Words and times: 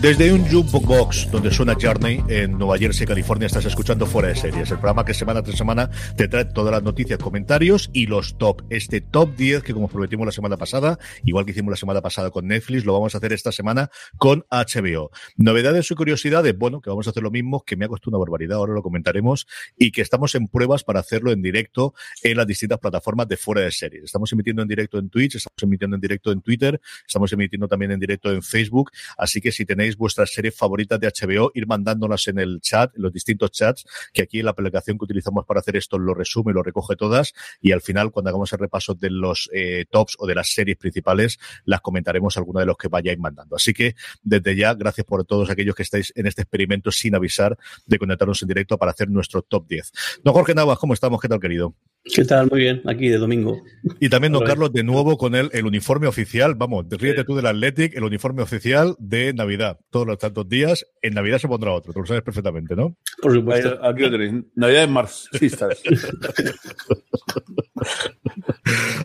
Desde 0.00 0.32
un 0.32 0.44
jukebox 0.48 1.30
donde 1.30 1.50
suena 1.50 1.76
Journey 1.80 2.22
en 2.28 2.56
Nueva 2.56 2.78
Jersey, 2.78 3.06
California, 3.06 3.46
estás 3.46 3.64
escuchando 3.64 4.06
Fuera 4.06 4.28
de 4.28 4.36
Series, 4.36 4.70
el 4.70 4.78
programa 4.78 5.04
que 5.04 5.12
semana 5.12 5.42
tras 5.42 5.56
semana 5.56 5.90
te 6.16 6.28
trae 6.28 6.44
todas 6.44 6.72
las 6.72 6.82
noticias, 6.82 7.18
comentarios 7.18 7.90
y 7.92 8.06
los 8.06 8.38
top. 8.38 8.62
Este 8.70 9.00
top 9.00 9.36
10 9.36 9.62
que 9.62 9.74
como 9.74 9.88
prometimos 9.88 10.26
la 10.26 10.32
semana 10.32 10.56
pasada, 10.56 10.98
igual 11.24 11.44
que 11.44 11.50
hicimos 11.50 11.70
la 11.70 11.76
semana 11.76 12.00
pasada 12.00 12.30
con 12.30 12.46
Netflix, 12.46 12.84
lo 12.84 12.92
vamos 12.92 13.14
a 13.14 13.18
hacer 13.18 13.32
esta 13.32 13.52
semana 13.52 13.90
con 14.16 14.44
HBO. 14.50 15.10
Novedades 15.36 15.90
y 15.90 15.94
curiosidades, 15.94 16.56
bueno, 16.56 16.80
que 16.80 16.90
vamos 16.90 17.06
a 17.06 17.10
hacer 17.10 17.22
lo 17.22 17.30
mismo, 17.30 17.62
que 17.64 17.76
me 17.76 17.84
ha 17.84 17.88
costado 17.88 18.10
una 18.10 18.18
barbaridad, 18.18 18.58
ahora 18.58 18.74
lo 18.74 18.82
comentaremos, 18.82 19.46
y 19.76 19.90
que 19.90 20.02
estamos 20.02 20.34
en 20.34 20.48
pruebas 20.48 20.84
para 20.84 21.00
hacerlo 21.00 21.32
en 21.32 21.42
directo 21.42 21.94
en 22.22 22.36
las 22.36 22.46
distintas 22.46 22.78
plataformas 22.78 23.28
de 23.28 23.36
Fuera 23.36 23.62
de 23.62 23.72
Series. 23.72 24.04
Estamos 24.04 24.32
emitiendo 24.32 24.62
en 24.62 24.68
directo 24.68 24.98
en 24.98 25.10
Twitch, 25.10 25.36
estamos 25.36 25.62
emitiendo 25.62 25.96
en 25.96 26.00
directo 26.00 26.32
en 26.32 26.40
Twitter, 26.40 26.80
estamos 27.06 27.32
emitiendo 27.32 27.68
también 27.68 27.92
en 27.92 28.00
directo 28.00 28.30
en 28.30 28.42
Facebook, 28.42 28.90
así 29.16 29.40
que 29.40 29.52
si 29.52 29.64
tenéis 29.68 29.98
vuestras 29.98 30.32
series 30.32 30.56
favoritas 30.56 30.98
de 30.98 31.06
HBO, 31.06 31.52
ir 31.54 31.66
mandándolas 31.66 32.26
en 32.26 32.38
el 32.38 32.60
chat, 32.60 32.96
en 32.96 33.02
los 33.02 33.12
distintos 33.12 33.50
chats, 33.52 33.84
que 34.14 34.22
aquí 34.22 34.38
en 34.38 34.46
la 34.46 34.52
aplicación 34.52 34.96
que 34.98 35.04
utilizamos 35.04 35.44
para 35.44 35.60
hacer 35.60 35.76
esto 35.76 35.98
lo 35.98 36.14
resume, 36.14 36.54
lo 36.54 36.62
recoge 36.62 36.96
todas, 36.96 37.34
y 37.60 37.72
al 37.72 37.82
final, 37.82 38.10
cuando 38.10 38.30
hagamos 38.30 38.50
el 38.54 38.58
repaso 38.58 38.94
de 38.94 39.10
los 39.10 39.50
eh, 39.52 39.84
tops 39.90 40.16
o 40.18 40.26
de 40.26 40.34
las 40.34 40.48
series 40.48 40.78
principales, 40.78 41.38
las 41.66 41.82
comentaremos 41.82 42.36
alguna 42.38 42.60
de 42.60 42.66
los 42.66 42.78
que 42.78 42.88
vayáis 42.88 43.18
mandando. 43.18 43.56
Así 43.56 43.74
que, 43.74 43.94
desde 44.22 44.56
ya, 44.56 44.72
gracias 44.72 45.06
por 45.06 45.24
todos 45.26 45.50
aquellos 45.50 45.74
que 45.74 45.82
estáis 45.82 46.12
en 46.16 46.26
este 46.26 46.42
experimento 46.42 46.90
sin 46.90 47.14
avisar 47.14 47.58
de 47.84 47.98
conectarnos 47.98 48.40
en 48.40 48.48
directo 48.48 48.78
para 48.78 48.92
hacer 48.92 49.10
nuestro 49.10 49.42
top 49.42 49.68
10. 49.68 49.92
Don 50.24 50.32
Jorge 50.32 50.54
Navas, 50.54 50.78
¿cómo 50.78 50.94
estamos? 50.94 51.20
¿Qué 51.20 51.28
tal, 51.28 51.40
querido? 51.40 51.74
¿Qué 52.04 52.24
tal? 52.24 52.48
Muy 52.50 52.60
bien, 52.60 52.80
aquí 52.86 53.08
de 53.08 53.18
domingo. 53.18 53.60
Y 54.00 54.08
también, 54.08 54.32
don 54.32 54.42
Carlos, 54.44 54.72
de 54.72 54.82
nuevo 54.82 55.18
con 55.18 55.34
el, 55.34 55.50
el 55.52 55.66
uniforme 55.66 56.06
oficial, 56.06 56.54
vamos, 56.54 56.86
ríete 56.88 57.22
tú 57.24 57.34
del 57.36 57.44
Athletic, 57.46 57.94
el 57.96 58.04
uniforme 58.04 58.42
oficial 58.42 58.94
de 58.98 59.34
Navidad. 59.34 59.78
Todos 59.90 60.06
los 60.06 60.16
tantos 60.16 60.48
días, 60.48 60.86
en 61.02 61.12
Navidad 61.14 61.38
se 61.38 61.48
pondrá 61.48 61.72
otro, 61.72 61.92
tú 61.92 62.00
lo 62.00 62.06
sabes 62.06 62.22
perfectamente, 62.22 62.74
¿no? 62.74 62.96
Por 63.20 63.34
supuesto. 63.34 63.78
Aquí 63.84 64.02
lo 64.02 64.10
tenéis. 64.10 64.44
Navidad 64.54 64.84
en 64.84 64.92
marxistas. 64.92 65.82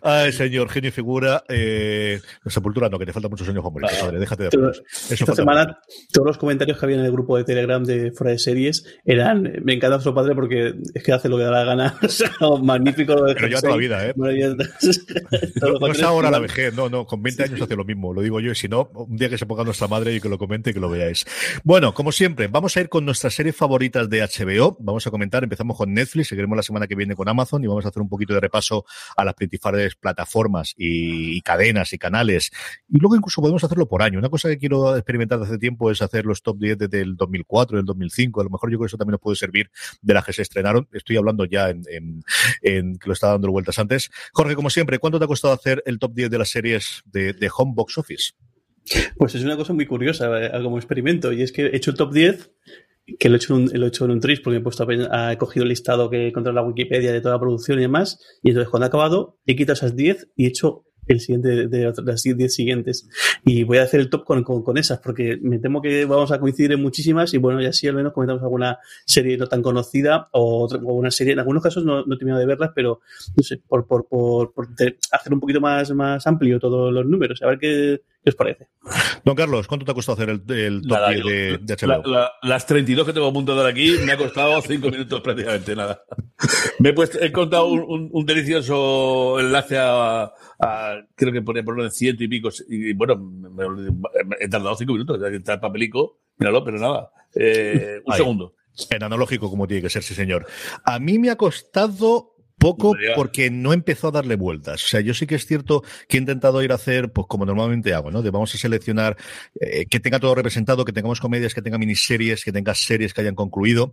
Ay, 0.01 0.31
señor, 0.33 0.69
genio 0.69 0.89
y 0.89 0.91
figura. 0.91 1.43
Eh, 1.47 2.19
sepultura 2.47 2.89
no, 2.89 2.99
que 2.99 3.05
te 3.05 3.13
faltan 3.13 3.31
muchos 3.31 3.47
años 3.47 3.63
favoritos, 3.63 3.97
padre, 3.97 4.19
déjate 4.19 4.43
de 4.43 4.49
Todo- 4.49 4.61
bromas. 4.61 4.81
Eso 5.09 5.13
Esta 5.23 5.35
semana, 5.35 5.79
todos 6.11 6.27
los 6.27 6.37
comentarios 6.37 6.77
que 6.77 6.85
había 6.85 6.97
en 6.97 7.05
el 7.05 7.11
grupo 7.11 7.37
de 7.37 7.43
Telegram 7.43 7.83
de 7.83 8.11
Fuera 8.11 8.31
de 8.31 8.39
Series 8.39 8.85
eran: 9.05 9.43
Me 9.63 9.73
encanta 9.73 9.95
nuestro 9.95 10.13
padre 10.13 10.35
porque 10.35 10.73
es 10.93 11.03
que 11.03 11.11
hace 11.13 11.29
lo 11.29 11.37
que 11.37 11.43
da 11.43 11.51
la 11.51 11.63
gana. 11.63 11.97
Magnífico 12.83 13.15
lo 13.15 13.23
de 13.25 13.33
Pero 13.35 13.47
lleva 13.47 13.61
Jersey. 13.61 13.69
toda 13.69 13.75
la 13.75 13.77
vida, 13.77 14.07
¿eh? 14.07 14.13
Ya- 14.39 15.63
No, 15.79 15.87
es 15.87 16.01
ahora 16.03 16.29
la 16.31 16.39
vejez, 16.39 16.73
no, 16.73 16.89
no, 16.89 17.05
con 17.05 17.21
20 17.21 17.43
años 17.43 17.61
hace 17.61 17.75
lo 17.75 17.85
mismo, 17.85 18.13
lo 18.13 18.21
digo 18.21 18.39
yo, 18.39 18.51
y 18.51 18.55
si 18.55 18.67
no, 18.67 18.89
un 18.93 19.15
día 19.17 19.29
que 19.29 19.37
se 19.37 19.45
ponga 19.45 19.63
nuestra 19.63 19.87
madre 19.87 20.13
y 20.15 20.21
que 20.21 20.29
lo 20.29 20.37
comente 20.37 20.69
y 20.71 20.73
que 20.73 20.79
lo 20.79 20.89
veáis. 20.89 21.25
Bueno, 21.63 21.93
como 21.93 22.11
siempre, 22.11 22.47
vamos 22.47 22.75
a 22.77 22.81
ir 22.81 22.89
con 22.89 23.05
nuestras 23.05 23.33
series 23.33 23.55
favoritas 23.55 24.09
de 24.09 24.21
HBO, 24.21 24.77
vamos 24.79 25.05
a 25.07 25.11
comentar, 25.11 25.43
empezamos 25.43 25.77
con 25.77 25.93
Netflix, 25.93 26.27
seguiremos 26.29 26.55
la 26.57 26.63
semana 26.63 26.87
que 26.87 26.95
viene 26.95 27.15
con 27.15 27.27
Amazon 27.29 27.63
y 27.63 27.67
vamos 27.67 27.85
a 27.85 27.89
hacer 27.89 28.01
un 28.01 28.09
poquito 28.09 28.33
de 28.33 28.39
repaso 28.39 28.85
a 29.15 29.23
las 29.25 29.33
principales 29.35 29.95
plataformas 29.95 30.73
y, 30.77 31.37
y 31.37 31.41
cadenas 31.41 31.93
y 31.93 31.97
canales, 31.97 32.51
y 32.89 32.99
luego 32.99 33.15
incluso 33.15 33.41
podemos 33.41 33.63
hacerlo 33.63 33.87
por 33.87 34.01
año. 34.01 34.19
Una 34.19 34.29
cosa 34.29 34.49
que 34.49 34.57
quiero 34.57 34.95
experimentar 34.95 35.39
desde 35.39 35.53
hace 35.53 35.59
tiempo 35.59 35.91
es 35.91 36.01
hacer 36.01 36.25
los 36.25 36.41
top 36.41 36.57
10 36.59 36.77
desde 36.77 37.01
el 37.01 37.15
2004, 37.15 37.77
del 37.77 37.85
2005, 37.85 38.41
a 38.41 38.43
lo 38.43 38.49
mejor 38.49 38.69
yo 38.71 38.77
creo 38.77 38.85
que 38.85 38.89
eso 38.89 38.97
también 38.97 39.13
nos 39.13 39.21
puede 39.21 39.35
servir 39.35 39.69
de 40.01 40.13
las 40.13 40.25
que 40.25 40.33
se 40.33 40.41
estrenaron, 40.41 40.87
estoy 40.93 41.17
hablando 41.17 41.45
ya 41.45 41.69
en, 41.69 41.81
en, 41.89 42.23
en 42.61 42.72
que 42.81 43.07
lo 43.07 43.13
estaba 43.13 43.33
dando 43.33 43.51
vueltas 43.51 43.79
antes. 43.79 44.09
Jorge, 44.31 44.55
como 44.55 44.69
siempre, 44.69 44.99
¿cuánto 44.99 45.19
te 45.19 45.25
ha 45.25 45.27
costado 45.27 45.53
hacer 45.53 45.83
el 45.85 45.99
top 45.99 46.13
10 46.13 46.29
de 46.29 46.37
las 46.37 46.49
series 46.49 47.01
de, 47.05 47.33
de 47.33 47.49
Home 47.55 47.73
Box 47.75 47.97
Office? 47.97 48.33
Pues 49.17 49.35
es 49.35 49.43
una 49.43 49.55
cosa 49.55 49.73
muy 49.73 49.85
curiosa 49.85 50.45
eh, 50.45 50.51
como 50.61 50.77
experimento. 50.77 51.31
Y 51.31 51.41
es 51.41 51.51
que 51.51 51.67
he 51.67 51.75
hecho 51.75 51.91
el 51.91 51.97
top 51.97 52.13
10, 52.13 52.51
que 53.19 53.29
lo 53.29 53.35
he 53.35 53.37
hecho 53.37 54.05
en 54.05 54.11
un, 54.11 54.19
tris 54.19 54.39
porque 54.39 54.57
he, 54.57 54.61
puesto, 54.61 54.87
he 54.89 55.37
cogido 55.37 55.63
el 55.63 55.69
listado 55.69 56.09
que 56.09 56.31
controla 56.31 56.61
la 56.61 56.67
Wikipedia 56.67 57.11
de 57.11 57.21
toda 57.21 57.35
la 57.35 57.39
producción 57.39 57.79
y 57.79 57.83
demás. 57.83 58.19
Y 58.41 58.49
entonces 58.49 58.69
cuando 58.69 58.85
he 58.85 58.89
acabado, 58.89 59.39
he 59.45 59.55
quitado 59.55 59.73
esas 59.73 59.95
10 59.95 60.29
y 60.35 60.45
he 60.45 60.47
hecho 60.47 60.85
el 61.07 61.19
siguiente 61.19 61.67
de, 61.67 61.93
las 62.03 62.23
10 62.23 62.53
siguientes. 62.53 63.09
Y 63.45 63.63
voy 63.63 63.77
a 63.77 63.83
hacer 63.83 63.99
el 63.99 64.09
top 64.09 64.23
con, 64.23 64.43
con, 64.43 64.63
con 64.63 64.77
esas, 64.77 64.99
porque 64.99 65.37
me 65.41 65.59
temo 65.59 65.81
que 65.81 66.05
vamos 66.05 66.31
a 66.31 66.39
coincidir 66.39 66.73
en 66.73 66.81
muchísimas. 66.81 67.33
Y 67.33 67.37
bueno, 67.37 67.61
ya 67.61 67.69
así 67.69 67.87
al 67.87 67.95
menos 67.95 68.13
comentamos 68.13 68.43
alguna 68.43 68.79
serie 69.05 69.37
no 69.37 69.47
tan 69.47 69.61
conocida 69.61 70.29
o, 70.31 70.63
otra, 70.63 70.79
o 70.79 70.93
una 70.93 71.11
serie. 71.11 71.33
En 71.33 71.39
algunos 71.39 71.63
casos 71.63 71.83
no, 71.85 72.05
no 72.05 72.15
he 72.15 72.17
terminado 72.17 72.39
de 72.39 72.47
verlas, 72.47 72.71
pero 72.75 73.01
no 73.35 73.43
sé, 73.43 73.61
por, 73.67 73.87
por, 73.87 74.07
por, 74.07 74.53
por 74.53 74.67
hacer 75.11 75.33
un 75.33 75.39
poquito 75.39 75.61
más, 75.61 75.91
más 75.91 76.25
amplio 76.27 76.59
todos 76.59 76.93
los 76.93 77.05
números. 77.05 77.41
A 77.41 77.47
ver 77.47 77.59
qué, 77.59 78.01
qué 78.23 78.29
os 78.29 78.35
parece. 78.35 78.67
Don 79.25 79.35
Carlos, 79.35 79.67
¿cuánto 79.67 79.85
te 79.85 79.91
ha 79.91 79.95
costado 79.95 80.15
hacer 80.15 80.29
el, 80.29 80.43
el 80.57 80.81
top 80.81 80.91
Nada, 80.91 81.09
10 81.09 81.21
yo- 81.23 81.29
de, 81.29 81.57
de 81.59 81.75
HBO? 81.75 81.87
la- 81.87 82.01
la- 82.05 82.31
las 82.41 82.65
32 82.65 83.05
que 83.05 83.13
tengo 83.13 83.27
a 83.27 83.33
punto 83.33 83.53
de 83.55 83.61
dar 83.61 83.71
aquí 83.71 83.97
me 84.05 84.11
ha 84.11 84.17
costado 84.17 84.61
5 84.61 84.89
minutos 84.89 85.21
prácticamente, 85.23 85.75
nada. 85.75 86.01
Me 86.79 86.89
he, 86.89 86.93
puesto, 86.93 87.19
he 87.21 87.31
contado 87.31 87.67
un, 87.67 87.81
un- 87.81 88.09
un 88.11 88.25
delicioso 88.25 89.39
enlace 89.39 89.77
a, 89.77 90.31
a- 90.59 90.95
creo 91.15 91.31
que 91.33 91.41
ponía 91.41 91.63
por 91.63 91.77
orden 91.77 91.91
ciento 91.91 92.23
y 92.23 92.27
pico, 92.27 92.49
y 92.69 92.93
bueno, 92.93 93.15
me- 93.17 93.69
me- 93.69 94.35
he 94.39 94.47
tardado 94.49 94.75
5 94.75 94.91
minutos, 94.93 95.19
está 95.31 95.53
el 95.53 95.59
papelico, 95.59 96.19
míralo, 96.37 96.63
pero 96.63 96.79
nada. 96.79 97.11
Eh, 97.35 97.99
un 98.05 98.13
Ahí. 98.13 98.17
segundo. 98.17 98.55
En 98.89 99.03
analógico, 99.03 99.49
como 99.51 99.67
tiene 99.67 99.83
que 99.83 99.89
ser, 99.89 100.01
sí, 100.01 100.15
señor. 100.15 100.47
A 100.83 100.97
mí 100.97 101.19
me 101.19 101.29
ha 101.29 101.35
costado 101.35 102.32
poco 102.63 102.95
porque 103.15 103.51
no 103.51 103.73
empezó 103.73 104.07
a 104.07 104.11
darle 104.11 104.35
vueltas. 104.35 104.85
O 104.85 104.87
sea, 104.87 105.01
yo 105.01 105.13
sí 105.13 105.27
que 105.27 105.35
es 105.35 105.45
cierto 105.45 105.83
que 106.07 106.17
he 106.17 106.19
intentado 106.19 106.63
ir 106.63 106.71
a 106.71 106.75
hacer, 106.75 107.11
pues 107.11 107.27
como 107.27 107.45
normalmente 107.45 107.93
hago, 107.93 108.09
¿no? 108.09 108.21
De 108.21 108.31
vamos 108.31 108.55
a 108.55 108.57
seleccionar 108.57 109.17
eh, 109.59 109.85
que 109.85 109.99
tenga 109.99 110.19
todo 110.19 110.33
representado, 110.33 110.85
que 110.85 110.93
tengamos 110.93 111.19
comedias, 111.19 111.53
que 111.53 111.61
tenga 111.61 111.77
miniseries, 111.77 112.45
que 112.45 112.53
tenga 112.53 112.73
series 112.73 113.13
que 113.13 113.19
hayan 113.19 113.35
concluido, 113.35 113.91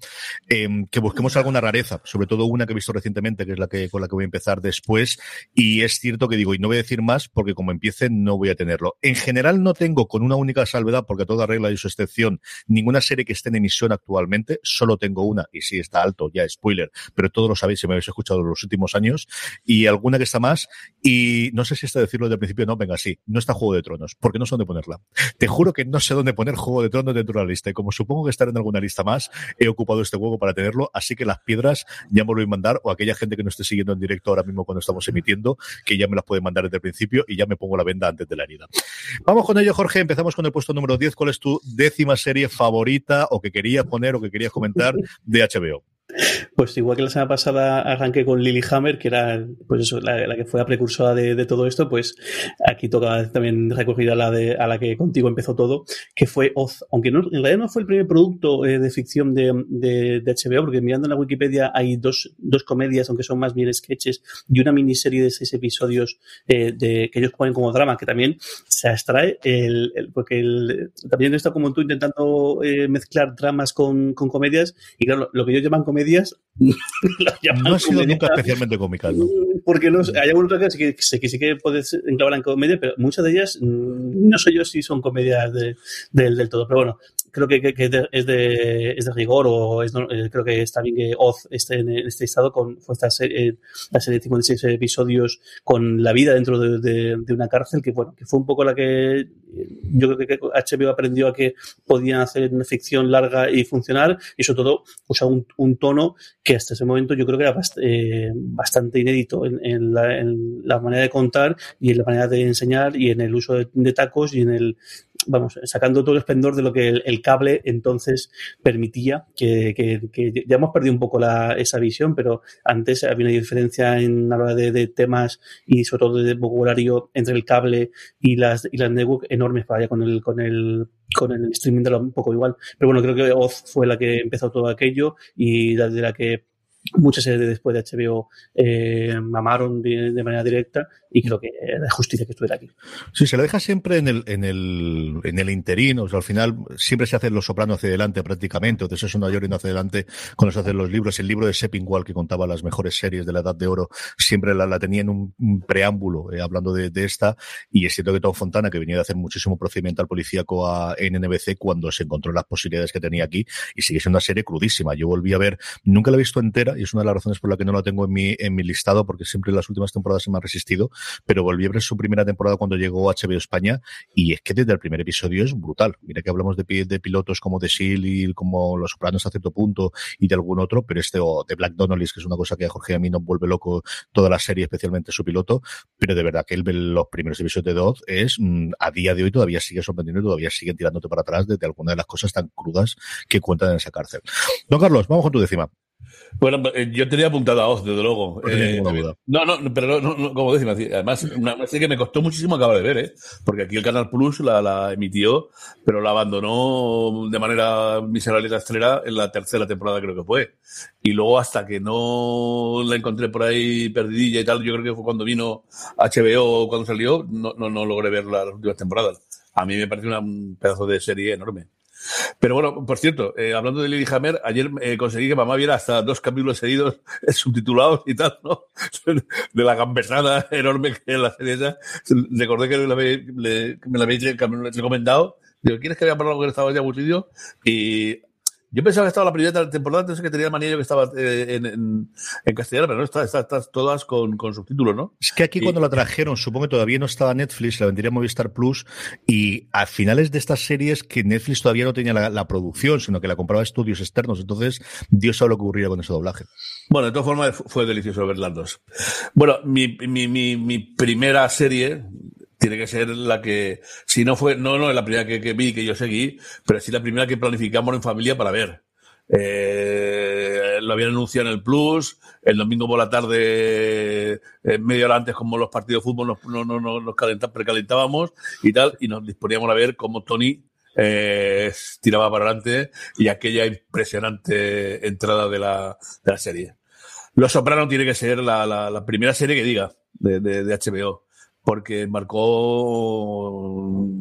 eh, 0.48 0.68
que 0.90 1.00
busquemos 1.00 1.36
alguna 1.36 1.60
rareza, 1.60 2.00
sobre 2.04 2.28
todo 2.28 2.44
una 2.44 2.64
que 2.66 2.72
he 2.72 2.74
visto 2.74 2.92
recientemente, 2.92 3.44
que 3.44 3.52
es 3.52 3.58
la 3.58 3.66
que 3.66 3.88
con 3.88 4.00
la 4.00 4.06
que 4.06 4.14
voy 4.14 4.22
a 4.22 4.26
empezar 4.26 4.60
después. 4.60 5.18
Y 5.52 5.82
es 5.82 5.98
cierto 5.98 6.28
que 6.28 6.36
digo, 6.36 6.54
y 6.54 6.58
no 6.58 6.68
voy 6.68 6.76
a 6.76 6.82
decir 6.82 7.02
más 7.02 7.28
porque 7.28 7.54
como 7.54 7.72
empiece 7.72 8.08
no 8.08 8.38
voy 8.38 8.50
a 8.50 8.54
tenerlo. 8.54 8.96
En 9.02 9.16
general 9.16 9.64
no 9.64 9.74
tengo, 9.74 10.06
con 10.06 10.22
una 10.22 10.36
única 10.36 10.64
salvedad, 10.64 11.06
porque 11.08 11.26
toda 11.26 11.46
regla 11.46 11.72
y 11.72 11.76
su 11.76 11.88
excepción, 11.88 12.40
ninguna 12.68 13.00
serie 13.00 13.24
que 13.24 13.32
esté 13.32 13.48
en 13.48 13.56
emisión 13.56 13.90
actualmente, 13.90 14.60
solo 14.62 14.96
tengo 14.96 15.24
una, 15.24 15.46
y 15.52 15.62
sí 15.62 15.80
está 15.80 16.02
alto, 16.02 16.30
ya 16.32 16.48
spoiler, 16.48 16.92
pero 17.14 17.30
todos 17.30 17.48
lo 17.48 17.56
sabéis, 17.56 17.80
si 17.80 17.88
me 17.88 17.94
habéis 17.94 18.06
escuchado 18.06 18.42
lo 18.42 18.59
últimos 18.62 18.94
años 18.94 19.28
y 19.64 19.86
alguna 19.86 20.18
que 20.18 20.24
está 20.24 20.40
más. 20.40 20.68
Y 21.02 21.50
no 21.52 21.64
sé 21.64 21.76
si 21.76 21.86
está 21.86 22.00
decirlo 22.00 22.26
desde 22.26 22.34
el 22.34 22.38
principio, 22.40 22.66
no, 22.66 22.76
venga, 22.76 22.96
sí, 22.96 23.18
no 23.26 23.38
está 23.38 23.54
Juego 23.54 23.74
de 23.74 23.82
Tronos, 23.82 24.16
porque 24.18 24.38
no 24.38 24.46
sé 24.46 24.50
dónde 24.50 24.66
ponerla. 24.66 25.00
Te 25.38 25.46
juro 25.46 25.72
que 25.72 25.84
no 25.84 26.00
sé 26.00 26.14
dónde 26.14 26.34
poner 26.34 26.54
Juego 26.54 26.82
de 26.82 26.90
Tronos 26.90 27.14
dentro 27.14 27.38
de 27.38 27.44
la 27.44 27.50
lista. 27.50 27.70
Y 27.70 27.72
como 27.72 27.92
supongo 27.92 28.24
que 28.24 28.30
estará 28.30 28.50
en 28.50 28.56
alguna 28.56 28.80
lista 28.80 29.04
más, 29.04 29.30
he 29.58 29.68
ocupado 29.68 30.02
este 30.02 30.16
juego 30.16 30.38
para 30.38 30.54
tenerlo. 30.54 30.90
Así 30.94 31.16
que 31.16 31.24
las 31.24 31.40
piedras 31.40 31.86
ya 32.10 32.24
me 32.24 32.28
lo 32.28 32.34
voy 32.34 32.44
a 32.44 32.46
mandar, 32.48 32.80
o 32.82 32.90
aquella 32.90 33.14
gente 33.14 33.36
que 33.36 33.42
no 33.42 33.48
esté 33.48 33.64
siguiendo 33.64 33.92
en 33.92 34.00
directo 34.00 34.30
ahora 34.30 34.42
mismo 34.42 34.64
cuando 34.64 34.80
estamos 34.80 35.06
emitiendo, 35.08 35.58
que 35.84 35.96
ya 35.96 36.06
me 36.08 36.16
las 36.16 36.24
puede 36.24 36.40
mandar 36.40 36.64
desde 36.64 36.76
el 36.76 36.80
principio 36.80 37.24
y 37.26 37.36
ya 37.36 37.46
me 37.46 37.56
pongo 37.56 37.76
la 37.76 37.84
venda 37.84 38.08
antes 38.08 38.28
de 38.28 38.36
la 38.36 38.44
herida. 38.44 38.66
Vamos 39.24 39.44
con 39.46 39.58
ello, 39.58 39.74
Jorge. 39.74 40.00
Empezamos 40.00 40.34
con 40.34 40.46
el 40.46 40.52
puesto 40.52 40.72
número 40.72 40.96
10. 40.96 41.14
¿Cuál 41.14 41.30
es 41.30 41.38
tu 41.38 41.60
décima 41.64 42.16
serie 42.16 42.48
favorita 42.48 43.26
o 43.30 43.40
que 43.40 43.50
querías 43.50 43.84
poner 43.86 44.14
o 44.14 44.20
que 44.20 44.30
querías 44.30 44.52
comentar 44.52 44.94
de 45.24 45.40
HBO? 45.42 45.84
Pues 46.54 46.76
igual 46.76 46.96
que 46.96 47.02
la 47.02 47.10
semana 47.10 47.28
pasada 47.28 47.80
arranqué 47.80 48.24
con 48.24 48.42
Lilyhammer, 48.42 48.98
que 48.98 49.08
era 49.08 49.46
pues 49.66 49.82
eso, 49.82 50.00
la, 50.00 50.36
que 50.36 50.44
fue 50.44 50.60
la 50.60 50.66
precursora 50.66 51.14
de, 51.14 51.46
todo 51.46 51.66
esto, 51.66 51.88
pues 51.88 52.14
aquí 52.66 52.88
toca 52.88 53.30
también 53.32 53.70
recoger 53.70 54.10
a 54.10 54.14
la, 54.14 54.30
de, 54.30 54.56
a 54.56 54.66
la 54.66 54.78
que 54.78 54.96
contigo 54.96 55.28
empezó 55.28 55.54
todo, 55.54 55.84
que 56.14 56.26
fue 56.26 56.52
Oz. 56.54 56.84
Aunque 56.92 57.10
no, 57.10 57.20
en 57.20 57.42
realidad 57.42 57.58
no 57.58 57.68
fue 57.68 57.82
el 57.82 57.86
primer 57.86 58.06
producto 58.06 58.64
eh, 58.66 58.78
de 58.78 58.90
ficción 58.90 59.34
de, 59.34 59.52
de, 59.68 60.22
HBO, 60.22 60.64
porque 60.64 60.80
mirando 60.80 61.06
en 61.06 61.10
la 61.10 61.16
Wikipedia 61.16 61.72
hay 61.74 61.96
dos, 61.96 62.34
dos 62.38 62.64
comedias, 62.64 63.08
aunque 63.08 63.24
son 63.24 63.38
más 63.38 63.54
bien 63.54 63.72
sketches, 63.72 64.22
y 64.48 64.60
una 64.60 64.72
miniserie 64.72 65.22
de 65.22 65.30
seis 65.30 65.52
episodios 65.54 66.18
eh, 66.46 66.72
de, 66.76 67.10
que 67.12 67.18
ellos 67.20 67.32
ponen 67.32 67.54
como 67.54 67.72
drama, 67.72 67.96
que 67.96 68.06
también 68.06 68.36
se 68.40 68.88
extrae, 68.90 69.38
el, 69.44 70.10
porque 70.12 70.42
también 71.08 71.34
está 71.34 71.52
como 71.52 71.72
tú 71.72 71.80
intentando 71.80 72.60
eh, 72.62 72.88
mezclar 72.88 73.34
dramas 73.34 73.72
con, 73.72 74.14
con 74.14 74.28
comedias, 74.28 74.74
y 74.98 75.06
claro, 75.06 75.20
lo, 75.20 75.30
lo 75.32 75.46
que 75.46 75.52
ellos 75.52 75.64
llaman 75.64 75.84
comedia 75.84 75.99
comedias. 76.00 76.34
No 76.60 77.74
ha 77.74 77.78
sido 77.78 78.06
nunca 78.06 78.26
especialmente 78.26 78.78
cómica, 78.78 79.10
¿no? 79.10 79.26
Porque 79.64 79.90
no, 79.90 80.00
hay 80.00 80.28
algunas 80.28 80.76
que, 80.76 80.94
que, 80.94 81.20
que, 81.20 81.28
sí 81.28 81.38
que 81.38 81.56
puedes 81.56 81.94
enclavar 82.06 82.34
en 82.34 82.42
comedia, 82.42 82.78
pero 82.80 82.94
muchas 82.98 83.24
de 83.24 83.30
ellas 83.32 83.58
mm, 83.60 84.28
no 84.28 84.38
sé 84.38 84.52
yo 84.52 84.64
si 84.64 84.82
son 84.82 85.00
comedias 85.00 85.52
de, 85.52 85.76
del 86.12 86.48
todo. 86.48 86.68
Pero 86.68 86.80
bueno, 86.80 86.98
creo 87.30 87.48
que, 87.48 87.60
que, 87.60 87.84
es, 87.84 87.90
de, 88.26 88.94
es 88.96 89.04
de 89.04 89.12
rigor 89.14 89.46
o 89.48 89.82
es, 89.82 89.92
eh, 89.94 90.28
creo 90.30 90.44
que 90.44 90.62
está 90.62 90.82
bien 90.82 90.96
que 90.96 91.14
Oz 91.16 91.46
esté 91.50 91.80
en 91.80 91.90
este 91.90 92.24
estado 92.24 92.52
con 92.52 92.80
fue 92.80 92.94
esta 92.94 93.10
serie, 93.10 93.56
la 93.90 94.00
serie 94.00 94.18
de 94.18 94.24
56 94.24 94.64
episodios 94.64 95.40
con 95.64 96.02
la 96.02 96.12
vida 96.12 96.34
dentro 96.34 96.58
de, 96.58 96.80
de, 96.80 97.34
una 97.34 97.48
cárcel 97.48 97.82
que 97.82 97.92
bueno 97.92 98.14
que 98.16 98.26
fue 98.26 98.40
un 98.40 98.46
poco 98.46 98.64
la 98.64 98.74
que 98.74 99.28
yo 99.82 100.16
creo 100.16 100.18
que 100.18 100.38
HBO 100.38 100.90
aprendió 100.90 101.28
a 101.28 101.32
que 101.32 101.54
podían 101.86 102.20
hacer 102.20 102.52
una 102.52 102.64
ficción 102.64 103.10
larga 103.10 103.50
y 103.50 103.64
funcionar 103.64 104.18
y 104.36 104.44
sobre 104.44 104.58
todo 104.58 104.84
usar 105.08 105.28
un, 105.28 105.46
un 105.56 105.76
tono 105.76 106.16
que 106.42 106.49
hasta 106.54 106.74
ese 106.74 106.84
momento 106.84 107.14
yo 107.14 107.26
creo 107.26 107.38
que 107.38 107.44
era 107.44 107.60
eh, 107.82 108.30
bastante 108.34 108.98
inédito 108.98 109.44
en, 109.44 109.64
en, 109.64 109.94
la, 109.94 110.18
en, 110.18 110.62
la, 110.64 110.78
manera 110.78 111.02
de 111.02 111.10
contar 111.10 111.56
y 111.78 111.90
en 111.90 111.98
la 111.98 112.04
manera 112.04 112.28
de 112.28 112.42
enseñar 112.42 112.96
y 112.96 113.10
en 113.10 113.20
el 113.20 113.34
uso 113.34 113.54
de 113.72 113.92
tacos 113.92 114.34
y 114.34 114.42
en 114.42 114.50
el 114.50 114.76
vamos, 115.26 115.58
sacando 115.64 116.02
todo 116.02 116.14
el 116.14 116.20
esplendor 116.20 116.54
de 116.56 116.62
lo 116.62 116.72
que 116.72 116.88
el, 116.88 117.22
cable 117.22 117.60
entonces 117.64 118.30
permitía, 118.62 119.26
que, 119.36 119.74
que, 119.74 120.44
ya 120.46 120.56
hemos 120.56 120.72
perdido 120.72 120.94
un 120.94 121.00
poco 121.00 121.18
la, 121.18 121.52
esa 121.52 121.78
visión, 121.78 122.14
pero 122.14 122.42
antes 122.64 123.04
había 123.04 123.26
una 123.26 123.34
diferencia 123.34 123.98
en 123.98 124.28
la 124.28 124.36
hora 124.36 124.54
de, 124.54 124.86
temas 124.88 125.40
y 125.66 125.84
sobre 125.84 126.00
todo 126.00 126.22
de 126.22 126.34
vocabulario 126.34 127.10
entre 127.14 127.34
el 127.34 127.44
cable 127.44 127.90
y 128.18 128.36
las, 128.36 128.68
y 128.70 128.76
las 128.76 128.90
network 128.90 129.26
enormes 129.28 129.66
para 129.66 129.80
allá 129.80 129.88
con 129.88 130.02
el, 130.02 130.22
con 130.22 130.40
el 130.40 130.88
con 131.14 131.32
el 131.32 131.50
streaming 131.50 131.82
de 131.82 131.90
lo 131.90 132.00
un 132.00 132.12
poco 132.12 132.32
igual. 132.32 132.56
Pero 132.78 132.92
bueno, 132.92 133.02
creo 133.02 133.14
que 133.14 133.32
Oz 133.32 133.64
fue 133.66 133.86
la 133.86 133.98
que 133.98 134.18
empezó 134.18 134.50
todo 134.50 134.68
aquello 134.68 135.16
y 135.34 135.74
de 135.74 135.90
la 136.00 136.12
que 136.12 136.44
muchas 136.94 137.24
series 137.24 137.48
después 137.48 137.74
de 137.74 137.98
HBO 137.98 138.28
eh, 138.54 139.18
mamaron 139.20 139.82
de, 139.82 140.22
manera 140.22 140.42
directa 140.42 140.88
y 141.10 141.22
creo 141.22 141.40
que 141.40 141.48
es 141.48 141.92
justicia 141.92 142.26
que 142.26 142.32
estuviera 142.32 142.56
aquí. 142.56 142.70
Sí, 143.12 143.26
se 143.26 143.36
lo 143.36 143.42
deja 143.42 143.60
siempre 143.60 143.98
en 143.98 144.08
el, 144.08 144.24
en 144.26 144.44
el, 144.44 145.20
en 145.24 145.38
el 145.38 145.50
o 145.98 146.08
sea, 146.08 146.18
al 146.18 146.22
final 146.22 146.56
siempre 146.76 147.06
se 147.06 147.16
hacen 147.16 147.34
los 147.34 147.46
sopranos 147.46 147.78
hacia 147.78 147.88
adelante 147.88 148.22
prácticamente, 148.22 148.84
o 148.84 148.88
eso 148.90 149.18
mayor 149.30 149.44
y 149.44 149.48
no 149.48 149.56
hacia 149.56 149.68
adelante 149.68 150.06
cuando 150.36 150.52
se 150.52 150.60
hacen 150.60 150.76
los 150.76 150.90
libros. 150.90 151.18
El 151.20 151.26
libro 151.26 151.46
de 151.46 151.54
Seppingwall 151.54 152.04
que 152.04 152.14
contaba 152.14 152.46
las 152.46 152.64
mejores 152.64 152.96
series 152.96 153.26
de 153.26 153.32
la 153.32 153.40
Edad 153.40 153.54
de 153.54 153.66
Oro 153.66 153.88
siempre 154.18 154.54
la, 154.54 154.66
la 154.66 154.78
tenía 154.78 155.02
en 155.02 155.08
un, 155.08 155.34
preámbulo 155.66 156.32
eh, 156.32 156.40
hablando 156.40 156.72
de, 156.72 156.90
esta 157.04 157.36
y 157.70 157.86
es 157.86 157.94
cierto 157.94 158.12
que 158.12 158.20
Tom 158.20 158.34
Fontana, 158.34 158.70
que 158.70 158.78
venía 158.78 158.96
de 158.96 159.02
hacer 159.02 159.16
muchísimo 159.16 159.56
procedimental 159.56 160.06
policíaco 160.06 160.66
a, 160.66 160.96
NBC 161.00 161.56
cuando 161.58 161.90
se 161.90 162.04
encontró 162.04 162.32
las 162.32 162.44
posibilidades 162.44 162.92
que 162.92 163.00
tenía 163.00 163.24
aquí 163.24 163.46
y 163.74 163.82
sigue 163.82 164.00
siendo 164.00 164.16
una 164.16 164.20
serie 164.20 164.44
crudísima. 164.44 164.94
Yo 164.94 165.06
volví 165.06 165.32
a 165.32 165.38
ver, 165.38 165.58
nunca 165.84 166.10
la 166.10 166.16
he 166.16 166.18
visto 166.18 166.40
entera 166.40 166.69
y 166.76 166.82
es 166.82 166.94
una 166.94 167.02
de 167.02 167.06
las 167.06 167.14
razones 167.14 167.40
por 167.40 167.50
la 167.50 167.56
que 167.56 167.64
no 167.64 167.72
la 167.72 167.82
tengo 167.82 168.04
en 168.04 168.12
mi, 168.12 168.34
en 168.38 168.54
mi 168.54 168.62
listado, 168.62 169.04
porque 169.04 169.24
siempre 169.24 169.50
en 169.50 169.56
las 169.56 169.68
últimas 169.68 169.92
temporadas 169.92 170.22
se 170.22 170.30
me 170.30 170.38
ha 170.38 170.40
resistido, 170.40 170.90
pero 171.24 171.42
volví 171.42 171.66
a 171.66 171.70
ver 171.70 171.82
su 171.82 171.96
primera 171.96 172.24
temporada 172.24 172.56
cuando 172.56 172.76
llegó 172.76 173.10
HBO 173.10 173.36
España 173.36 173.80
y 174.14 174.32
es 174.32 174.40
que 174.42 174.54
desde 174.54 174.72
el 174.72 174.78
primer 174.78 175.00
episodio 175.00 175.44
es 175.44 175.52
brutal. 175.58 175.96
Mira 176.02 176.22
que 176.22 176.30
hablamos 176.30 176.56
de, 176.56 176.64
pilotos 176.64 177.40
como 177.40 177.58
de 177.58 177.68
Seal 177.68 178.04
y 178.04 178.32
como 178.34 178.76
Los 178.76 178.92
Sopranos 178.92 179.26
a 179.26 179.30
cierto 179.30 179.50
punto 179.50 179.92
y 180.18 180.28
de 180.28 180.34
algún 180.34 180.60
otro, 180.60 180.82
pero 180.82 181.00
este 181.00 181.18
o 181.20 181.44
de 181.48 181.54
Black 181.54 181.74
Donnelly, 181.74 182.06
que 182.06 182.20
es 182.20 182.26
una 182.26 182.36
cosa 182.36 182.56
que 182.56 182.66
a 182.66 182.68
Jorge 182.68 182.92
y 182.92 182.96
a 182.96 182.98
mí 182.98 183.10
nos 183.10 183.22
vuelve 183.22 183.46
loco 183.46 183.82
toda 184.12 184.28
la 184.28 184.38
serie, 184.38 184.64
especialmente 184.64 185.12
su 185.12 185.24
piloto, 185.24 185.62
pero 185.96 186.14
de 186.14 186.22
verdad 186.22 186.44
que 186.46 186.54
el, 186.54 186.62
los 186.94 187.06
primeros 187.10 187.40
episodios 187.40 187.64
de 187.64 187.74
Dodd 187.74 187.98
es, 188.06 188.36
mm, 188.38 188.72
a 188.78 188.90
día 188.90 189.14
de 189.14 189.24
hoy 189.24 189.30
todavía 189.30 189.60
sigue 189.60 189.82
sorprendiendo 189.82 190.20
todavía 190.22 190.50
siguen 190.50 190.76
tirándote 190.76 191.08
para 191.08 191.22
atrás 191.22 191.46
desde 191.46 191.66
alguna 191.66 191.92
de 191.92 191.96
las 191.96 192.06
cosas 192.06 192.32
tan 192.32 192.48
crudas 192.54 192.96
que 193.28 193.40
cuentan 193.40 193.70
en 193.70 193.76
esa 193.76 193.90
cárcel. 193.90 194.20
Don 194.68 194.80
Carlos, 194.80 195.08
vamos 195.08 195.24
con 195.24 195.32
tu 195.32 195.40
décima. 195.40 195.70
Bueno, 196.38 196.62
eh, 196.74 196.90
yo 196.90 197.08
tenía 197.08 197.26
apuntado 197.26 197.60
a 197.60 197.68
Oz, 197.68 197.84
desde 197.84 198.02
luego. 198.02 198.40
Eh, 198.48 198.82
no, 199.26 199.44
no, 199.44 199.74
pero 199.74 200.00
no, 200.00 200.32
como 200.32 200.54
decimos, 200.54 200.74
además, 200.74 201.24
una, 201.24 201.66
serie 201.66 201.80
que 201.80 201.88
me 201.88 201.96
costó 201.98 202.22
muchísimo 202.22 202.54
acabar 202.54 202.78
de 202.78 202.82
ver, 202.82 202.98
¿eh? 202.98 203.12
porque 203.44 203.64
aquí 203.64 203.76
el 203.76 203.82
Canal 203.82 204.08
Plus 204.08 204.40
la, 204.40 204.62
la 204.62 204.92
emitió, 204.92 205.50
pero 205.84 206.00
la 206.00 206.10
abandonó 206.10 207.28
de 207.30 207.38
manera 207.38 208.00
miserable 208.00 208.48
y 208.48 208.50
rastrera 208.50 209.02
en 209.04 209.16
la 209.16 209.30
tercera 209.30 209.66
temporada, 209.66 210.00
creo 210.00 210.14
que 210.14 210.24
fue. 210.24 210.54
Y 211.02 211.12
luego, 211.12 211.38
hasta 211.38 211.66
que 211.66 211.78
no 211.78 212.82
la 212.86 212.96
encontré 212.96 213.28
por 213.28 213.42
ahí 213.42 213.90
perdidilla 213.90 214.40
y 214.40 214.44
tal, 214.44 214.62
yo 214.62 214.72
creo 214.72 214.84
que 214.84 214.94
fue 214.94 215.04
cuando 215.04 215.24
vino 215.24 215.64
HBO, 215.98 216.68
cuando 216.68 216.86
salió, 216.86 217.26
no, 217.28 217.52
no, 217.58 217.68
no 217.68 217.84
logré 217.84 218.08
ver 218.08 218.24
las 218.24 218.46
últimas 218.46 218.76
temporadas. 218.76 219.20
A 219.52 219.66
mí 219.66 219.76
me 219.76 219.88
pareció 219.88 220.18
un 220.18 220.56
pedazo 220.58 220.86
de 220.86 221.00
serie 221.00 221.34
enorme. 221.34 221.66
Pero 222.38 222.54
bueno, 222.54 222.86
por 222.86 222.98
cierto, 222.98 223.36
eh, 223.36 223.54
hablando 223.54 223.82
de 223.82 223.88
Lily 223.88 224.06
Hammer, 224.10 224.40
ayer 224.44 224.70
eh, 224.80 224.96
conseguí 224.96 225.28
que 225.28 225.34
mamá 225.34 225.56
viera 225.56 225.74
hasta 225.74 226.02
dos 226.02 226.20
capítulos 226.20 226.58
seguidos 226.58 227.00
subtitulados 227.28 228.02
y 228.06 228.14
tal, 228.14 228.38
¿no? 228.42 228.64
De 229.52 229.64
la 229.64 229.74
gambesada 229.74 230.46
enorme 230.50 230.94
que 230.94 231.14
es 231.14 231.18
la 231.18 231.32
serie 231.32 231.54
esa. 231.54 231.78
Recordé 232.30 232.68
que 232.68 232.78
me 232.78 233.98
la 233.98 234.04
habéis 234.04 234.24
recomendado. 234.74 235.38
Digo, 235.62 235.78
¿quieres 235.78 235.98
que 235.98 236.06
vea 236.06 236.16
por 236.16 236.26
algo 236.26 236.40
que 236.40 236.48
estaba 236.48 236.72
ya 236.72 236.78
aburrido? 236.78 237.30
Y 237.64 238.22
yo 238.72 238.84
pensaba 238.84 239.06
que 239.06 239.08
estaba 239.08 239.24
la 239.24 239.32
primera 239.32 239.70
temporada, 239.70 240.02
entonces 240.02 240.22
que 240.22 240.30
tenía 240.30 240.46
el 240.46 240.52
manillo 240.52 240.76
que 240.76 240.82
estaba 240.82 241.10
eh, 241.16 241.56
en, 241.56 241.66
en, 241.66 242.54
castellano, 242.54 242.86
pero 242.86 242.98
no, 242.98 243.04
está, 243.04 243.24
está, 243.24 243.62
todas 243.62 244.04
con, 244.04 244.36
con, 244.36 244.54
subtítulos, 244.54 244.94
¿no? 244.94 245.16
Es 245.20 245.32
que 245.32 245.42
aquí 245.42 245.60
cuando 245.60 245.80
la 245.80 245.88
trajeron, 245.88 246.36
supongo 246.36 246.66
que 246.66 246.70
todavía 246.70 246.98
no 246.98 247.06
estaba 247.06 247.34
Netflix, 247.34 247.80
la 247.80 247.86
vendría 247.86 248.10
Movistar 248.10 248.52
Plus, 248.52 248.86
y 249.26 249.68
a 249.72 249.86
finales 249.86 250.30
de 250.30 250.38
estas 250.38 250.60
series 250.60 251.02
que 251.02 251.24
Netflix 251.24 251.62
todavía 251.62 251.84
no 251.84 251.92
tenía 251.92 252.12
la, 252.12 252.48
producción, 252.48 253.00
sino 253.00 253.20
que 253.20 253.28
la 253.28 253.36
compraba 253.36 253.62
estudios 253.62 254.00
externos, 254.00 254.40
entonces 254.40 254.80
Dios 255.10 255.36
sabe 255.36 255.50
lo 255.50 255.56
que 255.56 255.62
ocurría 255.62 255.88
con 255.88 256.00
ese 256.00 256.12
doblaje. 256.12 256.44
Bueno, 256.88 257.06
de 257.06 257.12
todas 257.12 257.26
formas 257.26 257.62
fue 257.66 257.86
delicioso 257.86 258.26
ver 258.26 258.38
las 258.38 258.54
dos. 258.54 258.80
Bueno, 259.34 259.58
mi, 259.64 259.96
mi, 260.08 260.26
mi, 260.26 260.56
mi 260.56 260.78
primera 260.78 261.48
serie, 261.48 262.04
tiene 262.60 262.76
que 262.76 262.86
ser 262.86 263.08
la 263.08 263.40
que, 263.40 263.80
si 264.06 264.24
no 264.24 264.36
fue, 264.36 264.54
no, 264.54 264.78
no 264.78 264.90
es 264.90 264.94
la 264.94 265.04
primera 265.04 265.26
que, 265.26 265.40
que, 265.40 265.54
vi, 265.54 265.72
que 265.72 265.84
yo 265.84 265.94
seguí, 265.94 266.38
pero 266.66 266.78
sí 266.78 266.92
la 266.92 267.02
primera 267.02 267.26
que 267.26 267.38
planificamos 267.38 267.94
en 267.94 268.02
familia 268.02 268.36
para 268.36 268.50
ver. 268.50 268.82
Eh, 269.32 270.78
lo 270.82 270.92
habían 270.92 271.10
anunciado 271.10 271.48
en 271.48 271.54
el 271.54 271.62
Plus, 271.62 272.18
el 272.42 272.58
domingo 272.58 272.86
por 272.86 272.98
la 272.98 273.08
tarde, 273.08 274.40
eh, 274.62 274.78
media 274.78 275.06
hora 275.06 275.16
antes, 275.16 275.34
como 275.34 275.56
los 275.56 275.70
partidos 275.70 276.02
de 276.02 276.10
fútbol, 276.10 276.28
nos, 276.28 276.44
no, 276.44 276.80
no, 276.80 277.00
nos 277.00 277.50
precalentábamos 277.52 278.34
y 278.62 278.72
tal, 278.72 278.96
y 279.00 279.08
nos 279.08 279.24
disponíamos 279.26 279.70
a 279.70 279.74
ver 279.74 279.96
cómo 279.96 280.22
Tony 280.22 280.62
eh, 280.96 281.72
tiraba 282.02 282.30
para 282.30 282.46
adelante 282.46 282.90
y 283.16 283.28
aquella 283.28 283.64
impresionante 283.64 285.06
entrada 285.06 285.48
de 285.48 285.58
la, 285.58 285.96
de 286.24 286.32
la 286.32 286.38
serie. 286.38 286.74
Los 287.34 287.52
Soprano 287.52 287.88
tiene 287.88 288.04
que 288.04 288.14
ser 288.14 288.38
la, 288.38 289.02
primera 289.06 289.32
serie 289.32 289.56
que 289.56 289.64
diga 289.64 289.92
de 290.18 290.64
HBO 290.64 291.29
porque 291.64 292.06
marcó, 292.06 292.38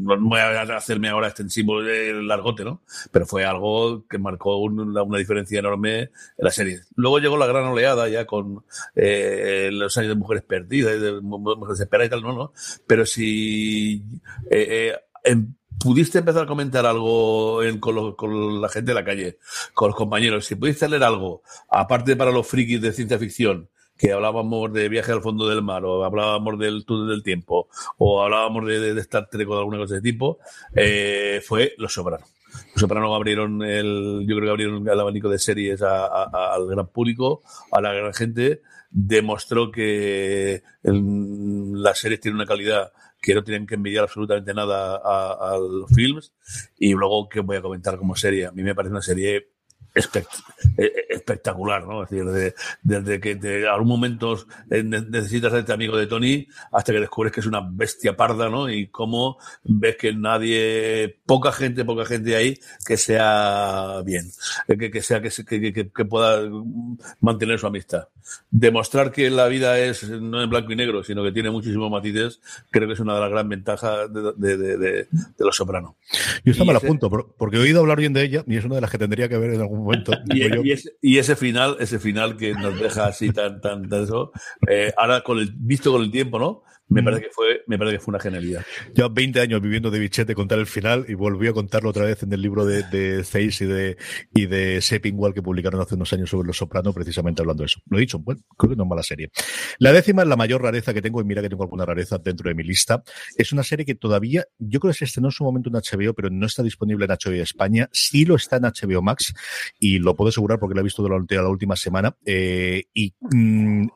no 0.04 0.20
voy 0.20 0.40
a 0.40 0.62
hacerme 0.62 1.10
ahora 1.10 1.28
extensivo 1.28 1.82
el 1.82 2.28
largote, 2.28 2.64
¿no? 2.66 2.82
Pero 3.12 3.26
fue 3.26 3.46
algo 3.46 4.06
que 4.08 4.18
marcó 4.18 4.58
una, 4.58 5.04
diferencia 5.18 5.60
enorme 5.60 6.00
en 6.00 6.12
la 6.38 6.52
serie. 6.52 6.82
Luego 6.96 7.20
llegó 7.20 7.38
la 7.38 7.48
gran 7.48 7.66
oleada 7.66 8.10
ya 8.10 8.26
con 8.26 8.64
eh, 8.96 9.70
los 9.72 9.98
años 9.98 10.10
de 10.10 10.16
mujeres 10.16 10.44
perdidas, 10.44 11.00
de 11.00 11.22
mujeres 11.22 11.80
desesperadas 11.80 12.08
y 12.08 12.10
tal, 12.10 12.22
no, 12.24 12.34
no. 12.34 12.54
Pero 12.86 13.06
si 13.06 14.04
eh, 14.52 14.94
eh, 15.24 15.38
pudiste 15.80 16.20
empezar 16.20 16.44
a 16.44 16.48
comentar 16.48 16.86
algo 16.86 17.62
con, 17.80 18.16
con, 18.16 18.62
la 18.62 18.70
gente 18.70 18.92
de 18.92 18.96
la 18.96 19.06
calle, 19.06 19.38
con 19.74 19.90
los 19.90 19.96
compañeros, 19.98 20.46
si 20.46 20.56
pudiste 20.56 20.90
leer 20.90 21.04
algo, 21.04 21.42
aparte 21.70 22.18
para 22.18 22.32
los 22.32 22.46
frikis 22.46 22.82
de 22.82 22.92
ciencia 22.92 23.18
ficción, 23.18 23.70
que 24.00 24.14
hablábamos 24.14 24.72
de 24.72 24.88
viaje 24.88 25.12
al 25.12 25.22
fondo 25.22 25.50
del 25.50 25.62
mar, 25.62 25.84
o 25.84 26.06
hablábamos 26.06 26.58
del 26.58 26.86
túnel 26.86 27.10
del 27.10 27.22
tiempo, 27.22 27.68
o 27.98 28.24
hablábamos 28.24 28.66
de, 28.66 28.94
de 28.94 29.02
Star 29.02 29.28
Trek 29.30 29.48
o 29.50 29.56
de 29.56 29.60
alguna 29.60 29.78
cosa 29.78 29.96
de 29.96 30.02
tipo, 30.02 30.40
eh, 30.74 31.42
fue 31.46 31.74
Los 31.78 31.94
Sopranos. 31.94 32.34
Los 32.74 32.80
Sopranos 32.80 33.14
abrieron 33.14 33.62
el, 33.62 34.26
yo 34.26 34.38
creo 34.38 34.46
que 34.46 34.52
abrieron 34.52 34.88
el 34.88 35.00
abanico 35.00 35.28
de 35.28 35.38
series 35.38 35.82
al 35.82 36.66
gran 36.68 36.88
público, 36.88 37.42
a 37.74 37.82
la 37.82 37.92
gran 37.92 38.14
gente, 38.14 38.62
demostró 38.90 39.70
que 39.70 40.64
la 40.82 41.94
series 41.94 42.22
tiene 42.22 42.36
una 42.36 42.46
calidad 42.46 42.94
que 43.22 43.36
no 43.36 43.44
tienen 43.44 43.68
que 43.68 43.76
envidiar 43.76 44.06
absolutamente 44.06 44.54
nada 44.54 44.96
a, 44.96 45.52
a 45.52 45.58
los 45.58 45.92
films. 45.94 46.32
Y 46.78 46.94
luego, 46.94 47.28
que 47.28 47.42
voy 47.42 47.58
a 47.58 47.62
comentar 47.62 47.98
como 47.98 48.16
serie? 48.16 48.46
A 48.46 48.52
mí 48.52 48.64
me 48.64 48.74
parece 48.74 48.92
una 48.92 49.02
serie 49.02 49.50
e, 49.96 50.02
e, 50.78 51.06
espectacular, 51.10 51.86
¿no? 51.86 52.04
Es 52.04 52.10
decir, 52.10 52.54
desde, 52.84 53.20
que 53.20 53.32
en 53.32 53.66
algún 53.66 53.88
momento 53.88 54.38
eh, 54.70 54.84
necesitas 54.84 55.52
ser 55.52 55.72
amigo 55.72 55.98
de 55.98 56.08
Tony 56.08 56.48
hasta 56.72 56.94
que 56.94 57.00
descubres 57.00 57.34
que 57.34 57.40
es 57.40 57.46
una 57.46 57.62
bestia 57.62 58.16
parda, 58.16 58.50
¿no? 58.50 58.70
Y 58.70 58.88
cómo 58.88 59.38
ves 59.64 59.98
que 59.98 60.14
nadie, 60.14 61.18
poca 61.26 61.52
gente, 61.52 61.86
poca 61.86 62.06
gente 62.06 62.36
ahí 62.36 62.60
que 62.86 62.98
sea 62.98 64.02
bien, 64.06 64.32
eh, 64.68 64.78
que, 64.78 64.92
que 64.92 65.02
sea 65.02 65.22
que, 65.22 65.30
que, 65.30 65.92
que, 65.92 66.06
pueda 66.06 66.50
mantener 67.20 67.60
su 67.60 67.68
amistad. 67.68 68.08
Demostrar 68.52 69.12
que 69.12 69.30
la 69.30 69.48
vida 69.48 69.80
es 69.80 70.08
no 70.08 70.42
en 70.42 70.50
blanco 70.50 70.72
y 70.72 70.76
negro, 70.76 71.04
sino 71.04 71.24
que 71.24 71.32
tiene 71.32 71.50
muchísimos 71.50 71.90
matices, 71.90 72.40
creo 72.70 72.88
que 72.88 72.94
es 72.94 73.00
una 73.00 73.16
de 73.16 73.22
las 73.22 73.30
grandes 73.30 73.58
ventajas 73.58 74.14
de, 74.14 74.58
de, 74.58 74.78
de, 74.78 75.08
Los 75.40 75.56
Sopranos. 75.56 75.96
Yo 76.46 76.52
estaba 76.52 76.76
a 76.76 76.80
punto, 76.80 77.10
porque 77.10 77.58
he 77.58 77.60
oído 77.60 77.80
hablar 77.80 77.98
bien 78.00 78.14
de 78.14 78.24
ella 78.24 78.44
y 78.48 78.58
es 78.58 78.66
una 78.66 78.76
de 78.76 78.82
las 78.82 78.92
que 78.92 78.98
tendría 78.98 79.28
que 79.28 79.38
ver 79.38 79.54
en 79.54 79.62
algún 79.62 79.79
momento. 79.84 80.12
y, 81.02 81.18
ese, 81.18 81.36
final, 81.36 81.78
ese 81.80 82.00
final 82.00 82.38
que 82.38 82.54
nos 82.54 82.80
deja 82.80 83.08
así 83.08 83.32
tan, 83.32 83.62
tan, 83.62 83.88
tan 83.90 84.04
eso, 84.04 84.32
eh, 84.68 84.94
ahora 84.98 85.22
con 85.22 85.40
el, 85.40 85.52
visto 85.56 85.92
con 85.92 86.02
el 86.02 86.12
tiempo, 86.12 86.40
¿no? 86.40 86.64
Me 86.90 87.04
parece 87.04 87.24
que 87.24 87.30
fue, 87.30 87.64
me 87.68 87.78
parece 87.78 87.98
que 87.98 88.04
fue 88.04 88.12
una 88.12 88.20
genialidad. 88.20 88.66
Llevo 88.96 89.10
20 89.12 89.42
años 89.42 89.62
viviendo 89.62 89.92
de 89.92 90.00
bichete 90.00 90.34
contar 90.34 90.60
el 90.60 90.66
final 90.66 91.06
y 91.08 91.14
volví 91.14 91.48
a 91.48 91.54
contarlo 91.54 91.90
otra 91.90 92.06
vez 92.06 92.24
en 92.24 92.34
el 92.34 92.42
libro 92.42 92.66
de, 92.66 92.84
de 92.84 93.24
y 93.40 93.66
de, 93.66 93.98
y 94.34 94.46
de 94.48 94.82
Seppingwall 94.82 95.34
que 95.34 95.42
publicaron 95.42 95.80
hace 95.82 95.96
unos 95.96 96.12
años 96.14 96.30
sobre 96.30 96.48
Los 96.48 96.58
Sopranos, 96.58 96.94
precisamente 96.94 97.42
hablando 97.42 97.62
de 97.62 97.68
eso. 97.68 97.80
Lo 97.90 97.98
he 97.98 98.02
dicho, 98.02 98.20
bueno, 98.20 98.42
creo 98.58 98.72
que 98.72 98.76
no 98.76 98.84
es 98.84 98.90
mala 98.90 99.04
serie. 99.04 99.30
La 99.78 99.94
décima 99.94 100.24
es 100.24 100.28
la 100.28 100.36
mayor 100.36 100.62
rareza 100.62 100.94
que 100.94 101.02
tengo, 101.02 101.22
y 101.22 101.24
mira 101.24 101.42
que 101.42 101.50
tengo 101.50 101.64
alguna 101.64 101.86
rareza 101.86 102.18
dentro 102.18 102.50
de 102.50 102.56
mi 102.56 102.64
lista. 102.64 103.04
Es 103.38 103.52
una 103.52 103.64
serie 103.64 103.86
que 103.86 103.96
todavía, 103.96 104.46
yo 104.58 104.80
creo 104.80 104.92
que 104.92 104.98
se 104.98 105.06
estrenó 105.06 105.28
en 105.28 105.32
su 105.32 105.44
momento 105.44 105.70
en 105.70 105.76
HBO, 105.76 106.14
pero 106.14 106.30
no 106.30 106.46
está 106.46 106.64
disponible 106.64 107.06
en 107.06 107.12
HBO 107.12 107.44
España. 107.44 107.90
Sí 107.92 108.26
lo 108.26 108.36
está 108.36 108.58
en 108.58 108.64
HBO 108.64 109.02
Max, 109.02 109.34
y 109.80 110.00
lo 110.00 110.16
puedo 110.16 110.30
asegurar 110.30 110.60
porque 110.60 110.76
la 110.76 110.82
he 110.82 110.84
visto 110.84 111.02
durante 111.02 111.36
la 111.36 111.48
última 111.48 111.76
semana. 111.76 112.16
Eh, 112.26 112.86
y 112.94 113.14
mm, 113.20 113.88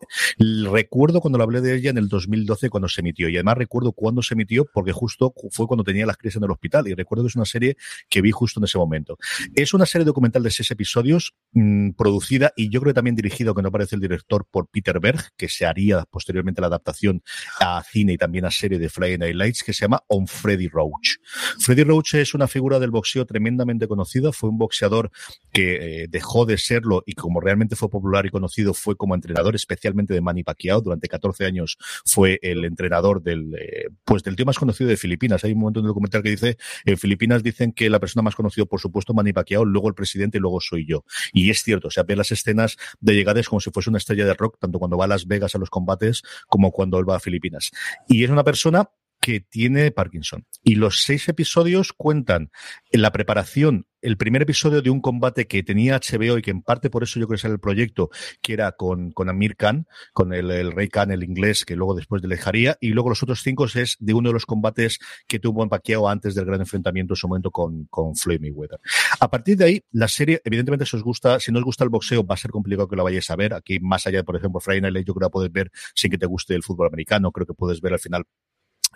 recuerdo 0.71 1.21
cuando 1.21 1.37
lo 1.37 1.43
hablé 1.43 1.61
de 1.61 1.75
ella 1.75 1.89
en 1.89 1.97
el 1.97 2.07
2012, 2.07 2.69
cuando 2.69 2.82
se 2.87 3.01
emitió. 3.01 3.29
Y 3.29 3.35
además 3.35 3.57
recuerdo 3.57 3.91
cuándo 3.91 4.21
se 4.21 4.33
emitió, 4.33 4.65
porque 4.73 4.91
justo 4.91 5.33
fue 5.51 5.67
cuando 5.67 5.83
tenía 5.83 6.05
las 6.05 6.17
crisis 6.17 6.37
en 6.37 6.43
el 6.43 6.51
hospital. 6.51 6.87
Y 6.87 6.93
recuerdo 6.93 7.23
que 7.23 7.29
es 7.29 7.35
una 7.35 7.45
serie 7.45 7.77
que 8.09 8.21
vi 8.21 8.31
justo 8.31 8.59
en 8.59 8.65
ese 8.65 8.77
momento. 8.77 9.17
Es 9.55 9.73
una 9.73 9.85
serie 9.85 10.05
documental 10.05 10.43
de 10.43 10.51
seis 10.51 10.71
episodios, 10.71 11.33
mmm, 11.51 11.91
producida 11.91 12.53
y 12.55 12.69
yo 12.69 12.79
creo 12.81 12.91
que 12.91 12.95
también 12.95 13.15
dirigido, 13.15 13.53
que 13.55 13.61
no 13.61 13.69
aparece 13.69 13.95
el 13.95 14.01
director, 14.01 14.45
por 14.49 14.67
Peter 14.67 14.99
Berg, 14.99 15.31
que 15.37 15.49
se 15.49 15.65
haría 15.65 16.05
posteriormente 16.09 16.61
la 16.61 16.67
adaptación 16.67 17.23
a 17.59 17.83
cine 17.83 18.13
y 18.13 18.17
también 18.17 18.45
a 18.45 18.51
serie 18.51 18.79
de 18.79 18.89
Friday 18.89 19.17
Night 19.17 19.35
Lights, 19.35 19.63
que 19.63 19.73
se 19.73 19.81
llama 19.81 20.03
On 20.07 20.27
Freddy 20.27 20.67
Roach. 20.67 21.17
Freddy 21.59 21.83
Roach 21.83 22.15
es 22.15 22.33
una 22.33 22.47
figura 22.47 22.79
del 22.79 22.91
boxeo 22.91 23.25
tremendamente 23.25 23.87
conocida. 23.87 24.31
Fue 24.31 24.49
un 24.49 24.57
boxeador 24.57 25.11
que 25.51 26.03
eh, 26.03 26.07
dejó 26.09 26.45
de 26.45 26.57
serlo 26.57 27.03
y 27.05 27.13
como 27.13 27.39
realmente 27.39 27.75
fue 27.75 27.89
popular 27.89 28.25
y 28.25 28.29
conocido, 28.29 28.73
fue 28.73 28.95
como 28.95 29.15
entrenador 29.15 29.55
especialmente 29.55 30.13
de 30.13 30.21
Manny 30.21 30.43
Pacquiao. 30.43 30.81
Durante 30.81 31.07
14 31.07 31.45
años 31.45 31.77
fue 32.05 32.39
el 32.41 32.65
entrenador 32.73 33.21
del, 33.21 33.55
eh, 33.55 33.89
pues 34.03 34.23
del 34.23 34.35
tío 34.35 34.45
más 34.45 34.59
conocido 34.59 34.89
de 34.89 34.97
Filipinas. 34.97 35.43
Hay 35.43 35.53
un 35.53 35.59
momento 35.59 35.79
en 35.79 35.85
el 35.85 35.89
documental 35.89 36.23
que 36.23 36.29
dice, 36.29 36.57
en 36.85 36.97
Filipinas 36.97 37.43
dicen 37.43 37.71
que 37.71 37.89
la 37.89 37.99
persona 37.99 38.23
más 38.23 38.35
conocida, 38.35 38.65
por 38.65 38.79
supuesto, 38.79 39.13
Manny 39.13 39.33
Pacquiao, 39.33 39.65
luego 39.65 39.87
el 39.87 39.95
presidente 39.95 40.37
y 40.37 40.41
luego 40.41 40.59
soy 40.59 40.85
yo. 40.85 41.05
Y 41.31 41.49
es 41.49 41.63
cierto, 41.63 41.87
o 41.87 41.91
sea, 41.91 42.03
ve 42.03 42.15
las 42.15 42.31
escenas 42.31 42.77
de 42.99 43.13
llegadas 43.13 43.47
como 43.47 43.59
si 43.59 43.71
fuese 43.71 43.89
una 43.89 43.97
estrella 43.97 44.25
de 44.25 44.33
rock, 44.33 44.57
tanto 44.59 44.79
cuando 44.79 44.97
va 44.97 45.05
a 45.05 45.07
Las 45.07 45.27
Vegas 45.27 45.55
a 45.55 45.57
los 45.57 45.69
combates 45.69 46.23
como 46.47 46.71
cuando 46.71 46.99
él 46.99 47.09
va 47.09 47.17
a 47.17 47.19
Filipinas. 47.19 47.71
Y 48.07 48.23
es 48.23 48.29
una 48.29 48.43
persona 48.43 48.89
que 49.23 49.39
tiene 49.39 49.89
Parkinson. 49.91 50.45
Y 50.63 50.75
los 50.75 51.01
seis 51.03 51.29
episodios 51.29 51.93
cuentan 51.93 52.51
en 52.91 53.01
la 53.01 53.13
preparación, 53.13 53.87
el 54.01 54.17
primer 54.17 54.41
episodio 54.41 54.81
de 54.81 54.89
un 54.89 54.99
combate 54.99 55.47
que 55.47 55.63
tenía 55.63 55.97
HBO 55.97 56.37
y 56.37 56.41
que 56.41 56.51
en 56.51 56.61
parte 56.61 56.89
por 56.89 57.03
eso 57.03 57.21
yo 57.21 57.27
creo 57.27 57.37
que 57.37 57.47
es 57.47 57.51
el 57.53 57.57
proyecto, 57.57 58.09
que 58.41 58.51
era 58.51 58.73
con, 58.73 59.11
con 59.11 59.29
Amir 59.29 59.55
Khan, 59.55 59.87
con 60.11 60.33
el, 60.33 60.73
Rey 60.73 60.89
Khan, 60.89 61.11
el 61.11 61.23
inglés, 61.23 61.63
que 61.63 61.77
luego 61.77 61.95
después 61.95 62.21
le 62.21 62.27
dejaría, 62.27 62.77
y 62.81 62.89
luego 62.89 63.07
los 63.07 63.23
otros 63.23 63.41
cinco 63.41 63.63
es 63.63 63.95
de 63.97 64.13
uno 64.13 64.27
de 64.27 64.33
los 64.33 64.45
combates 64.45 64.99
que 65.25 65.39
tuvo 65.39 65.63
en 65.63 65.69
Pacquiao 65.69 66.09
antes 66.09 66.35
del 66.35 66.43
gran 66.43 66.59
enfrentamiento 66.59 67.13
en 67.13 67.15
su 67.15 67.29
momento 67.29 67.49
con, 67.49 67.85
con 67.85 68.17
Floyd 68.17 68.41
Mayweather. 68.41 68.81
A 69.21 69.31
partir 69.31 69.55
de 69.55 69.63
ahí, 69.63 69.81
la 69.93 70.09
serie, 70.09 70.41
evidentemente, 70.43 70.85
si 70.85 70.97
os 70.97 71.03
gusta, 71.03 71.39
si 71.39 71.53
no 71.53 71.59
os 71.59 71.65
gusta 71.65 71.85
el 71.85 71.89
boxeo, 71.89 72.25
va 72.25 72.35
a 72.35 72.37
ser 72.37 72.51
complicado 72.51 72.89
que 72.89 72.97
la 72.97 73.03
vayáis 73.03 73.29
a 73.29 73.37
ver. 73.37 73.53
Aquí, 73.53 73.79
más 73.79 74.05
allá 74.05 74.17
de, 74.17 74.23
por 74.25 74.35
ejemplo, 74.35 74.59
Friday 74.59 74.81
Night 74.81 75.07
yo 75.07 75.13
creo 75.13 75.29
que 75.29 75.31
puedes 75.31 75.51
ver 75.53 75.71
sin 75.95 76.11
que 76.11 76.17
te 76.17 76.25
guste 76.25 76.55
el 76.55 76.63
fútbol 76.63 76.87
americano, 76.87 77.31
creo 77.31 77.47
que 77.47 77.53
puedes 77.53 77.79
ver 77.79 77.93
al 77.93 77.99
final 77.99 78.25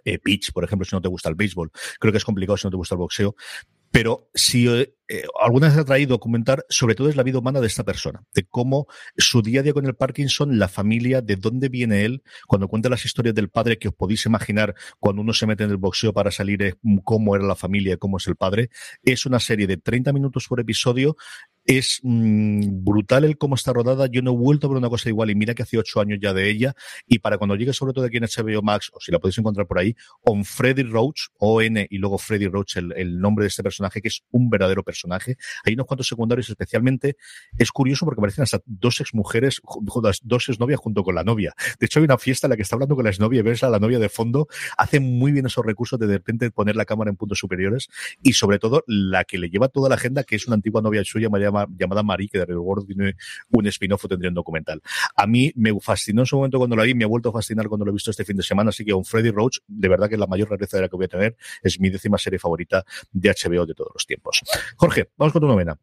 eh, 0.05 0.19
pitch, 0.19 0.51
por 0.51 0.63
ejemplo, 0.63 0.85
si 0.85 0.95
no 0.95 1.01
te 1.01 1.09
gusta 1.09 1.29
el 1.29 1.35
béisbol. 1.35 1.71
Creo 1.99 2.11
que 2.11 2.17
es 2.17 2.25
complicado 2.25 2.57
si 2.57 2.67
no 2.67 2.71
te 2.71 2.77
gusta 2.77 2.95
el 2.95 2.99
boxeo. 2.99 3.35
Pero 3.89 4.29
si 4.33 4.67
eh, 4.67 4.93
alguna 5.39 5.69
vez 5.69 5.77
ha 5.77 5.85
traído 5.85 6.19
comentar, 6.19 6.65
sobre 6.69 6.93
todo 6.93 7.09
es 7.09 7.15
la 7.15 7.23
vida 7.23 7.39
humana 7.39 7.61
de 7.61 7.67
esta 7.67 7.83
persona, 7.83 8.23
de 8.33 8.43
cómo 8.43 8.87
su 9.17 9.41
día 9.41 9.61
a 9.61 9.63
día 9.63 9.73
con 9.73 9.85
el 9.85 9.95
Parkinson, 9.95 10.59
la 10.59 10.67
familia, 10.67 11.21
de 11.21 11.37
dónde 11.37 11.69
viene 11.69 12.03
él, 12.03 12.21
cuando 12.47 12.67
cuenta 12.67 12.89
las 12.89 13.05
historias 13.05 13.33
del 13.33 13.49
padre 13.49 13.77
que 13.79 13.87
os 13.87 13.93
podéis 13.93 14.25
imaginar 14.25 14.75
cuando 14.99 15.21
uno 15.21 15.33
se 15.33 15.47
mete 15.47 15.63
en 15.63 15.71
el 15.71 15.77
boxeo 15.77 16.13
para 16.13 16.31
salir, 16.31 16.61
eh, 16.63 16.75
cómo 17.03 17.35
era 17.35 17.45
la 17.45 17.55
familia, 17.55 17.97
cómo 17.97 18.17
es 18.17 18.27
el 18.27 18.35
padre. 18.35 18.69
Es 19.03 19.25
una 19.25 19.39
serie 19.39 19.67
de 19.67 19.77
30 19.77 20.11
minutos 20.11 20.47
por 20.47 20.59
episodio 20.59 21.15
es 21.67 21.99
mmm, 22.01 22.83
brutal 22.83 23.25
el 23.25 23.37
cómo 23.37 23.55
está 23.55 23.73
rodada. 23.73 24.07
Yo 24.07 24.21
no 24.21 24.31
he 24.31 24.35
vuelto 24.35 24.67
a 24.67 24.69
ver 24.69 24.77
una 24.77 24.89
cosa 24.89 25.09
igual 25.09 25.29
y 25.29 25.35
mira 25.35 25.53
que 25.53 25.63
hace 25.63 25.77
ocho 25.77 25.99
años 25.99 26.17
ya 26.21 26.33
de 26.33 26.49
ella. 26.49 26.73
Y 27.05 27.19
para 27.19 27.37
cuando 27.37 27.55
llegue 27.55 27.73
sobre 27.73 27.93
todo 27.93 28.05
aquí 28.05 28.17
en 28.17 28.23
HBO 28.23 28.61
Max, 28.61 28.89
o 28.93 28.99
si 28.99 29.11
la 29.11 29.19
podéis 29.19 29.37
encontrar 29.37 29.67
por 29.67 29.77
ahí, 29.77 29.95
On 30.21 30.45
Freddy 30.45 30.83
Roach, 30.83 31.27
O-N 31.37 31.85
y 31.89 31.97
luego 31.97 32.17
Freddy 32.17 32.47
Roach, 32.47 32.77
el, 32.77 32.93
el, 32.93 33.19
nombre 33.19 33.43
de 33.43 33.49
este 33.49 33.63
personaje, 33.63 34.01
que 34.01 34.07
es 34.07 34.23
un 34.31 34.49
verdadero 34.49 34.83
personaje. 34.83 35.35
Hay 35.65 35.73
unos 35.73 35.85
cuantos 35.85 36.07
secundarios 36.07 36.49
especialmente. 36.49 37.17
Es 37.57 37.71
curioso 37.71 38.05
porque 38.05 38.21
aparecen 38.21 38.43
hasta 38.43 38.61
dos 38.65 39.01
exmujeres, 39.01 39.61
dos 40.23 40.49
exnovias 40.49 40.79
junto 40.79 41.03
con 41.03 41.15
la 41.15 41.23
novia. 41.23 41.53
De 41.79 41.85
hecho, 41.85 41.99
hay 41.99 42.05
una 42.05 42.17
fiesta 42.17 42.47
en 42.47 42.51
la 42.51 42.55
que 42.55 42.61
está 42.61 42.75
hablando 42.75 42.95
con 42.95 43.03
la 43.03 43.09
exnovia 43.09 43.39
y 43.39 43.43
ves 43.43 43.63
a 43.63 43.69
la 43.69 43.79
novia 43.79 43.99
de 43.99 44.07
fondo. 44.07 44.47
Hace 44.77 45.01
muy 45.01 45.33
bien 45.33 45.45
esos 45.45 45.65
recursos 45.65 45.99
de 45.99 46.07
de 46.07 46.13
repente 46.13 46.49
poner 46.49 46.77
la 46.77 46.85
cámara 46.85 47.09
en 47.09 47.17
puntos 47.17 47.39
superiores 47.39 47.89
y 48.21 48.33
sobre 48.33 48.57
todo 48.57 48.83
la 48.87 49.25
que 49.25 49.37
le 49.37 49.49
lleva 49.49 49.67
toda 49.67 49.89
la 49.89 49.95
agenda, 49.95 50.23
que 50.23 50.37
es 50.37 50.47
una 50.47 50.55
antigua 50.55 50.81
novia 50.81 51.03
suya, 51.03 51.29
María 51.29 51.51
llamada 51.77 52.03
Marie, 52.03 52.29
que 52.29 52.39
de 52.39 52.45
Real 52.45 52.59
World 52.59 52.87
tiene 52.87 53.15
un 53.49 53.67
spin-off 53.67 54.05
o 54.05 54.07
tendría 54.07 54.29
un 54.29 54.35
documental. 54.35 54.81
A 55.15 55.25
mí 55.25 55.51
me 55.55 55.71
fascinó 55.79 56.21
en 56.21 56.25
su 56.25 56.35
momento 56.35 56.57
cuando 56.57 56.75
la 56.75 56.83
vi, 56.83 56.93
me 56.93 57.05
ha 57.05 57.07
vuelto 57.07 57.29
a 57.29 57.31
fascinar 57.31 57.67
cuando 57.67 57.85
lo 57.85 57.91
he 57.91 57.93
visto 57.93 58.11
este 58.11 58.25
fin 58.25 58.35
de 58.35 58.43
semana, 58.43 58.69
así 58.69 58.83
que 58.83 58.93
un 58.93 59.05
Freddy 59.05 59.31
Roach, 59.31 59.59
de 59.67 59.87
verdad 59.87 60.07
que 60.09 60.15
es 60.15 60.19
la 60.19 60.27
mayor 60.27 60.49
rareza 60.49 60.77
de 60.77 60.83
la 60.83 60.89
que 60.89 60.95
voy 60.95 61.05
a 61.05 61.09
tener, 61.09 61.35
es 61.63 61.79
mi 61.79 61.89
décima 61.89 62.17
serie 62.17 62.39
favorita 62.39 62.83
de 63.11 63.29
HBO 63.29 63.65
de 63.65 63.73
todos 63.73 63.91
los 63.93 64.05
tiempos. 64.05 64.41
Jorge, 64.75 65.09
vamos 65.17 65.33
con 65.33 65.41
tu 65.41 65.47
novena. 65.47 65.77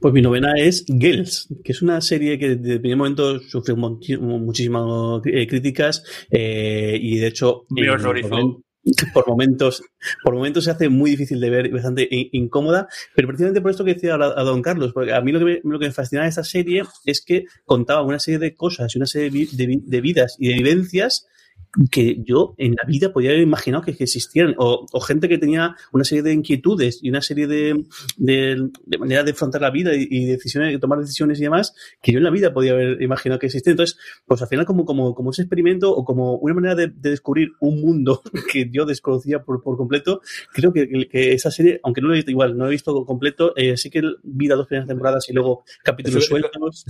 Pues 0.00 0.14
mi 0.14 0.22
novena 0.22 0.52
es 0.56 0.84
Girls, 0.86 1.48
que 1.64 1.72
es 1.72 1.82
una 1.82 2.00
serie 2.00 2.38
que 2.38 2.54
desde 2.54 2.74
el 2.74 2.80
primer 2.80 2.98
momento 2.98 3.40
sufrió 3.40 3.76
muchísimas 3.76 5.22
eh, 5.24 5.46
críticas 5.46 6.04
eh, 6.30 6.96
y 7.00 7.18
de 7.18 7.26
hecho 7.26 7.66
por 9.12 9.26
momentos, 9.28 9.82
por 10.22 10.34
momentos 10.34 10.64
se 10.64 10.70
hace 10.70 10.88
muy 10.88 11.10
difícil 11.10 11.40
de 11.40 11.50
ver 11.50 11.66
y 11.66 11.70
bastante 11.70 12.08
incómoda, 12.32 12.88
pero 13.14 13.28
precisamente 13.28 13.60
por 13.60 13.70
esto 13.70 13.84
que 13.84 13.94
decía 13.94 14.14
a, 14.14 14.18
don 14.18 14.62
Carlos, 14.62 14.92
porque 14.92 15.12
a 15.12 15.20
mí 15.20 15.32
lo 15.32 15.38
que 15.38 15.44
me, 15.44 15.60
lo 15.64 15.78
que 15.78 15.90
fascinaba 15.90 16.24
de 16.24 16.30
esta 16.30 16.44
serie 16.44 16.84
es 17.04 17.20
que 17.20 17.44
contaba 17.64 18.02
una 18.02 18.18
serie 18.18 18.38
de 18.38 18.54
cosas 18.54 18.94
y 18.94 18.98
una 18.98 19.06
serie 19.06 19.48
de, 19.52 19.80
de 19.82 20.00
vidas 20.00 20.36
y 20.38 20.48
de 20.48 20.54
vivencias 20.54 21.26
que 21.90 22.22
yo 22.24 22.54
en 22.58 22.74
la 22.74 22.84
vida 22.86 23.12
podía 23.12 23.30
haber 23.30 23.42
imaginado 23.42 23.82
que, 23.82 23.90
existieran, 23.90 24.54
o, 24.58 24.86
gente 25.00 25.28
que 25.28 25.38
tenía 25.38 25.76
una 25.92 26.04
serie 26.04 26.22
de 26.22 26.32
inquietudes 26.32 27.00
y 27.02 27.10
una 27.10 27.20
serie 27.20 27.46
de, 27.46 27.84
de, 28.16 28.70
de 28.84 28.98
maneras 28.98 29.24
de 29.24 29.32
afrontar 29.32 29.60
la 29.60 29.70
vida 29.70 29.92
y, 29.94 30.26
decisiones, 30.26 30.72
de 30.72 30.78
tomar 30.78 30.98
decisiones 30.98 31.38
y 31.38 31.42
demás, 31.42 31.74
que 32.02 32.12
yo 32.12 32.18
en 32.18 32.24
la 32.24 32.30
vida 32.30 32.52
podía 32.52 32.72
haber 32.72 33.02
imaginado 33.02 33.38
que 33.38 33.46
existían. 33.46 33.72
Entonces, 33.72 33.98
pues 34.26 34.40
al 34.42 34.48
final 34.48 34.64
como, 34.66 34.84
como, 34.84 35.14
como 35.14 35.30
ese 35.30 35.42
experimento 35.42 35.90
o 35.90 36.04
como 36.04 36.36
una 36.36 36.54
manera 36.54 36.74
de, 36.74 36.88
descubrir 36.88 37.52
un 37.60 37.80
mundo 37.80 38.22
que 38.52 38.70
yo 38.70 38.86
desconocía 38.86 39.42
por, 39.42 39.62
por 39.62 39.76
completo, 39.76 40.20
creo 40.52 40.72
que, 40.72 41.08
que, 41.08 41.32
esa 41.32 41.50
serie, 41.50 41.80
aunque 41.82 42.00
no 42.00 42.08
lo 42.08 42.14
he 42.14 42.18
visto 42.18 42.30
igual, 42.30 42.56
no 42.56 42.66
he 42.66 42.70
visto 42.70 43.04
completo, 43.04 43.52
eh, 43.56 43.76
sí 43.76 43.90
que 43.90 44.02
vi 44.22 44.46
las 44.46 44.58
dos 44.58 44.66
primeras 44.66 44.88
temporadas 44.88 45.28
y 45.28 45.32
luego 45.32 45.64
capítulos 45.82 46.24
sueltos. 46.26 46.84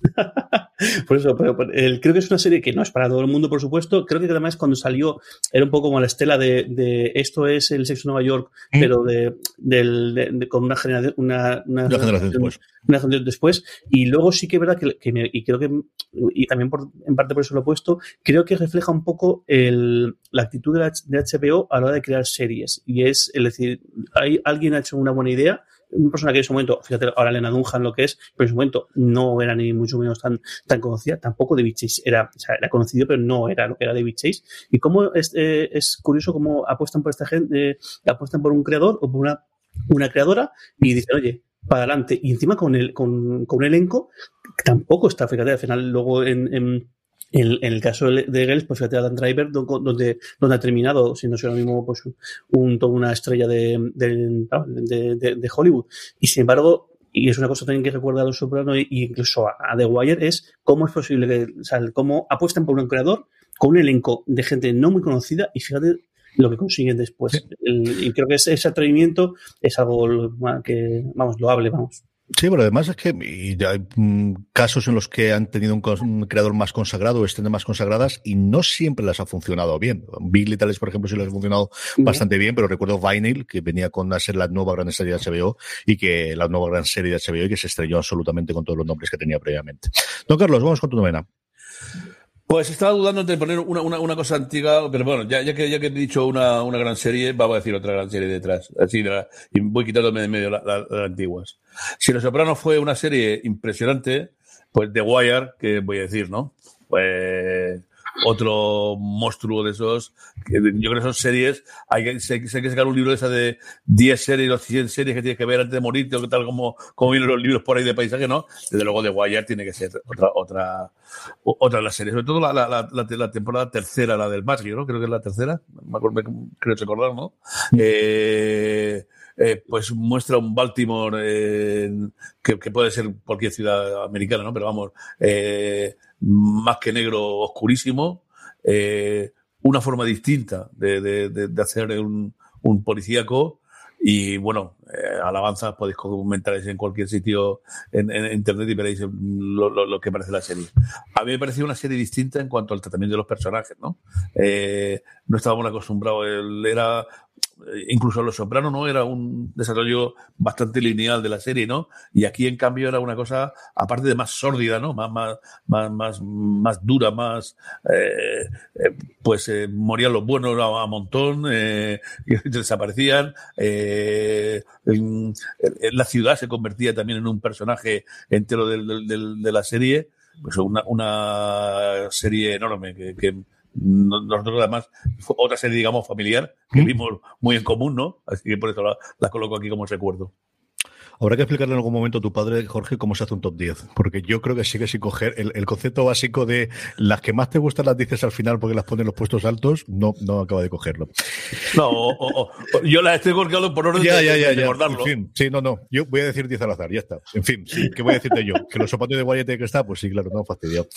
por 1.06 1.16
eso, 1.16 1.36
pero, 1.36 1.56
creo 1.56 2.12
que 2.12 2.18
es 2.18 2.30
una 2.30 2.38
serie 2.38 2.60
que 2.60 2.72
no 2.72 2.82
es 2.82 2.90
para 2.90 3.08
todo 3.08 3.20
el 3.20 3.26
mundo, 3.26 3.48
por 3.48 3.60
supuesto. 3.60 4.06
Creo 4.06 4.20
que 4.20 4.26
además 4.26 4.56
cuando 4.56 4.76
salió 4.76 5.20
era 5.52 5.64
un 5.64 5.70
poco 5.70 5.88
como 5.88 6.00
la 6.00 6.06
estela 6.06 6.38
de, 6.38 7.12
esto 7.14 7.46
es 7.46 7.70
el 7.70 7.86
sexo 7.86 8.08
Nueva 8.08 8.26
York, 8.26 8.50
mm. 8.72 8.80
pero 8.80 9.02
de, 9.02 10.48
con 10.48 10.64
una 10.64 10.76
generación, 10.76 11.14
una, 11.16 11.62
generación 11.66 12.30
después. 12.30 12.60
Una 12.88 12.98
generación 12.98 13.24
después. 13.24 13.64
Y 13.90 14.06
luego 14.06 14.32
sí 14.32 14.48
que 14.48 14.56
es 14.56 14.60
verdad 14.60 14.78
que, 14.78 14.96
y 15.32 15.44
creo 15.44 15.58
que, 15.58 15.70
y 16.12 16.46
también 16.46 16.70
por, 16.70 16.90
en 17.06 17.16
parte 17.16 17.34
por 17.34 17.42
eso 17.42 17.54
lo 17.54 17.60
he 17.60 17.64
puesto, 17.64 17.98
creo 18.22 18.44
que 18.44 18.56
refleja 18.56 18.92
un 18.92 19.04
poco 19.04 19.44
el, 19.46 20.16
la 20.30 20.42
actitud 20.42 20.78
de, 20.78 20.90
de 21.06 21.18
HBO 21.18 21.66
a 21.70 21.80
la 21.80 21.86
hora 21.86 21.94
de 21.94 22.02
crear 22.02 22.26
series. 22.26 22.82
Y 22.86 23.04
es, 23.04 23.30
es 23.34 23.44
decir, 23.44 23.82
hay, 24.14 24.40
alguien 24.44 24.74
ha 24.74 24.78
hecho 24.78 24.96
una 24.96 25.10
buena 25.10 25.30
idea 25.30 25.64
una 25.92 26.10
persona 26.10 26.32
que 26.32 26.38
en 26.38 26.44
ese 26.44 26.52
momento, 26.52 26.80
fíjate 26.82 27.06
ahora 27.16 27.30
Elena 27.30 27.50
Dunham 27.50 27.82
lo 27.82 27.92
que 27.92 28.04
es, 28.04 28.18
pero 28.36 28.44
en 28.44 28.46
ese 28.46 28.54
momento 28.54 28.88
no 28.94 29.40
era 29.40 29.54
ni 29.54 29.72
mucho 29.72 29.98
menos 29.98 30.20
tan, 30.20 30.40
tan 30.66 30.80
conocida, 30.80 31.18
tampoco 31.18 31.56
David 31.56 31.74
Chase 31.74 32.02
era, 32.04 32.30
o 32.34 32.38
sea, 32.38 32.54
era 32.56 32.68
conocido, 32.68 33.06
pero 33.06 33.20
no 33.20 33.48
era 33.48 33.68
lo 33.68 33.76
que 33.76 33.84
era 33.84 33.94
David 33.94 34.14
Chase. 34.16 34.42
Y 34.70 34.78
cómo 34.78 35.12
es, 35.14 35.32
eh, 35.34 35.70
curioso 36.02 36.32
cómo 36.32 36.66
apuestan 36.68 37.02
por 37.02 37.10
esta 37.10 37.26
gente, 37.26 37.70
eh, 37.70 37.78
apuestan 38.06 38.42
por 38.42 38.52
un 38.52 38.62
creador 38.62 38.98
o 39.00 39.10
por 39.10 39.20
una, 39.20 39.44
una 39.88 40.10
creadora 40.10 40.52
y 40.80 40.94
dicen, 40.94 41.16
oye, 41.16 41.42
para 41.66 41.82
adelante. 41.82 42.18
Y 42.22 42.32
encima 42.32 42.56
con 42.56 42.74
el, 42.74 42.92
con, 42.92 43.44
con 43.46 43.58
un 43.58 43.64
elenco 43.64 44.10
tampoco 44.64 45.08
está, 45.08 45.28
fíjate, 45.28 45.52
al 45.52 45.58
final 45.58 45.90
luego 45.90 46.24
en 46.24 46.88
en, 47.32 47.58
el 47.62 47.80
caso 47.80 48.10
de 48.10 48.46
Gels, 48.46 48.64
pues 48.64 48.78
fíjate 48.78 48.96
Dan 48.96 49.14
Driver, 49.14 49.50
donde, 49.50 50.18
donde 50.40 50.54
ha 50.54 50.60
terminado 50.60 51.14
siendo 51.14 51.36
ahora 51.42 51.54
mismo 51.54 51.86
pues, 51.86 52.02
un, 52.50 52.78
toda 52.78 52.92
una 52.92 53.12
estrella 53.12 53.46
de, 53.46 53.78
de, 53.94 55.36
de, 55.36 55.50
Hollywood. 55.54 55.86
Y 56.18 56.26
sin 56.26 56.42
embargo, 56.42 56.90
y 57.12 57.28
es 57.28 57.38
una 57.38 57.48
cosa 57.48 57.64
también 57.64 57.84
que 57.84 57.90
recuerda 57.90 58.22
a 58.22 58.24
Los 58.24 58.38
Sopranos 58.38 58.76
e 58.76 58.86
incluso 58.90 59.46
a, 59.48 59.76
The 59.76 59.84
Wire, 59.84 60.26
es 60.26 60.52
cómo 60.62 60.86
es 60.86 60.92
posible 60.92 61.26
que, 61.26 61.60
o 61.60 61.64
sea, 61.64 61.80
cómo 61.92 62.26
apuestan 62.30 62.66
por 62.66 62.78
un 62.78 62.88
creador 62.88 63.26
con 63.58 63.70
un 63.70 63.78
elenco 63.78 64.24
de 64.26 64.42
gente 64.42 64.72
no 64.72 64.90
muy 64.90 65.02
conocida 65.02 65.50
y 65.54 65.60
fíjate 65.60 65.96
lo 66.36 66.50
que 66.50 66.56
consiguen 66.56 66.96
después. 66.96 67.46
y 67.60 68.12
creo 68.12 68.26
que 68.28 68.36
ese, 68.36 68.52
ese 68.52 68.68
atrevimiento 68.68 69.34
es 69.60 69.78
algo 69.78 70.08
que, 70.64 71.04
vamos, 71.14 71.36
lo 71.40 71.50
hable, 71.50 71.70
vamos. 71.70 72.04
Sí, 72.38 72.48
pero 72.48 72.62
además 72.62 72.88
es 72.88 72.96
que 72.96 73.08
hay 73.08 73.86
mm, 73.96 74.34
casos 74.52 74.86
en 74.86 74.94
los 74.94 75.08
que 75.08 75.32
han 75.32 75.50
tenido 75.50 75.74
un, 75.74 76.26
creador 76.26 76.54
más 76.54 76.72
consagrado 76.72 77.20
o 77.20 77.24
escenas 77.24 77.50
más 77.50 77.64
consagradas 77.64 78.20
y 78.24 78.36
no 78.36 78.62
siempre 78.62 79.04
las 79.04 79.18
ha 79.20 79.26
funcionado 79.26 79.78
bien. 79.78 80.04
Big 80.20 80.48
Little, 80.48 80.72
por 80.74 80.88
ejemplo, 80.88 81.08
sí 81.08 81.16
les 81.16 81.26
ha 81.26 81.30
funcionado 81.30 81.70
bastante 81.98 82.38
bien, 82.38 82.54
pero 82.54 82.68
recuerdo 82.68 83.00
Vinyl, 83.00 83.46
que 83.46 83.60
venía 83.60 83.90
con 83.90 84.12
a 84.12 84.20
ser 84.20 84.36
la 84.36 84.46
nueva 84.48 84.74
gran 84.74 84.92
serie 84.92 85.14
de 85.14 85.18
HBO 85.18 85.56
y 85.84 85.96
que 85.96 86.36
la 86.36 86.48
nueva 86.48 86.70
gran 86.70 86.84
serie 86.84 87.10
de 87.10 87.18
HBO 87.18 87.44
y 87.44 87.48
que 87.48 87.56
se 87.56 87.66
estrelló 87.66 87.98
absolutamente 87.98 88.54
con 88.54 88.64
todos 88.64 88.76
los 88.76 88.86
nombres 88.86 89.10
que 89.10 89.16
tenía 89.16 89.38
previamente. 89.38 89.90
Don 90.28 90.38
Carlos, 90.38 90.62
vamos 90.62 90.80
con 90.80 90.90
tu 90.90 90.96
novena. 90.96 91.26
Pues 92.50 92.68
estaba 92.68 92.90
dudando 92.90 93.20
entre 93.20 93.36
poner 93.36 93.60
una, 93.60 93.80
una, 93.80 94.00
una, 94.00 94.16
cosa 94.16 94.34
antigua, 94.34 94.90
pero 94.90 95.04
bueno, 95.04 95.22
ya, 95.22 95.40
ya, 95.40 95.54
que, 95.54 95.70
ya 95.70 95.78
que 95.78 95.86
he 95.86 95.90
dicho 95.90 96.26
una, 96.26 96.64
una 96.64 96.78
gran 96.78 96.96
serie, 96.96 97.32
vamos 97.32 97.54
a 97.54 97.58
decir 97.58 97.72
otra 97.76 97.92
gran 97.92 98.10
serie 98.10 98.26
detrás. 98.26 98.74
Así 98.76 99.04
y 99.52 99.60
voy 99.60 99.84
quitándome 99.84 100.22
de 100.22 100.26
medio 100.26 100.50
las 100.50 100.64
antiguas. 100.90 101.60
Si 102.00 102.12
Los 102.12 102.24
Sopranos 102.24 102.58
fue 102.58 102.80
una 102.80 102.96
serie 102.96 103.40
impresionante, 103.44 104.30
pues 104.72 104.92
The 104.92 105.00
Wire, 105.00 105.50
que 105.60 105.78
voy 105.78 105.98
a 105.98 106.00
decir, 106.00 106.28
¿no? 106.28 106.52
Pues 106.88 107.82
otro 108.24 108.96
monstruo 108.98 109.62
de 109.64 109.72
esos. 109.72 110.14
Que 110.44 110.54
yo 110.54 110.90
creo 110.90 110.94
que 110.94 111.02
son 111.02 111.14
series. 111.14 111.64
Hay 111.88 112.04
que, 112.04 112.10
hay 112.10 112.40
que 112.40 112.70
sacar 112.70 112.86
un 112.86 112.94
libro 112.94 113.10
de 113.10 113.16
esa 113.16 113.28
de 113.28 113.58
10 113.86 114.24
series 114.24 114.50
o 114.50 114.58
100 114.58 114.88
series 114.88 115.14
que 115.14 115.22
tienes 115.22 115.38
que 115.38 115.44
ver 115.44 115.60
antes 115.60 115.72
de 115.72 115.80
morirte 115.80 116.16
o 116.16 116.28
tal 116.28 116.44
como, 116.44 116.76
como 116.94 117.12
vienen 117.12 117.28
los 117.28 117.40
libros 117.40 117.62
por 117.62 117.78
ahí 117.78 117.84
de 117.84 117.94
paisaje, 117.94 118.28
¿no? 118.28 118.46
Desde 118.70 118.84
luego, 118.84 119.02
The 119.02 119.10
Wire 119.10 119.42
tiene 119.44 119.64
que 119.64 119.72
ser 119.72 119.90
otra, 120.06 120.30
otra, 120.34 120.92
otra 121.42 121.78
de 121.78 121.84
las 121.84 121.94
series. 121.94 122.12
Sobre 122.12 122.26
todo 122.26 122.40
la, 122.40 122.52
la, 122.52 122.68
la, 122.68 123.06
la 123.08 123.30
temporada 123.30 123.70
tercera, 123.70 124.16
la 124.16 124.28
del 124.28 124.44
Mario, 124.44 124.76
¿no? 124.76 124.86
Creo 124.86 124.98
que 124.98 125.04
es 125.04 125.10
la 125.10 125.20
tercera. 125.20 125.60
Me 125.84 125.98
acuerdo, 125.98 126.22
creo 126.58 126.74
recordar, 126.76 127.14
¿no? 127.14 127.34
Eh, 127.76 129.06
eh, 129.42 129.64
pues 129.66 129.90
muestra 129.92 130.36
un 130.36 130.54
Baltimore 130.54 131.16
eh, 131.22 131.90
que, 132.42 132.58
que, 132.58 132.70
puede 132.70 132.90
ser 132.90 133.10
cualquier 133.24 133.52
ciudad 133.52 134.04
americana, 134.04 134.44
¿no? 134.44 134.52
Pero 134.52 134.66
vamos, 134.66 134.92
eh, 135.18 135.96
más 136.20 136.78
que 136.80 136.92
negro 136.92 137.38
oscurísimo, 137.38 138.22
eh, 138.64 139.32
una 139.62 139.80
forma 139.80 140.04
distinta 140.04 140.70
de, 140.72 141.00
de, 141.00 141.48
de 141.48 141.62
hacer 141.62 141.90
un, 141.98 142.34
un 142.62 142.84
policíaco. 142.84 143.60
Y 144.00 144.36
bueno, 144.38 144.76
eh, 144.92 145.20
alabanzas 145.22 145.74
podéis 145.74 145.96
comentar 145.96 146.54
en 146.54 146.76
cualquier 146.76 147.08
sitio 147.08 147.62
en, 147.92 148.10
internet 148.32 148.68
y 148.68 148.74
veréis 148.74 149.00
lo, 149.00 150.00
que 150.00 150.12
parece 150.12 150.32
la 150.32 150.40
serie. 150.40 150.66
A 151.14 151.24
mí 151.24 151.32
me 151.32 151.38
pareció 151.38 151.64
una 151.64 151.74
serie 151.74 151.96
distinta 151.96 152.40
en 152.40 152.48
cuanto 152.48 152.74
al 152.74 152.80
tratamiento 152.80 153.14
de 153.14 153.18
los 153.18 153.26
personajes, 153.26 153.76
¿no? 153.80 153.98
Eh, 154.34 155.02
no 155.26 155.36
estábamos 155.36 155.66
acostumbrados, 155.66 156.26
era 156.66 157.06
incluso 157.88 158.22
Los 158.22 158.36
Sopranos, 158.36 158.72
¿no? 158.72 158.86
Era 158.86 159.04
un 159.04 159.52
desarrollo 159.54 160.14
bastante 160.38 160.80
lineal 160.80 161.22
de 161.22 161.28
la 161.28 161.40
serie, 161.40 161.66
¿no? 161.66 161.88
Y 162.12 162.24
aquí, 162.24 162.46
en 162.46 162.56
cambio, 162.56 162.88
era 162.88 163.00
una 163.00 163.16
cosa, 163.16 163.52
aparte 163.74 164.08
de 164.08 164.14
más 164.14 164.30
sórdida, 164.30 164.78
¿no? 164.78 164.94
Más, 164.94 165.10
más, 165.10 165.38
más, 165.66 165.90
más, 165.90 166.20
más 166.22 166.84
dura, 166.84 167.10
más, 167.10 167.56
eh, 167.92 168.48
eh, 168.74 168.96
pues 169.22 169.50
morían 169.70 170.12
los 170.12 170.24
buenos 170.24 170.58
a, 170.60 170.86
montón, 170.86 171.42
desaparecían, 172.44 173.34
la 174.84 176.04
ciudad 176.04 176.36
se 176.36 176.48
convertía 176.48 176.94
también 176.94 177.18
en 177.18 177.26
un 177.26 177.40
personaje 177.40 178.04
entero 178.28 178.66
de, 178.66 178.78
de, 178.78 179.06
de, 179.06 179.34
de 179.36 179.52
la 179.52 179.62
serie, 179.62 180.08
pues 180.42 180.56
una, 180.56 180.82
una 180.86 182.10
serie 182.10 182.54
enorme 182.54 182.94
que, 182.94 183.14
que 183.14 183.36
nosotros 183.74 184.58
además, 184.58 184.90
otra 185.28 185.56
serie, 185.56 185.76
digamos, 185.76 186.06
familiar, 186.06 186.54
que 186.72 186.82
vimos 186.82 187.20
muy 187.40 187.56
en 187.56 187.64
común, 187.64 187.94
¿no? 187.94 188.22
Así 188.26 188.48
que 188.48 188.56
por 188.56 188.70
eso 188.70 188.82
la, 188.82 188.96
la 189.18 189.30
coloco 189.30 189.56
aquí 189.56 189.68
como 189.68 189.86
recuerdo. 189.86 190.32
Habrá 191.20 191.36
que 191.36 191.42
explicarle 191.42 191.74
en 191.74 191.78
algún 191.78 191.92
momento 191.92 192.18
a 192.18 192.20
tu 192.22 192.32
padre, 192.32 192.64
Jorge, 192.64 192.96
cómo 192.96 193.14
se 193.14 193.24
hace 193.24 193.34
un 193.34 193.42
top 193.42 193.56
10, 193.56 193.88
porque 193.94 194.22
yo 194.22 194.40
creo 194.40 194.56
que 194.56 194.64
sigue 194.64 194.86
sin 194.86 195.00
coger 195.00 195.34
el, 195.36 195.52
el, 195.54 195.66
concepto 195.66 196.06
básico 196.06 196.46
de 196.46 196.70
las 196.96 197.20
que 197.20 197.34
más 197.34 197.50
te 197.50 197.58
gustan 197.58 197.84
las 197.86 197.96
dices 197.96 198.24
al 198.24 198.32
final 198.32 198.58
porque 198.58 198.74
las 198.74 198.84
ponen 198.84 199.02
en 199.02 199.06
los 199.08 199.14
puestos 199.14 199.44
altos, 199.44 199.84
no, 199.86 200.14
no 200.22 200.40
acaba 200.40 200.62
de 200.62 200.70
cogerlo. 200.70 201.10
No, 201.76 201.90
o, 201.90 202.16
o, 202.18 202.42
o, 202.42 202.82
yo 202.84 203.02
las 203.02 203.16
estoy 203.16 203.34
colgando 203.34 203.74
por 203.74 203.86
orden 203.86 204.02
ya, 204.02 204.16
de, 204.16 204.24
ya, 204.24 204.36
ya, 204.38 204.48
de 204.50 204.56
ya. 204.56 204.86
En 204.86 205.04
fin, 205.04 205.30
sí, 205.34 205.50
no, 205.50 205.60
no, 205.60 205.80
yo 205.90 206.06
voy 206.06 206.22
a 206.22 206.24
decir 206.24 206.48
10 206.48 206.62
al 206.62 206.70
azar, 206.70 206.90
ya 206.90 207.00
está. 207.00 207.20
En 207.34 207.44
fin, 207.44 207.66
sí, 207.66 207.90
¿qué 207.94 208.02
voy 208.02 208.12
a 208.12 208.14
decirte 208.14 208.42
yo? 208.44 208.54
¿Que 208.70 208.78
los 208.78 208.90
zapatos 208.90 209.16
de 209.16 209.22
Guayete 209.22 209.58
que 209.58 209.64
está? 209.64 209.84
Pues 209.84 210.00
sí, 210.00 210.10
claro, 210.10 210.30
no 210.32 210.42
fastidiado. 210.44 210.88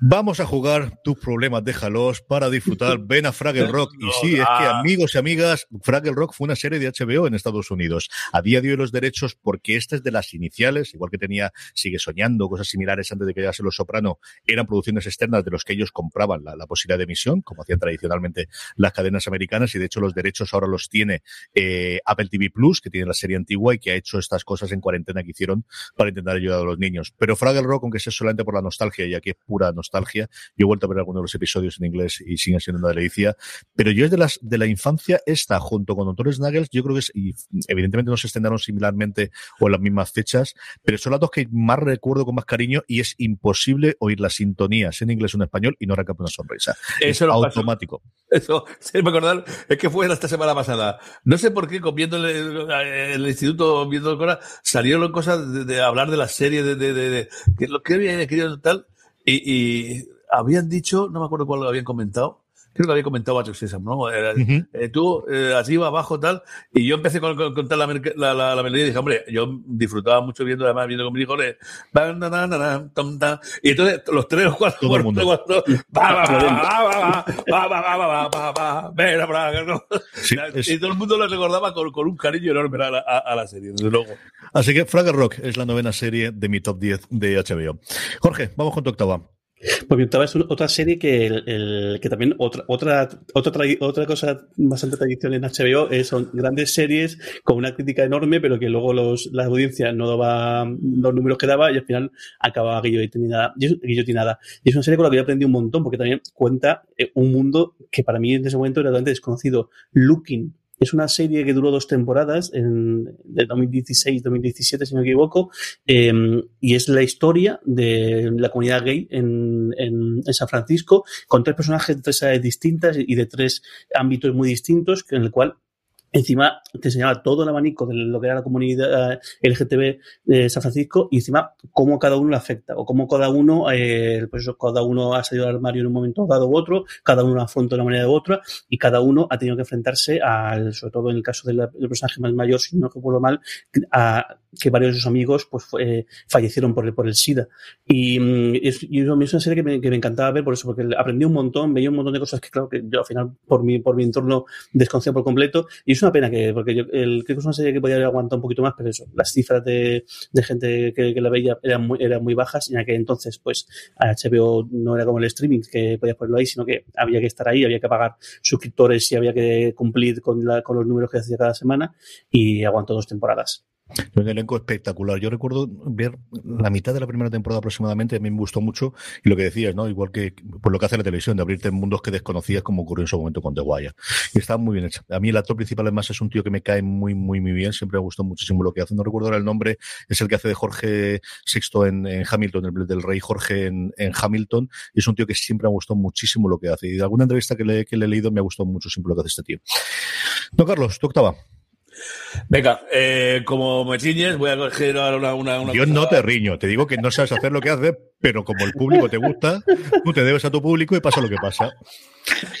Vamos 0.00 0.40
a 0.40 0.46
jugar 0.46 0.98
tus 1.04 1.18
problemas, 1.18 1.62
déjalos 1.62 2.22
para 2.22 2.48
disfrutar. 2.48 2.98
Ven 2.98 3.26
a 3.26 3.32
Fraggle 3.32 3.66
Rock. 3.66 3.92
Y 3.98 4.10
sí, 4.20 4.34
es 4.34 4.46
que 4.46 4.64
amigos 4.64 5.14
y 5.14 5.18
amigas, 5.18 5.66
Fraggle 5.82 6.12
Rock 6.12 6.32
fue 6.34 6.46
una 6.46 6.56
serie 6.56 6.78
de 6.78 6.90
HBO 6.90 7.26
en 7.26 7.34
Estados 7.34 7.70
Unidos. 7.70 8.08
A 8.32 8.42
día 8.42 8.60
de 8.60 8.70
hoy 8.70 8.76
los 8.76 8.92
derechos, 8.92 9.36
porque 9.42 9.76
esta 9.76 9.96
es 9.96 10.02
de 10.02 10.10
la 10.10 10.22
iniciales, 10.32 10.94
igual 10.94 11.10
que 11.10 11.18
tenía 11.18 11.52
Sigue 11.74 11.98
Soñando, 11.98 12.48
cosas 12.48 12.68
similares 12.68 13.10
antes 13.12 13.26
de 13.26 13.34
que 13.34 13.40
llegase 13.40 13.62
Los 13.62 13.76
Soprano, 13.76 14.18
eran 14.46 14.66
producciones 14.66 15.06
externas 15.06 15.44
de 15.44 15.50
los 15.50 15.64
que 15.64 15.72
ellos 15.72 15.90
compraban 15.90 16.44
la, 16.44 16.66
posibilidad 16.66 16.98
de 16.98 17.04
emisión, 17.04 17.42
como 17.42 17.62
hacían 17.62 17.78
tradicionalmente 17.78 18.48
las 18.76 18.92
cadenas 18.92 19.26
americanas, 19.26 19.74
y 19.74 19.78
de 19.78 19.86
hecho 19.86 20.00
los 20.00 20.14
derechos 20.14 20.54
ahora 20.54 20.66
los 20.66 20.88
tiene 20.88 21.22
eh, 21.54 22.00
Apple 22.04 22.28
TV 22.30 22.50
Plus, 22.50 22.80
que 22.80 22.90
tiene 22.90 23.06
la 23.06 23.14
serie 23.14 23.36
antigua 23.36 23.74
y 23.74 23.78
que 23.78 23.90
ha 23.90 23.94
hecho 23.94 24.18
estas 24.18 24.44
cosas 24.44 24.72
en 24.72 24.80
cuarentena 24.80 25.22
que 25.22 25.30
hicieron 25.30 25.64
para 25.96 26.10
intentar 26.10 26.36
ayudar 26.36 26.60
a 26.60 26.64
los 26.64 26.78
niños. 26.78 27.12
Pero 27.18 27.36
Fraggle 27.36 27.62
Rock, 27.62 27.82
aunque 27.84 27.98
sea 27.98 28.12
solamente 28.12 28.44
por 28.44 28.54
la 28.54 28.62
nostalgia, 28.62 29.06
y 29.06 29.14
aquí 29.14 29.30
es 29.30 29.36
pura 29.44 29.72
nostalgia, 29.72 30.28
yo 30.56 30.64
he 30.64 30.66
vuelto 30.66 30.86
a 30.86 30.88
ver 30.88 30.98
algunos 30.98 31.20
de 31.20 31.24
los 31.24 31.34
episodios 31.34 31.78
en 31.80 31.86
inglés 31.86 32.22
y 32.24 32.38
sigue 32.38 32.60
siendo 32.60 32.78
una 32.78 32.94
delicia, 32.94 33.36
pero 33.74 33.90
yo 33.90 34.04
es 34.04 34.10
de 34.10 34.18
las 34.18 34.38
de 34.40 34.58
la 34.58 34.66
infancia 34.66 35.20
esta, 35.26 35.58
junto 35.58 35.94
con 35.96 36.06
Doctor 36.06 36.32
Snuggles, 36.32 36.68
yo 36.70 36.82
creo 36.82 36.94
que 36.94 37.00
es, 37.00 37.12
y 37.14 37.34
evidentemente 37.68 38.10
no 38.10 38.16
se 38.16 38.28
estrenaron 38.28 38.58
similarmente 38.58 39.31
o 39.60 39.66
en 39.66 39.72
las 39.72 39.80
mismas 39.80 40.12
fechas, 40.12 40.54
pero 40.82 40.98
son 40.98 41.12
las 41.12 41.20
dos 41.20 41.30
que 41.30 41.48
más 41.50 41.78
recuerdo 41.78 42.24
con 42.24 42.34
más 42.34 42.44
cariño 42.44 42.82
y 42.86 43.00
es 43.00 43.14
imposible 43.18 43.96
oír 43.98 44.20
las 44.20 44.34
sintonías 44.34 45.00
en 45.02 45.10
inglés 45.10 45.34
o 45.34 45.38
en 45.38 45.42
español 45.42 45.76
y 45.78 45.86
no 45.86 45.94
arrancar 45.94 46.16
una 46.18 46.28
sonrisa. 46.28 46.76
Eso 47.00 47.24
es 47.24 47.30
automático. 47.30 48.02
Eso, 48.30 48.64
sí, 48.78 49.02
me 49.02 49.10
acordar, 49.10 49.44
es 49.68 49.78
que 49.78 49.90
fue 49.90 50.10
esta 50.10 50.28
semana 50.28 50.54
pasada. 50.54 50.98
No 51.24 51.38
sé 51.38 51.50
por 51.50 51.68
qué, 51.68 51.80
viendo 51.94 52.16
el, 52.16 52.70
el 52.70 53.26
instituto, 53.26 53.88
viendo 53.88 54.12
el 54.12 54.18
Cora, 54.18 54.40
salieron 54.62 55.12
cosas 55.12 55.52
de, 55.52 55.64
de, 55.64 55.80
hablar 55.82 56.10
de 56.10 56.16
la 56.16 56.28
serie, 56.28 56.62
de, 56.62 56.76
de, 56.76 56.92
de, 56.92 57.10
de 57.10 57.28
que 57.58 57.68
lo 57.68 57.82
que 57.82 57.94
habían 57.94 58.26
querido 58.26 58.58
tal, 58.60 58.86
y, 59.24 59.52
y 59.52 60.08
habían 60.30 60.68
dicho, 60.68 61.08
no 61.10 61.20
me 61.20 61.26
acuerdo 61.26 61.46
cuál 61.46 61.60
lo 61.60 61.68
habían 61.68 61.84
comentado, 61.84 62.41
creo 62.72 62.86
que 62.86 62.92
había 62.92 63.02
comentado 63.04 63.36
Patrick 63.38 63.56
Sesam, 63.56 63.84
¿no? 63.84 63.96
Uh 63.96 64.02
-huh. 64.08 64.68
eh, 64.72 64.88
tú, 64.88 65.24
eh, 65.30 65.54
arriba, 65.54 65.86
abajo, 65.88 66.18
tal. 66.18 66.42
Y 66.72 66.86
yo 66.86 66.96
empecé 66.96 67.20
con, 67.20 67.36
con, 67.36 67.54
con 67.54 67.68
tal 67.68 67.78
la, 67.78 67.86
la, 67.86 68.34
la, 68.34 68.54
la, 68.54 68.62
melodía 68.62 68.84
y 68.84 68.86
dije, 68.86 68.98
hombre, 68.98 69.24
yo 69.28 69.60
disfrutaba 69.66 70.20
mucho 70.20 70.44
viendo, 70.44 70.64
además, 70.64 70.86
viendo 70.86 71.04
con 71.04 71.12
mis 71.12 71.22
hijos, 71.22 71.38
le, 71.38 71.58
y 73.62 73.70
entonces 73.70 74.02
los 74.12 74.28
tres 74.28 74.46
o 74.46 74.56
cuatro, 74.56 74.88
Todo 74.88 74.96
el 74.96 75.04
mundo. 75.04 75.24
cuatro, 75.24 75.64
y 80.66 80.78
todo 80.78 80.92
el 80.92 80.98
mundo 80.98 81.16
lo 81.16 81.26
recordaba 81.26 81.72
con, 81.74 81.90
con 81.92 82.06
un 82.08 82.16
cariño 82.16 82.52
enorme 82.52 82.84
a 82.84 82.90
la, 82.90 82.98
a, 82.98 83.18
a 83.40 83.46
serie, 83.46 83.72
desde 83.72 83.90
luego. 83.90 84.12
Así 84.52 84.74
que 84.74 84.84
Fragger 84.84 85.14
Rock 85.14 85.38
es 85.42 85.56
la 85.56 85.64
novena 85.64 85.92
serie 85.92 86.30
de 86.32 86.48
mi 86.48 86.60
top 86.60 86.78
10 86.78 87.06
de 87.10 87.36
HBO. 87.36 87.78
Jorge, 88.20 88.50
vamos 88.56 88.74
con 88.74 88.84
tu 88.84 88.90
octava. 88.90 89.22
Pues 89.88 90.04
octava 90.04 90.24
es 90.24 90.34
otra 90.34 90.68
serie 90.68 90.98
que, 90.98 91.26
el, 91.26 91.98
que 92.00 92.08
también 92.08 92.34
otra, 92.38 92.64
otra, 92.66 93.08
otra, 93.34 93.64
otra 93.80 94.06
cosa 94.06 94.46
bastante 94.56 94.96
tradicional 94.96 95.36
en 95.36 95.50
HBO 95.50 95.90
es, 95.90 96.08
son 96.08 96.30
grandes 96.32 96.74
series 96.74 97.18
con 97.44 97.56
una 97.58 97.74
crítica 97.74 98.02
enorme, 98.02 98.40
pero 98.40 98.58
que 98.58 98.68
luego 98.68 98.92
los, 98.92 99.30
la 99.32 99.44
audiencia 99.44 99.92
no 99.92 100.08
daba 100.08 100.64
los 100.64 101.14
números 101.14 101.38
que 101.38 101.46
daba 101.46 101.70
y 101.70 101.76
al 101.76 101.84
final 101.84 102.10
acababa 102.40 102.80
guillotinada. 102.82 103.54
guillotinada. 103.56 104.38
Y 104.64 104.70
es 104.70 104.74
una 104.74 104.82
serie 104.82 104.96
con 104.96 105.04
la 105.04 105.10
que 105.10 105.16
yo 105.16 105.22
aprendí 105.22 105.44
un 105.44 105.52
montón 105.52 105.82
porque 105.84 105.98
también 105.98 106.20
cuenta 106.34 106.82
eh, 106.96 107.12
un 107.14 107.32
mundo 107.32 107.76
que 107.90 108.02
para 108.02 108.18
mí 108.18 108.34
en 108.34 108.46
ese 108.46 108.56
momento 108.56 108.80
era 108.80 108.90
totalmente 108.90 109.10
desconocido. 109.10 109.70
Looking 109.92 110.54
es 110.78 110.92
una 110.92 111.08
serie 111.08 111.44
que 111.44 111.52
duró 111.52 111.70
dos 111.70 111.86
temporadas, 111.86 112.50
en, 112.52 113.04
de 113.24 113.46
2016-2017, 113.46 114.84
si 114.84 114.94
no 114.94 115.00
me 115.00 115.06
equivoco, 115.06 115.50
em, 115.86 116.42
y 116.60 116.74
es 116.74 116.88
la 116.88 117.02
historia 117.02 117.60
de 117.64 118.30
la 118.36 118.50
comunidad 118.50 118.84
gay 118.84 119.08
en, 119.10 119.70
en, 119.78 120.22
San 120.32 120.48
Francisco, 120.48 121.04
con 121.28 121.44
tres 121.44 121.56
personajes 121.56 121.96
de 121.96 122.02
tres 122.02 122.22
edades 122.22 122.42
distintas 122.42 122.96
y 122.98 123.14
de 123.14 123.26
tres 123.26 123.62
ámbitos 123.94 124.34
muy 124.34 124.48
distintos, 124.48 125.04
en 125.10 125.22
el 125.22 125.30
cual 125.30 125.56
Encima 126.12 126.60
te 126.80 126.88
enseñaba 126.88 127.22
todo 127.22 127.42
el 127.42 127.48
abanico 127.48 127.86
de 127.86 127.94
lo 127.94 128.20
que 128.20 128.26
era 128.26 128.36
la 128.36 128.42
comunidad 128.42 129.14
eh, 129.14 129.20
LGTB 129.42 129.98
de 130.24 130.50
San 130.50 130.60
Francisco 130.60 131.08
y 131.10 131.16
encima 131.16 131.54
cómo 131.70 131.98
cada 131.98 132.16
uno 132.16 132.30
le 132.30 132.36
afecta 132.36 132.74
o 132.76 132.84
cómo 132.84 133.08
cada 133.08 133.30
uno, 133.30 133.70
eh, 133.72 134.26
pues 134.30 134.42
eso, 134.42 134.56
cada 134.58 134.82
uno 134.82 135.14
ha 135.14 135.24
salido 135.24 135.46
del 135.46 135.56
armario 135.56 135.80
en 135.80 135.86
un 135.86 135.92
momento 135.94 136.26
dado 136.26 136.48
u 136.48 136.56
otro, 136.56 136.84
cada 137.02 137.24
uno 137.24 137.34
lo 137.34 137.42
afronta 137.42 137.76
de 137.76 137.80
una 137.80 137.90
manera 137.90 138.08
u 138.08 138.12
otra 138.12 138.42
y 138.68 138.76
cada 138.76 139.00
uno 139.00 139.26
ha 139.30 139.38
tenido 139.38 139.56
que 139.56 139.62
enfrentarse 139.62 140.20
al, 140.20 140.74
sobre 140.74 140.92
todo 140.92 141.10
en 141.10 141.16
el 141.16 141.22
caso 141.22 141.48
del 141.48 141.68
personaje 141.88 142.20
más 142.20 142.32
mayor, 142.34 142.60
si 142.60 142.76
no 142.76 142.88
recuerdo 142.88 143.20
mal, 143.20 143.40
a 143.90 144.36
que 144.58 144.70
varios 144.70 144.92
de 144.92 144.98
sus 144.98 145.06
amigos 145.06 145.46
pues 145.50 145.66
fallecieron 146.28 146.74
por 146.74 146.86
el, 146.86 146.94
por 146.94 147.06
el 147.06 147.14
SIDA. 147.14 147.48
Y, 147.86 148.18
mm, 148.18 148.54
es, 148.62 148.82
y 148.82 149.00
es 149.00 149.08
una 149.08 149.40
serie 149.40 149.56
que 149.56 149.62
me, 149.62 149.80
que 149.80 149.90
me, 149.90 149.96
encantaba 149.96 150.30
ver 150.30 150.44
por 150.44 150.54
eso, 150.54 150.66
porque 150.66 150.94
aprendí 150.96 151.24
un 151.24 151.32
montón, 151.32 151.72
veía 151.72 151.90
un 151.90 151.96
montón 151.96 152.14
de 152.14 152.20
cosas 152.20 152.40
que 152.40 152.50
claro 152.50 152.68
que 152.68 152.82
yo 152.84 153.00
al 153.00 153.06
final 153.06 153.32
por 153.46 153.62
mi, 153.62 153.78
por 153.78 153.96
mi 153.96 154.04
entorno 154.04 154.44
desconocía 154.72 155.12
por 155.12 155.24
completo 155.24 155.66
y 155.84 155.92
es 155.92 156.02
una 156.02 156.12
pena 156.12 156.30
que, 156.30 156.52
porque 156.52 156.74
yo 156.74 156.84
el, 156.92 157.24
creo 157.24 157.36
que 157.36 157.40
es 157.40 157.44
una 157.44 157.52
serie 157.52 157.72
que 157.72 157.80
podía 157.80 157.96
haber 157.96 158.06
aguantado 158.06 158.36
un 158.36 158.42
poquito 158.42 158.62
más, 158.62 158.74
pero 158.76 158.90
eso, 158.90 159.06
las 159.14 159.32
cifras 159.32 159.64
de, 159.64 160.04
de 160.32 160.42
gente 160.42 160.92
que, 160.94 161.14
que, 161.14 161.20
la 161.20 161.30
veía 161.30 161.58
eran 161.62 161.86
muy, 161.86 161.98
eran 162.02 162.22
muy 162.22 162.34
bajas, 162.34 162.68
ya 162.68 162.84
que 162.84 162.94
entonces 162.94 163.38
pues 163.38 163.66
HBO 163.98 164.68
no 164.70 164.96
era 164.96 165.04
como 165.04 165.18
el 165.18 165.24
streaming 165.24 165.60
que 165.70 165.98
podías 165.98 166.16
ponerlo 166.16 166.38
ahí, 166.38 166.46
sino 166.46 166.64
que 166.64 166.84
había 166.96 167.20
que 167.20 167.26
estar 167.26 167.48
ahí, 167.48 167.64
había 167.64 167.80
que 167.80 167.88
pagar 167.88 168.16
suscriptores 168.42 169.10
y 169.12 169.16
había 169.16 169.32
que 169.32 169.72
cumplir 169.74 170.20
con, 170.20 170.44
la, 170.44 170.62
con 170.62 170.76
los 170.76 170.86
números 170.86 171.10
que 171.10 171.18
hacía 171.18 171.36
cada 171.36 171.54
semana 171.54 171.94
y 172.30 172.64
aguantó 172.64 172.94
dos 172.94 173.06
temporadas. 173.06 173.64
Un 174.14 174.28
elenco 174.28 174.56
espectacular. 174.56 175.18
Yo 175.18 175.30
recuerdo 175.30 175.68
ver 175.70 176.18
la 176.44 176.70
mitad 176.70 176.94
de 176.94 177.00
la 177.00 177.06
primera 177.06 177.30
temporada 177.30 177.58
aproximadamente, 177.58 178.16
a 178.16 178.20
mí 178.20 178.30
me 178.30 178.38
gustó 178.38 178.60
mucho, 178.60 178.94
y 179.24 179.28
lo 179.28 179.36
que 179.36 179.44
decías, 179.44 179.74
¿no? 179.74 179.88
Igual 179.88 180.10
que 180.10 180.34
por 180.62 180.72
lo 180.72 180.78
que 180.78 180.86
hace 180.86 180.96
la 180.96 181.02
televisión, 181.02 181.36
de 181.36 181.42
abrirte 181.42 181.70
mundos 181.70 182.00
que 182.02 182.10
desconocías, 182.10 182.62
como 182.62 182.82
ocurrió 182.82 183.04
en 183.04 183.08
su 183.08 183.18
momento 183.18 183.42
con 183.42 183.54
The 183.54 183.60
Wire. 183.60 183.92
Y 184.34 184.38
está 184.38 184.56
muy 184.56 184.74
bien 184.74 184.86
hecha. 184.86 185.02
A 185.10 185.20
mí 185.20 185.28
el 185.28 185.36
actor 185.36 185.56
principal, 185.56 185.86
además, 185.86 186.08
es 186.10 186.20
un 186.20 186.30
tío 186.30 186.42
que 186.42 186.50
me 186.50 186.62
cae 186.62 186.82
muy, 186.82 187.14
muy, 187.14 187.40
muy 187.40 187.52
bien. 187.52 187.72
Siempre 187.72 187.98
me 187.98 188.02
gustó 188.02 188.24
muchísimo 188.24 188.62
lo 188.62 188.72
que 188.72 188.80
hace. 188.80 188.94
No 188.94 189.02
recuerdo 189.02 189.28
ahora 189.28 189.38
el 189.38 189.44
nombre, 189.44 189.78
es 190.08 190.20
el 190.20 190.28
que 190.28 190.36
hace 190.36 190.48
de 190.48 190.54
Jorge 190.54 191.20
VI 191.52 191.88
en, 191.88 192.24
Hamilton, 192.28 192.64
el 192.64 192.86
del 192.86 193.02
rey 193.02 193.20
Jorge 193.20 193.66
en, 193.66 193.92
Hamilton. 194.14 194.68
Y 194.94 195.00
es 195.00 195.06
un 195.06 195.14
tío 195.14 195.26
que 195.26 195.34
siempre 195.34 195.68
me 195.68 195.72
gustado 195.72 195.98
muchísimo 195.98 196.48
lo 196.48 196.58
que 196.58 196.68
hace. 196.68 196.88
Y 196.88 196.92
de 196.92 197.02
alguna 197.02 197.24
entrevista 197.24 197.56
que 197.56 197.64
le, 197.64 197.84
que 197.84 197.96
le 197.96 198.06
he 198.06 198.08
leído 198.08 198.30
me 198.30 198.40
ha 198.40 198.42
gustado 198.42 198.66
mucho 198.66 198.88
siempre 198.88 199.10
lo 199.10 199.16
que 199.16 199.20
hace 199.20 199.28
este 199.28 199.42
tío. 199.42 199.58
No, 200.56 200.64
Carlos, 200.64 200.98
tu 200.98 201.06
octava. 201.06 201.34
Venga, 202.48 202.82
eh, 202.92 203.42
como 203.44 203.84
me 203.84 203.98
chiñes, 203.98 204.36
voy 204.36 204.50
a 204.50 204.56
coger 204.56 204.96
ahora 204.98 205.34
una, 205.34 205.60
una, 205.60 205.72
Yo 205.72 205.86
no 205.86 206.08
te 206.08 206.22
riño, 206.22 206.58
te 206.58 206.66
digo 206.66 206.86
que 206.86 206.96
no 206.96 207.10
sabes 207.10 207.32
hacer 207.32 207.52
lo 207.52 207.60
que 207.60 207.70
haces, 207.70 207.94
pero 208.22 208.44
como 208.44 208.64
el 208.64 208.72
público 208.72 209.08
te 209.08 209.18
gusta, 209.18 209.62
tú 210.04 210.12
te 210.12 210.24
debes 210.24 210.44
a 210.44 210.50
tu 210.50 210.62
público 210.62 210.96
y 210.96 211.00
pasa 211.00 211.20
lo 211.20 211.28
que 211.28 211.36
pasa. 211.36 211.74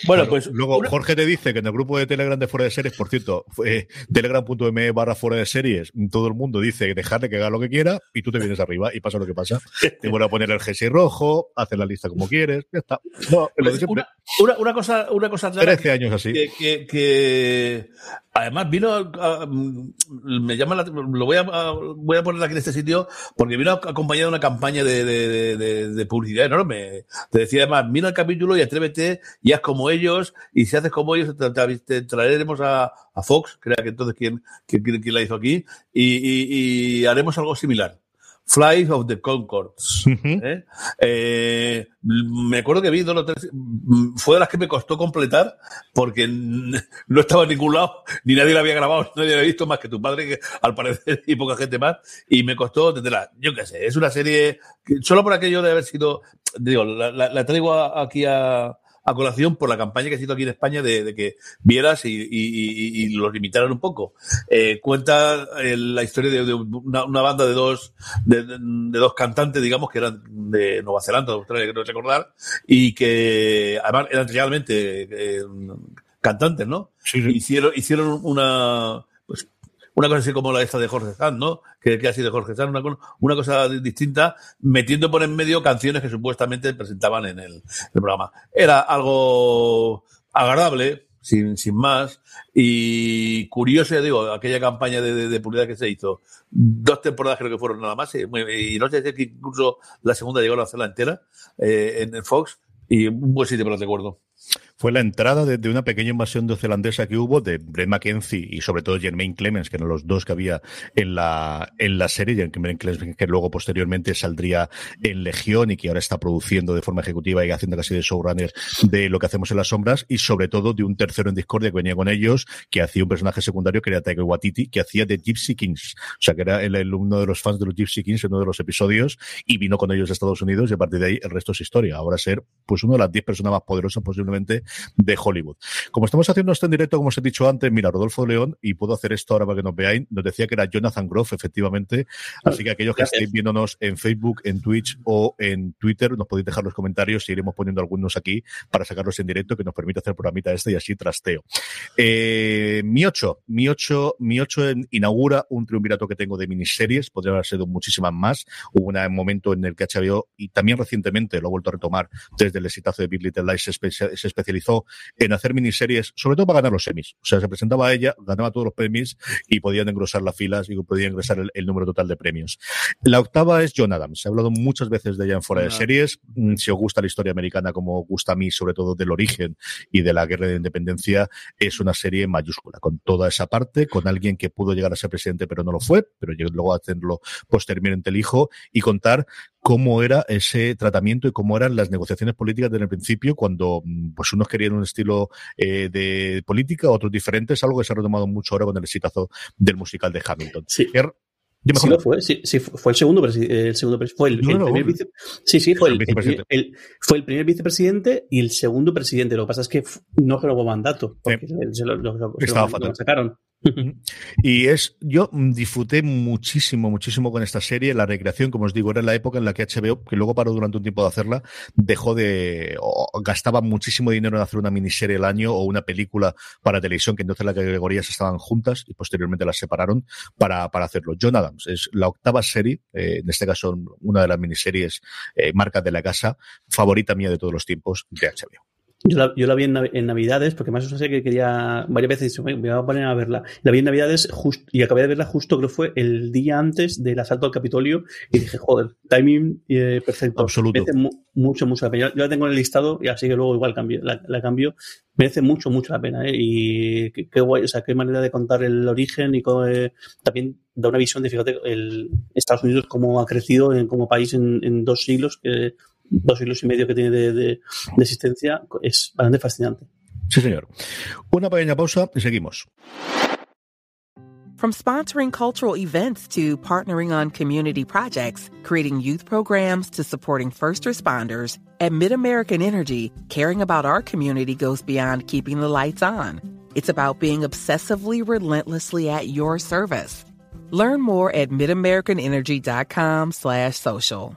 Bueno, 0.06 0.24
claro, 0.24 0.30
pues. 0.30 0.46
Luego, 0.52 0.78
una... 0.78 0.88
Jorge 0.88 1.14
te 1.14 1.24
dice 1.24 1.52
que 1.52 1.60
en 1.60 1.66
el 1.66 1.72
grupo 1.72 1.96
de 1.96 2.06
Telegram 2.06 2.38
de 2.38 2.48
Fuera 2.48 2.64
de 2.64 2.70
Series, 2.70 2.96
por 2.96 3.08
cierto, 3.08 3.44
eh, 3.64 3.86
telegram.me 4.12 4.90
barra 4.90 5.14
Fuera 5.14 5.36
de 5.36 5.46
Series, 5.46 5.92
todo 6.10 6.26
el 6.26 6.34
mundo 6.34 6.60
dice 6.60 6.94
dejarle 6.94 7.30
que 7.30 7.36
haga 7.36 7.48
lo 7.48 7.60
que 7.60 7.68
quiera 7.68 8.00
y 8.12 8.22
tú 8.22 8.32
te 8.32 8.38
vienes 8.38 8.58
arriba 8.60 8.90
y 8.92 9.00
pasa 9.00 9.18
lo 9.18 9.26
que 9.26 9.34
pasa. 9.34 9.60
Te 10.00 10.08
vuelve 10.08 10.26
a 10.26 10.28
poner 10.28 10.50
el 10.50 10.60
jersey 10.60 10.88
rojo, 10.88 11.52
hacer 11.54 11.78
la 11.78 11.86
lista 11.86 12.08
como 12.08 12.28
quieres, 12.28 12.66
ya 12.72 12.80
está. 12.80 13.00
No, 13.30 13.50
pues 13.56 13.82
una, 13.84 14.08
una, 14.40 14.58
una, 14.58 14.74
cosa, 14.74 15.06
una 15.10 15.30
cosa 15.30 15.50
clara 15.50 15.76
13 15.76 15.90
años 15.92 16.12
así. 16.12 16.32
Que, 16.32 16.50
que, 16.58 16.86
que, 16.86 17.90
además 18.34 18.70
vino 18.70 18.92
a, 18.92 19.42
a, 19.42 19.46
me 19.46 20.56
llama 20.56 20.74
la, 20.74 20.84
lo 20.84 21.24
voy 21.24 21.36
a, 21.36 21.42
voy 21.42 22.16
a 22.16 22.22
poner 22.22 22.42
aquí 22.42 22.52
en 22.52 22.58
este 22.58 22.72
sitio 22.72 23.08
porque 23.36 23.56
vino 23.56 23.72
acompañado 23.72 24.30
de 24.30 24.36
una 24.36 24.40
campaña 24.40 24.82
de, 24.84 25.04
de, 25.04 25.28
de, 25.28 25.51
de 25.56 26.06
publicidad 26.06 26.46
enorme. 26.46 27.04
Te 27.30 27.40
decía 27.40 27.62
además, 27.62 27.86
mira 27.88 28.08
el 28.08 28.14
capítulo 28.14 28.56
y 28.56 28.62
atrévete 28.62 29.20
y 29.40 29.52
haz 29.52 29.60
como 29.60 29.90
ellos, 29.90 30.34
y 30.52 30.66
si 30.66 30.76
haces 30.76 30.90
como 30.90 31.14
ellos, 31.14 31.36
te, 31.36 32.02
traeremos 32.02 32.60
a, 32.60 32.92
a, 33.14 33.22
Fox, 33.22 33.58
era 33.64 33.82
que 33.82 33.90
entonces 33.90 34.14
quien, 34.16 34.42
quien, 34.66 34.82
quien, 34.82 35.14
la 35.14 35.22
hizo 35.22 35.34
aquí, 35.34 35.64
y 35.92 37.04
haremos 37.06 37.38
algo 37.38 37.54
similar. 37.56 38.01
Flight 38.46 38.90
of 38.90 39.06
the 39.06 39.20
Concords. 39.20 40.06
Uh 40.06 40.10
-huh. 40.10 40.40
¿eh? 40.44 40.64
Eh, 40.98 41.86
me 42.02 42.58
acuerdo 42.58 42.82
que 42.82 42.90
vi 42.90 43.02
dos 43.02 43.16
o 43.16 43.24
tres, 43.24 43.48
fue 44.16 44.36
de 44.36 44.40
las 44.40 44.48
que 44.48 44.58
me 44.58 44.68
costó 44.68 44.98
completar 44.98 45.56
porque 45.94 46.26
no 46.28 47.20
estaba 47.20 47.44
en 47.44 47.50
ningún 47.50 47.74
lado, 47.74 48.02
ni 48.24 48.34
nadie 48.34 48.54
la 48.54 48.60
había 48.60 48.74
grabado, 48.74 49.10
nadie 49.16 49.30
la 49.30 49.36
había 49.36 49.46
visto 49.46 49.66
más 49.66 49.78
que 49.78 49.88
tu 49.88 50.00
padre, 50.00 50.28
que 50.28 50.40
al 50.60 50.74
parecer, 50.74 51.22
y 51.26 51.36
poca 51.36 51.56
gente 51.56 51.78
más, 51.78 51.96
y 52.28 52.42
me 52.42 52.56
costó 52.56 52.92
tenerla. 52.92 53.30
Yo 53.38 53.54
qué 53.54 53.64
sé, 53.66 53.86
es 53.86 53.96
una 53.96 54.10
serie 54.10 54.58
que 54.84 54.96
solo 55.02 55.22
por 55.22 55.32
aquello 55.32 55.62
de 55.62 55.70
haber 55.70 55.84
sido, 55.84 56.22
digo, 56.58 56.84
la, 56.84 57.10
la, 57.12 57.32
la 57.32 57.46
traigo 57.46 57.72
aquí 57.74 58.24
a, 58.24 58.76
a 59.04 59.14
colación 59.14 59.56
por 59.56 59.68
la 59.68 59.76
campaña 59.76 60.08
que 60.08 60.14
ha 60.14 60.18
sido 60.18 60.34
aquí 60.34 60.44
en 60.44 60.50
España 60.50 60.82
de, 60.82 61.04
de 61.04 61.14
que 61.14 61.36
vieras 61.62 62.04
y, 62.04 62.10
y, 62.10 62.26
y, 62.30 63.04
y, 63.04 63.08
los 63.14 63.32
limitaran 63.32 63.72
un 63.72 63.80
poco. 63.80 64.14
Eh, 64.48 64.80
cuenta 64.80 65.46
eh, 65.60 65.76
la 65.76 66.02
historia 66.02 66.30
de, 66.30 66.44
de 66.44 66.54
una, 66.54 67.04
una, 67.04 67.20
banda 67.20 67.46
de 67.46 67.52
dos, 67.52 67.94
de, 68.24 68.44
de, 68.44 68.98
dos 68.98 69.14
cantantes, 69.14 69.62
digamos, 69.62 69.90
que 69.90 69.98
eran 69.98 70.22
de 70.28 70.82
Nueva 70.82 71.00
Zelanda, 71.00 71.32
de 71.32 71.38
Australia, 71.38 71.72
creo 71.72 71.84
recordar, 71.84 72.32
y 72.66 72.94
que 72.94 73.80
además 73.82 74.06
eran 74.10 74.28
realmente 74.28 75.08
eh, 75.10 75.42
cantantes, 76.20 76.66
¿no? 76.66 76.92
Sí, 76.98 77.22
sí. 77.22 77.30
Hicieron, 77.30 77.72
hicieron 77.74 78.20
una, 78.22 79.04
una 79.94 80.08
cosa 80.08 80.20
así 80.20 80.32
como 80.32 80.52
la 80.52 80.62
esta 80.62 80.78
de 80.78 80.88
Jorge 80.88 81.14
Sanz, 81.14 81.38
¿no? 81.38 81.62
Que, 81.80 81.98
que 81.98 82.08
ha 82.08 82.12
sido 82.12 82.30
Jorge 82.30 82.54
Sanz, 82.54 82.70
una, 82.70 82.82
una, 83.20 83.34
cosa 83.34 83.68
distinta, 83.68 84.36
metiendo 84.60 85.10
por 85.10 85.22
en 85.22 85.36
medio 85.36 85.62
canciones 85.62 86.02
que 86.02 86.08
supuestamente 86.08 86.74
presentaban 86.74 87.26
en 87.26 87.38
el, 87.38 87.54
el 87.54 87.62
programa. 87.92 88.32
Era 88.52 88.80
algo 88.80 90.04
agradable, 90.32 91.08
sin, 91.20 91.56
sin 91.56 91.76
más, 91.76 92.20
y 92.52 93.48
curioso, 93.48 94.00
digo, 94.02 94.32
aquella 94.32 94.60
campaña 94.60 95.00
de, 95.00 95.14
de, 95.14 95.28
de, 95.28 95.66
que 95.66 95.76
se 95.76 95.88
hizo, 95.88 96.20
dos 96.50 97.00
temporadas 97.00 97.38
creo 97.38 97.50
que 97.50 97.58
fueron 97.58 97.80
nada 97.80 97.94
más, 97.94 98.14
y, 98.14 98.78
no 98.78 98.88
sé 98.88 99.14
si 99.14 99.22
incluso 99.22 99.78
la 100.02 100.14
segunda 100.14 100.40
llegó 100.40 100.58
a 100.58 100.64
hacerla 100.64 100.86
entera 100.86 101.22
eh, 101.58 102.08
en 102.12 102.24
Fox, 102.24 102.58
y 102.88 103.06
un 103.06 103.32
buen 103.32 103.48
sitio, 103.48 103.64
pero 103.64 103.76
recuerdo 103.76 104.20
fue 104.82 104.90
la 104.90 104.98
entrada 104.98 105.44
de, 105.44 105.58
de, 105.58 105.70
una 105.70 105.84
pequeña 105.84 106.10
invasión 106.10 106.46
neozelandesa 106.46 107.06
que 107.06 107.16
hubo 107.16 107.40
de 107.40 107.58
Brett 107.58 107.86
McKenzie 107.86 108.48
y 108.50 108.62
sobre 108.62 108.82
todo 108.82 108.98
Jermaine 108.98 109.36
Clemens, 109.36 109.70
que 109.70 109.76
eran 109.76 109.88
los 109.88 110.08
dos 110.08 110.24
que 110.24 110.32
había 110.32 110.60
en 110.96 111.14
la, 111.14 111.72
en 111.78 111.98
la 111.98 112.08
serie, 112.08 112.34
Jermaine 112.34 112.78
Clemens 112.78 113.16
que 113.16 113.26
luego 113.28 113.48
posteriormente 113.48 114.12
saldría 114.16 114.68
en 115.00 115.22
Legión 115.22 115.70
y 115.70 115.76
que 115.76 115.86
ahora 115.86 116.00
está 116.00 116.18
produciendo 116.18 116.74
de 116.74 116.82
forma 116.82 117.00
ejecutiva 117.00 117.46
y 117.46 117.52
haciendo 117.52 117.76
casi 117.76 117.94
de 117.94 118.00
showrunner 118.00 118.52
de 118.82 119.08
lo 119.08 119.20
que 119.20 119.26
hacemos 119.26 119.52
en 119.52 119.58
las 119.58 119.68
sombras 119.68 120.04
y 120.08 120.18
sobre 120.18 120.48
todo 120.48 120.72
de 120.72 120.82
un 120.82 120.96
tercero 120.96 121.28
en 121.28 121.36
Discordia 121.36 121.70
que 121.70 121.76
venía 121.76 121.94
con 121.94 122.08
ellos, 122.08 122.48
que 122.68 122.82
hacía 122.82 123.04
un 123.04 123.08
personaje 123.08 123.40
secundario 123.40 123.82
que 123.82 123.90
era 123.90 124.00
Taika 124.00 124.24
Waititi, 124.24 124.66
que 124.66 124.80
hacía 124.80 125.06
de 125.06 125.18
Gypsy 125.18 125.54
Kings, 125.54 125.94
o 125.96 126.16
sea 126.18 126.34
que 126.34 126.42
era 126.42 126.60
el, 126.60 126.92
uno 126.92 127.20
de 127.20 127.26
los 127.26 127.40
fans 127.40 127.60
de 127.60 127.66
los 127.66 127.76
Gypsy 127.76 128.02
Kings 128.02 128.24
en 128.24 128.32
uno 128.32 128.40
de 128.40 128.46
los 128.46 128.58
episodios 128.58 129.16
y 129.46 129.58
vino 129.58 129.78
con 129.78 129.92
ellos 129.92 130.10
a 130.10 130.12
Estados 130.14 130.42
Unidos 130.42 130.72
y 130.72 130.74
a 130.74 130.76
partir 130.76 130.98
de 130.98 131.06
ahí 131.06 131.18
el 131.22 131.30
resto 131.30 131.52
es 131.52 131.60
historia. 131.60 131.94
Ahora 131.94 132.18
ser 132.18 132.42
pues 132.66 132.82
uno 132.82 132.94
de 132.94 132.98
las 132.98 133.12
diez 133.12 133.24
personas 133.24 133.52
más 133.52 133.62
poderosas 133.62 134.02
posiblemente 134.02 134.64
de 134.96 135.16
Hollywood. 135.22 135.56
Como 135.90 136.06
estamos 136.06 136.28
haciendo 136.28 136.52
esto 136.52 136.66
en 136.66 136.72
directo, 136.72 136.96
como 136.96 137.08
os 137.08 137.18
he 137.18 137.20
dicho 137.20 137.48
antes, 137.48 137.70
mira, 137.70 137.90
Rodolfo 137.90 138.26
León, 138.26 138.56
y 138.60 138.74
puedo 138.74 138.94
hacer 138.94 139.12
esto 139.12 139.34
ahora 139.34 139.46
para 139.46 139.56
que 139.56 139.62
nos 139.62 139.74
veáis, 139.74 140.06
nos 140.10 140.24
decía 140.24 140.46
que 140.46 140.54
era 140.54 140.64
Jonathan 140.66 141.08
Groff, 141.08 141.32
efectivamente. 141.32 142.06
Así 142.44 142.64
que 142.64 142.70
aquellos 142.70 142.96
que 142.96 143.02
estéis 143.02 143.30
viéndonos 143.30 143.76
en 143.80 143.96
Facebook, 143.96 144.42
en 144.44 144.60
Twitch 144.60 144.98
o 145.04 145.34
en 145.38 145.74
Twitter, 145.74 146.16
nos 146.16 146.26
podéis 146.26 146.46
dejar 146.46 146.64
los 146.64 146.74
comentarios 146.74 147.28
y 147.28 147.32
iremos 147.32 147.54
poniendo 147.54 147.80
algunos 147.80 148.16
aquí 148.16 148.42
para 148.70 148.84
sacarlos 148.84 149.18
en 149.18 149.26
directo, 149.26 149.56
que 149.56 149.64
nos 149.64 149.74
permite 149.74 150.00
hacer 150.00 150.14
programita 150.14 150.52
este 150.52 150.72
y 150.72 150.74
así 150.74 150.96
trasteo. 150.96 151.44
Eh, 151.96 152.82
mi 152.84 153.04
8, 153.04 153.42
mi 153.48 153.68
8, 153.68 154.16
mi 154.18 154.40
8 154.40 154.72
inaugura 154.90 155.46
un 155.50 155.66
triunvirato 155.66 156.06
que 156.06 156.16
tengo 156.16 156.36
de 156.36 156.46
miniseries, 156.46 157.10
podría 157.10 157.32
haber 157.32 157.46
sido 157.46 157.66
muchísimas 157.66 158.12
más. 158.12 158.44
Hubo 158.72 158.86
un 158.86 159.14
momento 159.14 159.52
en 159.52 159.64
el 159.64 159.74
que 159.74 159.86
HBO, 159.86 160.28
y 160.36 160.48
también 160.48 160.78
recientemente 160.78 161.40
lo 161.40 161.48
ha 161.48 161.50
vuelto 161.50 161.70
a 161.70 161.72
retomar 161.72 162.08
desde 162.38 162.58
el 162.58 162.66
exitazo 162.66 163.02
de 163.02 163.08
Big 163.08 163.22
Little 163.22 163.44
Lies, 163.44 163.62
se 163.62 164.26
especializó 164.26 164.61
especializó 164.62 164.84
en 165.16 165.32
hacer 165.32 165.54
miniseries, 165.54 166.12
sobre 166.16 166.36
todo 166.36 166.46
para 166.46 166.58
ganar 166.58 166.72
los 166.72 166.84
semis. 166.84 167.14
O 167.22 167.26
sea, 167.26 167.40
se 167.40 167.48
presentaba 167.48 167.88
a 167.88 167.92
ella, 167.92 168.14
ganaba 168.18 168.50
todos 168.50 168.64
los 168.66 168.74
premios 168.74 169.16
y 169.48 169.60
podían 169.60 169.88
engrosar 169.88 170.22
las 170.22 170.36
filas 170.36 170.68
y 170.68 170.76
podían 170.82 171.12
ingresar 171.12 171.38
el, 171.52 171.66
número 171.66 171.86
total 171.86 172.08
de 172.08 172.16
premios. 172.16 172.58
La 173.02 173.20
octava 173.20 173.62
es 173.62 173.72
John 173.76 173.92
Adams. 173.92 174.24
He 174.24 174.28
hablado 174.28 174.50
muchas 174.50 174.88
veces 174.88 175.16
de 175.16 175.26
ella 175.26 175.34
en 175.34 175.42
fuera 175.42 175.62
de 175.62 175.70
series. 175.70 176.18
Mm, 176.34 176.56
si 176.56 176.70
os 176.70 176.76
gusta 176.76 177.00
la 177.00 177.06
historia 177.06 177.32
americana, 177.32 177.72
como 177.72 178.02
gusta 178.04 178.32
a 178.32 178.36
mí, 178.36 178.50
sobre 178.50 178.74
todo 178.74 178.94
del 178.94 179.10
origen 179.10 179.56
y 179.90 180.02
de 180.02 180.12
la 180.12 180.26
guerra 180.26 180.48
de 180.48 180.56
independencia, 180.56 181.28
es 181.58 181.80
una 181.80 181.94
serie 181.94 182.26
mayúscula, 182.26 182.78
con 182.80 182.98
toda 182.98 183.28
esa 183.28 183.46
parte, 183.46 183.86
con 183.86 184.06
alguien 184.08 184.36
que 184.36 184.50
pudo 184.50 184.74
llegar 184.74 184.92
a 184.92 184.96
ser 184.96 185.10
presidente 185.10 185.46
pero 185.46 185.64
no 185.64 185.72
lo 185.72 185.80
fue, 185.80 186.06
pero 186.18 186.32
luego 186.52 186.72
a 186.72 186.76
hacerlo 186.76 187.20
posteriormente 187.48 188.10
el 188.10 188.16
hijo 188.16 188.50
y 188.72 188.80
contar 188.80 189.26
cómo 189.62 190.02
era 190.02 190.24
ese 190.28 190.74
tratamiento 190.74 191.28
y 191.28 191.32
cómo 191.32 191.56
eran 191.56 191.76
las 191.76 191.90
negociaciones 191.90 192.34
políticas 192.34 192.70
desde 192.70 192.82
el 192.82 192.88
principio, 192.88 193.36
cuando 193.36 193.80
mm, 193.84 194.12
pues 194.14 194.32
unos 194.42 194.48
querían 194.48 194.72
un 194.72 194.82
estilo 194.82 195.30
eh, 195.56 195.88
de 195.90 196.42
política, 196.44 196.90
otros 196.90 197.10
diferentes, 197.10 197.62
algo 197.64 197.78
que 197.78 197.84
se 197.84 197.92
ha 197.92 197.96
retomado 197.96 198.26
mucho 198.26 198.54
ahora 198.54 198.66
con 198.66 198.76
el 198.76 198.82
exitazo 198.82 199.28
del 199.56 199.76
musical 199.76 200.12
de 200.12 200.22
Hamilton. 200.24 200.64
Sí. 200.66 200.88
Er, 200.92 201.12
sí, 201.74 201.88
fue, 202.00 202.20
sí, 202.20 202.40
sí, 202.44 202.58
fue 202.60 202.92
el 202.92 202.96
segundo, 202.96 203.24
el 203.24 203.76
segundo 203.76 204.06
fue 204.16 204.30
el, 204.30 204.40
primer 204.40 204.94
sí, 205.44 205.60
sí, 205.60 205.74
fue 205.74 205.90
el, 205.90 205.98
el, 206.48 206.76
fue 207.00 207.18
el 207.18 207.24
primer 207.24 207.44
vicepresidente 207.44 208.26
y 208.30 208.40
el 208.40 208.50
segundo 208.50 208.92
presidente. 208.92 209.36
Lo 209.36 209.44
que 209.44 209.48
pasa 209.48 209.60
es 209.60 209.68
que 209.68 209.84
no 210.20 210.40
renovó 210.40 210.64
mandato, 210.64 211.18
porque 211.22 211.46
se, 211.72 211.84
lo, 211.84 212.36
Estaba 212.38 212.68
fatal. 212.68 212.94
sacaron. 212.96 213.38
Y 214.42 214.66
es, 214.66 214.96
yo 215.00 215.30
disfruté 215.32 216.02
muchísimo, 216.02 216.90
muchísimo 216.90 217.30
con 217.30 217.42
esta 217.42 217.60
serie. 217.60 217.94
La 217.94 218.06
recreación, 218.06 218.50
como 218.50 218.64
os 218.64 218.74
digo, 218.74 218.90
era 218.90 219.02
la 219.02 219.14
época 219.14 219.38
en 219.38 219.44
la 219.44 219.54
que 219.54 219.66
HBO, 219.66 220.04
que 220.04 220.16
luego 220.16 220.34
paró 220.34 220.52
durante 220.52 220.76
un 220.78 220.82
tiempo 220.82 221.02
de 221.02 221.08
hacerla, 221.08 221.42
dejó 221.74 222.14
de, 222.14 222.76
gastaba 223.22 223.60
muchísimo 223.60 224.10
dinero 224.10 224.36
en 224.36 224.42
hacer 224.42 224.58
una 224.58 224.70
miniserie 224.70 225.16
al 225.16 225.24
año 225.24 225.52
o 225.52 225.64
una 225.64 225.82
película 225.82 226.34
para 226.62 226.80
televisión, 226.80 227.16
que 227.16 227.22
entonces 227.22 227.46
las 227.46 227.54
categorías 227.54 228.08
estaban 228.08 228.38
juntas 228.38 228.84
y 228.86 228.94
posteriormente 228.94 229.44
las 229.44 229.56
separaron 229.56 230.04
para, 230.36 230.68
para 230.70 230.86
hacerlo. 230.86 231.14
John 231.20 231.36
Adams 231.36 231.66
es 231.66 231.88
la 231.92 232.08
octava 232.08 232.42
serie, 232.42 232.80
eh, 232.92 233.20
en 233.22 233.28
este 233.28 233.46
caso 233.46 233.78
una 234.00 234.22
de 234.22 234.28
las 234.28 234.38
miniseries 234.38 235.00
eh, 235.34 235.52
marcas 235.54 235.84
de 235.84 235.92
la 235.92 236.02
casa, 236.02 236.36
favorita 236.68 237.14
mía 237.14 237.30
de 237.30 237.38
todos 237.38 237.52
los 237.52 237.64
tiempos 237.64 238.06
de 238.10 238.28
HBO. 238.28 238.71
Yo 239.04 239.18
la, 239.18 239.32
yo 239.36 239.46
la 239.46 239.54
vi 239.54 239.64
en, 239.64 240.06
Navidades, 240.06 240.54
porque 240.54 240.70
más 240.70 240.84
o 240.84 240.86
menos 240.86 241.00
que 241.00 241.22
quería 241.22 241.86
varias 241.88 242.20
veces, 242.20 242.40
me 242.40 242.54
voy 242.54 242.70
a 242.70 242.82
poner 242.82 243.04
a 243.04 243.14
verla. 243.14 243.42
La 243.62 243.72
vi 243.72 243.80
en 243.80 243.86
Navidades 243.86 244.28
just, 244.30 244.68
y 244.72 244.82
acabé 244.82 245.02
de 245.02 245.08
verla 245.08 245.24
justo, 245.24 245.56
creo 245.56 245.68
que 245.68 245.74
fue 245.74 245.92
el 245.96 246.30
día 246.30 246.58
antes 246.58 247.02
del 247.02 247.18
asalto 247.18 247.46
al 247.46 247.52
Capitolio 247.52 248.04
y 248.30 248.38
dije, 248.38 248.58
joder, 248.58 248.94
timing 249.08 249.64
eh, 249.68 250.00
perfecto. 250.04 250.42
Absoluto. 250.42 250.80
Merece 250.80 251.10
mucho, 251.34 251.66
mucho 251.66 251.86
la 251.86 251.90
pena. 251.90 252.12
Yo, 252.14 252.22
la 252.22 252.28
tengo 252.28 252.46
en 252.46 252.52
el 252.52 252.56
listado 252.56 253.00
y 253.02 253.08
así 253.08 253.26
que 253.26 253.34
luego 253.34 253.54
igual 253.54 253.74
cambio, 253.74 254.00
la, 254.02 254.40
cambio. 254.40 254.76
Merece 255.16 255.42
mucho, 255.42 255.68
mucho 255.68 255.92
la 255.92 256.00
pena. 256.00 256.24
¿eh? 256.24 256.32
Y 256.34 257.10
qué, 257.10 257.40
guay, 257.40 257.64
o 257.64 257.68
sea, 257.68 257.82
qué 257.82 257.94
manera 257.94 258.20
de 258.20 258.30
contar 258.30 258.62
el 258.62 258.86
origen 258.86 259.34
y 259.34 259.42
eh, 259.66 259.92
también 260.22 260.60
da 260.74 260.88
una 260.90 260.98
visión 260.98 261.22
de, 261.22 261.30
fíjate, 261.30 261.58
el 261.64 262.10
Estados 262.34 262.62
Unidos 262.62 262.86
cómo 262.88 263.20
ha 263.20 263.26
crecido 263.26 263.74
en, 263.74 263.88
como 263.88 264.08
país 264.08 264.32
en, 264.32 264.60
en 264.62 264.84
dos 264.84 265.02
siglos. 265.02 265.38
Que, 265.42 265.74
dos 266.04 266.38
siglos 266.38 266.62
y 266.62 266.66
medio 266.66 266.86
que 266.86 266.94
tiene 266.94 267.10
de, 267.10 267.32
de, 267.32 267.42
de 267.96 268.02
existencia, 268.02 268.62
es 268.82 269.12
bastante 269.14 269.38
fascinante. 269.38 269.86
Sí, 270.28 270.40
señor. 270.40 270.68
Una 271.30 271.50
pequeña 271.50 271.76
pausa 271.76 272.10
y 272.14 272.20
seguimos. 272.20 272.66
From 274.56 274.72
sponsoring 274.72 275.32
cultural 275.32 275.76
events 275.76 276.28
to 276.28 276.56
partnering 276.56 277.12
on 277.12 277.30
community 277.30 277.84
projects, 277.84 278.48
creating 278.62 279.00
youth 279.00 279.24
programs 279.24 279.90
to 279.90 280.04
supporting 280.04 280.52
first 280.52 280.84
responders, 280.84 281.58
at 281.80 281.90
MidAmerican 281.90 282.62
Energy, 282.62 283.10
caring 283.28 283.60
about 283.60 283.84
our 283.84 284.00
community 284.00 284.54
goes 284.54 284.80
beyond 284.80 285.26
keeping 285.26 285.58
the 285.58 285.68
lights 285.68 286.00
on. 286.00 286.40
It's 286.76 286.88
about 286.88 287.18
being 287.18 287.40
obsessively 287.40 288.22
relentlessly 288.26 289.10
at 289.10 289.26
your 289.26 289.58
service. 289.58 290.24
Learn 290.70 291.02
more 291.02 291.34
at 291.34 291.50
midamericanenergy.com 291.50 293.32
slash 293.32 293.76
social. 293.76 294.36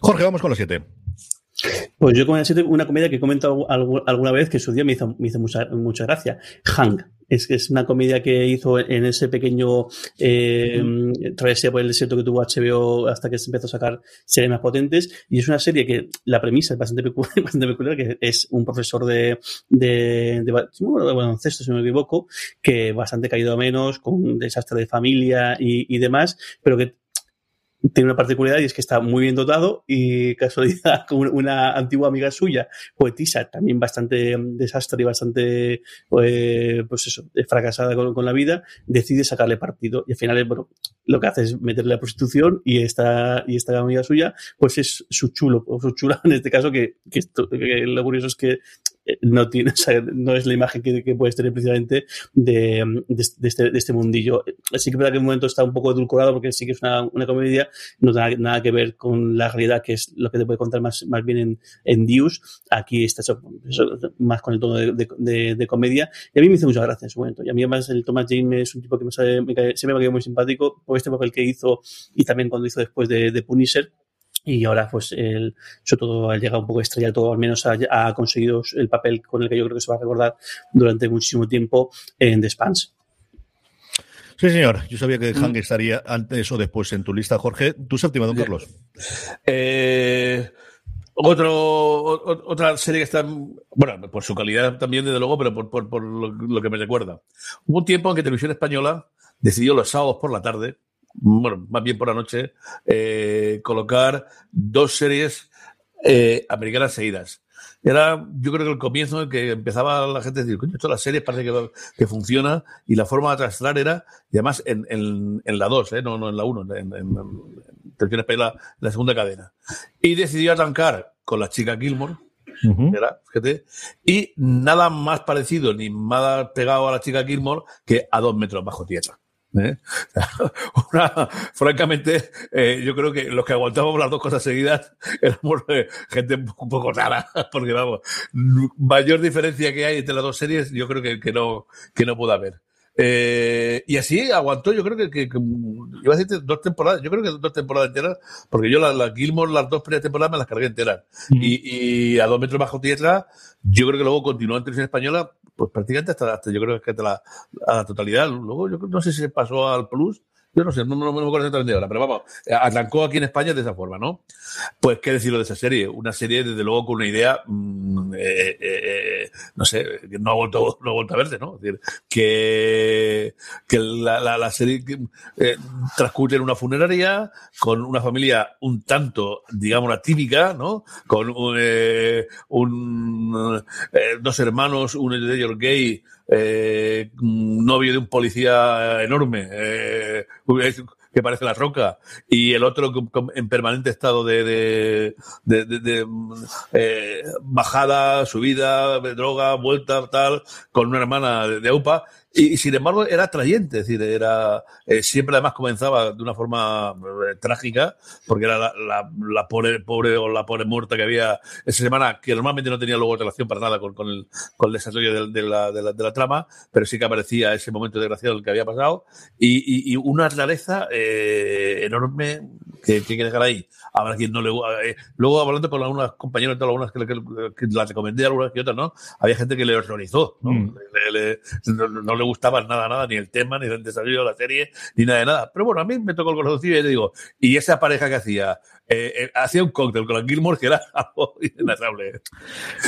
Jorge, 0.00 0.24
vamos 0.24 0.40
con 0.40 0.50
los 0.50 0.56
siete. 0.56 0.82
Pues 1.98 2.16
yo 2.16 2.26
con 2.26 2.38
el 2.38 2.46
siete, 2.46 2.62
una 2.62 2.86
comedia 2.86 3.08
que 3.10 3.16
he 3.16 3.20
comentado 3.20 3.68
alguna 3.68 4.30
vez 4.30 4.48
que 4.48 4.60
su 4.60 4.72
día 4.72 4.84
me 4.84 4.92
hizo, 4.92 5.16
me 5.18 5.28
hizo 5.28 5.40
mucha, 5.40 5.66
mucha 5.66 6.04
gracia. 6.04 6.38
Hang. 6.64 7.04
Es, 7.28 7.50
es 7.50 7.68
una 7.68 7.84
comedia 7.84 8.22
que 8.22 8.46
hizo 8.46 8.78
en 8.78 9.04
ese 9.04 9.28
pequeño 9.28 9.88
eh, 10.18 10.82
travesía 11.36 11.70
por 11.70 11.82
el 11.82 11.88
desierto 11.88 12.16
que 12.16 12.22
tuvo 12.22 12.40
HBO 12.40 13.06
hasta 13.06 13.28
que 13.28 13.38
se 13.38 13.50
empezó 13.50 13.66
a 13.66 13.70
sacar 13.70 14.00
series 14.24 14.50
más 14.50 14.60
potentes. 14.60 15.26
Y 15.28 15.40
es 15.40 15.48
una 15.48 15.58
serie 15.58 15.84
que 15.84 16.08
la 16.24 16.40
premisa 16.40 16.74
es 16.74 16.78
bastante 16.78 17.02
peculiar, 17.02 17.34
peculiar 17.68 17.96
que 17.96 18.18
es 18.20 18.46
un 18.50 18.64
profesor 18.64 19.04
de, 19.04 19.40
de, 19.68 20.42
de, 20.42 20.52
baloncesto, 20.52 21.64
si 21.64 21.70
no 21.70 21.76
me 21.76 21.82
equivoco, 21.82 22.28
que 22.62 22.92
bastante 22.92 23.28
caído 23.28 23.52
a 23.52 23.56
menos, 23.56 23.98
con 23.98 24.38
desastre 24.38 24.78
de 24.78 24.86
familia 24.86 25.56
y 25.58 25.98
demás, 25.98 26.38
pero 26.62 26.78
que 26.78 26.94
tiene 27.94 28.10
una 28.10 28.16
particularidad 28.16 28.60
y 28.60 28.64
es 28.64 28.74
que 28.74 28.80
está 28.80 29.00
muy 29.00 29.22
bien 29.22 29.34
dotado 29.34 29.84
y 29.86 30.34
casualidad 30.34 31.04
con 31.08 31.28
una 31.28 31.72
antigua 31.72 32.08
amiga 32.08 32.30
suya, 32.30 32.68
poetisa, 32.96 33.48
también 33.50 33.78
bastante 33.78 34.36
desastre 34.38 35.02
y 35.02 35.04
bastante, 35.04 35.82
eh, 36.22 36.84
pues 36.88 37.06
eso, 37.06 37.24
fracasada 37.48 37.94
con, 37.94 38.24
la 38.24 38.32
vida, 38.32 38.64
decide 38.86 39.22
sacarle 39.24 39.56
partido. 39.56 40.04
Y 40.06 40.12
al 40.12 40.18
final, 40.18 40.44
bueno, 40.44 40.68
lo 41.04 41.20
que 41.20 41.26
hace 41.28 41.42
es 41.42 41.60
meterle 41.60 41.94
a 41.94 42.00
prostitución 42.00 42.62
y 42.64 42.82
esta, 42.82 43.44
y 43.46 43.56
esta 43.56 43.78
amiga 43.78 44.02
suya, 44.02 44.34
pues 44.58 44.78
es 44.78 45.06
su 45.08 45.28
chulo, 45.28 45.64
o 45.66 45.80
su 45.80 45.92
chula 45.92 46.20
en 46.24 46.32
este 46.32 46.50
caso, 46.50 46.72
que, 46.72 46.96
que 47.10 47.22
lo 47.86 48.02
curioso 48.02 48.26
es 48.26 48.34
que 48.34 48.58
no, 49.22 49.48
tiene, 49.48 49.72
no 50.12 50.34
es 50.34 50.46
la 50.46 50.54
imagen 50.54 50.82
que, 50.82 51.02
que 51.02 51.14
puedes 51.14 51.36
tener 51.36 51.52
precisamente 51.52 52.06
de, 52.34 53.02
de, 53.08 53.48
este, 53.48 53.70
de, 53.70 53.78
este, 53.78 53.92
mundillo. 53.92 54.44
Sí 54.74 54.90
que 54.90 54.94
es 54.94 54.98
verdad 54.98 55.12
que 55.12 55.16
en 55.16 55.22
un 55.22 55.26
momento 55.26 55.46
está 55.46 55.64
un 55.64 55.72
poco 55.72 55.92
edulcorado 55.92 56.32
porque 56.32 56.52
sí 56.52 56.66
que 56.66 56.72
es 56.72 56.82
una, 56.82 57.04
una 57.04 57.26
comedia, 57.26 57.68
no 58.00 58.12
tiene 58.12 58.36
nada 58.36 58.62
que 58.62 58.70
ver 58.70 58.96
con 58.96 59.36
la 59.36 59.48
realidad, 59.48 59.82
que 59.82 59.94
es 59.94 60.12
lo 60.16 60.30
que 60.30 60.38
te 60.38 60.46
puede 60.46 60.58
contar 60.58 60.80
más, 60.80 61.04
más 61.06 61.24
bien 61.24 61.38
en, 61.38 61.60
en 61.84 62.06
Dios. 62.06 62.42
Aquí 62.70 63.04
está 63.04 63.22
eso, 63.22 63.40
más 64.18 64.42
con 64.42 64.54
el 64.54 64.60
tono 64.60 64.74
de, 64.74 65.54
de, 65.54 65.66
comedia. 65.66 66.10
Y 66.34 66.38
a 66.38 66.42
mí 66.42 66.48
me 66.48 66.54
hizo 66.56 66.66
mucha 66.66 66.82
gracia 66.82 67.06
en 67.06 67.10
su 67.10 67.20
momento. 67.20 67.42
Y 67.44 67.50
a 67.50 67.54
mí 67.54 67.62
además 67.62 67.88
el 67.90 68.04
Thomas 68.04 68.26
Jane 68.28 68.62
es 68.62 68.74
un 68.74 68.82
tipo 68.82 68.98
que 68.98 69.04
me, 69.04 69.12
sabe, 69.12 69.42
me 69.42 69.54
cae, 69.54 69.74
me 69.84 69.92
ha 69.92 69.96
quedado 69.96 70.12
muy 70.12 70.22
simpático 70.22 70.82
por 70.84 70.96
este 70.96 71.10
papel 71.10 71.32
que 71.32 71.42
hizo 71.42 71.80
y 72.14 72.24
también 72.24 72.48
cuando 72.48 72.66
hizo 72.66 72.80
después 72.80 73.08
de, 73.08 73.30
de 73.30 73.42
Punisher 73.42 73.92
y 74.48 74.64
ahora 74.64 74.88
pues 74.90 75.12
él, 75.12 75.54
sobre 75.82 76.00
todo 76.00 76.30
ha 76.30 76.36
llegado 76.36 76.60
un 76.60 76.66
poco 76.66 76.80
estrella 76.80 77.12
todo 77.12 77.32
al 77.32 77.38
menos 77.38 77.66
ha, 77.66 78.14
conseguido 78.14 78.62
el 78.74 78.88
papel 78.88 79.22
con 79.22 79.42
el 79.42 79.48
que 79.48 79.58
yo 79.58 79.64
creo 79.64 79.76
que 79.76 79.80
se 79.80 79.90
va 79.90 79.96
a 79.96 80.00
recordar 80.00 80.36
durante 80.72 81.08
muchísimo 81.08 81.46
tiempo 81.46 81.90
en 82.18 82.40
The 82.40 82.50
Spans. 82.50 82.94
Sí, 84.38 84.50
señor. 84.50 84.86
Yo 84.88 84.98
sabía 84.98 85.18
que 85.18 85.34
Hank 85.34 85.54
mm. 85.54 85.56
estaría 85.56 86.02
antes 86.06 86.50
o 86.52 86.56
después 86.56 86.92
en 86.92 87.02
tu 87.02 87.12
lista, 87.12 87.38
Jorge. 87.38 87.74
¿Tu 87.74 87.98
séptima, 87.98 88.26
don 88.26 88.36
Carlos? 88.36 88.68
Eh, 89.44 90.48
otro, 91.14 92.22
otra 92.46 92.76
serie 92.76 93.00
que 93.00 93.04
está, 93.04 93.24
bueno, 93.24 94.08
por 94.08 94.22
su 94.22 94.36
calidad 94.36 94.78
también, 94.78 95.04
desde 95.04 95.18
luego, 95.18 95.36
pero 95.36 95.52
por, 95.52 95.68
por, 95.68 95.88
por 95.88 96.02
lo, 96.02 96.28
lo, 96.28 96.62
que 96.62 96.70
me 96.70 96.78
recuerda. 96.78 97.20
Hubo 97.66 97.78
un 97.78 97.84
tiempo 97.84 98.10
en 98.10 98.16
que 98.16 98.22
Televisión 98.22 98.52
Española 98.52 99.08
decidió 99.40 99.74
los 99.74 99.88
sábados 99.88 100.18
por 100.20 100.32
la 100.32 100.40
tarde 100.40 100.78
bueno, 101.14 101.66
más 101.68 101.82
bien 101.82 101.98
por 101.98 102.08
la 102.08 102.14
noche, 102.14 102.52
eh, 102.86 103.60
colocar 103.62 104.26
dos 104.50 104.96
series 104.96 105.50
eh, 106.04 106.46
americanas 106.48 106.92
seguidas. 106.92 107.42
Era, 107.82 108.26
yo 108.40 108.52
creo 108.52 108.66
que 108.66 108.72
el 108.72 108.78
comienzo 108.78 109.22
en 109.22 109.30
que 109.30 109.50
empezaba 109.52 110.06
la 110.06 110.22
gente 110.22 110.40
a 110.40 110.42
decir, 110.42 110.58
coño, 110.58 110.74
esto 110.74 110.88
las 110.88 111.00
series 111.00 111.22
parece 111.22 111.44
que, 111.44 111.70
que 111.96 112.06
funciona 112.06 112.64
y 112.86 112.96
la 112.96 113.06
forma 113.06 113.30
de 113.30 113.36
trasladar 113.38 113.78
era, 113.78 114.04
y 114.30 114.36
además 114.36 114.62
en, 114.66 114.86
en, 114.90 115.42
en 115.44 115.58
la 115.58 115.68
2, 115.68 115.92
¿eh? 115.94 116.02
no, 116.02 116.18
no 116.18 116.28
en 116.28 116.36
la 116.36 116.44
1, 116.44 116.74
en, 116.74 116.92
en, 116.92 116.92
en 116.94 118.38
la, 118.80 118.90
segunda 118.90 119.14
cadena. 119.14 119.52
Y 120.00 120.14
decidió 120.14 120.52
arrancar 120.52 121.14
con 121.24 121.40
la 121.40 121.48
chica 121.48 121.76
Gilmore, 121.76 122.16
Uh 122.64 122.90
fíjate, 123.32 123.64
y 124.04 124.32
nada 124.36 124.90
más 124.90 125.20
parecido 125.20 125.72
ni 125.74 125.90
nada 125.90 126.52
pegado 126.52 126.88
a 126.88 126.92
la 126.92 127.00
chica 127.00 127.22
Gilmore 127.22 127.62
que 127.84 128.08
a 128.10 128.20
dos 128.20 128.36
metros 128.36 128.64
bajo 128.64 128.84
tierra. 128.84 129.20
¿Eh? 129.60 129.78
francamente, 131.54 132.30
eh, 132.52 132.82
yo 132.84 132.94
creo 132.94 133.12
que 133.12 133.24
los 133.24 133.44
que 133.44 133.52
aguantábamos 133.52 133.98
las 133.98 134.10
dos 134.10 134.20
cosas 134.20 134.42
seguidas 134.42 134.92
éramos 135.22 135.62
eh, 135.68 135.88
gente 136.08 136.34
un 136.34 136.68
poco 136.68 136.92
rara, 136.92 137.28
porque 137.52 137.72
vamos, 137.72 138.00
mayor 138.32 139.20
diferencia 139.20 139.72
que 139.72 139.84
hay 139.84 139.98
entre 139.98 140.14
las 140.14 140.24
dos 140.24 140.36
series, 140.36 140.70
yo 140.70 140.86
creo 140.88 141.02
que, 141.02 141.20
que 141.20 141.32
no, 141.32 141.66
que 141.94 142.06
no 142.06 142.16
puede 142.16 142.32
haber. 142.34 142.60
Eh, 143.00 143.84
y 143.86 143.96
así 143.96 144.32
aguantó, 144.32 144.72
yo 144.72 144.82
creo 144.82 144.96
que, 144.96 145.08
que, 145.08 145.28
iba 146.02 146.14
a 146.14 146.16
decir 146.16 146.42
dos 146.42 146.60
temporadas, 146.60 147.00
yo 147.00 147.10
creo 147.12 147.22
que 147.22 147.30
dos 147.30 147.52
temporadas 147.52 147.90
enteras, 147.90 148.18
porque 148.50 148.68
yo 148.68 148.80
las 148.80 148.92
la 148.96 149.14
Gilmore, 149.14 149.52
las 149.52 149.70
dos 149.70 149.82
primeras 149.82 150.02
temporadas 150.02 150.32
me 150.32 150.38
las 150.38 150.48
cargué 150.48 150.66
enteras. 150.66 151.04
y, 151.30 152.14
y, 152.14 152.18
a 152.18 152.26
dos 152.26 152.40
metros 152.40 152.58
bajo 152.58 152.80
tierra, 152.80 153.28
yo 153.62 153.86
creo 153.86 153.98
que 153.98 154.04
luego 154.04 154.24
continuó 154.24 154.56
en 154.56 154.64
televisión 154.64 154.86
española, 154.86 155.30
pues 155.58 155.72
prácticamente 155.72 156.12
hasta, 156.12 156.32
hasta 156.32 156.52
yo 156.52 156.60
creo 156.60 156.80
que 156.80 156.92
hasta 156.92 157.02
la, 157.02 157.22
a 157.66 157.74
la 157.74 157.84
totalidad. 157.84 158.28
Luego 158.28 158.70
yo 158.70 158.78
no 158.78 159.02
sé 159.02 159.12
si 159.12 159.20
se 159.20 159.28
pasó 159.28 159.68
al 159.68 159.88
Plus, 159.88 160.22
yo 160.54 160.64
no 160.64 160.72
sé, 160.72 160.84
no, 160.84 160.96
no, 160.96 161.12
me 161.12 161.20
acuerdo 161.20 161.46
exactamente 161.46 161.74
ahora, 161.74 161.88
pero 161.88 162.00
vamos, 162.00 162.22
arrancó 162.50 163.04
aquí 163.04 163.18
en 163.18 163.24
España 163.24 163.54
de 163.54 163.60
esa 163.60 163.74
forma, 163.74 163.98
¿no? 163.98 164.24
Pues 164.80 164.98
qué 165.00 165.12
decirlo 165.12 165.38
de 165.38 165.44
esa 165.44 165.54
serie. 165.54 165.88
Una 165.88 166.12
serie, 166.12 166.42
desde 166.42 166.64
luego, 166.64 166.86
con 166.86 166.96
una 166.96 167.06
idea, 167.06 167.40
mmm, 167.46 168.14
eh, 168.14 168.58
eh, 168.60 169.30
no 169.54 169.64
sé, 169.64 169.84
que 170.10 170.18
no 170.18 170.32
ha 170.32 170.34
vuelto, 170.34 170.78
no 170.82 170.90
ha 170.90 170.94
vuelto 170.94 171.14
a 171.14 171.16
verse, 171.16 171.38
¿no? 171.38 171.56
Es 171.56 171.60
decir, 171.60 171.80
que, 172.08 173.34
que 173.66 173.78
la, 173.78 174.38
la, 174.38 174.50
serie 174.50 174.82
eh, 175.36 175.56
transcurre 175.96 176.36
en 176.36 176.42
una 176.42 176.54
funeraria, 176.54 177.30
con 177.58 177.84
una 177.84 178.00
familia 178.00 178.56
un 178.60 178.82
tanto, 178.82 179.42
digamos, 179.50 179.90
la 179.90 180.02
típica, 180.02 180.54
¿no? 180.54 180.84
Con 181.06 181.34
eh, 181.58 182.26
un, 182.48 183.64
dos 184.20 184.40
hermanos, 184.40 184.94
uno 184.94 185.18
de 185.18 185.36
ellos 185.36 185.58
gay, 185.58 186.02
eh, 186.28 187.10
novio 187.20 187.92
de 187.92 187.98
un 187.98 188.06
policía 188.06 189.02
enorme, 189.02 189.48
eh, 189.50 190.26
que 191.12 191.22
parece 191.22 191.44
la 191.44 191.54
roca, 191.54 191.98
y 192.28 192.52
el 192.52 192.64
otro 192.64 192.92
en 193.34 193.48
permanente 193.48 193.90
estado 193.90 194.24
de, 194.24 195.14
de, 195.44 196.06
eh, 196.72 197.22
bajada, 197.40 198.26
subida, 198.26 199.00
droga, 199.00 199.54
vuelta, 199.54 200.08
tal, 200.10 200.42
con 200.70 200.88
una 200.88 200.98
hermana 200.98 201.48
de 201.48 201.72
UPA, 201.72 202.04
y, 202.38 202.52
y, 202.52 202.56
sin 202.56 202.74
embargo 202.74 203.06
era 203.06 203.24
atrayente, 203.24 203.80
es 203.80 203.86
decir, 203.86 204.00
era 204.02 204.64
eh, 204.86 205.02
siempre 205.02 205.34
además 205.36 205.52
comenzaba 205.54 206.12
de 206.12 206.22
una 206.22 206.34
forma 206.34 206.94
eh, 207.30 207.36
trágica, 207.40 207.96
porque 208.26 208.44
era 208.44 208.58
la, 208.58 208.72
la, 208.76 209.10
la, 209.18 209.48
pobre, 209.48 209.80
pobre 209.80 210.16
o 210.16 210.28
la 210.28 210.46
pobre 210.46 210.64
muerta 210.64 210.96
que 210.96 211.02
había 211.02 211.40
esa 211.66 211.82
semana, 211.82 212.20
que 212.20 212.34
normalmente 212.34 212.70
no 212.70 212.78
tenía 212.78 212.96
luego 212.96 213.16
relación 213.16 213.48
para 213.48 213.60
nada 213.60 213.80
con, 213.80 213.94
con, 213.94 214.08
el, 214.08 214.28
con 214.56 214.68
el 214.68 214.72
desarrollo 214.74 215.26
de, 215.26 215.32
de, 215.32 215.48
la, 215.48 215.72
de, 215.72 215.82
la, 215.82 215.92
de, 215.92 216.04
la, 216.04 216.12
trama, 216.12 216.46
pero 216.70 216.86
sí 216.86 216.98
que 216.98 217.04
aparecía 217.04 217.54
ese 217.54 217.72
momento 217.72 217.98
desgraciado 217.98 218.36
el 218.36 218.44
que 218.44 218.50
había 218.50 218.64
pasado, 218.64 219.04
y, 219.38 219.58
y, 219.58 219.92
y 219.92 219.96
una 219.96 220.28
rareza 220.28 220.88
eh, 220.92 221.80
enorme 221.84 222.48
que, 222.84 223.02
que 223.02 223.12
hay 223.14 223.18
que 223.18 223.24
dejar 223.24 223.42
ahí. 223.42 223.68
Habrá 223.92 224.16
quien 224.16 224.32
no 224.32 224.42
le 224.42 224.50
eh, 224.88 224.96
Luego, 225.16 225.40
hablando 225.40 225.68
con 225.68 225.82
algunas 225.82 226.12
compañeras, 226.12 226.56
algunas 226.60 226.92
que, 226.92 227.06
que, 227.06 227.14
que 227.56 227.66
las 227.70 227.88
recomendé, 227.88 228.26
algunas 228.26 228.52
que 228.52 228.60
otras, 228.60 228.76
¿no? 228.76 228.92
Había 229.18 229.36
gente 229.36 229.56
que 229.56 229.64
le 229.64 229.76
horrorizó, 229.76 230.38
¿no? 230.42 230.52
Mm. 230.52 230.74
Le, 231.12 231.20
le, 231.20 231.40
no, 231.66 231.88
no, 231.88 232.14
le 232.14 232.24
gustaba 232.28 232.62
nada, 232.62 232.88
nada, 232.88 233.06
ni 233.06 233.16
el 233.16 233.30
tema, 233.30 233.58
ni 233.58 233.66
el 233.66 233.82
desarrollo 233.82 234.20
de 234.20 234.30
la 234.30 234.36
serie, 234.36 234.70
ni 234.94 235.04
nada 235.04 235.18
de 235.18 235.26
nada. 235.26 235.50
Pero 235.52 235.64
bueno, 235.64 235.80
a 235.80 235.84
mí 235.84 235.98
me 235.98 236.14
tocó 236.14 236.30
el 236.30 236.36
corazoncillo 236.36 236.78
y 236.78 236.82
le 236.82 236.88
digo, 236.88 237.12
y 237.40 237.56
esa 237.56 237.80
pareja 237.80 238.08
que 238.08 238.14
hacía, 238.14 238.60
eh, 238.90 239.12
eh, 239.16 239.30
hacía 239.34 239.62
un 239.62 239.70
cóctel 239.70 240.06
con 240.06 240.16
la 240.16 240.24
Gilmore 240.26 240.58
que 240.58 240.66
era 240.66 240.80
algo 240.94 241.34
inenarrable. 241.42 242.22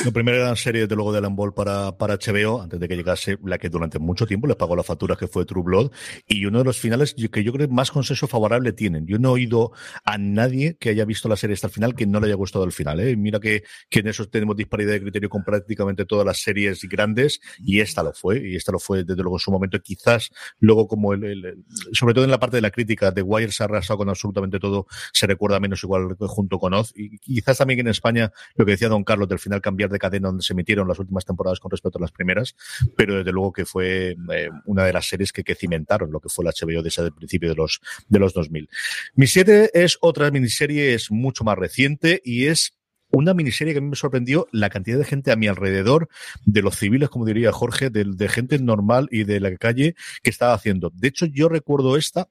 Lo 0.04 0.12
primero 0.12 0.38
era 0.38 0.46
una 0.46 0.56
serie, 0.56 0.82
desde 0.82 0.96
luego, 0.96 1.12
de 1.12 1.18
Alan 1.18 1.36
Ball 1.36 1.52
para, 1.52 1.96
para 1.98 2.16
HBO, 2.16 2.62
antes 2.62 2.80
de 2.80 2.88
que 2.88 2.96
llegase 2.96 3.38
la 3.44 3.58
que 3.58 3.68
durante 3.68 3.98
mucho 3.98 4.26
tiempo 4.26 4.46
les 4.46 4.56
pagó 4.56 4.74
la 4.74 4.82
factura, 4.82 5.16
que 5.16 5.28
fue 5.28 5.44
True 5.44 5.62
Blood, 5.62 5.90
y 6.26 6.46
uno 6.46 6.58
de 6.58 6.64
los 6.64 6.78
finales 6.78 7.14
que 7.30 7.44
yo 7.44 7.52
creo 7.52 7.68
más 7.68 7.90
consenso 7.90 8.26
favorable 8.26 8.72
tienen. 8.72 9.06
Yo 9.06 9.18
no 9.18 9.30
he 9.30 9.32
oído 9.32 9.72
a 10.04 10.16
nadie 10.16 10.76
que 10.78 10.88
haya 10.88 11.04
visto 11.04 11.28
la 11.28 11.36
serie 11.36 11.54
hasta 11.54 11.66
el 11.66 11.72
final 11.72 11.94
que 11.94 12.06
no 12.06 12.18
le 12.18 12.26
haya 12.26 12.36
gustado 12.36 12.64
el 12.64 12.72
final. 12.72 13.00
¿eh? 13.00 13.14
Mira 13.16 13.38
que, 13.38 13.64
que 13.90 14.00
en 14.00 14.08
eso 14.08 14.26
tenemos 14.28 14.56
disparidad 14.56 14.92
de 14.92 15.02
criterio 15.02 15.28
con 15.28 15.44
prácticamente 15.44 16.06
todas 16.06 16.24
las 16.24 16.38
series 16.38 16.82
grandes, 16.84 17.40
y 17.58 17.80
esta 17.80 18.02
lo 18.02 18.14
fue, 18.14 18.40
y 18.48 18.56
esta 18.56 18.72
lo 18.72 18.78
fue 18.78 19.04
desde 19.04 19.22
luego 19.22 19.36
en 19.36 19.40
su 19.40 19.50
momento. 19.50 19.78
Quizás 19.80 20.30
luego, 20.60 20.88
como 20.88 21.12
el, 21.12 21.24
el, 21.24 21.64
sobre 21.92 22.14
todo 22.14 22.24
en 22.24 22.30
la 22.30 22.40
parte 22.40 22.56
de 22.56 22.62
la 22.62 22.70
crítica, 22.70 23.10
de 23.10 23.20
Wire 23.20 23.52
se 23.52 23.62
ha 23.62 23.66
arrasado 23.66 23.98
con 23.98 24.08
absolutamente 24.08 24.58
todo, 24.58 24.86
se 25.12 25.26
recuerda 25.26 25.60
menos 25.60 25.84
igual 25.90 26.16
junto 26.28 26.58
con 26.58 26.74
Oz. 26.74 26.92
Y 26.94 27.18
quizás 27.18 27.58
también 27.58 27.80
en 27.80 27.88
España, 27.88 28.32
lo 28.54 28.64
que 28.64 28.72
decía 28.72 28.88
Don 28.88 29.04
Carlos, 29.04 29.28
del 29.28 29.38
final 29.38 29.60
cambiar 29.60 29.90
de 29.90 29.98
cadena 29.98 30.28
donde 30.28 30.42
se 30.42 30.52
emitieron 30.52 30.86
las 30.86 30.98
últimas 30.98 31.24
temporadas 31.24 31.58
con 31.58 31.70
respecto 31.70 31.98
a 31.98 32.02
las 32.02 32.12
primeras, 32.12 32.54
pero 32.96 33.16
desde 33.16 33.32
luego 33.32 33.52
que 33.52 33.64
fue 33.64 34.16
eh, 34.32 34.50
una 34.66 34.84
de 34.84 34.92
las 34.92 35.06
series 35.06 35.32
que, 35.32 35.50
cimentaron 35.54 36.12
lo 36.12 36.20
que 36.20 36.28
fue 36.28 36.44
la 36.44 36.52
HBO 36.52 36.82
desde 36.82 37.02
el 37.02 37.12
principio 37.12 37.48
de 37.48 37.56
los, 37.56 37.80
de 38.08 38.18
los 38.18 38.32
2000. 38.32 38.68
Mi 39.14 39.26
7 39.26 39.70
es 39.74 39.98
otra 40.00 40.30
miniserie, 40.30 40.94
es 40.94 41.10
mucho 41.10 41.44
más 41.44 41.58
reciente 41.58 42.22
y 42.24 42.46
es 42.46 42.78
una 43.10 43.34
miniserie 43.34 43.74
que 43.74 43.78
a 43.78 43.82
mí 43.82 43.88
me 43.88 43.96
sorprendió 43.96 44.46
la 44.52 44.70
cantidad 44.70 44.96
de 44.96 45.04
gente 45.04 45.32
a 45.32 45.36
mi 45.36 45.48
alrededor, 45.48 46.08
de 46.44 46.62
los 46.62 46.76
civiles, 46.76 47.08
como 47.08 47.24
diría 47.24 47.50
Jorge, 47.50 47.90
de 47.90 48.28
gente 48.28 48.60
normal 48.60 49.08
y 49.10 49.24
de 49.24 49.40
la 49.40 49.54
calle 49.56 49.96
que 50.22 50.30
estaba 50.30 50.54
haciendo. 50.54 50.92
De 50.94 51.08
hecho, 51.08 51.26
yo 51.26 51.48
recuerdo 51.48 51.96
esta 51.96 52.28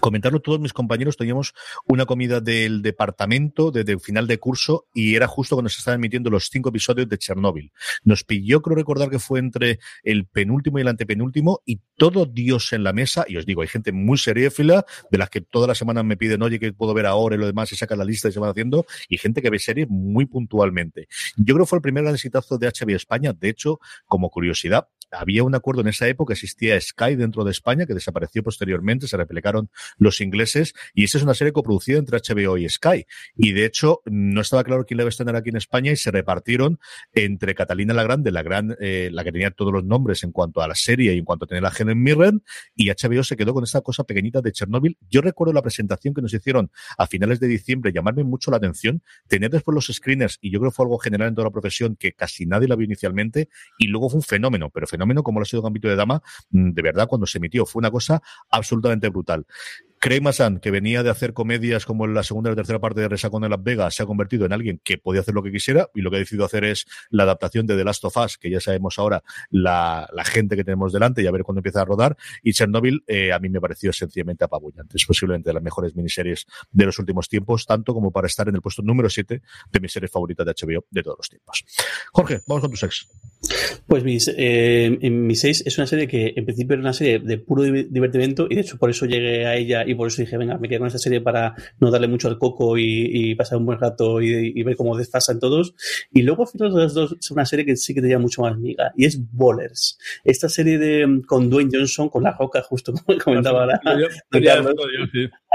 comentarlo 0.00 0.40
todos 0.40 0.60
mis 0.60 0.72
compañeros, 0.72 1.16
teníamos 1.16 1.54
una 1.86 2.06
comida 2.06 2.40
del 2.40 2.82
departamento 2.82 3.70
desde 3.70 3.92
el 3.92 4.00
final 4.00 4.26
de 4.26 4.38
curso 4.38 4.86
y 4.94 5.16
era 5.16 5.26
justo 5.26 5.56
cuando 5.56 5.68
se 5.68 5.78
estaban 5.78 5.98
emitiendo 6.00 6.30
los 6.30 6.48
cinco 6.50 6.68
episodios 6.68 7.08
de 7.08 7.18
Chernóbil. 7.18 7.72
Nos 8.04 8.24
pilló, 8.24 8.62
creo 8.62 8.76
recordar 8.76 9.10
que 9.10 9.18
fue 9.18 9.40
entre 9.40 9.80
el 10.02 10.26
penúltimo 10.26 10.78
y 10.78 10.82
el 10.82 10.88
antepenúltimo 10.88 11.62
y 11.64 11.80
todo 11.96 12.26
Dios 12.26 12.72
en 12.72 12.84
la 12.84 12.92
mesa, 12.92 13.24
y 13.28 13.36
os 13.36 13.46
digo, 13.46 13.62
hay 13.62 13.68
gente 13.68 13.92
muy 13.92 14.18
seriéfila, 14.18 14.84
de 15.10 15.18
las 15.18 15.30
que 15.30 15.40
todas 15.40 15.68
las 15.68 15.78
semanas 15.78 16.04
me 16.04 16.16
piden, 16.16 16.42
oye, 16.42 16.58
que 16.58 16.72
puedo 16.72 16.94
ver 16.94 17.06
ahora 17.06 17.36
y 17.36 17.38
lo 17.38 17.46
demás, 17.46 17.72
y 17.72 17.76
sacan 17.76 17.98
la 17.98 18.04
lista 18.04 18.28
y 18.28 18.32
se 18.32 18.40
van 18.40 18.50
haciendo, 18.50 18.86
y 19.08 19.18
gente 19.18 19.42
que 19.42 19.50
ve 19.50 19.58
series 19.58 19.88
muy 19.88 20.26
puntualmente. 20.26 21.08
Yo 21.36 21.54
creo 21.54 21.66
que 21.66 21.68
fue 21.68 21.78
el 21.78 21.82
primer 21.82 22.04
gran 22.04 22.14
exitazo 22.14 22.58
de 22.58 22.68
HBO 22.68 22.96
España, 22.96 23.32
de 23.32 23.48
hecho, 23.48 23.80
como 24.06 24.30
curiosidad, 24.30 24.88
había 25.10 25.42
un 25.42 25.54
acuerdo 25.54 25.82
en 25.82 25.88
esa 25.88 26.08
época, 26.08 26.32
existía 26.34 26.80
Sky 26.80 27.16
dentro 27.16 27.44
de 27.44 27.50
España, 27.50 27.86
que 27.86 27.94
desapareció 27.94 28.42
posteriormente, 28.42 29.08
se 29.08 29.16
replicaron 29.16 29.70
los 29.98 30.20
ingleses, 30.20 30.74
y 30.94 31.04
esa 31.04 31.18
es 31.18 31.24
una 31.24 31.34
serie 31.34 31.52
coproducida 31.52 31.98
entre 31.98 32.18
HBO 32.18 32.56
y 32.58 32.68
Sky. 32.68 33.06
Y 33.36 33.52
de 33.52 33.64
hecho, 33.64 34.02
no 34.06 34.40
estaba 34.40 34.64
claro 34.64 34.84
quién 34.84 34.98
la 34.98 35.02
iba 35.02 35.08
a 35.08 35.10
estrenar 35.10 35.36
aquí 35.36 35.50
en 35.50 35.56
España 35.56 35.92
y 35.92 35.96
se 35.96 36.10
repartieron 36.10 36.78
entre 37.12 37.54
Catalina 37.54 37.94
la 37.94 38.04
Grande, 38.04 38.30
la 38.30 38.42
gran, 38.42 38.76
eh, 38.80 39.10
la 39.12 39.24
que 39.24 39.32
tenía 39.32 39.50
todos 39.50 39.72
los 39.72 39.84
nombres 39.84 40.22
en 40.22 40.32
cuanto 40.32 40.62
a 40.62 40.68
la 40.68 40.74
serie 40.74 41.14
y 41.14 41.18
en 41.18 41.24
cuanto 41.24 41.44
a 41.44 41.48
tener 41.48 41.62
la 41.62 41.72
Helen 41.76 42.02
Mirren, 42.02 42.42
y 42.74 42.90
HBO 42.90 43.24
se 43.24 43.36
quedó 43.36 43.52
con 43.54 43.64
esta 43.64 43.80
cosa 43.80 44.04
pequeñita 44.04 44.40
de 44.40 44.52
Chernobyl. 44.52 44.96
Yo 45.08 45.20
recuerdo 45.20 45.52
la 45.52 45.62
presentación 45.62 46.14
que 46.14 46.22
nos 46.22 46.32
hicieron 46.32 46.70
a 46.96 47.06
finales 47.06 47.40
de 47.40 47.48
diciembre, 47.48 47.92
llamarme 47.92 48.24
mucho 48.24 48.50
la 48.50 48.58
atención, 48.58 49.02
tener 49.28 49.50
después 49.50 49.74
los 49.74 49.86
screeners, 49.86 50.38
y 50.40 50.50
yo 50.50 50.60
creo 50.60 50.70
que 50.70 50.76
fue 50.76 50.84
algo 50.84 50.98
general 50.98 51.28
en 51.28 51.34
toda 51.34 51.46
la 51.46 51.52
profesión 51.52 51.96
que 51.96 52.12
casi 52.12 52.46
nadie 52.46 52.68
la 52.68 52.76
vio 52.76 52.84
inicialmente, 52.84 53.48
y 53.78 53.88
luego 53.88 54.08
fue 54.10 54.18
un 54.18 54.22
fenómeno, 54.22 54.70
pero 54.70 54.86
fenómeno 54.86 54.99
como 55.22 55.40
lo 55.40 55.42
ha 55.42 55.46
sido 55.46 55.62
Gambito 55.62 55.88
de 55.88 55.96
Dama, 55.96 56.22
mm, 56.50 56.70
de 56.72 56.82
verdad, 56.82 57.06
cuando 57.06 57.26
se 57.26 57.38
emitió, 57.38 57.66
fue 57.66 57.80
una 57.80 57.90
cosa 57.90 58.22
absolutamente 58.50 59.08
brutal. 59.08 59.46
Craig 60.02 60.22
Massan, 60.22 60.60
que 60.60 60.70
venía 60.70 61.02
de 61.02 61.10
hacer 61.10 61.34
comedias 61.34 61.84
como 61.84 62.06
en 62.06 62.14
la 62.14 62.22
segunda 62.22 62.48
y 62.48 62.52
la 62.52 62.56
tercera 62.56 62.78
parte 62.78 63.02
de 63.02 63.08
Resacón 63.08 63.44
en 63.44 63.50
Las 63.50 63.62
Vegas, 63.62 63.94
se 63.94 64.02
ha 64.02 64.06
convertido 64.06 64.46
en 64.46 64.52
alguien 64.54 64.80
que 64.82 64.96
podía 64.96 65.20
hacer 65.20 65.34
lo 65.34 65.42
que 65.42 65.52
quisiera 65.52 65.90
y 65.94 66.00
lo 66.00 66.10
que 66.10 66.16
ha 66.16 66.20
decidido 66.20 66.46
hacer 66.46 66.64
es 66.64 66.86
la 67.10 67.24
adaptación 67.24 67.66
de 67.66 67.76
The 67.76 67.84
Last 67.84 68.02
of 68.06 68.16
Us, 68.16 68.38
que 68.38 68.48
ya 68.48 68.60
sabemos 68.60 68.98
ahora 68.98 69.22
la, 69.50 70.08
la 70.14 70.24
gente 70.24 70.56
que 70.56 70.64
tenemos 70.64 70.94
delante 70.94 71.22
y 71.22 71.26
a 71.26 71.30
ver 71.30 71.42
cuándo 71.42 71.58
empieza 71.58 71.82
a 71.82 71.84
rodar. 71.84 72.16
Y 72.42 72.54
Chernobyl 72.54 73.04
eh, 73.06 73.30
a 73.30 73.38
mí 73.40 73.50
me 73.50 73.60
pareció 73.60 73.92
sencillamente 73.92 74.42
apabullante. 74.42 74.96
Es 74.96 75.04
posiblemente 75.04 75.50
de 75.50 75.54
las 75.54 75.62
mejores 75.62 75.94
miniseries 75.94 76.46
de 76.70 76.86
los 76.86 76.98
últimos 76.98 77.28
tiempos, 77.28 77.66
tanto 77.66 77.92
como 77.92 78.10
para 78.10 78.26
estar 78.26 78.48
en 78.48 78.54
el 78.54 78.62
puesto 78.62 78.80
número 78.80 79.10
7 79.10 79.42
de 79.70 79.80
mis 79.80 79.92
series 79.92 80.10
favoritas 80.10 80.46
de 80.46 80.54
HBO 80.54 80.86
de 80.90 81.02
todos 81.02 81.18
los 81.18 81.28
tiempos. 81.28 81.62
Jorge, 82.12 82.40
vamos 82.46 82.62
con 82.62 82.70
tu 82.70 82.78
sex. 82.78 83.06
Pues 83.86 84.02
mis, 84.02 84.28
eh, 84.28 84.98
en 85.00 85.26
mi 85.26 85.34
6 85.34 85.64
es 85.66 85.76
una 85.76 85.86
serie 85.86 86.08
que 86.08 86.32
en 86.36 86.46
principio 86.46 86.74
era 86.74 86.80
una 86.80 86.94
serie 86.94 87.18
de 87.18 87.36
puro 87.36 87.64
divertimento 87.64 88.46
y 88.48 88.54
de 88.54 88.62
hecho 88.62 88.78
por 88.78 88.88
eso 88.88 89.04
llegué 89.04 89.46
a 89.46 89.56
ella 89.56 89.84
y 89.90 89.94
por 89.94 90.08
eso 90.08 90.22
dije, 90.22 90.36
venga, 90.36 90.58
me 90.58 90.68
quedo 90.68 90.80
con 90.80 90.86
esta 90.86 90.98
serie 90.98 91.20
para 91.20 91.54
no 91.78 91.90
darle 91.90 92.08
mucho 92.08 92.28
al 92.28 92.38
coco 92.38 92.78
y, 92.78 93.10
y 93.12 93.34
pasar 93.34 93.58
un 93.58 93.66
buen 93.66 93.78
rato 93.78 94.20
y, 94.20 94.52
y 94.54 94.62
ver 94.62 94.76
cómo 94.76 94.96
desfasan 94.96 95.38
todos. 95.38 95.74
Y 96.12 96.22
luego, 96.22 96.42
al 96.42 96.48
final 96.48 96.74
de 96.74 96.82
las 96.82 96.94
dos, 96.94 97.16
es 97.18 97.30
una 97.30 97.44
serie 97.44 97.64
que 97.64 97.76
sí 97.76 97.94
que 97.94 98.00
tenía 98.00 98.18
mucho 98.18 98.42
más 98.42 98.56
miga 98.58 98.92
y 98.96 99.04
es 99.06 99.18
Bowlers. 99.32 99.98
Esta 100.24 100.48
serie 100.48 100.78
de 100.78 101.22
con 101.26 101.50
Dwayne 101.50 101.70
Johnson, 101.72 102.08
con 102.08 102.22
la 102.22 102.32
roca, 102.32 102.62
justo 102.62 102.92
como 102.92 103.18
comentaba 103.24 103.60
ahora. 103.62 103.80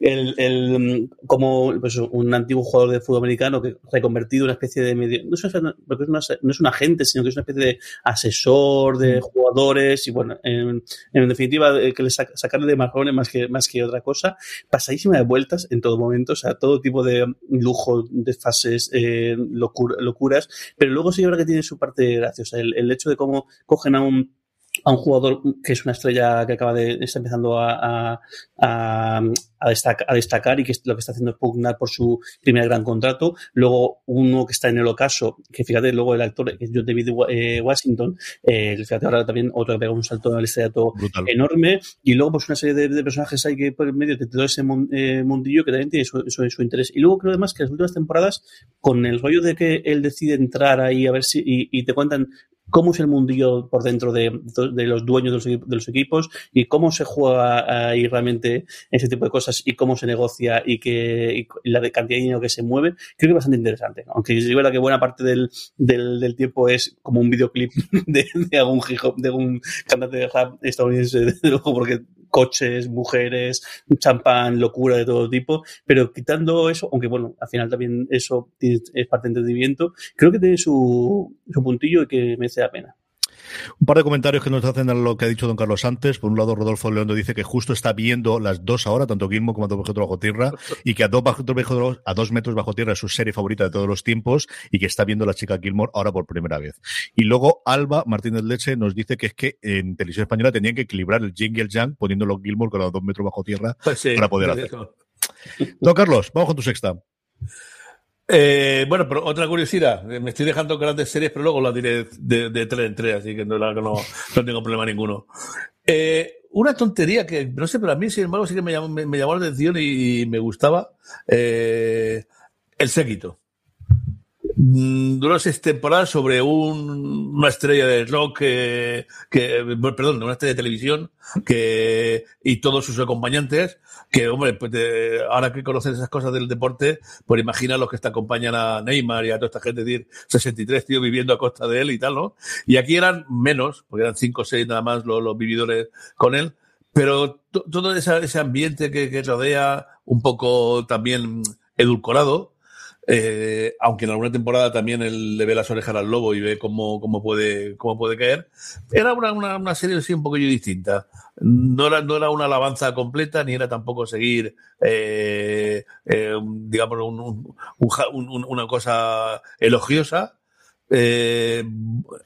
el, 0.00 0.34
el, 0.38 1.10
como 1.26 1.72
pues, 1.80 1.96
un 1.96 2.34
antiguo 2.34 2.62
jugador 2.62 2.92
de 2.92 3.00
fútbol 3.00 3.18
americano 3.18 3.60
que 3.60 3.76
reconvertido 3.92 4.44
en 4.44 4.46
una 4.46 4.52
especie 4.54 4.82
de 4.82 4.94
medio, 4.94 5.22
no 5.24 5.34
es, 5.34 5.44
una, 5.44 5.74
porque 5.86 6.04
es 6.04 6.08
una, 6.08 6.20
no 6.42 6.50
es 6.50 6.60
un 6.60 6.66
agente, 6.66 7.04
sino 7.04 7.22
que 7.22 7.30
es 7.30 7.36
una 7.36 7.42
especie 7.42 7.64
de 7.64 7.78
asesor 8.04 8.98
de 8.98 9.20
jugadores 9.20 10.06
y 10.08 10.10
bueno, 10.10 10.38
en, 10.42 10.82
en 11.12 11.28
definitiva, 11.28 11.72
que 11.94 12.02
le 12.02 12.10
sac, 12.10 12.30
sacarle 12.34 12.66
de 12.66 12.76
marrones 12.76 13.14
más 13.14 13.28
que, 13.28 13.48
más 13.48 13.68
que 13.68 13.82
otra 13.82 14.00
cosa, 14.00 14.36
pasadísima 14.70 15.16
de 15.16 15.24
vueltas 15.24 15.66
en 15.70 15.80
todo 15.80 15.98
momento, 15.98 16.34
o 16.34 16.36
sea, 16.36 16.54
todo 16.54 16.80
tipo 16.80 17.02
de 17.02 17.26
lujo, 17.50 18.04
de 18.10 18.34
fases, 18.34 18.90
eh, 18.92 19.36
locura, 19.38 19.96
locuras, 19.98 20.48
pero 20.76 20.92
luego 20.92 21.12
sí 21.12 21.24
ahora 21.24 21.36
que 21.36 21.46
tiene 21.46 21.62
su 21.62 21.78
parte 21.78 22.16
graciosa, 22.16 22.58
el, 22.58 22.74
el 22.76 22.90
hecho 22.90 23.10
de 23.10 23.16
cómo 23.16 23.46
cogen 23.66 23.94
a 23.94 24.02
un 24.02 24.32
a 24.82 24.90
un 24.90 24.96
jugador 24.96 25.40
que 25.62 25.72
es 25.72 25.84
una 25.84 25.92
estrella 25.92 26.44
que 26.46 26.54
acaba 26.54 26.72
de 26.72 26.98
está 27.00 27.18
empezando 27.18 27.58
a, 27.58 28.20
a, 28.58 29.22
a, 29.60 30.14
destacar, 30.14 30.60
y 30.60 30.64
que 30.64 30.72
lo 30.84 30.94
que 30.94 31.00
está 31.00 31.12
haciendo 31.12 31.32
es 31.32 31.36
pugnar 31.38 31.78
por 31.78 31.88
su 31.88 32.20
primer 32.42 32.64
gran 32.64 32.82
contrato. 32.82 33.34
Luego 33.52 34.02
uno 34.06 34.44
que 34.46 34.52
está 34.52 34.68
en 34.68 34.78
el 34.78 34.86
ocaso, 34.86 35.38
que 35.52 35.64
fíjate, 35.64 35.92
luego 35.92 36.14
el 36.14 36.22
actor, 36.22 36.56
que 36.58 36.64
es 36.64 36.70
John 36.74 36.84
David 36.84 37.08
eh, 37.28 37.60
Washington, 37.60 38.16
eh, 38.42 38.76
fíjate 38.76 39.06
ahora 39.06 39.24
también 39.24 39.50
otro 39.54 39.74
que 39.74 39.80
pega 39.80 39.92
un 39.92 40.04
salto 40.04 40.32
en 40.32 40.38
el 40.38 40.44
estrellato 40.44 40.92
enorme. 41.26 41.80
Y 42.02 42.14
luego 42.14 42.32
pues 42.32 42.48
una 42.48 42.56
serie 42.56 42.88
de, 42.88 43.04
personajes 43.04 43.46
hay 43.46 43.56
que 43.56 43.72
por 43.72 43.86
el 43.86 43.94
medio 43.94 44.16
de 44.16 44.26
todo 44.26 44.44
ese 44.44 44.62
eh, 44.92 45.24
mundillo 45.24 45.64
que 45.64 45.70
también 45.70 45.90
tiene 45.90 46.04
su, 46.04 46.22
su, 46.28 46.62
interés. 46.62 46.90
Y 46.94 47.00
luego 47.00 47.18
creo 47.18 47.32
además 47.32 47.54
que 47.54 47.62
las 47.62 47.70
últimas 47.70 47.94
temporadas, 47.94 48.42
con 48.80 49.06
el 49.06 49.20
rollo 49.20 49.40
de 49.40 49.54
que 49.54 49.82
él 49.84 50.02
decide 50.02 50.34
entrar 50.34 50.80
ahí 50.80 51.06
a 51.06 51.12
ver 51.12 51.24
si, 51.24 51.40
y, 51.40 51.68
y 51.72 51.84
te 51.84 51.94
cuentan 51.94 52.28
cómo 52.70 52.92
es 52.92 53.00
el 53.00 53.06
mundillo 53.06 53.68
por 53.68 53.82
dentro 53.82 54.12
de, 54.12 54.40
de 54.72 54.84
los 54.84 55.04
dueños 55.04 55.44
de 55.44 55.58
los, 55.68 55.88
equipos 55.88 56.30
y 56.52 56.66
cómo 56.66 56.90
se 56.90 57.04
juega 57.04 57.90
ahí 57.90 58.06
realmente 58.08 58.64
ese 58.90 59.08
tipo 59.08 59.24
de 59.24 59.30
cosas 59.30 59.62
y 59.64 59.74
cómo 59.74 59.96
se 59.96 60.06
negocia 60.06 60.62
y, 60.64 60.78
que, 60.78 61.46
la 61.64 61.80
de 61.80 61.92
cantidad 61.92 62.18
de 62.18 62.22
dinero 62.22 62.40
que 62.40 62.48
se 62.48 62.62
mueve, 62.62 62.94
creo 63.16 63.18
que 63.18 63.26
es 63.28 63.34
bastante 63.34 63.58
interesante. 63.58 64.04
Aunque 64.08 64.36
es 64.36 64.54
verdad 64.54 64.72
que 64.72 64.78
buena 64.78 65.00
parte 65.00 65.24
del, 65.24 65.50
del, 65.76 66.34
tiempo 66.36 66.68
es 66.68 66.96
como 67.02 67.20
un 67.20 67.30
videoclip 67.30 67.72
de, 68.06 68.26
algún 68.58 68.80
hip 68.88 68.98
hop, 69.02 69.16
de 69.16 69.30
un 69.30 69.60
cantante 69.86 70.16
de 70.16 70.28
rap 70.28 70.64
estadounidense, 70.64 71.20
de 71.20 71.34
luego, 71.42 71.74
porque 71.74 72.00
coches, 72.34 72.88
mujeres, 72.88 73.62
champán, 74.00 74.58
locura 74.58 74.96
de 74.96 75.04
todo 75.04 75.30
tipo, 75.30 75.62
pero 75.86 76.12
quitando 76.12 76.68
eso, 76.68 76.88
aunque 76.90 77.06
bueno, 77.06 77.36
al 77.40 77.48
final 77.48 77.70
también 77.70 78.08
eso 78.10 78.50
es 78.58 79.06
parte 79.08 79.28
de 79.28 79.34
entendimiento, 79.34 79.92
creo 80.16 80.32
que 80.32 80.40
tiene 80.40 80.58
su, 80.58 81.32
su 81.48 81.62
puntillo 81.62 82.02
y 82.02 82.08
que 82.08 82.36
merece 82.36 82.60
la 82.60 82.72
pena. 82.72 82.96
Un 83.80 83.86
par 83.86 83.96
de 83.96 84.04
comentarios 84.04 84.42
que 84.42 84.50
nos 84.50 84.64
hacen 84.64 84.90
a 84.90 84.94
lo 84.94 85.16
que 85.16 85.24
ha 85.24 85.28
dicho 85.28 85.46
don 85.46 85.56
Carlos 85.56 85.84
antes. 85.84 86.18
Por 86.18 86.30
un 86.30 86.38
lado, 86.38 86.54
Rodolfo 86.54 86.90
Leondo 86.90 87.14
dice 87.14 87.34
que 87.34 87.42
justo 87.42 87.72
está 87.72 87.92
viendo 87.92 88.40
las 88.40 88.64
dos 88.64 88.86
ahora, 88.86 89.06
tanto 89.06 89.28
Gilmo 89.28 89.54
como 89.54 89.66
a 89.66 89.68
dos 89.68 89.78
metros 89.78 89.96
bajo 89.96 90.18
tierra, 90.18 90.52
y 90.84 90.94
que 90.94 91.04
a 91.04 91.08
dos, 91.08 91.22
a 92.04 92.14
dos 92.14 92.32
metros 92.32 92.54
bajo 92.54 92.72
tierra 92.72 92.92
es 92.92 92.98
su 92.98 93.08
serie 93.08 93.32
favorita 93.32 93.64
de 93.64 93.70
todos 93.70 93.86
los 93.86 94.02
tiempos, 94.02 94.48
y 94.70 94.78
que 94.78 94.86
está 94.86 95.04
viendo 95.04 95.26
la 95.26 95.34
chica 95.34 95.58
Gilmore 95.62 95.90
ahora 95.94 96.12
por 96.12 96.26
primera 96.26 96.58
vez. 96.58 96.80
Y 97.14 97.24
luego 97.24 97.62
Alba 97.64 98.04
Martínez 98.06 98.42
Leche 98.44 98.76
nos 98.76 98.94
dice 98.94 99.16
que 99.16 99.26
es 99.26 99.34
que 99.34 99.58
en 99.62 99.96
televisión 99.96 100.22
española 100.24 100.52
tenían 100.52 100.74
que 100.74 100.82
equilibrar 100.82 101.22
el 101.22 101.32
Jing 101.34 101.56
y 101.56 101.60
el 101.60 101.68
Yang 101.68 101.96
poniéndolo 101.96 102.40
Gilmore 102.40 102.70
con 102.70 102.82
a 102.82 102.90
dos 102.90 103.02
metros 103.02 103.24
bajo 103.24 103.42
tierra 103.42 103.76
pues 103.82 104.02
para 104.16 104.28
poder 104.28 104.50
hacerlo. 104.50 104.94
Don 105.80 105.94
Carlos, 105.94 106.30
vamos 106.34 106.48
con 106.48 106.56
tu 106.56 106.62
sexta. 106.62 106.94
Eh, 108.26 108.86
bueno, 108.88 109.06
pero 109.06 109.24
otra 109.24 109.46
curiosidad, 109.46 110.02
me 110.02 110.30
estoy 110.30 110.46
dejando 110.46 110.78
grandes 110.78 111.10
series, 111.10 111.30
pero 111.30 111.42
luego 111.42 111.60
las 111.60 111.74
diré 111.74 112.06
de, 112.18 112.66
tres 112.66 112.86
en 112.86 112.94
tres, 112.94 113.16
así 113.16 113.36
que 113.36 113.44
no, 113.44 113.58
tengo 114.34 114.62
problema 114.62 114.86
ninguno. 114.86 115.26
Eh, 115.86 116.38
una 116.52 116.74
tontería 116.74 117.26
que, 117.26 117.46
no 117.46 117.66
sé, 117.66 117.78
pero 117.78 117.92
a 117.92 117.96
mí, 117.96 118.08
sin 118.08 118.24
embargo, 118.24 118.46
sí 118.46 118.54
que 118.54 118.62
me 118.62 118.72
llamó, 118.72 118.88
me, 118.88 119.18
llamó 119.18 119.34
la 119.34 119.46
atención 119.46 119.76
y, 119.78 120.24
me 120.26 120.38
gustaba, 120.38 120.92
eh, 121.28 122.24
el 122.78 122.88
séquito. 122.88 123.40
Mm, 124.56 125.18
duró 125.18 125.38
seis 125.38 125.60
temporadas 125.60 126.10
sobre 126.10 126.40
un, 126.40 127.34
una 127.34 127.48
estrella 127.48 127.86
de 127.86 128.04
rock 128.04 128.38
que, 128.38 129.06
que, 129.30 129.64
perdón, 129.96 130.22
una 130.22 130.32
estrella 130.32 130.52
de 130.52 130.56
televisión 130.56 131.10
que, 131.44 132.24
y 132.42 132.60
todos 132.60 132.84
sus 132.84 132.98
acompañantes, 133.00 133.78
que, 134.12 134.28
hombre, 134.28 134.54
pues 134.54 134.72
ahora 135.28 135.52
que 135.52 135.64
conocen 135.64 135.94
esas 135.94 136.08
cosas 136.08 136.32
del 136.32 136.46
deporte, 136.46 137.00
pues 137.26 137.40
imagina 137.40 137.76
los 137.76 137.90
que 137.90 137.98
te 137.98 138.08
acompañan 138.08 138.54
a 138.54 138.80
Neymar 138.80 139.24
y 139.26 139.32
a 139.32 139.38
toda 139.38 139.46
esta 139.46 139.60
gente, 139.60 139.82
decir, 139.82 140.06
63 140.28 140.86
tíos 140.86 141.02
viviendo 141.02 141.32
a 141.32 141.38
costa 141.38 141.66
de 141.66 141.80
él 141.80 141.90
y 141.90 141.98
tal, 141.98 142.14
¿no? 142.14 142.36
Y 142.66 142.76
aquí 142.76 142.96
eran 142.96 143.26
menos, 143.28 143.84
porque 143.88 144.04
eran 144.04 144.16
5 144.16 144.42
o 144.42 144.44
6 144.44 144.68
nada 144.68 144.82
más 144.82 145.04
los, 145.04 145.20
los 145.22 145.36
vividores 145.36 145.88
con 146.16 146.36
él, 146.36 146.54
pero 146.92 147.40
todo 147.50 147.94
ese 147.96 148.38
ambiente 148.38 148.92
que, 148.92 149.10
que 149.10 149.22
rodea, 149.22 149.88
un 150.04 150.22
poco 150.22 150.86
también 150.86 151.42
edulcorado, 151.76 152.53
eh, 153.06 153.74
aunque 153.80 154.04
en 154.04 154.10
alguna 154.12 154.32
temporada 154.32 154.72
también 154.72 155.02
él 155.02 155.36
le 155.36 155.44
ve 155.44 155.54
las 155.54 155.70
orejas 155.70 155.94
al 155.94 156.10
lobo 156.10 156.34
y 156.34 156.40
ve 156.40 156.58
cómo, 156.58 157.00
cómo, 157.00 157.22
puede, 157.22 157.76
cómo 157.76 157.98
puede 157.98 158.16
caer, 158.16 158.48
era 158.92 159.12
una, 159.12 159.32
una, 159.32 159.56
una 159.56 159.74
serie 159.74 159.96
así 159.96 160.14
un 160.14 160.22
poquillo 160.22 160.48
distinta. 160.48 161.06
No 161.40 161.88
era, 161.88 162.00
no 162.00 162.16
era 162.16 162.30
una 162.30 162.44
alabanza 162.44 162.94
completa, 162.94 163.42
ni 163.44 163.54
era 163.54 163.68
tampoco 163.68 164.06
seguir, 164.06 164.54
eh, 164.80 165.84
eh, 166.06 166.34
digamos, 166.42 166.98
un, 167.00 167.54
un, 167.78 168.44
una 168.48 168.66
cosa 168.66 169.42
elogiosa. 169.58 170.38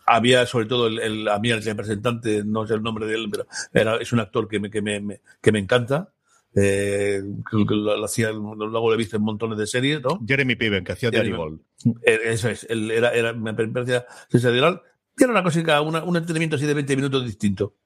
Había 0.06 0.44
sobre 0.46 0.66
todo 0.66 0.88
el, 0.88 0.98
el, 0.98 1.28
a 1.28 1.38
mí 1.38 1.50
el 1.50 1.62
representante, 1.62 2.42
no 2.44 2.66
sé 2.66 2.74
el 2.74 2.82
nombre 2.82 3.06
de 3.06 3.14
él, 3.14 3.28
pero 3.30 3.46
era, 3.72 3.96
es 3.96 4.12
un 4.12 4.20
actor 4.20 4.46
que 4.46 4.60
me, 4.60 4.70
que 4.70 4.82
me, 4.82 5.20
que 5.40 5.52
me 5.52 5.58
encanta. 5.58 6.12
Eh, 6.60 7.22
que 7.50 7.74
lo, 7.74 8.04
hacía, 8.04 8.30
luego 8.30 8.88
lo 8.88 8.94
he 8.94 8.96
visto 8.96 9.16
en 9.16 9.22
montones 9.22 9.58
de 9.58 9.66
series, 9.66 10.02
¿no? 10.02 10.20
Jeremy 10.26 10.56
Piven, 10.56 10.82
que 10.82 10.92
hacía 10.92 11.10
Gold. 11.10 11.60
Eh, 12.02 12.18
eso 12.24 12.48
es, 12.48 12.66
él 12.68 12.90
era, 12.90 13.12
era, 13.12 13.32
me 13.32 13.54
parecía 13.54 14.06
sensacional. 14.28 14.82
Era 15.16 15.30
una 15.30 15.42
cosa, 15.42 15.82
una, 15.82 16.02
un 16.02 16.16
entretenimiento 16.16 16.56
así 16.56 16.66
de 16.66 16.74
20 16.74 16.96
minutos 16.96 17.24
distinto. 17.24 17.76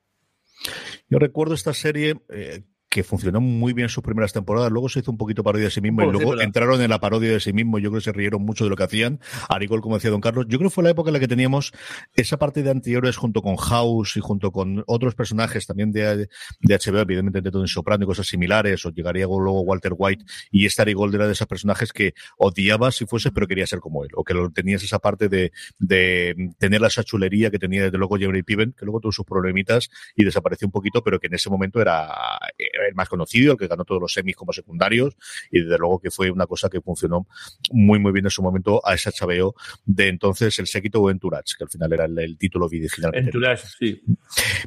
Yo 1.09 1.19
recuerdo 1.19 1.55
esta 1.55 1.75
serie 1.75 2.21
eh, 2.31 2.63
que 2.93 3.03
funcionó 3.03 3.41
muy 3.41 3.73
bien 3.73 3.89
sus 3.89 4.05
primeras 4.05 4.35
temporadas. 4.35 4.71
Luego 4.71 4.91
se 4.91 5.01
hizo 5.01 5.11
un 5.11 5.17
poquito 5.17 5.43
parodia 5.43 5.65
de 5.65 5.71
sí 5.71 5.81
mismo 5.81 6.03
y 6.03 6.13
luego 6.13 6.39
entraron 6.39 6.83
en 6.83 6.91
la 6.91 7.01
parodia 7.01 7.33
de 7.33 7.41
sí 7.41 7.55
mismo. 7.55 7.79
Yo 7.79 7.89
creo 7.89 8.01
que 8.01 8.05
se 8.05 8.13
rieron 8.13 8.43
mucho 8.43 8.65
de 8.65 8.71
lo 8.71 8.77
que 8.77 8.83
hacían. 8.83 9.19
Arigol, 9.49 9.81
como 9.81 9.95
decía 9.95 10.11
Don 10.11 10.21
Carlos. 10.21 10.45
Yo 10.47 10.59
creo 10.59 10.69
que 10.69 10.75
fue 10.75 10.85
la 10.85 10.91
época 10.91 11.09
en 11.09 11.15
la 11.15 11.21
que 11.21 11.27
teníamos 11.27 11.73
esa 12.13 12.39
parte 12.39 12.63
de 12.63 12.71
anteriores 12.71 13.17
junto 13.17 13.41
con 13.41 13.57
House 13.57 14.19
y 14.19 14.21
junto 14.21 14.53
con 14.53 14.85
otros 14.87 15.15
personajes 15.15 15.67
también 15.67 15.91
de, 15.91 16.29
de 16.61 16.79
HBO, 16.79 16.99
evidentemente 16.99 17.51
de 17.51 17.59
en 17.59 17.67
Soprano 17.67 18.05
y 18.05 18.07
cosas 18.07 18.27
similares. 18.27 18.85
O 18.85 18.91
llegaría 18.91 19.25
luego 19.25 19.63
Walter 19.63 19.95
White 19.97 20.27
y 20.51 20.67
esta 20.67 20.83
Arigol 20.83 21.15
era 21.15 21.27
de 21.27 21.33
esos 21.33 21.47
personajes 21.47 21.95
que 21.95 22.13
odiabas 22.37 22.97
si 22.97 23.07
fuese, 23.07 23.33
pero 23.33 23.47
quería 23.47 23.67
ser 23.67 23.81
como 23.81 24.05
él. 24.05 24.11
O 24.17 24.23
que 24.23 24.35
tenías 24.55 24.83
esa 24.83 24.99
parte 24.99 25.31
de, 25.31 25.51
de 25.79 26.51
tener 26.59 26.83
esa 26.85 27.03
chulería 27.03 27.51
que 27.51 27.59
tenía 27.59 27.85
desde 27.85 27.97
luego 27.97 28.19
Jeremy 28.19 28.43
Piven, 28.43 28.75
que 28.79 28.85
luego 28.85 29.01
tuvo 29.01 29.13
sus 29.13 29.25
problemitas 29.25 29.89
y 30.15 30.27
desapareció 30.27 30.69
un 30.69 30.73
poquito, 30.73 31.03
pero 31.03 31.19
que 31.19 31.29
en 31.29 31.35
ese 31.35 31.49
momento 31.49 31.81
era 31.81 32.11
el 32.89 32.95
más 32.95 33.09
conocido, 33.09 33.53
el 33.53 33.59
que 33.59 33.67
ganó 33.67 33.85
todos 33.85 34.01
los 34.01 34.13
semis 34.13 34.37
como 34.37 34.53
secundarios, 34.53 35.15
y 35.51 35.61
desde 35.61 35.79
luego 35.79 35.99
que 35.99 36.11
fue 36.11 36.31
una 36.31 36.47
cosa 36.47 36.69
que 36.69 36.81
funcionó 36.81 37.27
muy, 37.71 37.99
muy 37.99 38.13
bien 38.13 38.27
en 38.27 38.31
su 38.31 38.43
momento 38.43 38.81
a 38.85 38.95
esa 38.95 39.11
HBO 39.11 39.55
de 39.85 40.09
entonces 40.09 40.59
el 40.59 40.67
séquito 40.67 41.01
o 41.01 41.11
Entourage, 41.11 41.55
que 41.57 41.65
al 41.65 41.71
final 41.71 41.93
era 41.93 42.05
el, 42.05 42.37
título 42.39 42.67
original. 42.67 43.15
Entourage, 43.15 43.67
sí. 43.79 44.03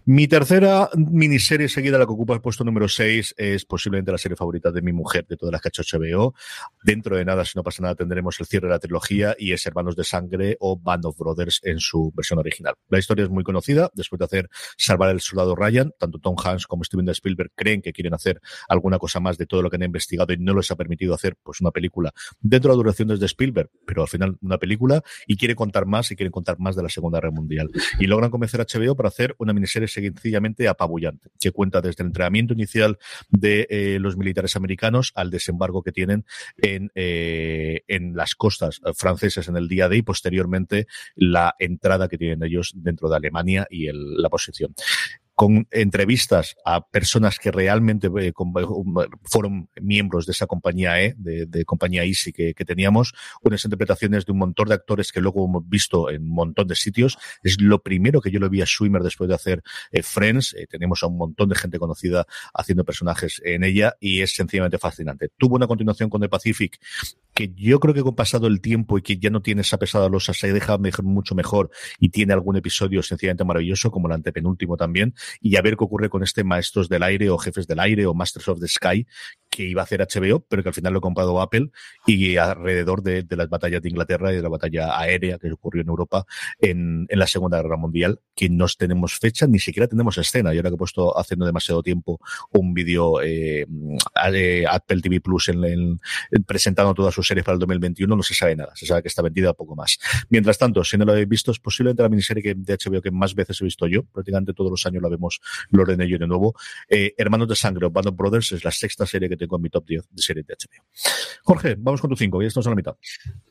Mi 0.06 0.28
tercera 0.28 0.90
miniserie 0.96 1.68
seguida, 1.70 1.98
la 1.98 2.06
que 2.06 2.14
ocupa 2.14 2.34
el 2.34 2.42
puesto 2.42 2.64
número 2.64 2.88
6, 2.88 3.36
es 3.38 3.66
posiblemente 3.66 4.12
la 4.12 4.18
serie 4.18 4.36
favorita 4.36 4.72
de 4.72 4.82
mi 4.82 4.94
mujer 4.94 5.26
de 5.28 5.38
todas 5.38 5.52
las 5.52 5.62
que 5.62 5.70
ha 5.70 5.72
hecho 5.72 5.84
HBO. 5.84 6.36
Dentro 6.84 7.18
de 7.18 7.26
nada, 7.26 7.46
si 7.46 7.58
no 7.58 7.64
pasa 7.64 7.82
nada, 7.82 7.96
tendremos 7.96 8.40
el 8.40 8.46
cierre 8.46 8.68
de 8.68 8.74
la 8.74 8.80
trilogía 8.80 9.36
y 9.38 9.52
es 9.52 9.66
Hermanos 9.66 9.96
de 9.96 10.04
Sangre 10.04 10.58
o 10.60 10.78
Band 10.78 11.06
of 11.06 11.18
Brothers 11.18 11.62
en 11.64 11.80
su 11.80 12.12
versión 12.16 12.40
original. 12.40 12.76
La 12.90 13.00
historia 13.00 13.24
es 13.24 13.30
muy 13.30 13.44
conocida. 13.44 13.92
Después 13.94 14.20
de 14.20 14.26
hacer 14.26 14.50
Salvar 14.78 15.10
el 15.10 15.22
Soldado 15.22 15.56
Ryan, 15.56 15.92
tanto 15.98 16.20
Tom 16.20 16.36
Hanks 16.42 16.68
como 16.68 16.84
Steven 16.84 17.10
Spielberg 17.10 17.52
creen 17.56 17.82
que 17.82 17.94
quieren 17.94 18.05
hacer 18.14 18.42
alguna 18.70 19.00
cosa 19.00 19.20
más 19.20 19.38
de 19.38 19.46
todo 19.46 19.62
lo 19.62 19.70
que 19.70 19.78
han 19.78 19.84
investigado 19.84 20.34
y 20.34 20.38
no 20.38 20.54
les 20.54 20.70
ha 20.72 20.76
permitido 20.76 21.14
hacer 21.14 21.36
pues 21.42 21.62
una 21.62 21.72
película 21.72 22.14
dentro 22.40 22.72
de 22.72 22.76
la 22.76 22.78
duración 22.78 23.08
desde 23.08 23.26
Spielberg, 23.26 23.70
pero 23.86 24.04
al 24.04 24.08
final 24.08 24.38
una 24.42 24.58
película 24.58 25.02
y 25.28 25.38
quiere 25.38 25.56
contar 25.56 25.86
más 25.86 26.12
y 26.12 26.16
quieren 26.16 26.32
contar 26.32 26.60
más 26.60 26.76
de 26.76 26.84
la 26.84 26.90
Segunda 26.90 27.20
Guerra 27.20 27.32
Mundial. 27.32 27.72
Y 28.00 28.08
logran 28.08 28.32
convencer 28.32 28.62
a 28.62 28.66
HBO 28.66 28.96
para 28.96 29.10
hacer 29.10 29.36
una 29.38 29.54
miniserie 29.54 29.88
sencillamente 29.88 30.68
apabullante, 30.68 31.30
que 31.40 31.52
cuenta 31.52 31.82
desde 31.82 32.04
el 32.04 32.08
entrenamiento 32.08 32.54
inicial 32.54 32.98
de 33.30 33.68
eh, 33.70 33.98
los 34.00 34.18
militares 34.18 34.56
americanos 34.56 35.12
al 35.16 35.32
desembarco 35.32 35.82
que 35.82 35.92
tienen 35.92 36.26
en, 36.58 36.92
eh, 36.96 37.84
en 37.88 38.16
las 38.16 38.36
costas 38.36 38.82
francesas 38.96 39.48
en 39.48 39.58
el 39.58 39.68
día 39.68 39.90
de 39.90 39.96
y 39.96 40.02
posteriormente 40.02 40.88
la 41.16 41.56
entrada 41.60 42.08
que 42.08 42.18
tienen 42.18 42.44
ellos 42.44 42.74
dentro 42.76 43.10
de 43.10 43.16
Alemania 43.16 43.68
y 43.70 43.88
la 43.92 44.30
posición 44.30 44.74
con 45.36 45.68
entrevistas 45.72 46.56
a 46.64 46.88
personas 46.88 47.40
que 47.40 47.52
realmente 47.52 48.08
eh, 48.20 48.34
fueron 49.24 49.70
miembros 49.82 50.26
de 50.26 50.32
esa 50.32 50.48
compañía 50.48 51.02
E, 51.02 51.14
de, 51.18 51.66
compañía 51.66 52.06
Easy 52.06 52.32
que, 52.32 52.54
teníamos, 52.54 53.14
unas 53.44 53.64
interpretaciones 53.66 54.26
de 54.26 54.32
un 54.32 54.40
montón 54.40 54.70
de 54.70 54.76
actores 54.76 55.12
que 55.12 55.20
luego 55.20 55.46
hemos 55.46 55.68
visto 55.68 56.10
en 56.10 56.24
un 56.24 56.30
montón 56.30 56.68
de 56.68 56.76
sitios. 56.76 57.18
Es 57.44 57.60
lo 57.60 57.84
primero 57.84 58.22
que 58.22 58.32
yo 58.32 58.40
lo 58.40 58.50
vi 58.50 58.62
a 58.62 58.66
Swimmer 58.66 59.04
después 59.04 59.28
de 59.28 59.36
hacer 59.36 59.62
eh, 59.92 60.04
Friends. 60.04 60.54
Eh, 60.54 60.68
tenemos 60.68 61.04
a 61.04 61.08
un 61.08 61.18
montón 61.18 61.50
de 61.50 61.56
gente 61.56 61.80
conocida 61.80 62.26
haciendo 62.54 62.86
personajes 62.86 63.42
en 63.44 63.66
ella 63.66 63.96
y 64.00 64.22
es 64.22 64.34
sencillamente 64.34 64.78
fascinante. 64.78 65.30
Tuvo 65.38 65.56
una 65.56 65.68
continuación 65.68 66.10
con 66.10 66.22
The 66.22 66.30
Pacific 66.30 66.80
que 67.36 67.54
yo 67.54 67.80
creo 67.80 67.94
que 67.94 68.02
con 68.02 68.16
pasado 68.16 68.48
el 68.48 68.62
tiempo 68.62 68.98
y 68.98 69.02
que 69.02 69.18
ya 69.18 69.30
no 69.30 69.42
tiene 69.42 69.62
esa 69.62 69.78
pesada 69.78 70.10
losa 70.10 70.34
se 70.34 70.52
deja 70.54 70.78
mucho 71.04 71.36
mejor 71.36 71.70
y 72.00 72.10
tiene 72.10 72.34
algún 72.34 72.56
episodio 72.56 73.04
sencillamente 73.04 73.44
maravilloso 73.44 73.92
como 73.92 74.08
el 74.08 74.14
antepenúltimo 74.14 74.78
también 74.78 75.14
y 75.42 75.58
a 75.58 75.62
ver 75.62 75.76
qué 75.76 75.84
ocurre 75.84 76.10
con 76.10 76.24
este 76.24 76.46
Maestros 76.46 76.88
del 76.88 77.04
Aire 77.04 77.30
o 77.30 77.38
Jefes 77.38 77.68
del 77.68 77.82
Aire 77.82 78.06
o 78.06 78.14
Masters 78.14 78.48
of 78.48 78.60
the 78.62 78.68
Sky, 78.68 79.06
que 79.56 79.64
iba 79.64 79.82
a 79.82 79.86
hacer 79.86 80.02
HBO, 80.02 80.46
pero 80.50 80.64
que 80.64 80.70
al 80.70 80.76
final 80.76 80.92
lo 80.92 81.00
ha 81.00 81.02
comprado 81.02 81.40
Apple 81.40 81.70
y 82.06 82.36
alrededor 82.36 83.02
de, 83.02 83.26
las 83.30 83.48
batallas 83.48 83.82
de 83.82 83.88
Inglaterra 83.88 84.34
y 84.34 84.36
de 84.36 84.42
la 84.42 84.50
batalla 84.50 85.00
aérea 85.00 85.38
que 85.38 85.50
ocurrió 85.50 85.82
en 85.82 85.88
Europa 85.88 86.26
en, 86.60 87.08
la 87.10 87.26
Segunda 87.26 87.62
Guerra 87.62 87.78
Mundial, 87.78 88.20
que 88.36 88.50
no 88.50 88.66
tenemos 88.78 89.18
fecha, 89.18 89.48
ni 89.48 89.60
siquiera 89.60 89.88
tenemos 89.88 90.18
escena. 90.18 90.52
Yo 90.52 90.60
ahora 90.60 90.72
que 90.72 90.76
he 90.76 90.78
puesto 90.78 91.18
hace 91.18 91.38
no 91.38 91.46
demasiado 91.46 91.82
tiempo 91.82 92.20
un 92.52 92.74
vídeo 92.74 93.22
eh, 93.22 93.66
Apple 94.70 95.02
TV 95.02 95.22
Plus 95.22 95.48
en, 95.48 96.02
presentando 96.46 96.94
todas 96.94 97.14
sus 97.14 97.26
series 97.26 97.46
para 97.46 97.54
el 97.54 97.60
2021, 97.60 98.14
no 98.14 98.24
se 98.24 98.34
sabe 98.34 98.58
nada. 98.58 98.76
Se 98.76 98.86
sabe 98.86 99.04
que 99.04 99.08
está 99.08 99.22
vendida 99.22 99.54
poco 99.54 99.78
más. 99.78 99.98
Mientras 100.30 100.58
tanto, 100.58 100.84
si 100.84 100.98
no 100.98 101.06
lo 101.06 101.14
habéis 101.14 101.30
visto, 101.30 101.52
es 101.52 101.60
posiblemente 101.60 102.04
la 102.04 102.10
miniserie 102.10 102.44
que, 102.44 102.56
de 102.56 102.78
HBO 102.78 103.02
que 103.02 103.12
más 103.12 103.34
veces 103.34 103.62
he 103.62 103.64
visto 103.64 103.88
yo. 103.88 104.04
Prácticamente 104.04 104.54
todos 104.54 104.70
los 104.72 104.86
años 104.86 105.02
la 105.02 105.08
vemos 105.08 105.40
Loren 105.70 106.02
y 106.02 106.10
yo 106.10 106.18
de 106.18 106.28
nuevo. 106.28 106.56
Eh, 106.90 107.14
Hermanos 107.18 107.48
de 107.48 107.56
Sangre 107.56 107.88
Band 107.88 108.08
of 108.08 108.16
Brothers 108.18 108.52
es 108.52 108.66
la 108.66 108.72
sexta 108.72 109.06
serie 109.06 109.30
que 109.30 109.38
tengo 109.46 109.58
en 109.58 109.62
mi 109.62 109.70
top 109.70 109.86
10 109.86 110.10
de 110.12 110.22
series 110.22 110.46
de 110.48 110.54
HBO. 110.54 110.84
Jorge, 111.44 111.76
vamos 111.78 112.02
con 112.02 112.10
tu 112.10 112.16
5, 112.16 112.42
ya 112.42 112.48
estamos 112.48 112.68
a 112.68 112.70
la 112.72 112.76
mitad. 112.76 112.96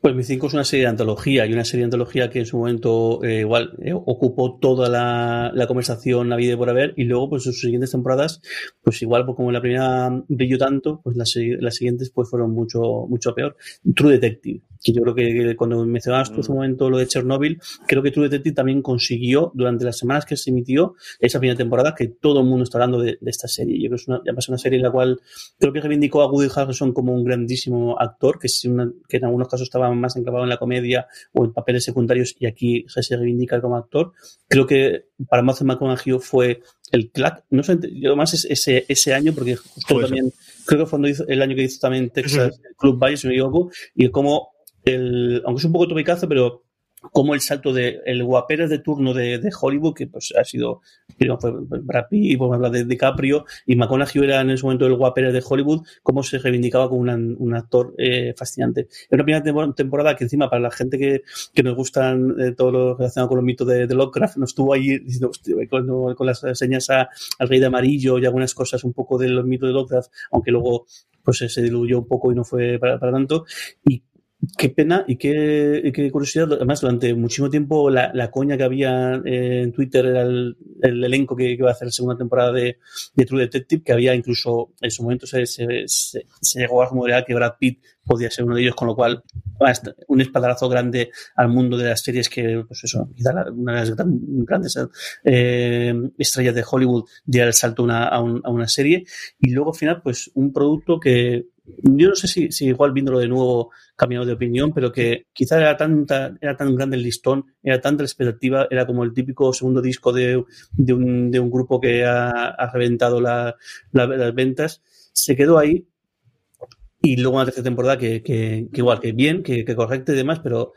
Pues 0.00 0.14
mi 0.14 0.22
5 0.22 0.46
es 0.46 0.54
una 0.54 0.64
serie 0.64 0.84
de 0.84 0.90
antología 0.90 1.46
y 1.46 1.52
una 1.52 1.64
serie 1.64 1.80
de 1.80 1.84
antología 1.84 2.30
que 2.30 2.40
en 2.40 2.46
su 2.46 2.58
momento 2.58 3.22
eh, 3.22 3.40
igual 3.40 3.76
eh, 3.82 3.92
ocupó 3.94 4.58
toda 4.58 4.88
la, 4.88 5.66
conversación 5.66 6.28
la 6.28 6.36
vida 6.36 6.56
por 6.56 6.68
haber 6.70 6.92
y 6.96 7.04
luego 7.04 7.30
pues 7.30 7.44
sus 7.44 7.60
siguientes 7.60 7.90
temporadas 7.90 8.42
pues 8.82 9.00
igual 9.02 9.24
pues, 9.24 9.36
como 9.36 9.50
la 9.50 9.60
primera 9.60 10.10
brilló 10.28 10.58
tanto 10.58 11.00
pues 11.02 11.16
las, 11.16 11.32
las 11.36 11.74
siguientes 11.74 12.10
pues 12.10 12.28
fueron 12.28 12.50
mucho 12.50 13.06
mucho 13.08 13.34
peor. 13.34 13.56
True 13.94 14.12
Detective 14.12 14.60
que 14.84 14.92
yo 14.92 15.00
creo 15.00 15.14
que 15.14 15.56
cuando 15.56 15.84
mencionabas 15.86 16.30
tú 16.30 16.40
hace 16.40 16.52
un 16.52 16.58
mm. 16.58 16.60
momento 16.60 16.90
lo 16.90 16.98
de 16.98 17.06
Chernobyl, 17.06 17.58
creo 17.86 18.02
que 18.02 18.10
True 18.10 18.28
Detective 18.28 18.54
también 18.54 18.82
consiguió 18.82 19.50
durante 19.54 19.84
las 19.84 19.96
semanas 19.96 20.26
que 20.26 20.36
se 20.36 20.50
emitió 20.50 20.94
esa 21.18 21.38
primera 21.38 21.56
temporada 21.56 21.94
que 21.94 22.08
todo 22.08 22.40
el 22.40 22.46
mundo 22.46 22.64
está 22.64 22.78
hablando 22.78 23.00
de, 23.00 23.18
esta 23.24 23.48
serie. 23.48 23.76
Yo 23.82 23.88
creo 23.88 23.96
que 23.96 24.02
es 24.02 24.08
una, 24.08 24.20
ya 24.24 24.32
una 24.46 24.58
serie 24.58 24.76
en 24.76 24.82
la 24.82 24.92
cual 24.92 25.18
creo 25.58 25.72
que 25.72 25.80
reivindicó 25.80 26.20
a 26.20 26.30
Woody 26.30 26.50
Harrelson 26.54 26.92
como 26.92 27.14
un 27.14 27.24
grandísimo 27.24 27.98
actor, 27.98 28.38
que, 28.38 28.46
es 28.46 28.62
una, 28.66 28.92
que 29.08 29.16
en 29.16 29.24
algunos 29.24 29.48
casos 29.48 29.64
estaba 29.64 29.90
más 29.94 30.16
enclavado 30.16 30.44
en 30.44 30.50
la 30.50 30.58
comedia 30.58 31.06
o 31.32 31.46
en 31.46 31.52
papeles 31.54 31.82
secundarios 31.82 32.36
y 32.38 32.46
aquí 32.46 32.84
se 32.86 33.16
reivindica 33.16 33.62
como 33.62 33.76
actor. 33.76 34.12
Creo 34.48 34.66
que 34.66 35.06
para 35.28 35.42
Matthew 35.42 35.66
McConaughey 35.66 36.18
fue 36.20 36.60
el 36.92 37.10
clack, 37.10 37.44
no 37.50 37.62
sé, 37.62 37.78
yo 37.94 38.14
más 38.14 38.34
es 38.34 38.44
ese, 38.44 38.84
ese 38.86 39.14
año, 39.14 39.32
porque 39.32 39.56
justo 39.56 39.98
también, 40.00 40.30
creo 40.66 40.84
que 40.84 40.86
fue 40.86 41.00
el 41.28 41.42
año 41.42 41.56
que 41.56 41.62
hizo 41.62 41.80
también 41.80 42.10
Texas 42.10 42.60
Club 42.76 43.02
Valle, 43.02 43.16
si 43.16 43.26
me 43.26 43.32
equivoco, 43.32 43.70
y 43.94 44.08
como 44.10 44.53
el, 44.84 45.42
aunque 45.44 45.60
es 45.60 45.64
un 45.64 45.72
poco 45.72 45.88
topicazo, 45.88 46.28
pero 46.28 46.62
como 47.12 47.34
el 47.34 47.40
salto 47.40 47.72
de 47.72 48.00
el 48.06 48.24
guaperas 48.24 48.70
de 48.70 48.78
turno 48.78 49.12
de, 49.12 49.38
de, 49.38 49.50
Hollywood, 49.58 49.94
que 49.94 50.06
pues 50.06 50.32
ha 50.38 50.44
sido, 50.44 50.80
digamos, 51.18 51.42
fue 51.42 51.80
Brad 51.80 52.06
Pitt, 52.08 52.40
a 52.40 52.44
hablar 52.54 52.70
de 52.70 52.84
DiCaprio, 52.84 53.44
y 53.66 53.76
McConaughey 53.76 54.24
era 54.24 54.40
en 54.40 54.50
ese 54.50 54.64
momento 54.64 54.86
el 54.86 54.96
guaperas 54.96 55.32
de 55.32 55.42
Hollywood, 55.46 55.82
cómo 56.02 56.22
se 56.22 56.38
reivindicaba 56.38 56.88
como 56.88 57.02
un 57.02 57.54
actor 57.54 57.94
eh, 57.98 58.34
fascinante. 58.36 58.88
Es 58.90 59.08
una 59.10 59.24
primera 59.24 59.74
temporada 59.74 60.16
que 60.16 60.24
encima 60.24 60.48
para 60.48 60.62
la 60.62 60.70
gente 60.70 60.98
que, 60.98 61.22
que 61.52 61.62
nos 61.62 61.74
gustan 61.74 62.36
eh, 62.40 62.52
todo 62.52 62.70
lo 62.70 62.96
relacionado 62.96 63.28
con 63.28 63.36
los 63.36 63.44
mitos 63.44 63.66
de, 63.66 63.86
de 63.86 63.94
Lovecraft, 63.94 64.36
nos 64.38 64.50
estuvo 64.50 64.72
ahí 64.72 64.98
diciendo, 64.98 65.30
con, 65.68 66.14
con, 66.14 66.26
las 66.26 66.42
señas 66.54 66.88
al 66.90 67.08
rey 67.48 67.60
de 67.60 67.66
amarillo 67.66 68.18
y 68.18 68.24
algunas 68.24 68.54
cosas 68.54 68.82
un 68.84 68.92
poco 68.92 69.18
de 69.18 69.28
los 69.28 69.44
mitos 69.44 69.68
de 69.68 69.74
Lovecraft, 69.74 70.10
aunque 70.30 70.50
luego 70.50 70.86
pues 71.22 71.38
se 71.38 71.62
diluyó 71.62 71.98
un 72.00 72.06
poco 72.06 72.32
y 72.32 72.34
no 72.34 72.44
fue 72.44 72.78
para, 72.78 72.98
para 72.98 73.12
tanto. 73.12 73.46
Y 73.86 74.02
Qué 74.58 74.68
pena 74.70 75.04
y 75.06 75.16
qué, 75.16 76.10
curiosidad. 76.10 76.52
Además, 76.52 76.80
durante 76.80 77.14
muchísimo 77.14 77.50
tiempo 77.50 77.88
la, 77.90 78.12
la 78.14 78.30
coña 78.30 78.56
que 78.56 78.64
había 78.64 79.14
en 79.24 79.72
Twitter 79.72 80.06
era 80.06 80.22
el, 80.22 80.56
el 80.82 81.04
elenco 81.04 81.36
que, 81.36 81.52
iba 81.52 81.68
a 81.68 81.72
hacer 81.72 81.86
la 81.86 81.92
segunda 81.92 82.16
temporada 82.16 82.52
de, 82.52 82.78
True 83.26 83.42
Detective, 83.42 83.82
que 83.82 83.92
había 83.92 84.14
incluso 84.14 84.72
en 84.80 84.90
su 84.90 85.02
momento 85.02 85.26
se, 85.26 85.46
se, 85.46 86.24
llegó 86.54 86.82
a 86.82 86.86
rumorear 86.86 87.24
que 87.24 87.34
Brad 87.34 87.54
Pitt 87.58 87.82
podía 88.04 88.30
ser 88.30 88.44
uno 88.44 88.56
de 88.56 88.62
ellos, 88.62 88.74
con 88.74 88.88
lo 88.88 88.94
cual 88.94 89.22
un 90.08 90.20
espaldarazo 90.20 90.68
grande 90.68 91.10
al 91.36 91.48
mundo 91.48 91.76
de 91.78 91.88
las 91.88 92.02
series 92.02 92.28
que, 92.28 92.64
pues 92.66 92.84
eso, 92.84 93.08
una 93.54 93.72
de 93.72 93.90
las 93.90 93.96
grandes 93.96 94.78
eh, 95.24 95.94
estrellas 96.18 96.54
de 96.54 96.64
Hollywood 96.68 97.04
diera 97.24 97.46
el 97.46 97.54
salto 97.54 97.86
a 97.88 98.20
una 98.20 98.68
serie. 98.68 99.04
Y 99.38 99.50
luego 99.50 99.70
al 99.70 99.76
final, 99.76 100.02
pues 100.02 100.30
un 100.34 100.52
producto 100.52 101.00
que 101.00 101.46
yo 101.66 102.08
no 102.08 102.14
sé 102.14 102.28
si, 102.28 102.52
si, 102.52 102.66
igual 102.66 102.92
viéndolo 102.92 103.18
de 103.18 103.28
nuevo 103.28 103.70
cambiado 103.96 104.26
de 104.26 104.34
opinión, 104.34 104.72
pero 104.72 104.92
que 104.92 105.26
quizá 105.32 105.58
era, 105.58 105.76
tanta, 105.76 106.36
era 106.40 106.56
tan 106.56 106.74
grande 106.74 106.96
el 106.96 107.02
listón, 107.02 107.46
era 107.62 107.80
tanta 107.80 108.02
la 108.02 108.06
expectativa, 108.06 108.66
era 108.70 108.86
como 108.86 109.02
el 109.02 109.14
típico 109.14 109.52
segundo 109.52 109.80
disco 109.80 110.12
de, 110.12 110.44
de, 110.72 110.92
un, 110.92 111.30
de 111.30 111.40
un, 111.40 111.50
grupo 111.50 111.80
que 111.80 112.04
ha, 112.04 112.30
ha 112.30 112.70
reventado 112.70 113.20
la, 113.20 113.56
la, 113.92 114.06
las 114.06 114.34
ventas. 114.34 114.82
Se 115.12 115.36
quedó 115.36 115.58
ahí 115.58 115.86
y 117.00 117.16
luego 117.16 117.36
una 117.36 117.44
tercera 117.46 117.64
temporada 117.64 117.98
que, 117.98 118.22
que, 118.22 118.68
que 118.72 118.80
igual, 118.80 119.00
que 119.00 119.12
bien, 119.12 119.42
que, 119.42 119.64
que 119.64 119.76
correcta 119.76 120.12
y 120.12 120.16
demás, 120.16 120.40
pero 120.40 120.72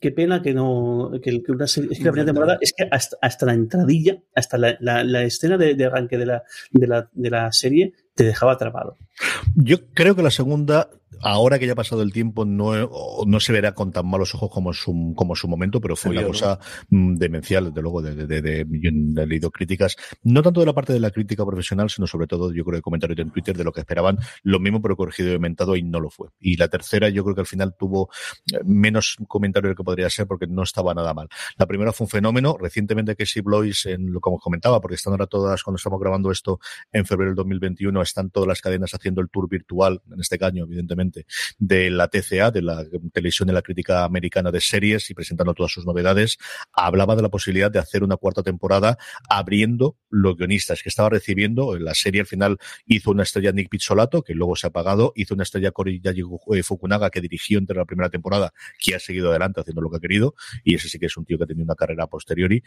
qué 0.00 0.12
pena 0.12 0.42
que 0.42 0.52
no. 0.54 1.10
Que, 1.22 1.42
que 1.42 1.52
una 1.52 1.66
serie, 1.66 1.90
es 1.92 1.98
que 1.98 2.04
la 2.04 2.12
primera 2.12 2.26
temporada 2.26 2.58
es 2.60 2.72
que 2.76 2.86
hasta, 2.90 3.16
hasta 3.22 3.46
la 3.46 3.54
entradilla, 3.54 4.18
hasta 4.34 4.58
la, 4.58 4.76
la, 4.80 5.04
la 5.04 5.22
escena 5.22 5.56
de, 5.56 5.74
de, 5.74 5.84
arranque 5.86 6.18
de 6.18 6.26
la, 6.26 6.42
de, 6.70 6.86
la, 6.86 7.08
de 7.12 7.30
la 7.30 7.52
serie, 7.52 7.94
te 8.14 8.24
dejaba 8.24 8.52
atrapado. 8.52 8.98
Yo 9.54 9.88
creo 9.92 10.14
que 10.14 10.22
la 10.22 10.30
segunda 10.30 10.90
ahora 11.22 11.58
que 11.58 11.66
ya 11.66 11.72
ha 11.72 11.76
pasado 11.76 12.02
el 12.02 12.12
tiempo, 12.12 12.44
no, 12.44 12.90
no 13.26 13.40
se 13.40 13.52
verá 13.52 13.72
con 13.72 13.92
tan 13.92 14.06
malos 14.06 14.34
ojos 14.34 14.50
como 14.50 14.72
su, 14.72 15.14
como 15.16 15.34
su 15.34 15.48
momento, 15.48 15.80
pero 15.80 15.96
fue 15.96 16.12
una 16.12 16.24
cosa 16.24 16.58
mm, 16.90 17.16
demencial, 17.16 17.66
desde 17.66 17.82
luego, 17.82 18.02
de, 18.02 18.14
de, 18.14 18.42
de, 18.42 18.60
he 18.60 19.26
leído 19.26 19.50
críticas, 19.50 19.96
no 20.22 20.42
tanto 20.42 20.60
de 20.60 20.66
la 20.66 20.72
parte 20.72 20.92
de 20.92 21.00
la 21.00 21.10
crítica 21.10 21.44
profesional, 21.44 21.90
sino 21.90 22.06
sobre 22.06 22.26
todo, 22.26 22.52
yo 22.52 22.64
creo, 22.64 22.76
de 22.76 22.82
comentarios 22.82 23.18
en 23.18 23.30
Twitter 23.30 23.56
de 23.56 23.64
lo 23.64 23.72
que 23.72 23.80
esperaban, 23.80 24.18
lo 24.42 24.60
mismo, 24.60 24.82
pero 24.82 24.96
corregido 24.96 25.30
y 25.30 25.34
aumentado, 25.34 25.76
y 25.76 25.82
no 25.82 26.00
lo 26.00 26.10
fue. 26.10 26.28
Y 26.40 26.56
la 26.56 26.68
tercera, 26.68 27.08
yo 27.08 27.24
creo 27.24 27.34
que 27.34 27.42
al 27.42 27.46
final 27.46 27.74
tuvo 27.78 28.10
eh, 28.52 28.58
menos 28.64 29.16
comentario 29.28 29.68
del 29.68 29.76
que 29.76 29.84
podría 29.84 30.10
ser, 30.10 30.26
porque 30.26 30.46
no 30.46 30.62
estaba 30.62 30.94
nada 30.94 31.14
mal. 31.14 31.28
La 31.56 31.66
primera 31.66 31.92
fue 31.92 32.06
un 32.06 32.10
fenómeno, 32.10 32.56
recientemente 32.58 33.16
que 33.16 33.26
Blois, 33.42 33.86
en 33.86 34.12
lo 34.12 34.20
como 34.20 34.38
comentaba, 34.38 34.80
porque 34.80 34.96
están 34.96 35.12
ahora 35.12 35.26
todas, 35.26 35.62
cuando 35.62 35.76
estamos 35.76 36.00
grabando 36.00 36.30
esto 36.30 36.60
en 36.92 37.04
febrero 37.04 37.30
del 37.30 37.36
2021, 37.36 38.02
están 38.02 38.30
todas 38.30 38.48
las 38.48 38.60
cadenas 38.60 38.94
haciendo 38.94 39.20
el 39.20 39.28
tour 39.28 39.48
virtual, 39.48 40.00
en 40.10 40.20
este 40.20 40.38
caño, 40.38 40.64
evidentemente, 40.64 41.11
de 41.58 41.90
la 41.90 42.08
TCA, 42.08 42.50
de 42.50 42.62
la 42.62 42.84
Televisión 43.12 43.46
de 43.46 43.52
la 43.52 43.62
Crítica 43.62 44.04
Americana 44.04 44.50
de 44.50 44.60
Series 44.60 45.10
y 45.10 45.14
presentando 45.14 45.54
todas 45.54 45.72
sus 45.72 45.86
novedades, 45.86 46.38
hablaba 46.72 47.16
de 47.16 47.22
la 47.22 47.28
posibilidad 47.28 47.70
de 47.70 47.78
hacer 47.78 48.02
una 48.02 48.16
cuarta 48.16 48.42
temporada 48.42 48.98
abriendo 49.28 49.96
los 50.10 50.36
guionistas 50.36 50.82
que 50.82 50.88
estaba 50.88 51.10
recibiendo. 51.10 51.78
La 51.78 51.94
serie 51.94 52.20
al 52.20 52.26
final 52.26 52.58
hizo 52.86 53.10
una 53.10 53.22
estrella 53.22 53.52
Nick 53.52 53.68
Pizzolato, 53.68 54.22
que 54.22 54.34
luego 54.34 54.56
se 54.56 54.66
ha 54.66 54.70
apagado, 54.70 55.12
hizo 55.16 55.34
una 55.34 55.42
estrella 55.42 55.70
Cory 55.70 56.00
Fukunaga, 56.62 57.10
que 57.10 57.20
dirigió 57.20 57.58
entre 57.58 57.76
la 57.76 57.84
primera 57.84 58.10
temporada, 58.10 58.52
que 58.78 58.94
ha 58.94 58.98
seguido 58.98 59.30
adelante 59.30 59.60
haciendo 59.60 59.80
lo 59.80 59.90
que 59.90 59.96
ha 59.96 60.00
querido, 60.00 60.34
y 60.64 60.74
ese 60.74 60.88
sí 60.88 60.98
que 60.98 61.06
es 61.06 61.16
un 61.16 61.24
tío 61.24 61.38
que 61.38 61.44
ha 61.44 61.46
tenido 61.46 61.64
una 61.64 61.74
carrera 61.74 62.06
posteriori, 62.06 62.62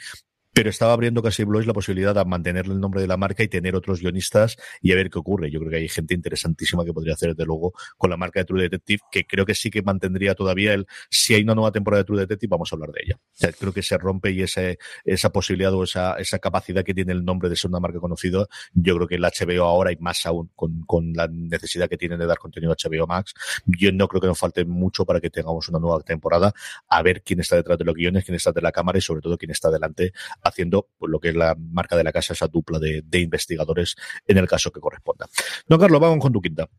pero 0.55 0.69
estaba 0.69 0.93
abriendo 0.93 1.21
casi 1.21 1.43
Blois 1.43 1.67
la 1.67 1.73
posibilidad 1.73 2.15
de 2.15 2.23
mantener 2.23 2.67
el 2.67 2.79
nombre 2.79 3.01
de 3.01 3.07
la 3.07 3.17
marca 3.17 3.43
y 3.43 3.49
tener 3.49 3.75
otros 3.75 3.99
guionistas 3.99 4.55
y 4.81 4.93
a 4.93 4.95
ver 4.95 5.09
qué 5.09 5.19
ocurre. 5.19 5.51
Yo 5.51 5.59
creo 5.59 5.69
que 5.69 5.77
hay 5.77 5.89
gente 5.89 6.13
interesantísima 6.13 6.85
que 6.85 6.93
podría 6.93 7.13
hacer, 7.13 7.31
desde 7.31 7.45
luego, 7.45 7.73
con 7.97 8.09
la 8.09 8.15
marca 8.15 8.39
de 8.39 8.45
True 8.45 8.61
Detective, 8.61 9.01
que 9.11 9.25
creo 9.25 9.45
que 9.45 9.53
sí 9.53 9.69
que 9.69 9.81
mantendría 9.81 10.33
todavía 10.33 10.73
el, 10.73 10.87
si 11.09 11.33
hay 11.33 11.43
una 11.43 11.55
nueva 11.55 11.73
temporada 11.73 12.03
de 12.03 12.05
True 12.05 12.21
Detective, 12.21 12.49
vamos 12.49 12.71
a 12.71 12.75
hablar 12.77 12.91
de 12.91 13.01
ella. 13.03 13.51
Creo 13.59 13.73
que 13.73 13.83
se 13.83 13.97
rompe 13.97 14.31
y 14.31 14.43
esa 14.43 15.29
posibilidad 15.29 15.73
o 15.73 15.83
esa, 15.83 16.13
esa 16.19 16.39
capacidad 16.39 16.85
que 16.85 16.93
tiene 16.93 17.11
el 17.11 17.25
nombre 17.25 17.49
de 17.49 17.57
ser 17.57 17.69
una 17.69 17.81
marca 17.81 17.99
conocida, 17.99 18.47
yo 18.73 18.95
creo 18.95 19.07
que 19.09 19.15
el 19.15 19.23
HBO 19.23 19.65
ahora 19.65 19.91
y 19.91 19.97
más 19.97 20.25
aún 20.25 20.51
con, 20.55 20.83
con 20.83 21.11
la 21.11 21.27
necesidad 21.27 21.89
que 21.89 21.97
tienen 21.97 22.17
de 22.17 22.27
dar 22.27 22.37
contenido 22.37 22.71
a 22.71 22.77
HBO 22.81 23.07
Max, 23.07 23.33
yo 23.65 23.91
no 23.91 24.07
creo 24.07 24.21
que 24.21 24.27
nos 24.27 24.39
falte 24.39 24.63
mucho 24.63 25.03
para 25.03 25.19
que 25.19 25.29
tengamos 25.29 25.67
una 25.67 25.79
nueva 25.79 25.99
temporada, 25.99 26.53
a 26.87 27.01
ver 27.01 27.23
quién 27.23 27.41
está 27.41 27.57
detrás 27.57 27.77
de 27.77 27.83
los 27.83 27.93
guiones, 27.93 28.23
quién 28.23 28.35
está 28.35 28.53
de 28.53 28.61
la 28.61 28.71
cámara 28.71 28.97
y 28.97 29.01
sobre 29.01 29.19
todo 29.19 29.37
quién 29.37 29.51
está 29.51 29.69
delante 29.69 30.13
haciendo 30.45 30.87
pues, 30.97 31.11
lo 31.11 31.19
que 31.19 31.29
es 31.29 31.35
la 31.35 31.55
marca 31.57 31.97
de 31.97 32.03
la 32.03 32.11
casa, 32.11 32.33
esa 32.33 32.47
dupla 32.47 32.79
de, 32.79 33.03
investigadores 33.19 33.95
en 34.27 34.37
el 34.37 34.47
caso 34.47 34.71
que 34.71 34.79
corresponda. 34.79 35.27
Don 35.67 35.79
Carlos, 35.79 35.99
vamos 35.99 36.19
con 36.19 36.31
tu 36.31 36.41
quinta. 36.41 36.69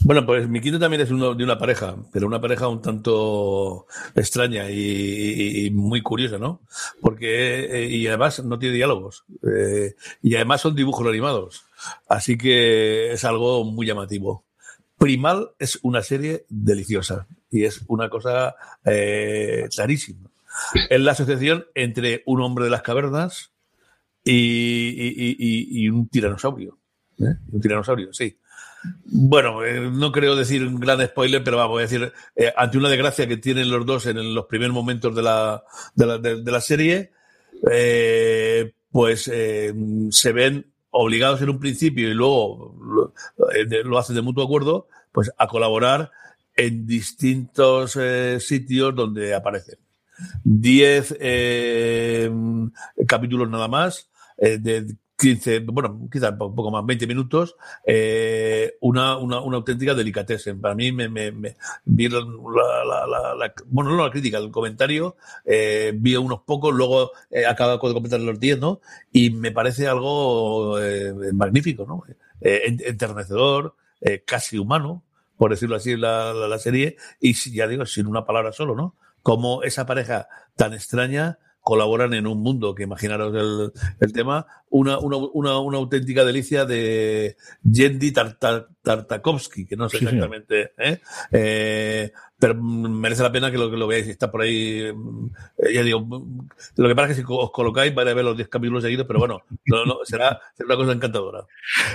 Bueno, 0.00 0.24
pues 0.24 0.48
mi 0.48 0.60
quinta 0.60 0.78
también 0.78 1.02
es 1.02 1.10
uno 1.10 1.34
de 1.34 1.42
una 1.42 1.58
pareja, 1.58 1.96
pero 2.12 2.26
una 2.26 2.40
pareja 2.40 2.68
un 2.68 2.80
tanto 2.80 3.86
extraña 4.14 4.70
y, 4.70 5.66
y 5.66 5.70
muy 5.70 6.02
curiosa, 6.02 6.38
¿no? 6.38 6.62
Porque, 7.00 7.84
eh, 7.84 7.88
y 7.88 8.06
además 8.06 8.44
no 8.44 8.58
tiene 8.58 8.76
diálogos, 8.76 9.24
eh, 9.42 9.94
y 10.22 10.36
además 10.36 10.60
son 10.60 10.76
dibujos 10.76 11.06
animados, 11.06 11.64
así 12.08 12.38
que 12.38 13.12
es 13.12 13.24
algo 13.24 13.64
muy 13.64 13.86
llamativo. 13.86 14.44
Primal 14.98 15.50
es 15.58 15.78
una 15.82 16.02
serie 16.02 16.46
deliciosa 16.48 17.26
y 17.50 17.64
es 17.64 17.82
una 17.88 18.08
cosa 18.08 18.54
eh, 18.84 19.68
clarísima 19.74 20.30
es 20.88 21.00
la 21.00 21.12
asociación 21.12 21.66
entre 21.74 22.22
un 22.26 22.40
hombre 22.40 22.64
de 22.64 22.70
las 22.70 22.82
cavernas 22.82 23.52
y, 24.24 25.88
un 25.88 26.08
tiranosaurio. 26.08 26.78
¿eh? 27.18 27.36
Un 27.50 27.60
tiranosaurio, 27.60 28.12
sí. 28.12 28.38
Bueno, 29.04 29.64
eh, 29.64 29.90
no 29.90 30.12
creo 30.12 30.36
decir 30.36 30.64
un 30.64 30.78
gran 30.78 31.04
spoiler, 31.04 31.42
pero 31.42 31.56
vamos 31.56 31.78
a 31.78 31.82
decir, 31.82 32.12
eh, 32.36 32.52
ante 32.56 32.78
una 32.78 32.88
desgracia 32.88 33.26
que 33.26 33.36
tienen 33.36 33.70
los 33.70 33.84
dos 33.84 34.06
en 34.06 34.34
los 34.34 34.46
primeros 34.46 34.74
momentos 34.74 35.14
de 35.14 35.22
la, 35.22 35.64
de 35.94 36.06
la, 36.06 36.18
de, 36.18 36.52
la 36.52 36.60
serie, 36.60 37.10
pues 38.90 39.22
se 39.24 40.32
ven 40.32 40.72
obligados 40.90 41.42
en 41.42 41.50
un 41.50 41.58
principio 41.58 42.08
y 42.08 42.14
luego 42.14 42.76
lo, 42.80 43.12
lo 43.84 43.98
hacen 43.98 44.14
de 44.14 44.22
mutuo 44.22 44.44
acuerdo, 44.44 44.88
pues 45.12 45.30
a 45.36 45.46
colaborar 45.48 46.10
en 46.56 46.86
distintos 46.86 47.96
eh, 47.96 48.38
sitios 48.40 48.94
donde 48.94 49.34
aparecen. 49.34 49.78
Diez 50.44 51.14
eh, 51.20 52.30
capítulos 53.06 53.48
nada 53.50 53.68
más, 53.68 54.08
eh, 54.38 54.58
de 54.58 54.96
15, 55.18 55.60
bueno, 55.60 56.08
quizá 56.12 56.30
un 56.30 56.54
poco 56.54 56.70
más, 56.70 56.84
20 56.84 57.06
minutos, 57.06 57.56
eh, 57.86 58.76
una, 58.80 59.16
una, 59.16 59.40
una, 59.40 59.56
auténtica 59.56 59.94
delicatessen. 59.94 60.60
Para 60.60 60.74
mí, 60.74 60.92
me, 60.92 61.08
me, 61.08 61.32
me 61.32 61.56
vi 61.86 62.08
la, 62.08 62.20
la, 62.20 63.06
la, 63.06 63.34
la, 63.34 63.54
bueno, 63.66 63.96
no 63.96 64.04
la 64.04 64.10
crítica, 64.10 64.36
el 64.36 64.50
comentario, 64.50 65.16
eh, 65.46 65.92
vi 65.96 66.16
unos 66.16 66.40
pocos, 66.42 66.74
luego 66.74 67.12
acaba 67.48 67.72
de 67.72 67.78
comentar 67.78 68.20
los 68.20 68.38
10, 68.38 68.58
¿no? 68.58 68.80
Y 69.10 69.30
me 69.30 69.52
parece 69.52 69.88
algo 69.88 70.78
magnífico, 71.32 71.86
¿no? 71.86 72.04
Enternecedor, 72.40 73.74
casi 74.26 74.58
humano, 74.58 75.02
por 75.38 75.50
decirlo 75.50 75.76
así, 75.76 75.96
la, 75.96 76.34
la 76.34 76.58
serie, 76.58 76.96
y 77.20 77.32
ya 77.52 77.66
digo, 77.66 77.86
sin 77.86 78.06
una 78.06 78.26
palabra 78.26 78.52
solo, 78.52 78.74
¿no? 78.74 78.94
Como 79.26 79.64
esa 79.64 79.86
pareja 79.86 80.28
tan 80.54 80.72
extraña 80.72 81.40
colaboran 81.58 82.14
en 82.14 82.28
un 82.28 82.40
mundo 82.40 82.76
que 82.76 82.84
imaginaros 82.84 83.34
el, 83.34 83.72
el 83.98 84.12
tema, 84.12 84.46
una, 84.76 84.98
una, 84.98 85.16
una, 85.16 85.58
una, 85.58 85.78
auténtica 85.78 86.24
delicia 86.24 86.64
de 86.64 87.36
Yendi 87.62 88.12
Tartakovsky, 88.12 89.66
que 89.66 89.76
no 89.76 89.88
sé 89.88 89.98
exactamente, 89.98 90.72
¿eh? 90.78 91.00
Eh, 91.32 92.12
pero 92.38 92.54
merece 92.54 93.22
la 93.22 93.32
pena 93.32 93.50
que 93.50 93.56
lo, 93.56 93.70
que 93.70 93.78
lo 93.78 93.86
veáis, 93.86 94.06
está 94.08 94.30
por 94.30 94.42
ahí, 94.42 94.80
eh, 94.80 95.72
ya 95.72 95.82
digo, 95.82 96.06
lo 96.76 96.88
que 96.88 96.94
pasa 96.94 97.10
es 97.10 97.16
que 97.16 97.22
si 97.22 97.26
os 97.26 97.50
colocáis 97.50 97.94
vais 97.94 98.08
a 98.08 98.14
ver 98.14 98.24
los 98.24 98.36
10 98.36 98.48
capítulos 98.48 98.82
seguidos, 98.82 99.06
pero 99.06 99.18
bueno, 99.18 99.42
no, 99.64 99.86
no, 99.86 99.98
será, 100.04 100.38
será, 100.54 100.66
una 100.66 100.76
cosa 100.76 100.92
encantadora. 100.92 101.46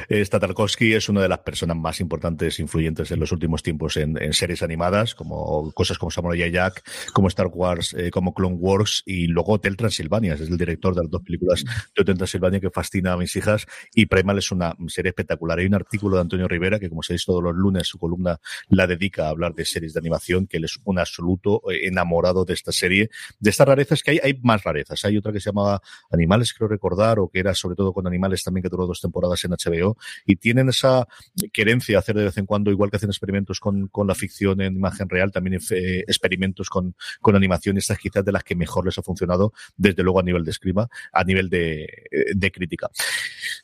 Esta 0.10 0.40
Tarkovsky 0.40 0.94
es 0.94 1.10
una 1.10 1.22
de 1.22 1.30
las 1.30 1.40
personas 1.40 1.78
más 1.78 2.00
importantes, 2.00 2.60
influyentes 2.60 3.12
en 3.12 3.20
los 3.20 3.32
últimos 3.32 3.62
tiempos 3.62 3.98
en, 3.98 4.22
en 4.22 4.34
series 4.34 4.64
animadas, 4.64 5.14
como 5.14 5.72
cosas 5.74 6.00
como 6.00 6.10
Samurai 6.10 6.52
Jack, 6.52 6.84
como 7.14 7.28
Star 7.28 7.48
Wars, 7.54 7.94
eh, 7.94 8.10
como 8.10 8.34
Clone 8.34 8.56
Wars 8.56 9.04
y 9.06 9.28
luego 9.28 9.54
Hotel 9.54 9.78
Transilvania, 9.78 10.34
es 10.34 10.42
el 10.42 10.58
director 10.58 10.96
de 10.96 11.04
las 11.04 11.12
dos 11.12 11.22
películas 11.22 11.64
de 11.64 12.02
Hotel 12.02 12.18
Transilvania 12.18 12.60
que 12.60 12.71
fascina 12.72 13.14
a 13.14 13.18
mis 13.18 13.36
hijas 13.36 13.66
y 13.94 14.06
Primal 14.06 14.38
es 14.38 14.52
una 14.52 14.76
serie 14.88 15.10
espectacular. 15.10 15.60
Hay 15.60 15.66
un 15.66 15.76
artículo 15.76 16.16
de 16.16 16.22
Antonio 16.22 16.48
Rivera 16.48 16.80
que, 16.80 16.90
como 16.90 17.04
sabéis, 17.04 17.26
todos 17.26 17.44
los 17.44 17.56
lunes 17.56 17.88
su 17.88 17.98
columna 17.98 18.40
la 18.70 18.88
dedica 18.88 19.28
a 19.28 19.30
hablar 19.30 19.54
de 19.54 19.66
series 19.66 19.94
de 19.94 20.00
animación, 20.00 20.48
que 20.48 20.58
él 20.58 20.66
es 20.66 20.80
un 20.84 21.00
absoluto 21.00 21.62
enamorado 21.70 22.46
de 22.46 22.54
esta 22.54 22.72
serie, 22.72 23.10
de 23.40 23.50
estas 23.50 23.68
rarezas 23.68 24.02
que 24.02 24.12
hay, 24.12 24.20
hay 24.24 24.40
más 24.42 24.64
rarezas. 24.64 25.04
Hay 25.06 25.18
otra 25.18 25.32
que 25.32 25.40
se 25.40 25.50
llamaba 25.50 25.82
Animales, 26.12 26.54
creo 26.54 26.68
recordar, 26.68 27.20
o 27.20 27.30
que 27.30 27.40
era 27.40 27.54
sobre 27.54 27.76
todo 27.76 27.94
con 27.94 28.08
animales 28.08 28.44
también 28.44 28.64
que 28.64 28.70
duró 28.70 28.88
dos 28.88 29.02
temporadas 29.02 29.44
en 29.44 29.52
HBO 29.52 29.98
y 30.26 30.36
tienen 30.36 30.70
esa 30.70 31.08
querencia 31.54 31.98
a 31.98 32.00
hacer 32.00 32.16
de 32.16 32.26
vez 32.26 32.38
en 32.38 32.46
cuando, 32.46 32.72
igual 32.72 32.90
que 32.90 32.98
hacen 32.98 33.10
experimentos 33.10 33.60
con, 33.60 33.88
con 33.88 34.08
la 34.08 34.16
ficción 34.16 34.62
en 34.62 34.76
imagen 34.76 35.10
real, 35.10 35.32
también 35.32 35.60
eh, 35.72 36.04
experimentos 36.08 36.70
con, 36.70 36.96
con 37.20 37.36
animación, 37.36 37.78
estas 37.78 37.98
quizás 37.98 38.24
de 38.26 38.32
las 38.32 38.44
que 38.44 38.56
mejor 38.56 38.86
les 38.86 38.98
ha 38.98 39.04
funcionado, 39.04 39.54
desde 39.76 40.04
luego 40.04 40.20
a 40.20 40.24
nivel 40.24 40.44
de 40.44 40.52
escriba, 40.52 40.90
a 41.12 41.24
nivel 41.24 41.50
de, 41.50 41.88
de 42.36 42.51
crítica. 42.52 42.90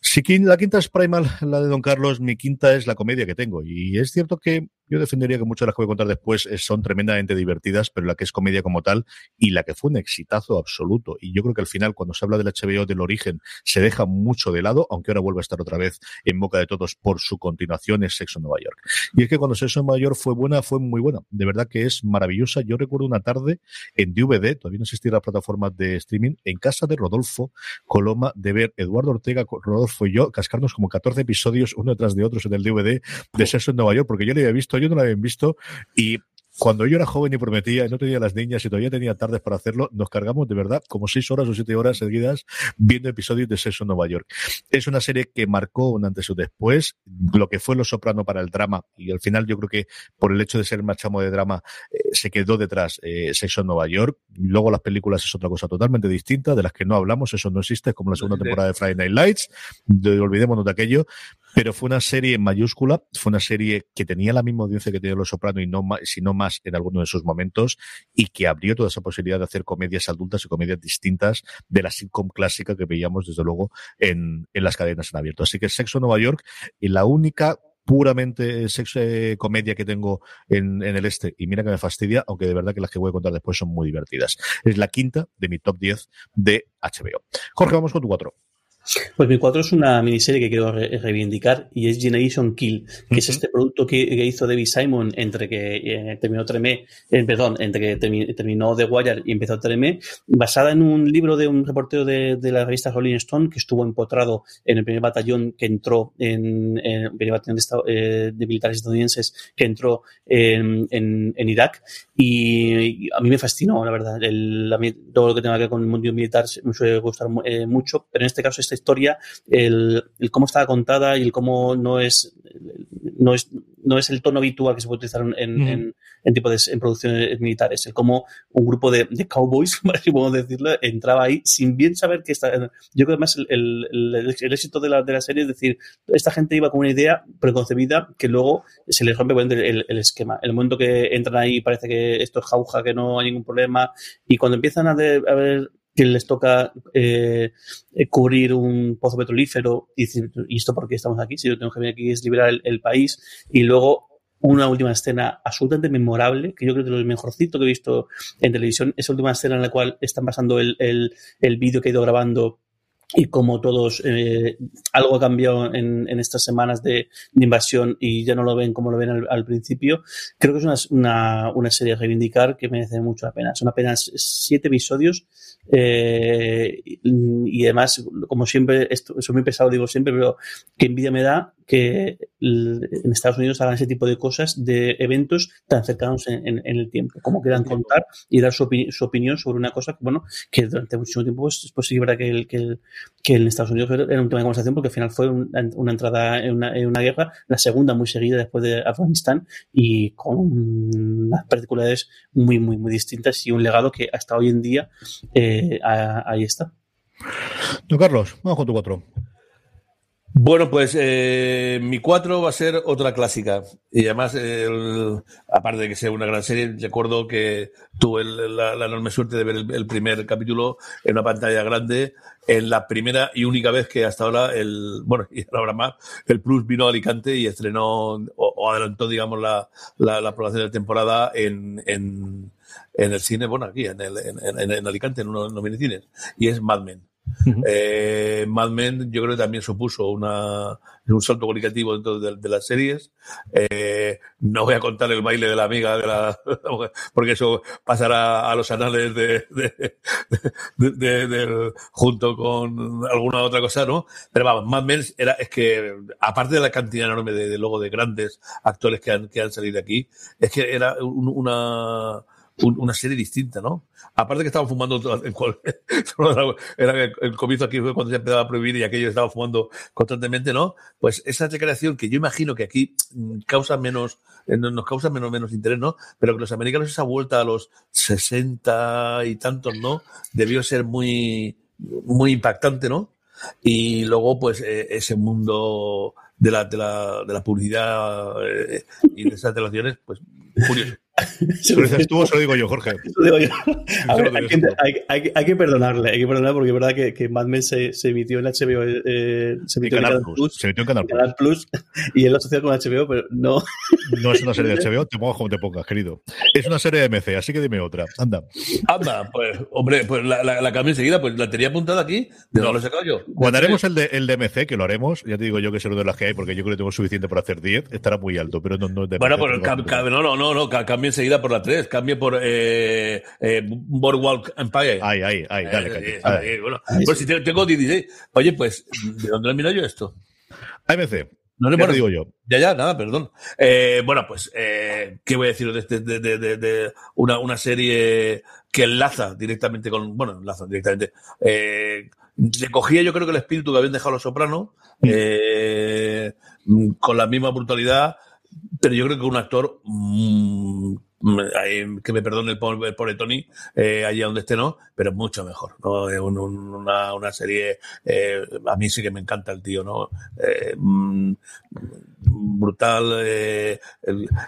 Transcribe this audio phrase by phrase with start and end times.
[0.02, 3.36] Si la quinta es Primal, la de Don Carlos, mi quinta es la comedia que
[3.36, 3.62] tengo.
[3.64, 6.48] Y es cierto que yo defendería que muchas de las que voy a contar después
[6.58, 9.06] son tremendamente divertidas, pero la que es comedia como tal
[9.38, 11.18] y la que fue un exitazo absoluto.
[11.20, 14.06] Y yo creo que al final, cuando se habla del HBO del origen, se deja
[14.06, 17.20] mucho de lado, aunque ahora vuelve a estar otra vez en boca de todos por
[17.20, 18.80] su continuación, es Sexo en Nueva York.
[19.14, 21.20] Y es que cuando Sexo en Nueva York fue buena, fue muy buena.
[21.30, 22.62] De verdad que es maravillosa.
[22.62, 23.60] Yo recuerdo una tarde
[23.96, 27.52] en DVD, todavía no existía la plataforma de streaming, en casa de Rodolfo
[27.86, 32.24] Coloma, de ver Eduardo Ortega, Rodolfo y yo cascarnos como 14 episodios uno detrás de
[32.24, 33.02] otros en el DVD
[33.34, 35.58] de Sexo en Nueva York, porque yo le había visto, yo no lo había visto,
[35.96, 36.18] y
[36.58, 39.58] cuando yo era joven y prometía, no tenía las niñas y todavía tenía tardes para
[39.58, 42.46] hacerlo, nos cargamos de verdad como seis horas o siete horas seguidas
[42.78, 44.28] viendo episodios de Sexo en Nueva York.
[44.70, 46.96] Es una serie que marcó un antes o después,
[47.34, 50.32] lo que fue Lo Soprano para el drama, y al final yo creo que por
[50.32, 51.62] el hecho de ser machamo de drama,
[51.92, 54.18] eh, se quedó detrás eh, Sexo en Nueva York.
[54.36, 57.60] Luego las películas es otra cosa totalmente distinta, de las que no hablamos, eso no
[57.60, 59.50] existe, es como la segunda temporada de Friday Night Lights,
[59.86, 61.06] de, olvidémonos de aquello,
[61.58, 65.00] pero fue una serie en mayúscula, fue una serie que tenía la misma audiencia que
[65.00, 67.80] tenía Los Soprano y no más, si no más en alguno de sus momentos
[68.14, 71.90] y que abrió toda esa posibilidad de hacer comedias adultas y comedias distintas de la
[71.90, 75.42] sitcom clásica que veíamos desde luego en, en las cadenas en abierto.
[75.42, 76.44] Así que Sexo en Nueva York
[76.80, 81.64] y la única puramente sexo eh, comedia que tengo en, en, el este y mira
[81.64, 83.88] que me fastidia, aunque de verdad que las que voy a contar después son muy
[83.88, 84.38] divertidas.
[84.64, 87.24] Es la quinta de mi top 10 de HBO.
[87.56, 88.36] Jorge, vamos con tu cuatro.
[89.16, 92.92] Pues mi 4 es una miniserie que quiero re reivindicar y es Generation Kill, que
[92.92, 93.18] uh -huh.
[93.18, 97.56] es este producto que, que, hizo David Simon entre que eh, terminó Tremé, eh, perdón,
[97.60, 101.66] entre que termi terminó The Wire y empezó Tremé, basada en un libro de un
[101.66, 105.66] reportero de, de, la revista Rolling Stone que estuvo empotrado en el primer batallón que
[105.66, 111.34] entró en, en el primer batallón de, eh, de, militares estadounidenses que entró en, en,
[111.36, 111.84] en Irak
[112.16, 114.80] y, y, a mí me fascinó, la verdad, el, la,
[115.14, 118.08] todo lo que tenga que ver con el mundo militar me suele gustar eh, mucho,
[118.12, 119.18] pero en este caso esta historia,
[119.50, 122.36] el, el, cómo estaba contada y el cómo no es,
[123.18, 123.50] no es,
[123.84, 125.68] no es el tono habitual que se puede utilizar en, mm.
[125.68, 130.12] en, en tipo de en producciones militares, el cómo un grupo de, de cowboys, si
[130.12, 132.52] podemos decirlo, entraba ahí sin bien saber que está.
[132.94, 135.48] Yo creo que además el, el, el, el éxito de la, de la, serie es
[135.48, 140.40] decir, esta gente iba con una idea preconcebida que luego se les rompe el, esquema.
[140.42, 143.92] El momento que entran ahí parece que esto es jauja, que no hay ningún problema,
[144.28, 147.54] y cuando empiezan a, de, a ver que les toca eh,
[148.12, 151.40] cubrir un pozo petrolífero y decir, ¿y esto por qué estamos aquí?
[151.40, 153.20] Si yo tengo que venir aquí es liberar el, país.
[153.52, 154.08] Y luego
[154.40, 158.10] una última escena absolutamente memorable, que yo creo que es lo mejorcito que he visto
[158.40, 161.90] en televisión, esa última escena en la cual están pasando el, el, el vídeo que
[161.90, 162.60] he ido grabando
[163.14, 164.58] y como todos eh,
[164.92, 168.98] algo ha cambiado en, estas semanas de, invasión y ya no lo ven como lo
[168.98, 170.04] ven al, al principio,
[170.38, 173.56] creo que es una, una, una, serie a reivindicar que merece mucho la pena.
[173.56, 175.26] Son apenas siete episodios
[175.72, 180.38] eh, y además, como siempre, esto, eso muy pesado digo siempre, pero
[180.78, 185.52] que envidia me da que en Estados Unidos hagan ese tipo de cosas, de eventos
[185.68, 188.64] tan cercanos en, el tiempo, como quieran contar y dar su,
[189.02, 192.18] opinión sobre una cosa que, bueno, que durante muchísimo tiempo pues, pues sí que verdad
[192.18, 192.80] que, el, que,
[193.22, 196.40] que en Estados Unidos era un tema de conversación porque al final fue una entrada
[196.40, 201.46] en una, en una, guerra, la segunda muy seguida después de Afganistán y con unas
[201.48, 204.90] particularidades muy, muy, muy distintas y un legado que hasta hoy en día
[205.34, 206.72] eh, ahí está.
[207.88, 209.04] Don Carlos, vamos con tu cuatro.
[210.40, 213.64] Bueno, pues eh, mi 4 va a ser otra clásica.
[213.92, 214.38] Y además,
[215.52, 219.56] aparte de que sea una gran serie, recuerdo que tuve la, enorme suerte de ver
[219.56, 222.14] el, primer capítulo en una pantalla grande,
[222.48, 225.96] en la primera y única vez que hasta ahora, el bueno, y ahora más,
[226.28, 230.70] el Plus vino a Alicante y estrenó o, adelantó, digamos, la, la, la, aprobación de
[230.70, 232.52] temporada en, en,
[232.94, 236.04] en, el cine, bueno, aquí, en, el, en, en Alicante, en uno de los minicines.
[236.38, 237.02] Y es Mad Men
[237.66, 242.66] eh, Mad Men yo creo que también supuso una, un salto comunicativo dentro de, las
[242.66, 243.12] series.
[243.54, 246.40] Eh, no voy a contar el baile de la amiga de la,
[247.14, 249.46] porque eso pasará a los anales de,
[251.92, 254.06] junto con alguna otra cosa, ¿no?
[254.32, 257.90] Pero vamos, Mad Men era, es que aparte de la cantidad enorme de, luego de
[257.90, 260.10] grandes actores que han, que han salido aquí,
[260.40, 262.24] es que era una
[262.64, 263.84] una serie distinta, ¿no?
[264.16, 265.00] Aparte que estaban fumando,
[266.78, 270.54] era el, comienzo aquí fue cuando se empezaba a prohibir y aquello estaba fumando constantemente,
[270.54, 270.76] ¿no?
[271.00, 275.32] Pues esa recreación que yo imagino que aquí mm, causa menos, eh, nos causa menos,
[275.32, 275.98] menos interés, ¿no?
[276.20, 280.02] Pero que los americanos esa vuelta a los 60 y tantos, ¿no?
[280.34, 283.12] Debió ser muy, muy impactante, ¿no?
[283.62, 288.86] Y luego, pues, eh, ese mundo de la, de la, de la publicidad eh,
[289.16, 290.20] y de esas relaciones, pues,
[290.68, 290.96] curioso.
[291.76, 292.92] ¿Lo dices tú o se lo digo yo, Jorge?
[295.08, 298.10] hay, que, perdonarle, hay que perdonarle porque es verdad que, que Mad Men se, se,
[298.10, 301.68] emitió en HBO, eh, se emitió en Canal, Plus, se emitió en Canal, Canal Plus.
[302.14, 303.64] y él lo con HBO, pero no.
[304.22, 306.22] No es una serie de HBO, te pongas como te pongas, querido.
[306.54, 308.06] Es una serie de MC, así que dime otra.
[308.18, 308.44] Anda.
[308.88, 312.62] Anda, pues, hombre, pues la, la, la cambio enseguida, pues la tenía apuntada aquí, de
[312.62, 313.22] no lo he sacado yo.
[313.36, 315.78] Cuando haremos el de, el de MC, que lo haremos, ya te digo yo que
[315.78, 317.92] es uno de las que hay, porque yo creo que tengo suficiente para hacer 10,
[317.92, 320.70] estará muy alto, pero no, no es de Bueno, pues no, no, no, no,
[321.08, 325.00] cambio enseguida por la 3 cambie por eh, eh, Boardwalk Empire.
[325.02, 328.06] Ay, ay, dale, eh, eh, bueno, pues si tengo 16.
[328.34, 330.16] Oye, pues, ¿de dónde lo miro yo esto?
[330.88, 331.30] AMC.
[331.60, 332.28] No le digo yo.
[332.46, 333.32] Ya, ya, nada, perdón.
[333.58, 338.44] Eh, bueno, pues, eh, ¿qué voy a decir de, de, de, de, una, una serie
[338.72, 341.14] que enlaza directamente con, bueno, enlaza directamente.
[341.42, 342.10] Eh,
[342.62, 344.70] recogía yo creo que el espíritu que habían dejado los sopranos,
[345.02, 346.34] eh,
[347.00, 348.18] con la misma brutalidad,
[348.80, 350.96] pero yo creo que un actor mmm,
[352.04, 354.78] que me perdone el pobre, Tony, eh, allí donde esté, ¿no?
[354.96, 356.04] Pero mucho mejor, ¿no?
[356.24, 360.10] una, una, serie, eh, a mí sí que me encanta el tío, ¿no?
[360.38, 361.34] Eh, mm,
[362.20, 363.26] brutal,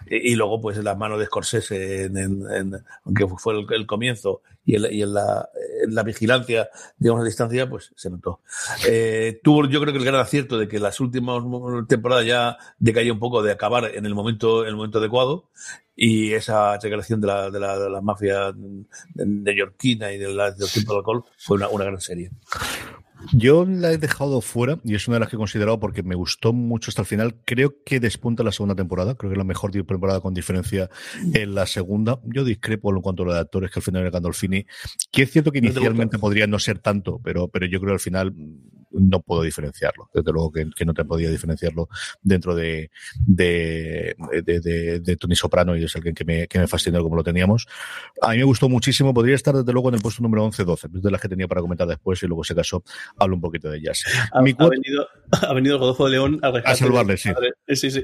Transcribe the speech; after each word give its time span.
y 0.10 0.36
luego 0.36 0.62
pues 0.62 0.78
las 0.78 0.98
manos 0.98 1.20
de 1.20 1.26
Scorsese, 1.26 2.06
en, 2.06 2.18
en, 2.18 2.86
aunque 3.04 3.28
fue 3.38 3.66
el, 3.70 3.88
comienzo, 3.88 4.42
y, 4.66 4.76
en, 4.76 4.94
y 4.94 5.02
en, 5.02 5.14
la, 5.14 5.50
en, 5.84 5.96
la, 5.96 6.04
vigilancia, 6.04 6.70
digamos, 6.98 7.24
a 7.24 7.26
distancia, 7.26 7.70
pues 7.70 7.92
se 7.96 8.10
notó. 8.10 8.42
Eh, 8.88 9.40
tuvo 9.44 9.68
yo 9.68 9.82
creo 9.82 9.94
que 9.94 10.00
el 10.00 10.06
gran 10.06 10.20
acierto 10.20 10.58
de 10.58 10.68
que 10.68 10.80
las 10.80 11.00
últimas 11.00 11.44
temporadas 11.88 12.26
ya 12.26 12.58
decayó 12.78 13.14
un 13.14 13.20
poco 13.20 13.42
de 13.42 13.52
acabar 13.52 13.92
en 13.94 14.06
el 14.06 14.16
momento, 14.16 14.64
en 14.64 14.70
el 14.70 14.76
momento 14.76 15.00
adecuado, 15.00 15.50
y 15.96 16.34
esa 16.34 16.78
declaración 16.78 17.20
de 17.20 17.28
la, 17.28 17.50
de 17.50 17.60
la, 17.60 17.78
de 17.78 17.90
la 17.90 18.02
mafia 18.02 18.54
neoyorquina 19.16 20.12
y 20.14 20.18
de 20.18 20.30
la, 20.30 20.52
del 20.52 20.70
tiempo 20.70 20.94
del 20.94 21.00
alcohol 21.00 21.26
fue 21.38 21.58
una, 21.58 21.68
una 21.68 21.86
gran 21.86 22.00
serie. 22.00 22.32
Yo 23.34 23.66
la 23.66 23.92
he 23.92 23.98
dejado 23.98 24.42
fuera 24.42 24.80
y 24.84 24.96
es 24.96 25.08
una 25.08 25.16
de 25.16 25.20
las 25.22 25.30
que 25.30 25.36
he 25.36 25.40
considerado 25.40 25.80
porque 25.80 26.04
me 26.04 26.16
gustó 26.16 26.54
mucho 26.54 26.90
hasta 26.90 27.02
el 27.02 27.08
final. 27.08 27.36
Creo 27.46 27.76
que 27.86 28.00
despunta 28.00 28.44
la 28.44 28.52
segunda 28.52 28.76
temporada. 28.76 29.16
Creo 29.16 29.30
que 29.30 29.36
es 29.36 29.38
la 29.38 29.44
mejor 29.44 29.72
temporada 29.72 30.22
con 30.22 30.34
diferencia 30.34 30.90
en 31.34 31.56
la 31.56 31.66
segunda. 31.66 32.20
Yo 32.24 32.44
discrepo 32.44 32.94
en 32.96 33.02
cuanto 33.02 33.24
a 33.24 33.26
los 33.28 33.36
actores 33.36 33.72
que 33.72 33.80
al 33.80 33.84
final 33.84 34.02
era 34.02 34.12
Gandolfini, 34.12 34.66
que 35.12 35.24
es 35.24 35.32
cierto 35.32 35.52
que 35.52 35.60
inicialmente 35.60 36.18
podría 36.18 36.48
no 36.48 36.60
ser 36.60 36.80
tanto, 36.80 37.20
pero, 37.24 37.48
pero 37.48 37.66
yo 37.66 37.80
creo 37.80 37.92
que 37.92 37.94
al 37.94 38.00
final 38.00 38.34
no 38.92 39.22
puedo 39.22 39.42
diferenciarlo. 39.44 40.10
Desde 40.14 40.32
luego 40.32 40.52
que, 40.52 40.86
no 40.86 40.94
te 40.94 41.06
podía 41.06 41.30
diferenciarlo 41.30 41.90
dentro 42.22 42.56
de, 42.56 42.90
de, 43.26 44.16
de, 44.44 45.18
Tony 45.18 45.36
Soprano 45.36 45.76
y 45.76 45.84
es 45.84 45.96
alguien 45.96 46.16
que 46.16 46.26
me, 46.26 46.48
que 46.48 46.60
me 46.60 46.68
fascinó 46.68 47.04
como 47.04 47.16
lo 47.16 47.24
teníamos. 47.24 47.68
A 48.22 48.32
mí 48.32 48.38
me 48.38 48.44
gustó 48.44 48.70
muchísimo. 48.70 49.14
Podría 49.14 49.36
estar 49.36 49.56
desde 49.56 49.72
luego 49.72 49.90
en 49.90 49.96
el 49.96 50.02
puesto 50.02 50.24
número 50.24 50.46
11-12, 50.46 50.90
de 50.90 51.12
las 51.12 51.22
que 51.22 51.30
tenía 51.30 51.48
para 51.48 51.62
comentar 51.62 51.88
después 51.88 52.22
y 52.24 52.28
luego 52.28 52.44
se 52.44 52.56
casó 52.56 52.84
hablo 53.18 53.36
un 53.36 53.42
poquito 53.42 53.70
de 53.70 53.78
ellas. 53.78 54.04
Ha, 54.32 54.40
ha, 54.40 54.42
venido, 54.42 55.08
ha 55.32 55.54
venido 55.54 55.76
el 55.76 55.80
Godofo 55.80 56.06
de 56.06 56.12
León 56.12 56.40
a, 56.42 56.48
a 56.48 56.76
sí. 57.18 57.30
Sí, 57.74 57.92
sí. 57.92 58.04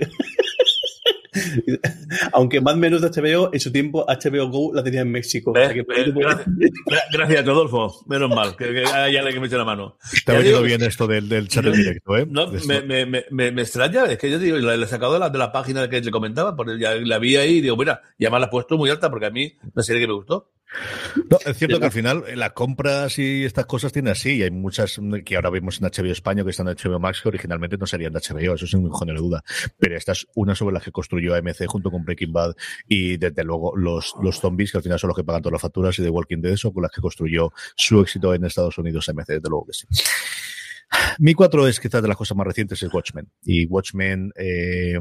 Aunque 2.33 2.61
más 2.61 2.77
menos 2.77 3.01
de 3.01 3.09
HBO, 3.09 3.49
en 3.53 3.59
su 3.59 3.71
tiempo 3.71 4.05
HBO 4.07 4.49
Go 4.49 4.73
la 4.73 4.83
tenía 4.83 5.01
en 5.01 5.11
México. 5.11 5.53
gracias, 7.11 7.45
Rodolfo. 7.45 8.03
Menos 8.07 8.29
mal, 8.29 8.55
que, 8.55 8.65
que 8.65 8.85
hay 8.85 9.17
alguien 9.17 9.35
que 9.35 9.39
me 9.39 9.47
eche 9.47 9.57
la 9.57 9.65
mano. 9.65 9.97
Te 10.25 10.31
ha 10.31 10.37
venido 10.37 10.61
bien 10.61 10.81
esto 10.83 11.07
del, 11.07 11.27
del 11.29 11.47
chat 11.47 11.65
directo, 11.65 12.17
¿eh? 12.17 12.25
No, 12.29 12.47
me, 12.47 12.81
me, 12.81 13.05
me, 13.05 13.51
me, 13.51 13.61
extraña, 13.61 14.05
es 14.05 14.17
que 14.17 14.29
yo 14.29 14.39
digo, 14.39 14.57
la, 14.57 14.75
he 14.75 14.87
sacado 14.87 15.13
de 15.13 15.19
la, 15.19 15.29
de 15.29 15.37
la 15.37 15.51
página 15.51 15.89
que 15.89 16.01
le 16.01 16.11
comentaba, 16.11 16.55
porque 16.55 16.79
ya 16.79 16.95
la 16.95 17.19
vi 17.19 17.35
ahí 17.35 17.57
y 17.57 17.61
digo, 17.61 17.77
mira, 17.77 18.01
ya 18.17 18.29
me 18.29 18.39
la 18.39 18.45
he 18.47 18.49
puesto 18.49 18.77
muy 18.77 18.89
alta 18.89 19.09
porque 19.09 19.25
a 19.25 19.31
mí 19.31 19.53
una 19.73 19.83
serie 19.83 20.01
que 20.01 20.07
me 20.07 20.13
gustó. 20.13 20.51
No, 21.29 21.37
es 21.45 21.57
cierto 21.57 21.79
que 21.79 21.85
al 21.85 21.91
final 21.91 22.23
eh, 22.27 22.35
las 22.35 22.53
compras 22.53 23.17
y 23.19 23.43
estas 23.43 23.65
cosas 23.65 23.91
tienen 23.91 24.11
así, 24.11 24.37
y 24.37 24.43
hay 24.43 24.51
muchas 24.51 24.99
que 25.23 25.35
ahora 25.35 25.49
vemos 25.49 25.79
en 25.79 25.87
HBO 25.87 26.11
España 26.11 26.43
que 26.43 26.49
están 26.49 26.67
en 26.67 26.75
HBO 26.75 26.99
Max 26.99 27.21
que 27.21 27.29
originalmente 27.29 27.77
no 27.77 27.85
serían 27.87 28.13
de 28.13 28.19
HBO, 28.19 28.55
eso 28.55 28.67
sin 28.67 28.83
ningún 28.83 29.07
de 29.07 29.13
duda. 29.13 29.43
Pero 29.77 29.95
esta 29.95 30.11
es 30.11 30.27
una 30.35 30.55
sobre 30.55 30.73
la 30.73 30.79
que 30.79 30.91
construyó 30.91 31.35
AMC 31.35 31.65
junto 31.67 31.91
con 31.91 32.03
Breaking 32.03 32.33
Bad 32.33 32.55
y 32.87 33.17
desde 33.17 33.43
luego 33.43 33.75
los, 33.75 34.13
los 34.21 34.39
zombies, 34.39 34.71
que 34.71 34.77
al 34.77 34.83
final 34.83 34.99
son 34.99 35.09
los 35.09 35.17
que 35.17 35.23
pagan 35.23 35.41
todas 35.41 35.53
las 35.53 35.61
facturas, 35.61 35.97
y 35.99 36.03
de 36.03 36.09
Walking 36.09 36.41
Dead, 36.41 36.55
son 36.55 36.73
con 36.73 36.83
las 36.83 36.91
que 36.91 37.01
construyó 37.01 37.51
su 37.75 38.01
éxito 38.01 38.33
en 38.33 38.45
Estados 38.45 38.77
Unidos 38.77 39.09
AMC, 39.09 39.27
desde 39.27 39.49
luego 39.49 39.65
que 39.67 39.73
sí. 39.73 39.87
Mi 41.19 41.33
cuatro 41.33 41.67
es 41.67 41.79
quizás 41.79 42.01
de 42.01 42.07
las 42.07 42.17
cosas 42.17 42.37
más 42.37 42.47
recientes 42.47 42.81
es 42.81 42.93
Watchmen. 42.93 43.29
Y 43.43 43.65
Watchmen 43.67 44.31
eh, 44.35 44.97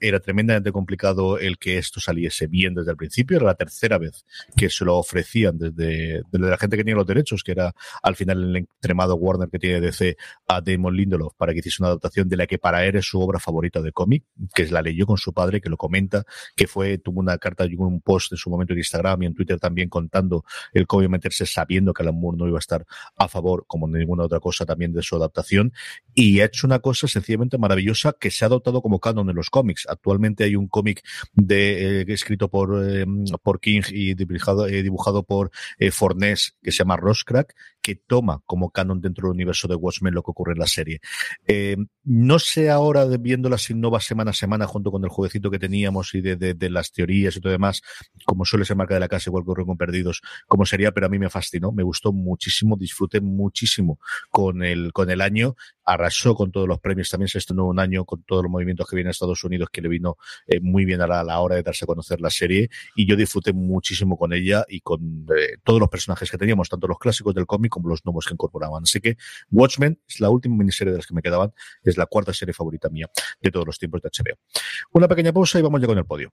era 0.00 0.20
tremendamente 0.20 0.72
complicado 0.72 1.38
el 1.38 1.58
que 1.58 1.78
esto 1.78 2.00
saliese 2.00 2.46
bien 2.46 2.74
desde 2.74 2.90
el 2.90 2.96
principio. 2.96 3.36
Era 3.36 3.46
la 3.46 3.54
tercera 3.54 3.98
vez 3.98 4.24
que 4.56 4.70
se 4.70 4.84
lo 4.84 4.96
ofrecían 4.96 5.58
desde, 5.58 6.22
desde 6.30 6.50
la 6.50 6.56
gente 6.56 6.76
que 6.76 6.84
tenía 6.84 6.96
los 6.96 7.06
derechos, 7.06 7.42
que 7.42 7.52
era 7.52 7.74
al 8.02 8.16
final 8.16 8.42
el 8.42 8.56
extremado 8.56 9.16
Warner 9.16 9.48
que 9.48 9.58
tiene 9.58 9.80
DC 9.80 10.16
a 10.46 10.60
Damon 10.60 10.96
Lindelof 10.96 11.34
para 11.36 11.52
que 11.52 11.60
hiciese 11.60 11.82
una 11.82 11.88
adaptación 11.88 12.28
de 12.28 12.36
la 12.36 12.46
que 12.46 12.58
para 12.58 12.84
él 12.84 12.96
es 12.96 13.06
su 13.06 13.20
obra 13.20 13.38
favorita 13.38 13.80
de 13.82 13.92
cómic, 13.92 14.24
que 14.54 14.66
la 14.66 14.82
leyó 14.82 15.06
con 15.06 15.16
su 15.16 15.32
padre, 15.32 15.60
que 15.60 15.68
lo 15.68 15.76
comenta, 15.76 16.24
que 16.56 16.66
fue, 16.66 16.98
tuvo 16.98 17.20
una 17.20 17.38
carta 17.38 17.64
y 17.66 17.74
un 17.74 18.00
post 18.00 18.32
en 18.32 18.38
su 18.38 18.50
momento 18.50 18.72
en 18.72 18.78
Instagram 18.78 19.22
y 19.22 19.26
en 19.26 19.34
Twitter 19.34 19.58
también 19.58 19.88
contando 19.88 20.44
el 20.72 20.86
cómo 20.86 21.08
meterse 21.08 21.46
sabiendo 21.46 21.92
que 21.92 22.02
Alan 22.02 22.14
Moore 22.14 22.38
no 22.38 22.46
iba 22.46 22.58
a 22.58 22.60
estar 22.60 22.84
a 23.16 23.28
favor, 23.28 23.64
como 23.66 23.88
ninguna 23.88 24.24
otra 24.24 24.40
cosa 24.40 24.64
también 24.64 24.92
de 24.92 25.02
su 25.02 25.09
adaptación, 25.16 25.72
y 26.20 26.40
ha 26.40 26.44
hecho 26.44 26.66
una 26.66 26.80
cosa 26.80 27.08
sencillamente 27.08 27.56
maravillosa 27.56 28.14
que 28.18 28.30
se 28.30 28.44
ha 28.44 28.48
adoptado 28.48 28.82
como 28.82 29.00
canon 29.00 29.30
en 29.30 29.36
los 29.36 29.48
cómics. 29.48 29.86
Actualmente 29.88 30.44
hay 30.44 30.54
un 30.54 30.68
cómic 30.68 31.02
de 31.32 32.02
eh, 32.02 32.04
escrito 32.08 32.50
por, 32.50 32.86
eh, 32.86 33.06
por 33.42 33.58
King 33.58 33.80
y 33.88 34.12
dibujado, 34.12 34.66
eh, 34.66 34.82
dibujado 34.82 35.22
por 35.22 35.50
Fornés 35.90 36.58
que 36.62 36.72
se 36.72 36.78
llama 36.78 36.98
Roscrack, 36.98 37.54
que 37.80 37.94
toma 37.94 38.42
como 38.44 38.70
canon 38.70 39.00
dentro 39.00 39.28
del 39.28 39.34
universo 39.34 39.66
de 39.66 39.76
Watchmen 39.76 40.12
lo 40.12 40.22
que 40.22 40.30
ocurre 40.30 40.52
en 40.52 40.58
la 40.58 40.66
serie. 40.66 41.00
no 42.04 42.38
sé 42.38 42.68
ahora, 42.68 43.06
viendo 43.18 43.48
las 43.48 43.70
innovas 43.70 44.04
semana 44.04 44.32
a 44.32 44.34
semana 44.34 44.66
junto 44.66 44.90
con 44.90 45.02
el 45.02 45.08
jueguecito 45.08 45.50
que 45.50 45.58
teníamos 45.58 46.14
y 46.14 46.20
de, 46.20 46.36
de, 46.36 46.70
las 46.70 46.92
teorías 46.92 47.34
y 47.36 47.40
todo 47.40 47.52
demás, 47.52 47.80
como 48.26 48.44
suele 48.44 48.66
ser 48.66 48.76
marca 48.76 48.92
de 48.92 49.00
la 49.00 49.08
casa, 49.08 49.30
igual 49.30 49.44
que 49.44 49.50
ocurre 49.52 49.64
con 49.64 49.78
Perdidos, 49.78 50.20
como 50.46 50.66
sería, 50.66 50.92
pero 50.92 51.06
a 51.06 51.08
mí 51.08 51.18
me 51.18 51.30
fascinó, 51.30 51.72
me 51.72 51.82
gustó 51.82 52.12
muchísimo, 52.12 52.76
disfruté 52.76 53.22
muchísimo 53.22 53.98
con 54.28 54.62
el, 54.62 54.92
con 54.92 55.10
el 55.10 55.22
año 55.22 55.56
arrasó 55.92 56.34
con 56.34 56.52
todos 56.52 56.68
los 56.68 56.78
premios. 56.80 57.10
También 57.10 57.28
se 57.28 57.38
estrenó 57.38 57.66
un 57.66 57.78
año 57.78 58.04
con 58.04 58.22
todos 58.22 58.42
los 58.42 58.50
movimientos 58.50 58.88
que 58.88 58.96
viene 58.96 59.08
a 59.08 59.12
Estados 59.12 59.42
Unidos, 59.44 59.68
que 59.72 59.80
le 59.80 59.88
vino 59.88 60.16
eh, 60.46 60.60
muy 60.60 60.84
bien 60.84 61.00
a 61.00 61.06
la, 61.06 61.40
hora 61.40 61.56
de 61.56 61.62
darse 61.62 61.84
a 61.84 61.86
conocer 61.86 62.20
la 62.20 62.30
serie. 62.30 62.68
Y 62.94 63.06
yo 63.06 63.16
disfruté 63.16 63.52
muchísimo 63.52 64.16
con 64.16 64.32
ella 64.32 64.64
y 64.68 64.80
con 64.80 65.26
eh, 65.36 65.56
todos 65.64 65.80
los 65.80 65.88
personajes 65.88 66.30
que 66.30 66.38
teníamos, 66.38 66.68
tanto 66.68 66.86
los 66.86 66.98
clásicos 66.98 67.34
del 67.34 67.46
cómic 67.46 67.70
como 67.70 67.88
los 67.88 68.04
nuevos 68.04 68.26
que 68.26 68.34
incorporaban. 68.34 68.82
Así 68.84 69.00
que 69.00 69.16
Watchmen 69.50 70.00
es 70.08 70.20
la 70.20 70.30
última 70.30 70.56
miniserie 70.56 70.92
de 70.92 70.98
las 70.98 71.06
que 71.06 71.14
me 71.14 71.22
quedaban. 71.22 71.52
Es 71.82 71.96
la 71.96 72.06
cuarta 72.06 72.32
serie 72.32 72.54
favorita 72.54 72.88
mía 72.88 73.10
de 73.40 73.50
todos 73.50 73.66
los 73.66 73.78
tiempos 73.78 74.02
de 74.02 74.10
HBO. 74.10 74.38
Una 74.92 75.08
pequeña 75.08 75.32
pausa 75.32 75.58
y 75.58 75.62
vamos 75.62 75.80
ya 75.80 75.86
con 75.86 75.98
el 75.98 76.04
podio. 76.04 76.32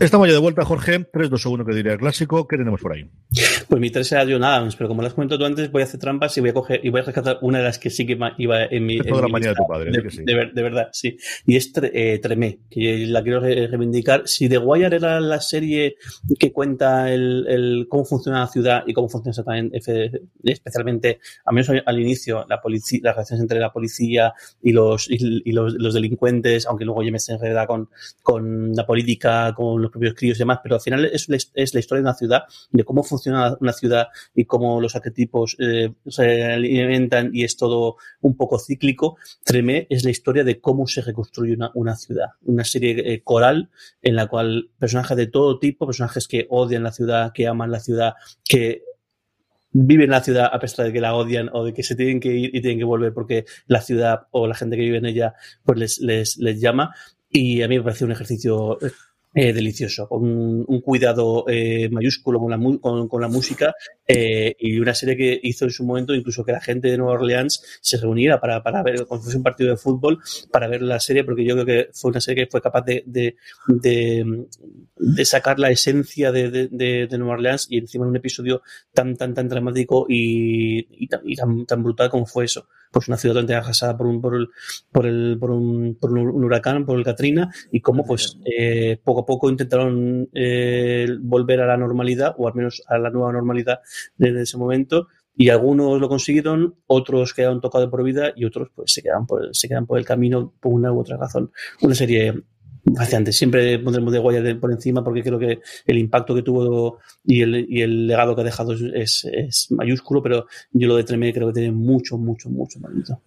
Estamos 0.00 0.26
ya 0.26 0.34
de 0.34 0.40
vuelta, 0.40 0.64
Jorge. 0.64 1.04
3, 1.12 1.30
2, 1.30 1.46
1, 1.46 1.64
que 1.64 1.72
diría 1.72 1.92
el 1.92 1.98
clásico. 1.98 2.48
¿Qué 2.48 2.56
tenemos 2.56 2.80
por 2.80 2.92
ahí? 2.94 3.08
Pues 3.68 3.80
mi 3.80 3.90
3 3.90 4.10
era 4.12 4.24
John 4.28 4.42
Adams, 4.42 4.74
pero 4.74 4.88
como 4.88 5.02
las 5.02 5.14
comentado 5.14 5.38
tú 5.38 5.44
antes, 5.44 5.70
voy 5.70 5.82
a 5.82 5.84
hacer 5.84 6.00
trampas 6.00 6.36
y 6.36 6.40
voy 6.40 6.50
a 6.50 6.52
coger 6.52 6.80
y 6.84 6.90
voy 6.90 7.00
a 7.00 7.04
rescatar 7.04 7.38
una 7.42 7.58
de 7.58 7.64
las 7.64 7.78
que 7.78 7.90
sí 7.90 8.04
que 8.04 8.18
iba 8.38 8.64
en 8.64 8.86
mi. 8.86 8.96
Es 8.96 9.06
toda 9.06 9.24
en 9.26 9.32
la 9.32 9.38
mi 9.38 9.44
de 9.46 9.54
tu 9.54 9.66
padre, 9.68 9.90
de, 9.92 9.96
¿sí 9.98 10.02
que 10.02 10.10
sí? 10.10 10.22
de 10.24 10.34
ver- 10.34 10.52
de 10.52 10.62
verdad, 10.64 10.88
sí. 10.92 11.16
Y 11.46 11.54
es 11.56 11.72
eh, 11.80 12.18
Tremé, 12.20 12.58
que 12.68 13.06
la 13.06 13.22
quiero 13.22 13.38
re- 13.38 13.68
reivindicar. 13.68 14.22
Si 14.26 14.48
The 14.48 14.58
Wire 14.58 14.96
era 14.96 15.20
la 15.20 15.40
serie 15.40 15.94
que 16.40 16.52
cuenta 16.52 17.12
el, 17.12 17.46
el 17.48 17.86
cómo 17.88 18.04
funciona 18.04 18.40
la 18.40 18.48
ciudad 18.48 18.82
y 18.88 18.92
cómo 18.94 19.08
funciona 19.08 19.30
exactamente, 19.30 20.20
especialmente, 20.42 21.20
al 21.44 21.54
menos 21.54 21.70
al, 21.70 21.82
al 21.86 22.00
inicio, 22.00 22.44
la 22.48 22.60
policía, 22.60 22.98
las 23.04 23.14
relaciones 23.14 23.42
entre 23.42 23.60
la 23.60 23.72
policía 23.72 24.34
y 24.60 24.72
los, 24.72 25.08
y, 25.08 25.18
y 25.48 25.52
los, 25.52 25.74
los 25.74 25.94
delincuentes, 25.94 26.66
aunque 26.66 26.84
luego 26.84 27.02
ya 27.04 27.12
me 27.12 27.20
se 27.20 27.32
enreda 27.34 27.66
con, 27.68 27.88
con 28.22 28.72
la 28.74 28.84
política, 28.84 29.52
con 29.56 29.83
los 29.84 29.92
propios 29.92 30.14
críos 30.14 30.36
y 30.36 30.40
demás, 30.40 30.58
pero 30.62 30.74
al 30.74 30.80
final 30.80 31.04
es, 31.04 31.28
la- 31.28 31.36
es 31.54 31.74
la 31.74 31.80
historia 31.80 32.00
de 32.02 32.08
una 32.08 32.14
ciudad, 32.14 32.42
de 32.70 32.84
cómo 32.84 33.02
funciona 33.02 33.56
una 33.60 33.72
ciudad 33.72 34.08
y 34.34 34.44
cómo 34.44 34.80
los 34.80 34.94
arquetipos 34.96 35.56
eh, 35.60 35.92
se 36.06 36.44
alimentan 36.44 37.30
y 37.32 37.44
es 37.44 37.56
todo 37.56 37.96
un 38.20 38.36
poco 38.36 38.58
cíclico. 38.58 39.16
Tremé 39.44 39.86
es 39.90 40.04
la 40.04 40.10
historia 40.10 40.44
de 40.44 40.60
cómo 40.60 40.86
se 40.86 41.00
reconstruye 41.02 41.54
una, 41.54 41.70
una 41.74 41.96
ciudad, 41.96 42.30
una 42.42 42.64
serie 42.64 43.12
eh, 43.12 43.22
coral 43.22 43.70
en 44.02 44.16
la 44.16 44.26
cual 44.26 44.70
personajes 44.78 45.16
de 45.16 45.26
todo 45.28 45.58
tipo, 45.58 45.86
personajes 45.86 46.26
que 46.28 46.46
odian 46.50 46.82
la 46.82 46.92
ciudad, 46.92 47.32
que 47.32 47.46
aman 47.46 47.70
la 47.70 47.80
ciudad, 47.80 48.14
que 48.44 48.82
viven 49.76 50.04
en 50.04 50.10
la 50.12 50.22
ciudad 50.22 50.48
a 50.52 50.58
pesar 50.60 50.86
de 50.86 50.92
que 50.92 51.00
la 51.00 51.16
odian 51.16 51.50
o 51.52 51.64
de 51.64 51.72
que 51.72 51.82
se 51.82 51.96
tienen 51.96 52.20
que 52.20 52.32
ir 52.32 52.54
y 52.54 52.60
tienen 52.60 52.78
que 52.78 52.84
volver 52.84 53.12
porque 53.12 53.44
la 53.66 53.80
ciudad 53.80 54.28
o 54.30 54.46
la 54.46 54.54
gente 54.54 54.76
que 54.76 54.82
vive 54.82 54.98
en 54.98 55.06
ella 55.06 55.34
pues 55.64 56.00
les, 56.00 56.36
les, 56.38 56.60
llama 56.60 56.94
y 57.28 57.60
a 57.62 57.66
mí 57.68 57.76
me 57.78 57.82
parece 57.82 58.04
un 58.04 58.12
ejercicio 58.12 58.78
eh, 59.34 59.52
delicioso, 59.52 60.08
con 60.08 60.22
un, 60.22 60.64
un 60.66 60.80
cuidado 60.80 61.44
eh, 61.48 61.88
mayúsculo 61.90 62.38
con 62.38 62.50
la, 62.50 63.08
con 63.08 63.20
la 63.20 63.28
música 63.28 63.74
eh, 64.06 64.54
y 64.58 64.78
una 64.78 64.94
serie 64.94 65.16
que 65.16 65.40
hizo 65.42 65.64
en 65.64 65.70
su 65.70 65.84
momento 65.84 66.14
incluso 66.14 66.44
que 66.44 66.52
la 66.52 66.60
gente 66.60 66.88
de 66.88 66.98
Nueva 66.98 67.14
Orleans 67.14 67.62
se 67.80 67.96
reuniera 67.96 68.40
para, 68.40 68.62
para 68.62 68.82
ver, 68.82 69.06
como 69.06 69.20
si 69.20 69.24
fuese 69.24 69.38
un 69.38 69.42
partido 69.42 69.70
de 69.70 69.76
fútbol, 69.76 70.20
para 70.50 70.68
ver 70.68 70.82
la 70.82 71.00
serie, 71.00 71.24
porque 71.24 71.44
yo 71.44 71.54
creo 71.54 71.66
que 71.66 71.90
fue 71.92 72.10
una 72.10 72.20
serie 72.20 72.44
que 72.44 72.50
fue 72.50 72.60
capaz 72.60 72.82
de, 72.82 73.02
de, 73.06 73.36
de, 73.68 74.46
de 74.96 75.24
sacar 75.24 75.58
la 75.58 75.70
esencia 75.70 76.32
de, 76.32 76.68
de, 76.70 77.18
Nueva 77.18 77.34
Orleans 77.34 77.66
y 77.70 77.78
encima 77.78 78.04
en 78.04 78.10
un 78.10 78.16
episodio 78.16 78.62
tan, 78.92 79.16
tan, 79.16 79.34
tan 79.34 79.48
dramático 79.48 80.06
y, 80.08 80.86
y, 81.02 81.06
tan, 81.06 81.20
y 81.24 81.36
tan, 81.36 81.64
tan 81.66 81.82
brutal 81.82 82.10
como 82.10 82.26
fue 82.26 82.44
eso. 82.44 82.66
Pues 82.90 83.08
una 83.08 83.16
ciudad 83.16 83.34
totalmente 83.34 83.54
arrasada 83.54 83.96
por 83.96 84.06
un, 84.06 84.20
por 84.20 84.36
el, 84.36 84.48
por 84.92 85.06
el, 85.06 85.36
por 85.40 85.50
un, 85.50 85.96
por 86.00 86.12
un 86.12 86.44
huracán, 86.44 86.86
por 86.86 86.96
el 86.96 87.04
Katrina, 87.04 87.52
y 87.72 87.80
cómo 87.80 88.04
pues 88.04 88.38
eh, 88.44 89.00
poco 89.02 89.22
a 89.22 89.26
poco 89.26 89.50
intentaron 89.50 90.28
eh, 90.32 91.08
volver 91.20 91.60
a 91.60 91.66
la 91.66 91.76
normalidad, 91.76 92.36
o 92.38 92.46
al 92.46 92.54
menos 92.54 92.84
a 92.86 92.98
la 92.98 93.10
nueva 93.10 93.32
normalidad 93.32 93.80
desde 94.16 94.42
ese 94.42 94.56
momento, 94.56 95.08
y 95.36 95.48
algunos 95.48 96.00
lo 96.00 96.08
consiguieron, 96.08 96.76
otros 96.86 97.34
quedaron 97.34 97.60
tocados 97.60 97.90
por 97.90 98.04
vida 98.04 98.32
y 98.36 98.44
otros 98.44 98.68
pues 98.74 98.92
se 98.92 99.02
quedan 99.02 99.26
por, 99.26 99.48
se 99.54 99.68
quedan 99.68 99.86
por 99.86 99.98
el 99.98 100.04
camino 100.04 100.52
por 100.60 100.72
una 100.72 100.92
u 100.92 101.00
otra 101.00 101.16
razón. 101.16 101.50
Una 101.82 101.94
serie 101.94 102.34
fascinante. 102.96 103.32
Siempre 103.32 103.78
pondremos 103.78 104.12
de 104.12 104.18
Wire 104.18 104.54
por 104.56 104.70
encima 104.70 105.02
porque 105.02 105.22
creo 105.22 105.38
que 105.38 105.60
el 105.86 105.98
impacto 105.98 106.34
que 106.34 106.42
tuvo 106.42 106.98
y 107.24 107.42
el, 107.42 107.66
y 107.68 107.82
el 107.82 108.06
legado 108.06 108.34
que 108.34 108.42
ha 108.42 108.44
dejado 108.44 108.74
es, 108.74 109.24
es, 109.24 109.66
mayúsculo, 109.70 110.22
pero 110.22 110.46
yo 110.72 110.88
lo 110.88 110.96
de 110.96 111.04
Tremé 111.04 111.32
creo 111.32 111.48
que 111.48 111.54
tiene 111.54 111.72
mucho, 111.72 112.18
mucho, 112.18 112.50
mucho 112.50 112.78
mérito. 112.80 113.20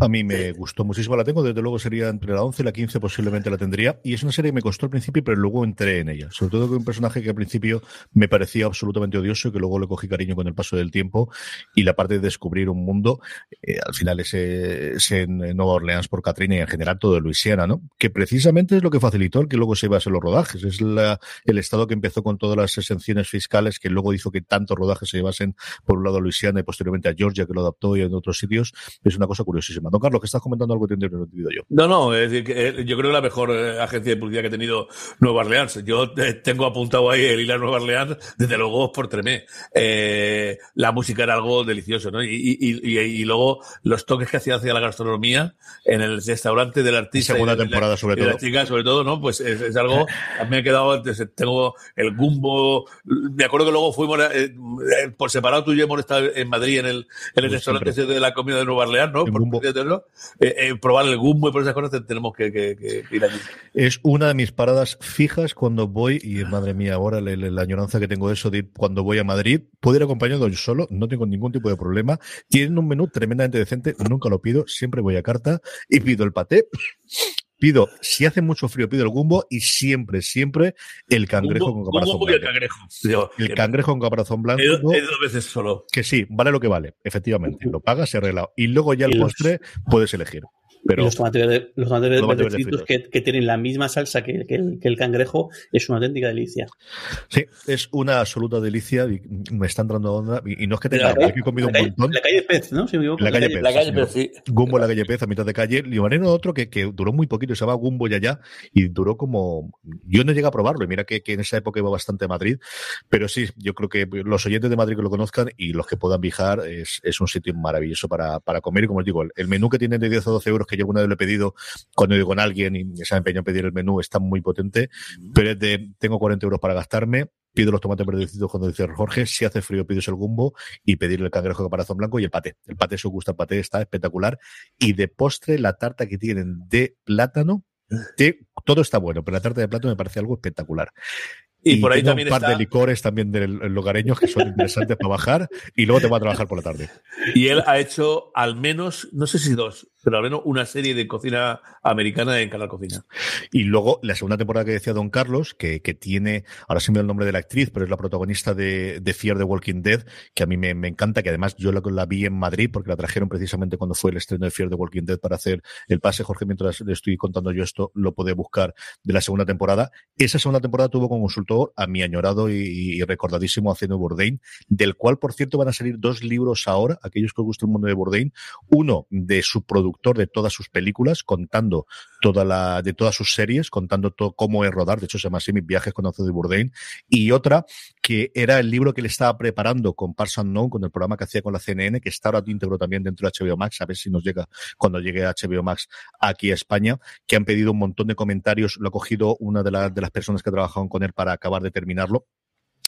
A 0.00 0.08
mí 0.08 0.24
me 0.24 0.50
gustó 0.52 0.84
muchísimo, 0.84 1.16
la 1.16 1.22
tengo, 1.22 1.44
desde 1.44 1.62
luego 1.62 1.78
sería 1.78 2.08
entre 2.08 2.32
la 2.32 2.42
11 2.42 2.62
y 2.62 2.64
la 2.64 2.72
15 2.72 2.98
posiblemente 2.98 3.48
la 3.48 3.56
tendría, 3.56 4.00
y 4.02 4.14
es 4.14 4.24
una 4.24 4.32
serie 4.32 4.50
que 4.50 4.56
me 4.56 4.60
costó 4.60 4.86
al 4.86 4.90
principio, 4.90 5.22
pero 5.22 5.36
luego 5.36 5.62
entré 5.62 6.00
en 6.00 6.08
ella, 6.08 6.28
sobre 6.32 6.50
todo 6.50 6.66
con 6.66 6.78
un 6.78 6.84
personaje 6.84 7.22
que 7.22 7.28
al 7.28 7.36
principio 7.36 7.80
me 8.12 8.28
parecía 8.28 8.66
absolutamente 8.66 9.18
odioso 9.18 9.48
y 9.48 9.52
que 9.52 9.60
luego 9.60 9.78
le 9.78 9.86
cogí 9.86 10.08
cariño 10.08 10.34
con 10.34 10.48
el 10.48 10.54
paso 10.54 10.76
del 10.76 10.90
tiempo, 10.90 11.30
y 11.76 11.84
la 11.84 11.94
parte 11.94 12.14
de 12.14 12.20
descubrir 12.20 12.68
un 12.70 12.84
mundo, 12.84 13.20
eh, 13.62 13.78
al 13.86 13.94
final 13.94 14.18
es, 14.18 14.34
eh, 14.34 14.94
es 14.94 15.12
en 15.12 15.38
Nueva 15.38 15.74
Orleans 15.74 16.08
por 16.08 16.22
Katrina 16.22 16.56
y 16.56 16.58
en 16.58 16.66
general 16.66 16.98
todo 16.98 17.20
Luisiana, 17.20 17.68
¿no? 17.68 17.80
Que 17.96 18.10
precisamente 18.10 18.76
es 18.76 18.82
lo 18.82 18.90
que 18.90 18.98
facilitó 18.98 19.42
el 19.42 19.48
que 19.48 19.56
luego 19.56 19.76
se 19.76 19.86
iba 19.86 19.96
a 19.96 19.98
hacer 19.98 20.12
los 20.12 20.22
rodajes, 20.22 20.64
es 20.64 20.80
la, 20.80 21.20
el 21.44 21.58
estado 21.58 21.86
que 21.86 21.94
empezó 21.94 22.24
con 22.24 22.36
todas 22.36 22.56
las 22.56 22.76
exenciones 22.76 23.28
fiscales 23.28 23.78
que 23.78 23.90
luego 23.90 24.12
hizo 24.12 24.32
que 24.32 24.40
tantos 24.40 24.76
rodajes 24.76 25.08
se 25.08 25.18
llevasen 25.18 25.54
por 25.84 25.98
un 25.98 26.04
lado 26.04 26.16
a 26.16 26.20
Luisiana 26.20 26.58
y 26.58 26.62
posteriormente 26.64 27.08
a 27.08 27.14
Georgia, 27.16 27.46
que 27.46 27.52
lo 27.52 27.60
adaptó 27.60 27.96
y 27.96 28.02
en 28.02 28.12
otros 28.12 28.38
sitios, 28.38 28.72
es 29.04 29.16
una 29.16 29.28
cosa 29.28 29.44
curiosísima. 29.44 29.83
Buenísima. 29.84 29.90
Don 29.90 30.00
Carlos, 30.00 30.20
que 30.20 30.26
estás 30.26 30.40
comentando 30.42 30.74
algo 30.74 30.86
que 30.86 30.96
te 30.96 31.04
he 31.04 31.06
entendido 31.06 31.50
yo. 31.50 31.62
No, 31.68 31.86
no, 31.88 32.14
es 32.14 32.30
decir, 32.30 32.44
que, 32.44 32.68
eh, 32.68 32.84
yo 32.84 32.96
creo 32.96 33.10
que 33.10 33.14
la 33.14 33.20
mejor 33.20 33.50
eh, 33.50 33.80
agencia 33.80 34.14
de 34.14 34.20
publicidad 34.20 34.42
que 34.42 34.48
ha 34.48 34.50
tenido 34.50 34.88
Nueva 35.20 35.40
Orleans. 35.40 35.84
Yo 35.84 36.12
eh, 36.16 36.34
tengo 36.34 36.66
apuntado 36.66 37.10
ahí 37.10 37.24
el 37.24 37.40
hilo 37.40 37.58
Nueva 37.58 37.76
Orleans, 37.76 38.16
desde 38.38 38.58
luego 38.58 38.92
por 38.92 39.08
Tremé. 39.08 39.44
Eh, 39.74 40.58
la 40.74 40.92
música 40.92 41.22
era 41.24 41.34
algo 41.34 41.64
delicioso, 41.64 42.10
¿no? 42.10 42.22
Y, 42.22 42.28
y, 42.60 42.80
y, 42.82 42.98
y 42.98 43.24
luego 43.24 43.60
los 43.82 44.06
toques 44.06 44.30
que 44.30 44.36
hacía 44.38 44.56
hacia 44.56 44.74
la 44.74 44.80
gastronomía 44.80 45.54
en 45.84 46.00
el 46.00 46.22
restaurante 46.24 46.82
del 46.82 46.96
artista. 46.96 47.34
Segunda 47.34 47.56
de, 47.56 47.62
temporada, 47.62 47.94
y 47.94 47.98
sobre 47.98 48.16
de 48.16 48.22
todo. 48.22 48.30
la 48.32 48.38
chica, 48.38 48.66
sobre 48.66 48.84
todo, 48.84 49.04
¿no? 49.04 49.20
Pues 49.20 49.40
es, 49.40 49.60
es 49.60 49.76
algo, 49.76 50.06
me 50.48 50.58
ha 50.58 50.62
quedado, 50.62 51.02
tengo 51.34 51.74
el 51.96 52.14
gumbo, 52.16 52.86
me 53.04 53.44
acuerdo 53.44 53.66
que 53.66 53.72
luego 53.72 53.92
fuimos, 53.92 54.18
eh, 54.32 54.54
por 55.16 55.30
separado 55.30 55.64
tú 55.64 55.72
y 55.72 55.78
yo 55.78 55.84
hemos 55.84 56.00
estado 56.00 56.26
en 56.34 56.48
Madrid 56.48 56.78
en 56.80 56.86
el, 56.86 57.06
en 57.34 57.44
el 57.44 57.50
restaurante 57.50 57.92
de 57.92 58.20
la 58.20 58.34
comida 58.34 58.56
de 58.58 58.64
Nueva 58.64 58.82
Orleans, 58.84 59.12
¿no? 59.12 59.24
Por- 59.24 59.44
Eh, 60.40 60.54
eh, 60.58 60.74
probar 60.80 61.06
el 61.06 61.16
gumbo 61.18 61.48
y 61.48 61.52
por 61.52 61.62
esas 61.62 61.74
cosas 61.74 62.06
tenemos 62.06 62.32
que, 62.34 63.04
ir 63.10 63.24
allí. 63.24 63.36
Es 63.72 64.00
una 64.02 64.28
de 64.28 64.34
mis 64.34 64.52
paradas 64.52 64.96
fijas 65.00 65.54
cuando 65.54 65.88
voy, 65.88 66.20
y 66.22 66.44
madre 66.44 66.74
mía, 66.74 66.94
ahora 66.94 67.20
la, 67.20 67.36
la- 67.36 67.50
la 67.50 67.62
añoranza 67.62 68.00
que 68.00 68.08
tengo 68.08 68.28
de 68.28 68.34
eso 68.34 68.50
de 68.50 68.58
ir 68.58 68.70
cuando 68.76 69.02
voy 69.02 69.18
a 69.18 69.24
Madrid. 69.24 69.62
Puedo 69.80 69.96
ir 69.96 70.02
acompañado 70.02 70.48
yo 70.48 70.56
solo, 70.56 70.86
no 70.90 71.08
tengo 71.08 71.26
ningún 71.26 71.52
tipo 71.52 71.68
de 71.68 71.76
problema. 71.76 72.18
Tienen 72.48 72.78
un 72.78 72.88
menú 72.88 73.08
tremendamente 73.08 73.58
decente, 73.58 73.94
nunca 74.08 74.28
lo 74.28 74.40
pido, 74.40 74.64
siempre 74.66 75.00
voy 75.00 75.16
a 75.16 75.22
carta 75.22 75.60
y 75.88 76.00
pido 76.00 76.24
el 76.24 76.32
paté. 76.32 76.68
Pido, 77.64 77.88
si 78.02 78.26
hace 78.26 78.42
mucho 78.42 78.68
frío, 78.68 78.90
pido 78.90 79.04
el 79.04 79.08
gumbo 79.08 79.46
y 79.48 79.60
siempre, 79.60 80.20
siempre 80.20 80.74
el 81.08 81.26
cangrejo 81.26 81.68
Gumbo- 81.72 81.84
con 81.84 81.92
caparazón 81.94 82.18
gumbo 82.18 82.30
y 82.30 82.34
el 82.34 82.40
blanco. 82.40 82.52
cangrejo. 82.52 82.88
Digo, 83.02 83.30
El 83.38 83.48
que- 83.48 83.54
cangrejo 83.54 83.90
con 83.92 84.00
caparazón 84.00 84.42
blanco. 84.42 84.62
He 84.62 85.00
dos 85.00 85.18
veces 85.22 85.46
solo. 85.46 85.86
Que 85.90 86.04
sí, 86.04 86.26
vale 86.28 86.50
lo 86.50 86.60
que 86.60 86.68
vale, 86.68 86.96
efectivamente. 87.02 87.66
Lo 87.70 87.80
pagas 87.80 88.12
y 88.12 88.18
arreglado. 88.18 88.52
Y 88.54 88.66
luego 88.66 88.92
ya 88.92 89.06
el 89.06 89.18
postre 89.18 89.60
puedes 89.90 90.12
elegir. 90.12 90.42
Y 90.84 90.88
Pero 90.88 91.04
los 91.04 91.16
tomates 91.16 91.46
verdes, 91.46 91.68
los 91.76 91.88
tomates 91.88 92.10
verdes 92.10 92.20
Tomates 92.20 92.44
verdes 92.44 92.54
fritos 92.62 92.82
fritos. 92.82 93.04
que, 93.06 93.10
que 93.10 93.20
tienen 93.22 93.46
la 93.46 93.56
misma 93.56 93.88
salsa 93.88 94.22
que, 94.22 94.44
que 94.46 94.54
el, 94.56 94.78
que 94.80 94.88
el 94.88 94.96
cangrejo 94.96 95.50
es 95.72 95.88
una 95.88 95.96
auténtica 95.98 96.28
delicia. 96.28 96.66
sí, 97.28 97.44
es 97.66 97.88
una 97.92 98.20
absoluta 98.20 98.60
delicia. 98.60 99.06
y 99.06 99.20
me 99.52 99.66
está 99.66 99.82
entrando 99.82 100.12
onda. 100.12 100.42
Y, 100.44 100.64
y 100.64 100.66
no 100.66 100.74
es 100.74 100.80
que 100.80 100.88
tenga, 100.90 101.08
La 101.08 101.14
calle- 101.14 101.32
que 101.34 101.40
he 101.40 101.42
comido 101.42 101.68
la 101.70 101.78
un 101.80 101.84
calle- 101.86 101.94
montón. 101.96 102.12
La 102.14 102.20
calle 102.20 102.42
Pez, 102.42 102.72
¿no? 102.72 102.86
Si 102.86 102.98
me 102.98 103.04
equivoco. 103.04 103.24
La 103.24 103.32
calle 103.32 103.48
Pez. 103.50 103.62
La 103.62 103.72
calle, 103.72 103.86
señor. 103.86 104.08
sí. 104.08 104.30
Gumbo 104.48 104.78
la 104.78 104.86
calle 104.86 105.04
Pez, 105.04 105.22
a 105.22 105.26
mitad 105.26 105.46
de 105.46 105.52
calle. 105.54 105.82
Y 105.86 105.98
otro 105.98 106.52
que, 106.54 106.68
que 106.68 106.84
duró 106.92 107.12
muy 107.12 107.26
poquito, 107.26 107.54
se 107.54 107.60
llama 107.60 107.74
Gumbo 107.74 108.06
Yaya, 108.08 108.40
y 108.72 108.88
duró 108.88 109.16
como. 109.16 109.78
Yo 110.06 110.22
no 110.24 110.32
llegué 110.32 110.46
a 110.46 110.50
probarlo, 110.50 110.84
y 110.84 110.88
mira 110.88 111.04
que, 111.04 111.22
que 111.22 111.32
en 111.32 111.40
esa 111.40 111.56
época 111.56 111.80
iba 111.80 111.90
bastante 111.90 112.26
a 112.26 112.28
Madrid, 112.28 112.58
pero 113.08 113.26
sí, 113.28 113.46
yo 113.56 113.74
creo 113.74 113.88
que 113.88 114.06
los 114.24 114.44
oyentes 114.46 114.70
de 114.70 114.76
Madrid 114.76 114.96
que 114.96 115.02
lo 115.02 115.10
conozcan 115.10 115.50
y 115.56 115.72
los 115.72 115.86
que 115.86 115.96
puedan 115.96 116.20
viajar, 116.20 116.60
es, 116.66 117.00
es 117.02 117.20
un 117.20 117.28
sitio 117.28 117.54
maravilloso 117.54 118.08
para, 118.08 118.40
para 118.40 118.60
comer. 118.60 118.84
Y 118.84 118.86
como 118.86 119.00
os 119.00 119.04
digo, 119.06 119.22
el, 119.22 119.30
el 119.36 119.48
menú 119.48 119.68
que 119.68 119.78
tienen 119.78 120.00
de 120.00 120.08
10 120.08 120.26
o 120.26 120.32
12 120.32 120.50
euros, 120.50 120.66
que 120.66 120.73
yo 120.76 120.82
alguna 120.82 121.00
vez 121.00 121.08
lo 121.08 121.14
he 121.14 121.18
pedido 121.18 121.54
cuando 121.94 122.14
digo 122.14 122.28
con 122.28 122.40
alguien 122.40 122.76
y 122.76 122.96
se 123.04 123.14
ha 123.14 123.18
empeñado 123.18 123.40
en 123.40 123.44
pedir 123.44 123.64
el 123.64 123.72
menú, 123.72 124.00
está 124.00 124.18
muy 124.18 124.40
potente, 124.40 124.90
pero 125.34 125.50
es 125.50 125.58
de 125.58 125.90
tengo 125.98 126.18
40 126.18 126.44
euros 126.46 126.60
para 126.60 126.74
gastarme. 126.74 127.26
Pido 127.52 127.70
los 127.70 127.80
tomates 127.80 128.04
verdecitos 128.04 128.50
cuando 128.50 128.66
dice 128.66 128.88
Jorge. 128.88 129.26
Si 129.26 129.44
hace 129.44 129.62
frío, 129.62 129.86
pides 129.86 130.08
el 130.08 130.14
gumbo 130.14 130.54
y 130.84 130.96
pedir 130.96 131.20
el 131.20 131.30
cangrejo 131.30 131.62
de 131.62 131.68
caparazón 131.68 131.96
blanco 131.96 132.18
y 132.18 132.24
el 132.24 132.30
paté. 132.30 132.56
El 132.66 132.74
paté, 132.74 132.98
si 132.98 133.06
os 133.06 133.12
gusta 133.12 133.30
el 133.30 133.36
paté, 133.36 133.60
está 133.60 133.80
espectacular. 133.80 134.40
Y 134.76 134.94
de 134.94 135.06
postre, 135.06 135.60
la 135.60 135.74
tarta 135.74 136.08
que 136.08 136.18
tienen 136.18 136.68
de 136.68 136.96
plátano, 137.04 137.64
que 138.16 138.40
todo 138.64 138.82
está 138.82 138.98
bueno, 138.98 139.24
pero 139.24 139.36
la 139.36 139.40
tarta 139.40 139.60
de 139.60 139.68
plátano 139.68 139.92
me 139.92 139.96
parece 139.96 140.18
algo 140.18 140.34
espectacular. 140.34 140.92
Y, 141.64 141.76
por 141.76 141.92
ahí 141.92 142.02
también 142.02 142.28
un 142.28 142.30
par 142.30 142.42
está. 142.42 142.50
de 142.50 142.58
licores 142.58 143.00
también 143.00 143.32
de 143.32 143.48
lugareños 143.48 144.20
que 144.20 144.28
son 144.28 144.48
interesantes 144.48 144.98
para 144.98 145.08
bajar 145.08 145.48
y 145.74 145.86
luego 145.86 146.02
te 146.02 146.08
va 146.08 146.18
a 146.18 146.20
trabajar 146.20 146.46
por 146.46 146.58
la 146.58 146.62
tarde. 146.62 146.90
Y 147.34 147.48
él 147.48 147.62
ha 147.66 147.78
hecho 147.78 148.30
al 148.34 148.56
menos, 148.56 149.08
no 149.12 149.26
sé 149.26 149.38
si 149.38 149.54
dos, 149.54 149.88
pero 150.04 150.18
al 150.18 150.22
menos 150.22 150.42
una 150.44 150.66
serie 150.66 150.94
de 150.94 151.08
cocina 151.08 151.60
americana 151.82 152.40
en 152.40 152.50
Canal 152.50 152.68
Cocina. 152.68 153.04
Y 153.50 153.64
luego 153.64 153.98
la 154.02 154.14
segunda 154.14 154.36
temporada 154.36 154.64
que 154.64 154.72
decía 154.72 154.92
Don 154.92 155.10
Carlos, 155.10 155.54
que, 155.54 155.80
que 155.80 155.94
tiene, 155.94 156.44
ahora 156.68 156.80
sí 156.80 156.92
me 156.92 157.00
el 157.00 157.06
nombre 157.06 157.26
de 157.26 157.32
la 157.32 157.38
actriz, 157.38 157.70
pero 157.70 157.84
es 157.84 157.90
la 157.90 157.96
protagonista 157.96 158.54
de, 158.54 159.00
de 159.00 159.14
Fear 159.14 159.38
the 159.38 159.44
Walking 159.44 159.82
Dead, 159.82 160.06
que 160.34 160.42
a 160.42 160.46
mí 160.46 160.56
me, 160.56 160.74
me 160.74 160.88
encanta, 160.88 161.22
que 161.22 161.28
además 161.30 161.56
yo 161.56 161.72
la, 161.72 161.82
la 161.84 162.06
vi 162.06 162.26
en 162.26 162.34
Madrid 162.38 162.70
porque 162.72 162.90
la 162.90 162.96
trajeron 162.96 163.28
precisamente 163.28 163.76
cuando 163.76 163.94
fue 163.94 164.10
el 164.10 164.16
estreno 164.18 164.44
de 164.44 164.50
Fear 164.50 164.68
the 164.68 164.76
Walking 164.76 165.04
Dead 165.04 165.18
para 165.18 165.36
hacer 165.36 165.62
el 165.88 166.00
pase. 166.00 166.22
Jorge, 166.22 166.46
mientras 166.46 166.80
le 166.80 166.92
estoy 166.92 167.16
contando 167.16 167.52
yo 167.52 167.62
esto, 167.62 167.90
lo 167.94 168.14
puede 168.14 168.32
buscar 168.32 168.74
de 169.02 169.12
la 169.12 169.20
segunda 169.20 169.44
temporada. 169.44 169.90
Esa 170.16 170.38
segunda 170.38 170.60
temporada 170.60 170.88
tuvo 170.88 171.08
como 171.08 171.22
consultor 171.22 171.72
a 171.76 171.86
mi 171.86 172.02
añorado 172.02 172.50
y, 172.50 172.54
y 172.54 173.02
recordadísimo 173.02 173.72
Haciendo 173.72 173.98
Bourdain, 173.98 174.40
del 174.68 174.94
cual, 174.94 175.18
por 175.18 175.32
cierto, 175.32 175.58
van 175.58 175.68
a 175.68 175.72
salir 175.72 175.98
dos 175.98 176.22
libros 176.22 176.66
ahora, 176.66 176.98
aquellos 177.02 177.32
que 177.32 177.40
os 177.40 177.46
gusta 177.46 177.66
el 177.66 177.72
mundo 177.72 177.88
de 177.88 177.94
Bourdain, 177.94 178.32
uno 178.68 179.06
de 179.10 179.42
su 179.42 179.64
de 180.02 180.26
todas 180.26 180.52
sus 180.52 180.68
películas, 180.68 181.22
contando 181.22 181.86
toda 182.20 182.44
la, 182.44 182.82
de 182.82 182.92
todas 182.94 183.14
sus 183.14 183.34
series, 183.34 183.70
contando 183.70 184.10
todo 184.10 184.32
cómo 184.32 184.64
es 184.64 184.70
rodar, 184.70 184.98
de 185.00 185.06
hecho 185.06 185.18
se 185.18 185.24
llama 185.24 185.38
así 185.38 185.52
Mis 185.52 185.64
viajes 185.66 185.92
con 185.92 186.06
Anthony 186.06 186.30
Bourdain, 186.32 186.72
y 187.08 187.30
otra 187.30 187.64
que 188.02 188.30
era 188.34 188.58
el 188.58 188.70
libro 188.70 188.92
que 188.92 189.02
le 189.02 189.08
estaba 189.08 189.36
preparando 189.38 189.94
con 189.94 190.14
Parks 190.14 190.38
Unknown, 190.38 190.70
con 190.70 190.84
el 190.84 190.90
programa 190.90 191.16
que 191.16 191.24
hacía 191.24 191.42
con 191.42 191.52
la 191.52 191.58
CNN, 191.58 192.00
que 192.00 192.08
está 192.08 192.28
ahora 192.28 192.42
íntegro 192.46 192.76
también 192.78 193.02
dentro 193.02 193.28
de 193.28 193.32
HBO 193.46 193.56
Max, 193.56 193.80
a 193.80 193.86
ver 193.86 193.96
si 193.96 194.10
nos 194.10 194.22
llega 194.22 194.46
cuando 194.76 195.00
llegue 195.00 195.24
HBO 195.24 195.62
Max 195.62 195.88
aquí 196.20 196.50
a 196.50 196.54
España, 196.54 196.98
que 197.26 197.36
han 197.36 197.44
pedido 197.44 197.72
un 197.72 197.78
montón 197.78 198.06
de 198.08 198.14
comentarios, 198.14 198.76
lo 198.80 198.88
ha 198.88 198.92
cogido 198.92 199.36
una 199.40 199.62
de, 199.62 199.70
la- 199.70 199.90
de 199.90 200.00
las 200.00 200.10
personas 200.10 200.42
que 200.42 200.50
trabajaban 200.50 200.88
con 200.88 201.02
él 201.02 201.12
para 201.12 201.32
acabar 201.32 201.62
de 201.62 201.70
terminarlo, 201.70 202.26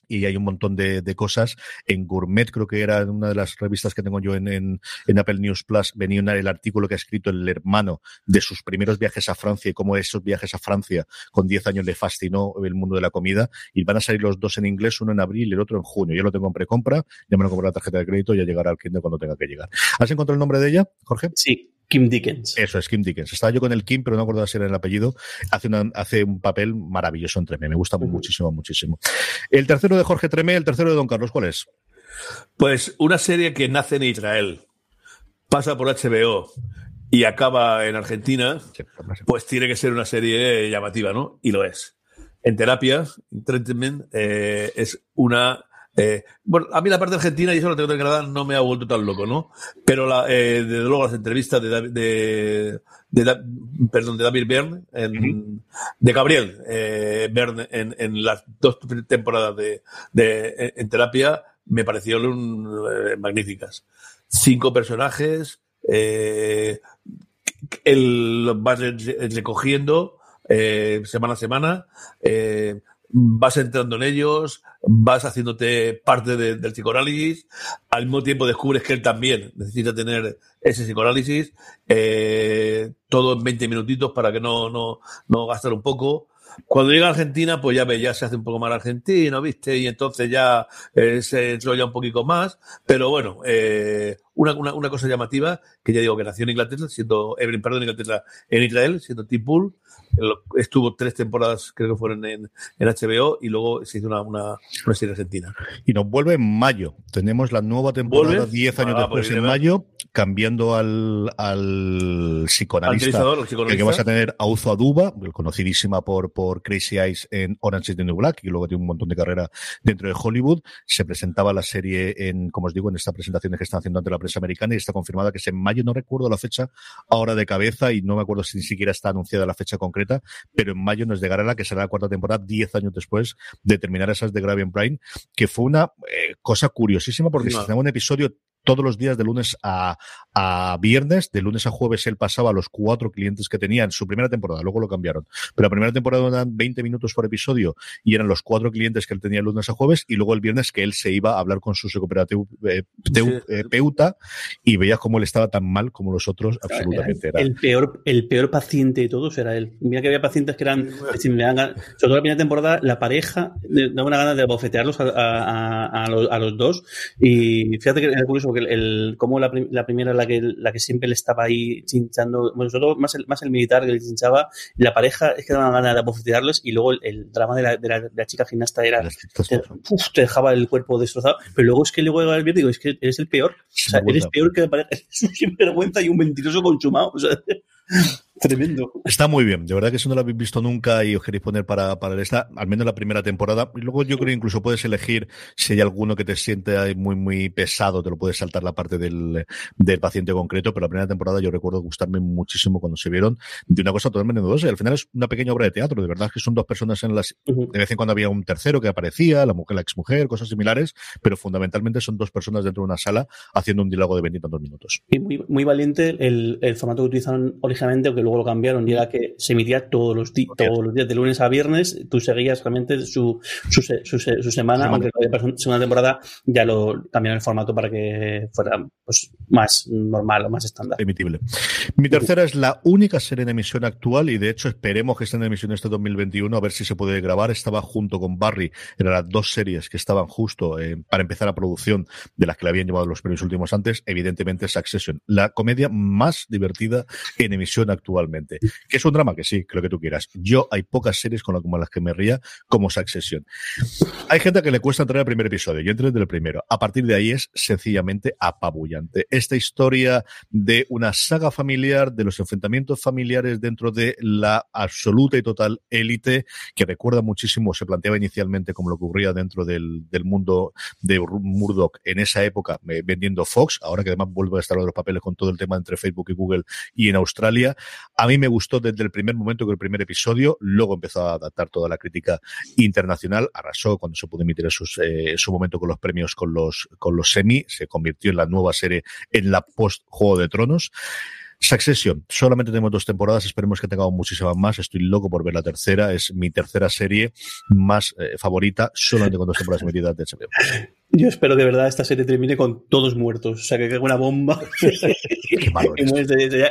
y 0.08 0.24
hay 0.24 0.36
un 0.36 0.44
montón 0.44 0.76
de, 0.76 1.02
de 1.02 1.14
cosas. 1.14 1.56
En 1.86 2.06
Gourmet, 2.06 2.50
creo 2.50 2.66
que 2.66 2.80
era 2.80 3.04
una 3.04 3.28
de 3.28 3.34
las 3.34 3.56
revistas 3.58 3.94
que 3.94 4.02
tengo 4.02 4.20
yo 4.20 4.34
en, 4.34 4.48
en, 4.48 4.80
en 5.06 5.18
Apple 5.18 5.38
News 5.38 5.64
Plus, 5.64 5.92
venía 5.94 6.20
el 6.20 6.48
artículo 6.48 6.88
que 6.88 6.94
ha 6.94 6.96
escrito 6.96 7.30
el 7.30 7.48
hermano 7.48 8.00
de 8.24 8.40
sus 8.40 8.62
primeros 8.62 8.98
viajes 8.98 9.28
a 9.28 9.34
Francia 9.34 9.70
y 9.70 9.74
cómo 9.74 9.96
esos 9.96 10.22
viajes 10.22 10.54
a 10.54 10.58
Francia 10.58 11.06
con 11.32 11.46
10 11.46 11.66
años 11.66 11.84
le 11.84 11.94
fascinó 11.94 12.54
el 12.64 12.74
mundo 12.74 12.96
de 12.96 13.02
la 13.02 13.10
comida. 13.10 13.50
Y 13.72 13.84
van 13.84 13.98
a 13.98 14.00
salir 14.00 14.22
los 14.22 14.38
dos 14.38 14.58
en 14.58 14.66
inglés, 14.66 15.00
uno 15.00 15.12
en 15.12 15.20
abril 15.20 15.48
y 15.48 15.52
el 15.52 15.60
otro 15.60 15.76
en 15.76 15.82
junio. 15.82 16.16
Yo 16.16 16.22
lo 16.22 16.32
tengo 16.32 16.46
en 16.46 16.52
precompra, 16.52 17.04
ya 17.28 17.36
me 17.36 17.44
lo 17.44 17.50
compré 17.50 17.68
la 17.68 17.72
tarjeta 17.72 17.98
de 17.98 18.06
crédito 18.06 18.34
ya 18.34 18.44
llegará 18.44 18.70
al 18.70 18.78
Kindle 18.78 19.00
cuando 19.00 19.18
tenga 19.18 19.36
que 19.36 19.46
llegar. 19.46 19.68
¿Has 19.98 20.10
encontrado 20.10 20.34
el 20.34 20.40
nombre 20.40 20.58
de 20.58 20.68
ella, 20.68 20.88
Jorge? 21.04 21.30
Sí, 21.34 21.75
Kim 21.88 22.08
Dickens. 22.08 22.56
Eso 22.58 22.78
es 22.78 22.88
Kim 22.88 23.02
Dickens. 23.02 23.32
Estaba 23.32 23.52
yo 23.52 23.60
con 23.60 23.72
el 23.72 23.84
Kim, 23.84 24.02
pero 24.02 24.16
no 24.16 24.22
acuerdo 24.22 24.46
si 24.46 24.56
era 24.56 24.66
el 24.66 24.74
apellido. 24.74 25.14
Hace, 25.50 25.68
una, 25.68 25.90
hace 25.94 26.24
un 26.24 26.40
papel 26.40 26.74
maravilloso 26.74 27.38
en 27.38 27.46
Tremé. 27.46 27.68
Me 27.68 27.76
gusta 27.76 27.98
muchísimo, 27.98 28.50
muchísimo. 28.50 28.98
El 29.50 29.66
tercero 29.66 29.96
de 29.96 30.02
Jorge 30.02 30.28
Tremé, 30.28 30.56
el 30.56 30.64
tercero 30.64 30.90
de 30.90 30.96
Don 30.96 31.06
Carlos, 31.06 31.30
¿cuál 31.30 31.44
es? 31.46 31.66
Pues 32.56 32.94
una 32.98 33.18
serie 33.18 33.54
que 33.54 33.68
nace 33.68 33.96
en 33.96 34.02
Israel, 34.04 34.60
pasa 35.48 35.76
por 35.76 35.88
HBO 35.88 36.50
y 37.10 37.24
acaba 37.24 37.86
en 37.86 37.96
Argentina, 37.96 38.60
pues 39.26 39.46
tiene 39.46 39.68
que 39.68 39.76
ser 39.76 39.92
una 39.92 40.04
serie 40.04 40.68
llamativa, 40.70 41.12
¿no? 41.12 41.38
Y 41.42 41.52
lo 41.52 41.64
es. 41.64 41.98
En 42.42 42.56
terapia, 42.56 43.04
en 43.32 43.44
treatment, 43.44 44.04
eh, 44.12 44.72
es 44.76 45.04
una. 45.14 45.64
Eh, 45.96 46.24
bueno, 46.44 46.66
a 46.72 46.80
mí 46.82 46.90
la 46.90 46.98
parte 46.98 47.14
argentina, 47.14 47.54
y 47.54 47.58
eso 47.58 47.68
lo 47.68 47.76
tengo 47.76 47.88
que 47.88 47.94
declarar, 47.94 48.28
no 48.28 48.44
me 48.44 48.54
ha 48.54 48.60
vuelto 48.60 48.86
tan 48.86 49.04
loco, 49.06 49.26
¿no? 49.26 49.50
Pero 49.84 50.06
la, 50.06 50.26
eh, 50.28 50.62
desde 50.62 50.84
luego 50.84 51.04
las 51.04 51.14
entrevistas 51.14 51.62
de, 51.62 51.68
David- 51.70 51.90
de, 51.90 52.80
de 53.10 53.36
perdón, 53.90 54.18
de 54.18 54.24
David 54.24 54.46
Byrne, 54.46 54.82
en- 54.92 55.62
de 55.98 56.12
Gabriel 56.12 56.58
eh, 56.68 57.28
Byrne 57.32 57.66
en, 57.70 57.94
en 57.98 58.22
las 58.22 58.44
dos 58.60 58.78
temporadas 59.08 59.56
de, 59.56 59.82
de- 60.12 60.74
en, 60.76 60.88
terapia, 60.88 61.42
me 61.66 61.84
parecieron 61.84 62.66
eh, 63.12 63.16
magníficas. 63.16 63.84
Cinco 64.28 64.72
personajes, 64.72 65.60
el, 67.84 68.44
los 68.44 68.62
vas 68.62 68.80
re- 68.80 69.28
recogiendo 69.30 70.18
semana 71.04 71.34
a 71.34 71.36
semana, 71.36 71.86
vas 73.18 73.56
entrando 73.56 73.96
en 73.96 74.02
ellos, 74.02 74.62
vas 74.82 75.24
haciéndote 75.24 75.94
parte 75.94 76.36
de- 76.36 76.56
del 76.56 76.72
psicoanálisis, 76.72 77.46
al 77.88 78.04
mismo 78.04 78.22
tiempo 78.22 78.46
descubres 78.46 78.82
que 78.82 78.92
él 78.92 79.00
también 79.00 79.52
necesita 79.56 79.94
tener 79.94 80.38
ese 80.60 80.84
psicoanálisis, 80.84 81.54
eh, 81.88 82.92
todo 83.08 83.32
en 83.32 83.42
20 83.42 83.68
minutitos 83.68 84.12
para 84.12 84.32
que 84.32 84.40
no, 84.40 84.68
no, 84.68 85.00
no 85.28 85.46
gastar 85.46 85.72
un 85.72 85.80
poco. 85.80 86.28
Cuando 86.66 86.92
llega 86.92 87.06
a 87.06 87.10
Argentina, 87.10 87.60
pues 87.60 87.76
ya 87.76 87.84
ve, 87.84 88.00
ya 88.00 88.12
se 88.12 88.24
hace 88.26 88.36
un 88.36 88.44
poco 88.44 88.58
más 88.58 88.72
argentino, 88.72 89.40
¿viste? 89.42 89.76
Y 89.78 89.86
entonces 89.86 90.30
ya 90.30 90.66
eh, 90.94 91.22
se 91.22 91.54
enrolla 91.54 91.86
un 91.86 91.92
poquito 91.92 92.24
más. 92.24 92.58
Pero 92.86 93.10
bueno, 93.10 93.40
eh, 93.44 94.16
una, 94.34 94.54
una, 94.54 94.90
cosa 94.90 95.08
llamativa, 95.08 95.60
que 95.84 95.92
ya 95.92 96.00
digo 96.00 96.16
que 96.16 96.24
nació 96.24 96.44
en 96.44 96.50
Inglaterra, 96.50 96.88
siendo, 96.88 97.36
eh, 97.38 97.46
perdón, 97.58 97.82
en 97.82 97.88
Inglaterra, 97.90 98.24
en 98.48 98.62
Israel, 98.62 99.00
siendo 99.00 99.26
Tim. 99.26 99.44
Estuvo 100.56 100.94
tres 100.94 101.14
temporadas, 101.14 101.72
creo 101.74 101.94
que 101.94 101.98
fueron 101.98 102.24
en, 102.24 102.50
en 102.78 102.88
HBO, 102.88 103.38
y 103.40 103.48
luego 103.48 103.84
se 103.84 103.98
hizo 103.98 104.06
una, 104.06 104.22
una, 104.22 104.56
una 104.86 104.94
serie 104.94 105.12
argentina. 105.12 105.54
Y 105.84 105.92
nos 105.92 106.08
vuelve 106.08 106.34
en 106.34 106.58
mayo. 106.58 106.94
Tenemos 107.12 107.52
la 107.52 107.62
nueva 107.62 107.92
temporada, 107.92 108.36
¿Vuelve? 108.36 108.50
10 108.50 108.78
años 108.80 108.94
Ah, 108.96 109.00
después 109.00 109.30
en 109.30 109.42
mayo. 109.42 109.84
Cambiando 110.16 110.74
al, 110.74 111.30
al 111.36 112.44
psicoanalista, 112.46 113.22
que 113.68 113.82
vas 113.82 114.00
a 114.00 114.04
tener 114.04 114.34
a 114.38 114.46
Uzo 114.46 114.72
Aduba, 114.72 115.12
conocidísima 115.30 116.00
por, 116.00 116.32
por 116.32 116.62
Crazy 116.62 116.96
Eyes 116.96 117.28
en 117.30 117.58
Orange 117.60 117.92
is 117.92 117.98
the 117.98 118.04
New 118.04 118.16
Black, 118.16 118.38
y 118.42 118.48
luego 118.48 118.66
tiene 118.66 118.80
un 118.80 118.86
montón 118.86 119.10
de 119.10 119.14
carrera 119.14 119.50
dentro 119.82 120.08
de 120.08 120.14
Hollywood. 120.18 120.62
Se 120.86 121.04
presentaba 121.04 121.52
la 121.52 121.60
serie 121.60 122.14
en, 122.16 122.48
como 122.48 122.68
os 122.68 122.72
digo, 122.72 122.88
en 122.88 122.96
esta 122.96 123.12
presentación 123.12 123.52
que 123.58 123.64
están 123.64 123.80
haciendo 123.80 123.98
ante 123.98 124.10
la 124.10 124.18
prensa 124.18 124.38
americana 124.38 124.72
y 124.72 124.78
está 124.78 124.94
confirmada 124.94 125.32
que 125.32 125.36
es 125.36 125.46
en 125.48 125.62
mayo, 125.62 125.84
no 125.84 125.92
recuerdo 125.92 126.30
la 126.30 126.38
fecha 126.38 126.70
ahora 127.10 127.34
de 127.34 127.44
cabeza 127.44 127.92
y 127.92 128.00
no 128.00 128.16
me 128.16 128.22
acuerdo 128.22 128.42
si 128.42 128.56
ni 128.56 128.64
siquiera 128.64 128.92
está 128.92 129.10
anunciada 129.10 129.44
la 129.44 129.52
fecha 129.52 129.76
concreta, 129.76 130.22
pero 130.54 130.72
en 130.72 130.82
mayo 130.82 131.04
nos 131.04 131.20
llegará 131.20 131.44
la 131.44 131.54
que 131.56 131.66
será 131.66 131.82
la 131.82 131.88
cuarta 131.88 132.08
temporada, 132.08 132.42
diez 132.42 132.74
años 132.74 132.94
después 132.94 133.36
de 133.62 133.76
terminar 133.76 134.08
esas 134.08 134.32
de 134.32 134.40
Gravian 134.40 134.72
Prime, 134.72 134.98
que 135.34 135.46
fue 135.46 135.66
una 135.66 135.92
eh, 136.08 136.36
cosa 136.40 136.70
curiosísima 136.70 137.28
porque 137.28 137.50
se 137.50 137.74
un 137.74 137.86
episodio 137.86 138.34
todos 138.66 138.84
los 138.84 138.98
días 138.98 139.16
de 139.16 139.24
lunes 139.24 139.56
a, 139.62 139.96
a, 140.34 140.76
viernes. 140.78 141.30
De 141.30 141.40
lunes 141.40 141.66
a 141.66 141.70
jueves 141.70 142.06
él 142.06 142.16
pasaba 142.16 142.50
a 142.50 142.52
los 142.52 142.68
cuatro 142.68 143.10
clientes 143.10 143.48
que 143.48 143.58
tenía 143.58 143.84
en 143.84 143.92
su 143.92 144.06
primera 144.06 144.28
temporada, 144.28 144.60
luego 144.62 144.80
lo 144.80 144.88
cambiaron. 144.88 145.26
Pero 145.54 145.66
la 145.66 145.70
primera 145.70 145.92
temporada 145.92 146.28
eran 146.28 146.56
20 146.56 146.82
minutos 146.82 147.14
por 147.14 147.24
episodio 147.24 147.76
y 148.04 148.14
eran 148.14 148.28
los 148.28 148.42
cuatro 148.42 148.70
clientes 148.70 149.06
que 149.06 149.14
él 149.14 149.20
tenía 149.20 149.38
el 149.38 149.46
lunes 149.46 149.70
a 149.70 149.72
jueves 149.72 150.04
y 150.06 150.16
luego 150.16 150.34
el 150.34 150.40
viernes 150.40 150.72
que 150.72 150.82
él 150.82 150.92
se 150.92 151.10
iba 151.10 151.36
a 151.36 151.40
hablar 151.40 151.60
con 151.60 151.74
su 151.74 151.88
psicoterapeuta 151.88 154.08
eh, 154.08 154.12
y 154.62 154.76
veía 154.76 154.98
cómo 154.98 155.18
él 155.18 155.24
estaba 155.24 155.48
tan 155.48 155.64
mal 155.64 155.92
como 155.92 156.12
los 156.12 156.28
otros, 156.28 156.58
absolutamente. 156.60 157.28
Era. 157.28 157.40
El, 157.40 157.54
peor, 157.54 158.02
el 158.04 158.28
peor 158.28 158.50
paciente 158.50 159.00
de 159.00 159.08
todos 159.08 159.38
era 159.38 159.56
él. 159.56 159.76
Mira 159.80 160.02
que 160.02 160.08
había 160.08 160.20
pacientes 160.20 160.56
que 160.56 160.64
eran, 160.64 160.90
si 161.18 161.30
me 161.30 161.44
dan, 161.44 161.56
sobre 161.56 161.74
todo 161.98 162.16
la 162.16 162.22
primera 162.22 162.36
temporada, 162.36 162.80
la 162.82 162.98
pareja 162.98 163.54
daba 163.62 164.08
una 164.08 164.16
gana 164.16 164.34
de 164.34 164.44
bofetearlos 164.44 165.00
a, 165.00 165.04
a, 165.04 166.04
a, 166.04 166.08
los, 166.08 166.30
a 166.30 166.38
los, 166.38 166.56
dos 166.56 166.82
y 167.20 167.78
fíjate 167.78 168.00
que 168.00 168.06
era 168.06 168.24
curioso 168.24 168.52
el, 168.58 169.16
como 169.18 169.38
la, 169.38 169.50
la, 169.70 169.86
primera 169.86 170.14
la 170.14 170.26
que, 170.26 170.40
la 170.42 170.72
que 170.72 170.78
siempre 170.78 171.08
le 171.08 171.14
estaba 171.14 171.44
ahí 171.44 171.82
chinchando, 171.84 172.52
bueno, 172.54 172.70
sobre 172.70 172.94
más 172.96 173.14
el, 173.14 173.26
más 173.26 173.42
el 173.42 173.50
militar 173.50 173.84
que 173.84 173.92
le 173.92 174.00
chinchaba, 174.00 174.48
la 174.76 174.94
pareja 174.94 175.30
es 175.30 175.46
que 175.46 175.52
daban 175.52 175.72
ganas 175.72 175.94
de 175.94 176.00
abofetearlos 176.00 176.60
y 176.64 176.72
luego 176.72 176.92
el, 176.92 177.30
drama 177.32 177.56
de 177.56 177.62
la, 177.62 177.76
de, 177.76 177.88
la, 177.88 178.00
de 178.00 178.26
chica 178.26 178.44
gimnasta 178.44 178.84
era, 178.84 179.02
te, 179.02 179.58
te, 180.14 180.20
dejaba 180.20 180.52
el 180.52 180.68
cuerpo 180.68 180.98
destrozado, 180.98 181.36
pero 181.54 181.66
luego 181.66 181.82
es 181.82 181.92
que 181.92 182.02
luego 182.02 182.22
el 182.22 182.44
digo, 182.54 182.68
es 182.68 182.78
que 182.78 182.98
eres 183.00 183.18
el 183.18 183.28
peor, 183.28 183.52
o 183.52 183.64
sea, 183.70 184.00
eres 184.06 184.26
peor 184.28 184.52
que 184.52 184.62
la 184.62 184.68
pareja, 184.68 184.88
es 185.10 185.22
un 185.22 185.34
sinvergüenza 185.34 186.02
y 186.02 186.08
un 186.08 186.16
mentiroso 186.16 186.62
consumado, 186.62 187.10
o 187.14 187.18
sea, 187.18 187.38
Tremendo. 188.40 188.92
Está 189.04 189.28
muy 189.28 189.44
bien. 189.44 189.66
De 189.66 189.74
verdad 189.74 189.90
que 189.90 189.98
si 189.98 190.08
no 190.08 190.14
lo 190.14 190.20
habéis 190.20 190.36
visto 190.36 190.60
nunca 190.60 191.04
y 191.04 191.16
os 191.16 191.22
queréis 191.22 191.42
poner 191.42 191.64
para, 191.64 191.98
para 191.98 192.20
esta, 192.20 192.48
al 192.56 192.66
menos 192.66 192.84
la 192.84 192.94
primera 192.94 193.22
temporada. 193.22 193.72
Y 193.74 193.80
luego 193.80 194.02
yo 194.02 194.18
creo 194.18 194.26
que 194.26 194.32
incluso 194.34 194.60
puedes 194.62 194.84
elegir 194.84 195.28
si 195.56 195.72
hay 195.72 195.80
alguno 195.80 196.16
que 196.16 196.24
te 196.24 196.36
siente 196.36 196.94
muy, 196.94 197.16
muy 197.16 197.48
pesado, 197.48 198.02
te 198.02 198.10
lo 198.10 198.18
puedes 198.18 198.36
saltar 198.36 198.62
la 198.62 198.74
parte 198.74 198.98
del, 198.98 199.46
del 199.76 200.00
paciente 200.00 200.32
concreto. 200.32 200.74
Pero 200.74 200.84
la 200.84 200.88
primera 200.88 201.06
temporada 201.06 201.40
yo 201.40 201.50
recuerdo 201.50 201.80
gustarme 201.80 202.20
muchísimo 202.20 202.78
cuando 202.78 202.96
se 202.96 203.08
vieron 203.08 203.38
de 203.66 203.82
una 203.82 203.92
cosa 203.92 204.10
totalmente 204.10 204.42
novedosa. 204.42 204.66
Y 204.66 204.70
al 204.70 204.76
final 204.76 204.94
es 204.94 205.08
una 205.14 205.28
pequeña 205.28 205.52
obra 205.52 205.64
de 205.64 205.70
teatro. 205.70 206.02
De 206.02 206.08
verdad 206.08 206.30
que 206.32 206.40
son 206.40 206.54
dos 206.54 206.66
personas 206.66 207.02
en 207.04 207.14
las, 207.14 207.34
de 207.46 207.78
vez 207.78 207.90
en 207.90 207.96
cuando 207.96 208.12
había 208.12 208.28
un 208.28 208.42
tercero 208.42 208.80
que 208.80 208.88
aparecía, 208.88 209.46
la 209.46 209.54
mujer, 209.54 209.74
la 209.74 209.80
exmujer, 209.80 210.28
cosas 210.28 210.48
similares. 210.48 210.94
Pero 211.22 211.36
fundamentalmente 211.36 212.00
son 212.00 212.18
dos 212.18 212.30
personas 212.30 212.64
dentro 212.64 212.82
de 212.82 212.86
una 212.86 212.98
sala 212.98 213.26
haciendo 213.54 213.82
un 213.82 213.88
diálogo 213.88 214.16
de 214.16 214.22
veintitantos 214.22 214.60
minutos. 214.60 215.02
Y 215.08 215.20
muy, 215.20 215.42
muy 215.48 215.64
valiente 215.64 216.16
el, 216.18 216.58
el 216.60 216.76
formato 216.76 217.02
que 217.02 217.06
utilizaron 217.06 217.56
originalmente, 217.62 218.14
que 218.14 218.25
luego 218.26 218.38
lo 218.38 218.44
cambiaron 218.44 218.88
y 218.88 218.92
era 218.92 219.08
que 219.08 219.34
se 219.38 219.52
emitía 219.52 219.88
todos 219.88 220.16
los, 220.16 220.32
todos 220.32 220.84
los 220.84 220.92
días, 220.92 221.06
de 221.06 221.14
lunes 221.14 221.40
a 221.40 221.48
viernes, 221.48 222.06
tú 222.10 222.18
seguías 222.18 222.62
realmente 222.64 223.00
su, 223.06 223.40
su, 223.70 223.82
su, 223.82 224.18
su 224.18 224.50
semana, 224.50 224.86
aunque 224.86 225.10
la 225.30 225.38
segunda 225.56 225.78
temporada 225.78 226.18
ya 226.44 226.64
lo 226.64 227.08
cambiaron 227.12 227.36
el 227.36 227.42
formato 227.42 227.72
para 227.72 227.88
que 227.88 228.48
fuera 228.52 228.84
pues, 229.04 229.30
más 229.48 229.88
normal 229.88 230.46
o 230.46 230.50
más 230.50 230.64
estándar. 230.64 231.00
Emitible. 231.00 231.38
Mi 231.94 232.08
tercera 232.08 232.42
es 232.42 232.56
la 232.56 232.80
única 232.82 233.20
serie 233.20 233.44
en 233.44 233.50
emisión 233.50 233.84
actual 233.84 234.28
y 234.28 234.38
de 234.38 234.50
hecho 234.50 234.68
esperemos 234.68 235.16
que 235.16 235.24
esté 235.24 235.36
en 235.36 235.44
emisión 235.44 235.70
este 235.70 235.88
2021 235.88 236.56
a 236.56 236.60
ver 236.60 236.72
si 236.72 236.84
se 236.84 236.96
puede 236.96 237.20
grabar. 237.20 237.52
Estaba 237.52 237.80
junto 237.80 238.18
con 238.18 238.38
Barry, 238.38 238.72
eran 238.98 239.12
las 239.12 239.28
dos 239.28 239.52
series 239.52 239.88
que 239.88 239.96
estaban 239.96 240.26
justo 240.26 240.80
eh, 240.80 240.96
para 241.08 241.22
empezar 241.22 241.46
la 241.46 241.54
producción 241.54 242.08
de 242.34 242.46
las 242.46 242.56
que 242.56 242.64
le 242.64 242.70
habían 242.70 242.86
llevado 242.88 243.06
los 243.06 243.22
premios 243.22 243.42
últimos 243.42 243.72
antes, 243.72 244.02
evidentemente 244.06 244.66
Succession, 244.66 245.22
la 245.26 245.50
comedia 245.50 245.88
más 245.88 246.46
divertida 246.48 247.06
en 247.38 247.52
emisión 247.52 247.90
actual 247.90 248.15
¿Que 248.88 248.96
es 248.96 249.04
un 249.04 249.12
drama? 249.12 249.34
Que 249.34 249.44
sí, 249.44 249.64
creo 249.64 249.82
que 249.82 249.88
tú 249.88 250.00
quieras. 250.00 250.28
Yo 250.34 250.68
hay 250.70 250.82
pocas 250.82 251.18
series 251.20 251.42
con 251.42 251.54
las 251.54 251.90
que 251.90 252.00
me 252.00 252.12
ría 252.12 252.40
como 252.68 252.90
Succession. 252.90 253.44
Hay 254.28 254.40
gente 254.40 254.62
que 254.62 254.70
le 254.70 254.80
cuesta 254.80 255.02
entrar 255.02 255.20
al 255.20 255.26
primer 255.26 255.46
episodio. 255.46 255.80
Yo 255.80 255.90
entré 255.90 256.06
desde 256.06 256.20
el 256.20 256.26
primero. 256.26 256.64
A 256.68 256.78
partir 256.78 257.04
de 257.04 257.14
ahí 257.14 257.30
es 257.30 257.50
sencillamente 257.54 258.34
apabullante. 258.40 259.26
Esta 259.30 259.56
historia 259.56 260.24
de 260.50 260.86
una 260.88 261.12
saga 261.12 261.50
familiar, 261.50 262.12
de 262.12 262.24
los 262.24 262.40
enfrentamientos 262.40 263.00
familiares 263.00 263.60
dentro 263.60 263.90
de 263.90 264.16
la 264.20 264.66
absoluta 264.72 265.36
y 265.36 265.42
total 265.42 265.80
élite, 265.90 266.46
que 266.74 266.84
recuerda 266.84 267.22
muchísimo, 267.22 267.74
se 267.74 267.86
planteaba 267.86 268.16
inicialmente 268.16 268.72
como 268.72 268.90
lo 268.90 268.98
que 268.98 269.04
ocurría 269.04 269.32
dentro 269.32 269.64
del, 269.64 270.08
del 270.10 270.24
mundo 270.24 270.72
de 271.00 271.20
Murdoch 271.20 271.98
en 272.04 272.18
esa 272.18 272.44
época, 272.44 272.78
eh, 272.88 273.02
vendiendo 273.04 273.44
Fox, 273.44 273.78
ahora 273.82 274.02
que 274.02 274.10
además 274.10 274.28
vuelve 274.30 274.58
a 274.58 274.60
estar 274.60 274.78
en 274.78 274.86
los 274.86 274.94
papeles 274.94 275.22
con 275.22 275.34
todo 275.34 275.50
el 275.50 275.58
tema 275.58 275.76
entre 275.76 275.96
Facebook 275.96 276.30
y 276.30 276.34
Google 276.34 276.62
y 276.94 277.08
en 277.08 277.16
Australia. 277.16 277.76
A 278.16 278.26
mí 278.26 278.38
me 278.38 278.48
gustó 278.48 278.80
desde 278.80 279.02
el 279.02 279.10
primer 279.10 279.34
momento 279.34 279.66
que 279.66 279.72
el 279.72 279.78
primer 279.78 280.02
episodio, 280.02 280.56
luego 280.60 280.94
empezó 280.94 281.26
a 281.26 281.34
adaptar 281.34 281.68
toda 281.68 281.88
la 281.88 281.98
crítica 281.98 282.40
internacional, 282.76 283.48
arrasó 283.52 283.98
cuando 283.98 284.16
se 284.16 284.26
pudo 284.26 284.42
emitir 284.42 284.66
eh, 285.02 285.34
su 285.36 285.52
momento 285.52 285.78
con 285.78 285.88
los 285.88 285.98
premios 285.98 286.34
con 286.34 286.52
los, 286.52 286.88
con 286.98 287.16
los 287.16 287.30
semi, 287.30 287.64
se 287.68 287.86
convirtió 287.86 288.30
en 288.30 288.36
la 288.36 288.46
nueva 288.46 288.72
serie 288.72 289.02
en 289.30 289.50
la 289.50 289.62
post 289.62 290.02
Juego 290.06 290.38
de 290.38 290.48
Tronos. 290.48 290.90
Succession, 291.58 292.24
solamente 292.28 292.70
tenemos 292.70 292.90
dos 292.90 293.06
temporadas, 293.06 293.46
esperemos 293.46 293.80
que 293.80 293.88
tengamos 293.88 294.12
muchísimas 294.12 294.56
más. 294.56 294.78
Estoy 294.78 295.00
loco 295.00 295.30
por 295.30 295.42
ver 295.42 295.54
la 295.54 295.62
tercera, 295.62 296.12
es 296.12 296.32
mi 296.34 296.50
tercera 296.50 296.90
serie 296.90 297.32
más 297.68 298.14
eh, 298.18 298.36
favorita, 298.38 298.90
solamente 298.94 299.38
con 299.38 299.46
dos 299.46 299.56
temporadas 299.56 299.82
emitidas 299.82 300.16
de 300.16 300.24
HBO. 300.24 300.48
Yo 301.16 301.28
espero 301.28 301.56
de 301.56 301.64
verdad 301.64 301.88
esta 301.88 302.04
serie 302.04 302.24
termine 302.24 302.56
con 302.56 302.86
todos 302.88 303.16
muertos. 303.16 303.60
O 303.60 303.64
sea, 303.64 303.78
que 303.78 303.88
caiga 303.88 304.04
una 304.04 304.16
bomba. 304.16 304.60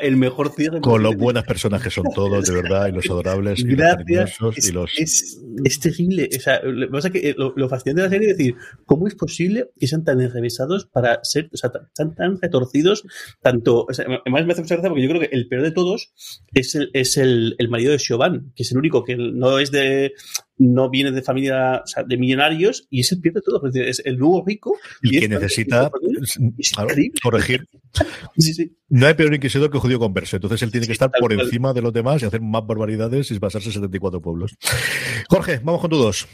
el 0.01 0.17
mejor 0.17 0.51
cierre. 0.51 0.81
Con 0.81 1.01
lo 1.01 1.13
buenas 1.13 1.43
personas 1.43 1.81
que 1.81 1.89
son 1.89 2.05
todos, 2.13 2.45
de 2.45 2.53
verdad, 2.53 2.87
y 2.87 2.91
los 2.91 3.09
adorables. 3.09 3.63
Gracias. 3.63 4.37
Y 4.57 4.71
los 4.71 4.99
es, 4.99 5.41
es, 5.63 5.79
terrible. 5.79 6.29
O 6.35 6.39
sea, 6.39 6.61
lo, 6.63 7.01
que, 7.01 7.33
lo, 7.37 7.53
lo, 7.55 7.69
fascinante 7.69 8.01
de 8.01 8.07
la 8.07 8.11
serie 8.11 8.31
es 8.31 8.37
decir, 8.37 8.55
¿cómo 8.85 9.07
es 9.07 9.15
posible 9.15 9.71
que 9.79 9.87
sean 9.87 10.03
tan 10.03 10.21
enrevesados 10.21 10.85
para 10.85 11.23
ser, 11.23 11.49
o 11.51 11.57
sea, 11.57 11.71
tan, 11.95 12.15
tan 12.15 12.39
retorcidos? 12.39 13.03
Tanto, 13.41 13.85
o 13.89 13.93
sea, 13.93 14.05
además 14.05 14.45
me 14.45 14.53
hace 14.53 14.61
mucha 14.61 14.75
gracia 14.75 14.89
porque 14.89 15.03
yo 15.03 15.09
creo 15.09 15.21
que 15.21 15.35
el 15.35 15.47
peor 15.47 15.63
de 15.63 15.71
todos 15.71 16.13
es 16.53 16.75
el, 16.75 16.91
es 16.93 17.17
el, 17.17 17.55
el 17.57 17.69
marido 17.69 17.91
de 17.91 17.99
Siobhan, 17.99 18.51
que 18.55 18.63
es 18.63 18.71
el 18.71 18.77
único 18.77 19.03
que 19.03 19.15
no 19.17 19.59
es 19.59 19.71
de, 19.71 20.13
no 20.57 20.89
viene 20.89 21.11
de 21.11 21.21
familia 21.21 21.81
o 21.83 21.87
sea, 21.87 22.03
de 22.03 22.17
millonarios 22.17 22.87
y 22.89 23.01
es 23.01 23.11
el 23.11 23.21
pierde 23.21 23.41
todo. 23.41 23.61
Es 23.73 24.01
el 24.05 24.17
nuevo 24.17 24.43
rico. 24.45 24.77
Y, 25.01 25.19
que 25.19 25.29
necesita 25.29 25.91
corregir. 27.21 27.67
No 28.87 29.07
hay 29.07 29.13
peor 29.13 29.33
inquisidor 29.33 29.71
que 29.71 29.79
judío 29.79 29.99
converso. 29.99 30.35
Entonces 30.35 30.61
él 30.61 30.71
tiene 30.71 30.85
que 30.85 30.93
estar 30.93 31.09
por 31.17 31.31
encima 31.33 31.73
de 31.73 31.81
los 31.81 31.91
demás 31.91 32.21
y 32.21 32.25
hacer 32.25 32.41
más 32.41 32.65
barbaridades 32.67 33.31
y 33.31 33.39
pasarse 33.39 33.71
74 33.71 34.21
pueblos. 34.21 34.55
Jorge, 35.29 35.59
vamos 35.63 35.81
con 35.81 35.89
tu 35.89 35.97
dos. 35.97 36.27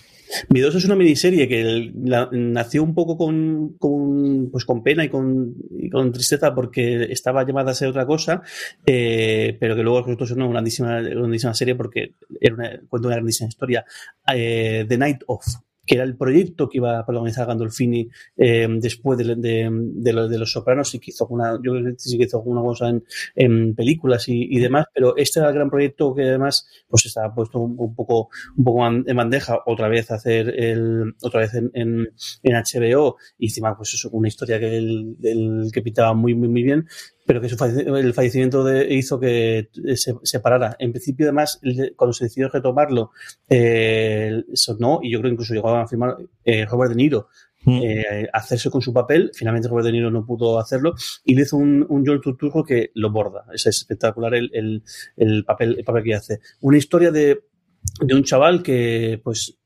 Mi 0.50 0.60
dos 0.60 0.76
es 0.76 0.86
una 0.86 0.96
miniserie 0.96 1.48
que 1.48 1.92
nació 1.94 2.84
un 2.84 2.94
poco 2.94 3.18
con, 3.18 3.76
con, 3.78 4.50
pues 4.52 4.66
con 4.66 4.84
pena 4.84 5.04
y 5.04 5.10
con, 5.10 5.56
con, 5.92 6.12
tristeza 6.12 6.54
porque 6.54 7.04
estaba 7.12 7.46
llamada 7.46 7.72
a 7.72 7.76
ser 7.76 7.90
otra 7.90 8.06
cosa, 8.06 8.42
eh, 8.86 9.58
pero 9.60 9.76
que 9.76 9.84
luego 9.84 10.02
resultó 10.02 10.26
ser 10.26 10.38
una 10.38 10.48
grandísima, 10.48 11.02
grandísima 11.02 11.54
serie 11.54 11.76
porque 11.76 12.16
era 12.40 12.56
una, 12.56 12.80
cuenta 12.90 13.08
una 13.08 13.18
grandísima 13.18 13.50
historia. 13.50 13.86
Eh, 14.34 14.86
The 14.88 14.98
Night 14.98 15.24
of, 15.28 15.46
que 15.86 15.96
era 15.96 16.04
el 16.04 16.16
proyecto 16.16 16.70
que 16.70 16.78
iba 16.78 17.00
a 17.00 17.06
protagonizar 17.06 17.48
Gandolfini 17.48 18.10
eh, 18.38 18.68
después 18.80 19.18
de, 19.18 19.36
de, 19.36 20.14
los, 20.14 20.30
de, 20.30 20.38
los 20.38 20.52
Sopranos 20.52 20.94
y 20.94 21.00
que 21.00 21.12
hizo 21.12 21.28
una, 21.28 21.54
yo 21.64 21.74
creo 21.74 21.86
que 21.86 21.94
sí 21.98 22.18
que 22.18 22.26
hizo 22.26 22.38
alguna 22.38 22.62
cosa 22.62 22.92
en, 23.36 23.76
películas 23.76 24.26
y, 24.28 24.60
demás, 24.60 24.86
pero 24.94 25.16
este 25.18 25.40
era 25.40 25.50
el 25.50 25.56
gran 25.56 25.70
proyecto 25.70 26.14
que 26.14 26.24
además 26.24 26.68
pues 26.88 27.06
estaba 27.06 27.34
puesto 27.34 27.60
un, 27.60 27.76
un 27.78 27.96
poco 27.96 28.30
un 28.58 28.64
poco 28.64 28.86
en 28.88 29.16
bandeja 29.16 29.60
otra 29.66 29.88
vez 29.88 30.12
hacer 30.12 30.50
el 30.60 31.16
otra 31.22 31.42
vez 31.42 31.54
en, 31.56 31.72
en, 31.74 32.10
en 32.44 32.54
HBO 32.54 33.18
y 33.38 33.48
encima 33.48 33.76
pues 33.76 33.94
eso 33.94 34.10
una 34.12 34.28
historia 34.28 34.60
que 34.60 34.78
el, 34.78 35.18
el 35.24 35.70
que 35.74 35.82
pintaba 35.82 36.14
muy 36.14 36.36
muy 36.36 36.48
muy 36.48 36.64
bien 36.64 36.86
pero 37.32 37.40
que 37.40 37.48
su 37.48 37.64
el 37.64 38.14
fallecimiento 38.14 38.62
de, 38.62 38.94
hizo 38.94 39.18
que 39.18 39.70
se, 39.96 40.16
se, 40.22 40.40
parara. 40.42 40.76
En 40.80 40.92
principio, 40.92 41.28
además, 41.28 41.62
cuando 41.96 42.12
se 42.12 42.26
decidió 42.26 42.50
retomarlo, 42.50 43.12
eh, 43.48 44.44
sonó, 44.54 45.00
y 45.02 45.14
yo 45.14 45.20
creo 45.20 45.30
que 45.30 45.34
incluso 45.36 45.54
llegó 45.54 45.70
a 45.70 45.88
firmar 45.88 46.18
eh, 46.44 46.66
Robert 46.66 46.90
De 46.90 46.98
Niro, 46.98 47.30
mm. 47.64 47.80
eh, 47.84 48.28
hacerse 48.34 48.70
con 48.70 48.82
su 48.82 48.92
papel. 48.92 49.32
Finalmente 49.34 49.70
Robert 49.70 49.86
De 49.86 49.94
Niro 49.94 50.12
no 50.12 50.26
pudo 50.26 50.60
hacerlo 50.60 50.94
y 51.24 51.36
le 51.36 51.44
hizo 51.44 51.56
un, 51.56 51.86
un 51.88 52.06
Joel 52.06 52.20
Turturro 52.20 52.66
que 52.66 52.92
lo 52.96 53.12
borda. 53.12 53.46
Es 53.54 53.66
espectacular 53.66 54.36
el, 54.36 54.50
el, 54.52 54.84
el, 55.16 55.46
papel, 55.46 55.78
el 55.78 55.86
papel 55.86 56.04
que 56.04 56.16
hace. 56.16 56.42
Una 56.60 56.80
historia 56.80 57.12
de, 57.12 57.46
de 58.02 58.14
un 58.14 58.26
chaval 58.26 58.62
que, 58.62 59.22
pues, 59.24 59.58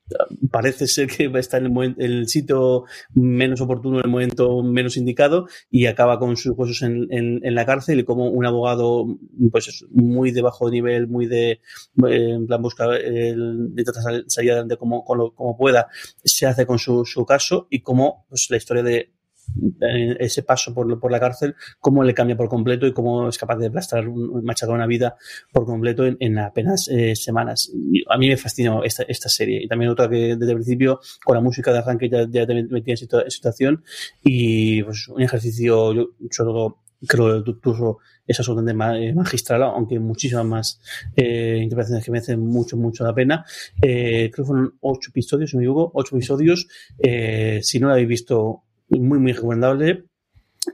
parece 0.51 0.87
ser 0.87 1.07
que 1.07 1.27
va 1.27 1.37
a 1.37 1.41
estar 1.41 1.63
en 1.63 1.95
el, 1.97 2.27
sitio 2.27 2.85
menos 3.13 3.61
oportuno, 3.61 3.99
en 3.99 4.05
el 4.05 4.11
momento 4.11 4.61
menos 4.63 4.97
indicado, 4.97 5.47
y 5.69 5.87
acaba 5.87 6.19
con 6.19 6.37
sus 6.37 6.55
cosas 6.55 6.81
en, 6.83 7.07
en, 7.11 7.55
la 7.55 7.65
cárcel 7.65 7.99
y 7.99 8.03
como 8.03 8.29
un 8.29 8.45
abogado 8.45 9.05
pues 9.51 9.85
muy 9.91 10.31
de 10.31 10.41
bajo 10.41 10.69
nivel, 10.69 11.07
muy 11.07 11.25
de 11.25 11.61
en 11.97 12.45
plan 12.45 12.61
busca 12.61 12.85
el, 12.95 13.73
salir 14.27 14.51
adelante 14.51 14.77
como, 14.77 15.03
como, 15.03 15.57
pueda, 15.57 15.87
se 16.23 16.45
hace 16.45 16.65
con 16.65 16.79
su, 16.79 17.05
su 17.05 17.25
caso 17.25 17.67
y 17.69 17.81
como 17.81 18.25
pues, 18.29 18.47
la 18.49 18.57
historia 18.57 18.83
de 18.83 19.11
ese 20.19 20.43
paso 20.43 20.73
por, 20.73 20.99
por, 20.99 21.11
la 21.11 21.19
cárcel, 21.19 21.55
cómo 21.79 22.03
le 22.03 22.13
cambia 22.13 22.35
por 22.35 22.49
completo 22.49 22.87
y 22.87 22.93
cómo 22.93 23.29
es 23.29 23.37
capaz 23.37 23.57
de 23.57 23.67
aplastar, 23.67 24.05
machacar 24.09 24.75
una 24.75 24.87
vida 24.87 25.15
por 25.51 25.65
completo 25.65 26.05
en, 26.05 26.37
apenas 26.39 26.87
eh, 26.87 27.15
semanas. 27.15 27.71
A 28.09 28.17
mí 28.17 28.27
me 28.27 28.37
fascinó 28.37 28.83
esta, 28.83 29.03
esta, 29.03 29.29
serie. 29.29 29.63
Y 29.63 29.67
también 29.67 29.91
otra 29.91 30.09
que 30.09 30.35
desde 30.35 30.51
el 30.51 30.57
principio, 30.57 30.99
con 31.23 31.35
la 31.35 31.41
música 31.41 31.71
de 31.71 31.79
arranque 31.79 32.09
ya, 32.09 32.25
ya 32.29 32.45
te 32.45 32.63
metía 32.63 32.95
en 32.95 33.31
situación 33.31 33.83
y 34.23 34.83
pues 34.83 35.07
un 35.07 35.21
ejercicio, 35.21 35.93
yo 35.93 36.09
sobre 36.31 36.51
todo 36.51 36.79
creo 37.07 37.43
que 37.43 37.51
el 37.51 37.95
es 38.27 38.39
absolutamente 38.39 39.09
eh, 39.09 39.13
magistral, 39.13 39.63
aunque 39.63 39.99
muchísimas 39.99 40.45
más 40.45 40.81
eh, 41.15 41.59
interpretaciones 41.61 42.03
que 42.03 42.11
me 42.11 42.17
hacen 42.17 42.39
mucho, 42.39 42.77
mucho 42.77 43.03
la 43.03 43.13
pena. 43.13 43.45
creo 43.79 44.31
que 44.31 44.43
fueron 44.43 44.75
ocho 44.81 45.11
episodios, 45.11 45.51
si 45.51 45.57
me 45.57 45.63
equivoco, 45.63 45.91
ocho 45.93 46.15
episodios. 46.15 46.67
si 47.61 47.79
no 47.79 47.87
lo 47.87 47.93
habéis 47.93 48.07
visto, 48.07 48.63
muy, 48.89 49.19
muy 49.19 49.31
recomendable. 49.33 50.05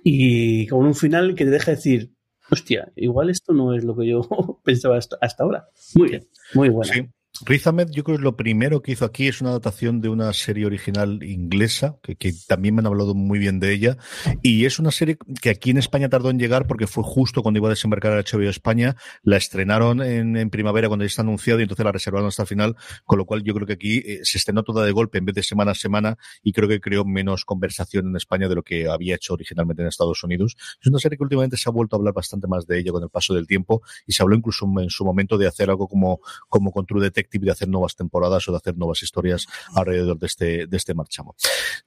Y 0.04 0.68
con 0.68 0.86
un 0.86 0.96
final 0.96 1.36
que 1.36 1.46
te 1.46 1.52
deja 1.52 1.72
decir, 1.72 2.12
hostia, 2.50 2.92
igual 2.96 3.30
esto 3.30 3.54
no 3.54 3.76
es 3.76 3.84
lo 3.84 3.96
que 3.96 4.08
yo 4.08 4.22
pensaba 4.64 4.98
hasta, 4.98 5.18
ahora. 5.44 5.68
Muy 5.96 6.10
bien, 6.10 6.28
muy 6.54 6.70
bueno. 6.70 7.12
Riz 7.44 7.66
Ahmed, 7.66 7.90
yo 7.90 8.04
creo 8.04 8.18
que 8.18 8.24
lo 8.24 8.36
primero 8.36 8.82
que 8.82 8.92
hizo 8.92 9.04
aquí 9.04 9.28
es 9.28 9.42
una 9.42 9.50
adaptación 9.50 10.00
de 10.00 10.10
una 10.10 10.32
serie 10.32 10.68
original 10.68 11.24
inglesa, 11.24 11.98
que, 12.04 12.16
que, 12.16 12.34
también 12.48 12.76
me 12.76 12.82
han 12.82 12.86
hablado 12.86 13.16
muy 13.16 13.40
bien 13.40 13.60
de 13.60 13.74
ella, 13.74 13.98
y 14.44 14.66
es 14.66 14.78
una 14.78 14.92
serie 14.92 15.18
que 15.42 15.50
aquí 15.50 15.72
en 15.72 15.80
España 15.80 16.08
tardó 16.08 16.30
en 16.30 16.38
llegar 16.38 16.68
porque 16.68 16.86
fue 16.86 17.04
justo 17.04 17.42
cuando 17.42 17.58
iba 17.58 17.68
a 17.68 17.72
desembarcar 17.72 18.14
a 18.14 18.22
HBO 18.22 18.48
España, 18.48 18.96
la 19.24 19.38
estrenaron 19.38 20.04
en, 20.04 20.38
en 20.38 20.50
primavera 20.52 20.88
cuando 20.88 21.04
ya 21.04 21.08
está 21.08 21.24
anunciado 21.24 21.60
y 21.60 21.64
entonces 21.64 21.84
la 21.84 21.92
reservaron 21.92 22.28
hasta 22.28 22.44
el 22.44 22.48
final, 22.48 22.76
con 23.06 23.18
lo 23.18 23.26
cual 23.26 23.42
yo 23.44 23.56
creo 23.56 23.66
que 23.66 23.74
aquí 23.74 23.98
eh, 24.06 24.20
se 24.22 24.38
estrenó 24.38 24.62
toda 24.62 24.86
de 24.86 24.92
golpe 24.92 25.18
en 25.18 25.26
vez 25.26 25.34
de 25.34 25.44
semana 25.44 25.72
a 25.72 25.76
semana 25.76 26.18
y 26.44 26.54
creo 26.54 26.70
que 26.70 26.80
creó 26.80 27.06
menos 27.06 27.44
conversación 27.44 28.08
en 28.08 28.16
España 28.16 28.50
de 28.50 28.56
lo 28.56 28.62
que 28.64 28.88
había 28.88 29.16
hecho 29.16 29.34
originalmente 29.34 29.82
en 29.82 29.88
Estados 29.88 30.24
Unidos. 30.24 30.56
Es 30.80 30.88
una 30.88 31.00
serie 31.00 31.18
que 31.18 31.24
últimamente 31.24 31.58
se 31.58 31.70
ha 31.70 31.72
vuelto 31.72 31.96
a 31.96 31.98
hablar 31.98 32.14
bastante 32.14 32.48
más 32.48 32.68
de 32.68 32.80
ella 32.80 32.92
con 32.92 33.02
el 33.02 33.10
paso 33.10 33.34
del 33.34 33.48
tiempo 33.48 33.82
y 34.06 34.14
se 34.14 34.22
habló 34.22 34.36
incluso 34.36 34.68
en 34.80 34.92
su 34.92 35.04
momento 35.04 35.40
de 35.40 35.48
hacer 35.48 35.72
algo 35.72 35.88
como, 35.88 36.20
como 36.48 36.72
con 36.72 36.86
True 36.86 37.02
Detective 37.02 37.31
de 37.40 37.52
hacer 37.52 37.68
nuevas 37.70 37.96
temporadas 37.96 38.48
o 38.48 38.52
de 38.52 38.58
hacer 38.58 38.78
nuevas 38.78 39.02
historias 39.04 39.48
alrededor 39.76 40.20
de 40.20 40.28
este, 40.28 40.68
de 40.68 40.78
este 40.78 40.94
marchamo. 40.94 41.36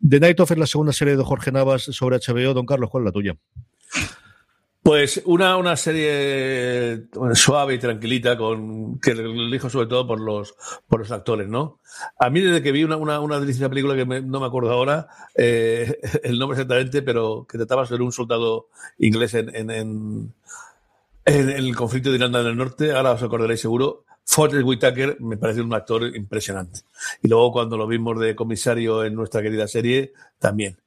The 0.07 0.21
Night 0.21 0.41
of 0.41 0.51
es 0.51 0.59
la 0.59 0.67
segunda 0.67 0.93
serie 0.93 1.17
de 1.17 1.25
Jorge 1.25 1.53
Navas 1.53 1.83
sobre 1.83 2.19
HBO. 2.19 2.55
Don 2.55 2.67
Carlos, 2.67 2.91
¿cuál 2.91 3.03
es 3.03 3.07
la 3.07 3.13
tuya? 3.13 3.37
Pues 4.85 5.23
una, 5.25 5.57
una 5.57 5.77
serie 5.77 7.07
suave 7.33 7.73
y 7.73 7.79
tranquilita 7.79 8.37
con 8.37 9.01
que 9.01 9.13
elijo 9.13 9.71
sobre 9.71 9.87
todo 9.87 10.07
por 10.07 10.21
los 10.21 10.55
por 10.87 11.01
los 11.01 11.11
actores, 11.11 11.49
¿no? 11.49 11.81
A 12.19 12.29
mí 12.29 12.43
desde 12.43 12.63
que 12.63 12.71
vi 12.71 12.85
una, 12.85 12.99
una, 12.99 13.19
una 13.21 13.41
deliciosa 13.41 13.71
película 13.71 13.97
que 13.97 14.05
no 14.05 14.41
me 14.41 14.47
acuerdo 14.47 14.73
ahora 14.73 15.09
eh, 15.37 16.01
el 16.23 16.39
nombre 16.39 16.57
exactamente, 16.57 17.01
pero 17.01 17.47
que 17.49 17.57
trataba 17.57 17.87
sobre 17.87 18.03
un 18.03 18.13
soldado 18.13 18.69
inglés 18.99 19.33
en, 19.33 19.57
en, 19.57 19.71
en, 19.71 20.35
en 21.25 21.49
el 21.49 21.75
conflicto 21.75 22.11
de 22.11 22.17
Irlanda 22.17 22.43
del 22.43 22.55
Norte, 22.55 22.93
ahora 22.93 23.13
os 23.13 23.23
acordaréis 23.23 23.61
seguro, 23.61 24.05
Forrest 24.25 24.65
Whitaker 24.65 25.21
me 25.21 25.37
parece 25.37 25.61
un 25.61 25.73
actor 25.75 26.15
impresionante. 26.17 26.81
Y 27.23 27.29
luego 27.29 27.53
cuando 27.53 27.77
lo 27.77 27.87
vimos 27.87 28.19
de 28.19 28.35
comisario 28.35 29.05
en 29.05 29.15
nuestra 29.15 29.43
querida 29.43 29.69
serie, 29.69 30.13
también. 30.39 30.79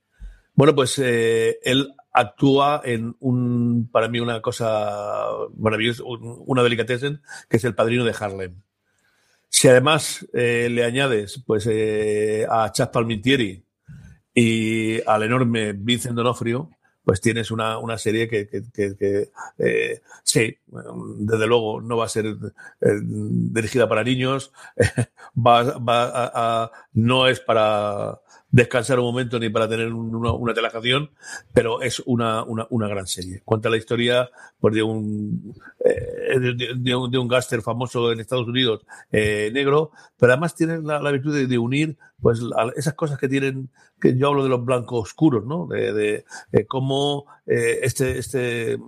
Bueno, 0.54 0.74
pues 0.74 0.98
eh, 1.00 1.60
él 1.64 1.94
actúa 2.12 2.82
en 2.84 3.16
un, 3.20 3.90
para 3.92 4.08
mí, 4.08 4.20
una 4.20 4.42
cosa 4.42 5.28
maravillosa, 5.56 6.04
una 6.04 6.64
delicatessen, 6.64 7.22
que 7.48 7.58
es 7.58 7.64
el 7.64 7.76
padrino 7.76 8.04
de 8.04 8.16
Harlem. 8.20 8.62
Si 9.50 9.68
además 9.68 10.28
eh, 10.34 10.68
le 10.70 10.84
añades 10.84 11.42
pues 11.46 11.68
eh, 11.68 12.46
a 12.50 12.72
Chad 12.72 12.92
Palmintieri 12.92 13.64
y 14.34 15.02
al 15.08 15.24
enorme 15.24 15.74
Vincent 15.74 16.16
Donofrio, 16.16 16.72
pues 17.08 17.22
tienes 17.22 17.52
una, 17.52 17.78
una 17.78 17.98
serie 17.98 18.28
que, 18.28 18.50
que, 18.50 18.64
que, 18.74 19.32
eh, 19.60 20.02
sí, 20.24 20.58
desde 21.20 21.48
luego 21.48 21.80
no 21.80 21.96
va 21.96 22.04
a 22.04 22.10
ser 22.10 22.26
eh, 22.26 23.00
dirigida 23.02 23.88
para 23.88 24.04
niños, 24.04 24.52
va, 25.34 25.78
va 25.78 26.04
a, 26.04 26.32
a, 26.66 26.72
no 26.92 27.28
es 27.28 27.40
para 27.40 28.20
descansar 28.58 28.98
un 28.98 29.06
momento 29.06 29.40
ni 29.40 29.50
para 29.50 29.70
tener 29.70 29.94
una, 29.94 30.32
una 30.32 30.54
pero 31.54 31.80
es 31.84 32.02
una, 32.08 32.44
una, 32.44 32.66
una, 32.72 32.88
gran 32.88 33.06
serie. 33.06 33.44
Cuenta 33.46 33.70
la 33.70 33.78
historia 33.78 34.32
pues, 34.60 34.74
de, 34.74 34.82
un, 34.82 35.54
eh, 35.86 36.40
de, 36.76 36.96
un, 36.96 37.12
de 37.12 37.18
un 37.20 37.28
gáster 37.28 37.62
famoso 37.62 38.12
en 38.12 38.20
Estados 38.20 38.48
Unidos 38.48 38.82
eh, 39.12 39.52
negro, 39.54 39.92
pero 40.18 40.32
además 40.32 40.56
tiene 40.56 40.80
la, 40.80 41.12
virtud 41.12 41.48
de, 41.48 41.58
unir 41.60 41.98
pues 42.20 42.42
esas 42.76 42.96
cosas 42.96 43.20
que 43.20 43.28
tienen, 43.28 43.70
que 44.02 44.18
yo 44.18 44.30
hablo 44.30 44.42
de 44.44 44.50
los 44.50 44.66
blancos 44.66 45.02
oscuros, 45.04 45.46
¿no? 45.46 45.68
De, 45.68 46.26
de 46.52 46.66
cómo 46.66 47.28
eh, 47.46 47.82
este, 47.84 48.18
este, 48.18 48.80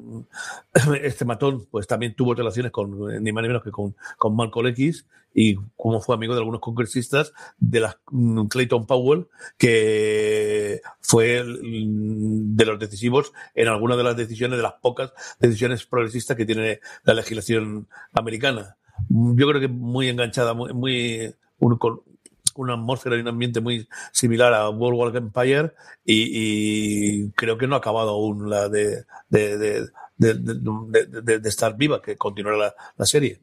este 1.04 1.26
matón 1.26 1.68
pues 1.70 1.86
también 1.86 2.16
tuvo 2.16 2.34
relaciones 2.34 2.72
con 2.72 2.90
ni 3.24 3.32
más 3.32 3.44
ni 3.44 3.48
menos 3.50 3.64
que 3.64 3.70
con, 3.70 3.96
con 4.18 4.36
Malcolm 4.36 4.66
X 4.68 5.06
y 5.42 5.56
como 5.78 6.02
fue 6.02 6.16
amigo 6.16 6.34
de 6.34 6.42
algunos 6.42 6.60
congresistas 6.60 7.32
de 7.60 7.80
la 7.80 7.98
mm, 8.12 8.48
Clayton 8.48 8.86
Powell, 8.86 9.28
que 9.58 10.82
fue 11.00 11.46
de 11.46 12.66
los 12.66 12.78
decisivos 12.78 13.32
en 13.56 13.70
algunas 13.70 13.96
de 13.96 14.04
las 14.04 14.18
decisiones, 14.18 14.58
de 14.58 14.64
las 14.64 14.74
pocas 14.82 15.14
decisiones 15.40 15.86
progresistas 15.86 16.36
que 16.36 16.46
tiene 16.46 16.82
la 17.04 17.14
legislación 17.14 17.88
americana. 18.12 18.76
Yo 19.08 19.48
creo 19.48 19.62
que 19.62 19.70
muy 19.70 20.10
enganchada, 20.10 20.54
muy, 20.54 20.74
muy 20.74 21.34
un, 21.60 21.78
con 21.78 22.02
una 22.56 22.74
atmósfera 22.74 23.16
y 23.16 23.22
un 23.22 23.30
ambiente 23.30 23.62
muy 23.62 23.88
similar 24.12 24.54
a 24.54 24.70
World 24.70 25.00
War 25.00 25.16
Empire 25.16 25.72
y, 26.04 27.30
creo 27.32 27.58
que 27.58 27.66
no 27.66 27.76
ha 27.76 27.78
acabado 27.78 28.10
aún 28.10 28.50
la 28.50 28.68
de 28.68 29.06
estar 31.46 31.78
viva, 31.78 32.02
que 32.02 32.18
continuará 32.18 32.58
la, 32.58 32.76
la 32.98 33.06
serie. 33.06 33.40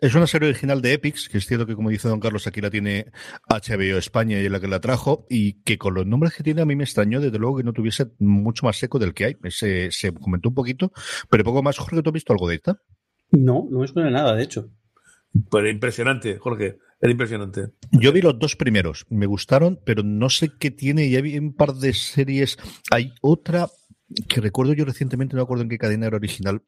Es 0.00 0.14
una 0.14 0.28
serie 0.28 0.48
original 0.48 0.80
de 0.80 0.92
Epix, 0.92 1.28
que 1.28 1.38
es 1.38 1.46
cierto 1.46 1.66
que, 1.66 1.74
como 1.74 1.90
dice 1.90 2.08
Don 2.08 2.20
Carlos, 2.20 2.46
aquí 2.46 2.60
la 2.60 2.70
tiene 2.70 3.10
HBO 3.48 3.98
España 3.98 4.40
y 4.40 4.44
es 4.44 4.50
la 4.50 4.60
que 4.60 4.68
la 4.68 4.80
trajo, 4.80 5.26
y 5.28 5.54
que 5.62 5.76
con 5.76 5.94
los 5.94 6.06
nombres 6.06 6.34
que 6.34 6.44
tiene 6.44 6.62
a 6.62 6.64
mí 6.64 6.76
me 6.76 6.84
extrañó, 6.84 7.20
desde 7.20 7.38
luego, 7.38 7.56
que 7.56 7.64
no 7.64 7.72
tuviese 7.72 8.06
mucho 8.20 8.64
más 8.64 8.76
seco 8.76 9.00
del 9.00 9.12
que 9.12 9.24
hay. 9.24 9.36
Se, 9.50 9.90
se 9.90 10.12
comentó 10.12 10.50
un 10.50 10.54
poquito, 10.54 10.92
pero 11.28 11.42
poco 11.42 11.64
más. 11.64 11.78
Jorge, 11.78 12.00
¿tú 12.00 12.10
has 12.10 12.14
visto 12.14 12.32
algo 12.32 12.48
de 12.48 12.54
esta? 12.54 12.80
No, 13.32 13.66
no 13.70 13.80
me 13.80 13.88
suena 13.88 14.10
nada, 14.10 14.36
de 14.36 14.44
hecho. 14.44 14.70
Pero 15.50 15.68
impresionante, 15.68 16.38
Jorge. 16.38 16.78
Era 17.00 17.12
impresionante. 17.12 17.72
Yo 17.92 18.12
vi 18.12 18.22
los 18.22 18.38
dos 18.38 18.56
primeros, 18.56 19.04
me 19.08 19.26
gustaron, 19.26 19.80
pero 19.84 20.02
no 20.02 20.30
sé 20.30 20.50
qué 20.58 20.70
tiene. 20.70 21.10
Ya 21.10 21.20
vi 21.20 21.38
un 21.38 21.54
par 21.54 21.74
de 21.74 21.92
series. 21.92 22.56
Hay 22.90 23.14
otra 23.20 23.68
que 24.28 24.40
recuerdo 24.40 24.72
yo 24.72 24.84
recientemente, 24.84 25.34
no 25.34 25.40
me 25.40 25.44
acuerdo 25.44 25.62
en 25.62 25.68
qué 25.68 25.78
cadena 25.78 26.06
era 26.06 26.16
original, 26.16 26.62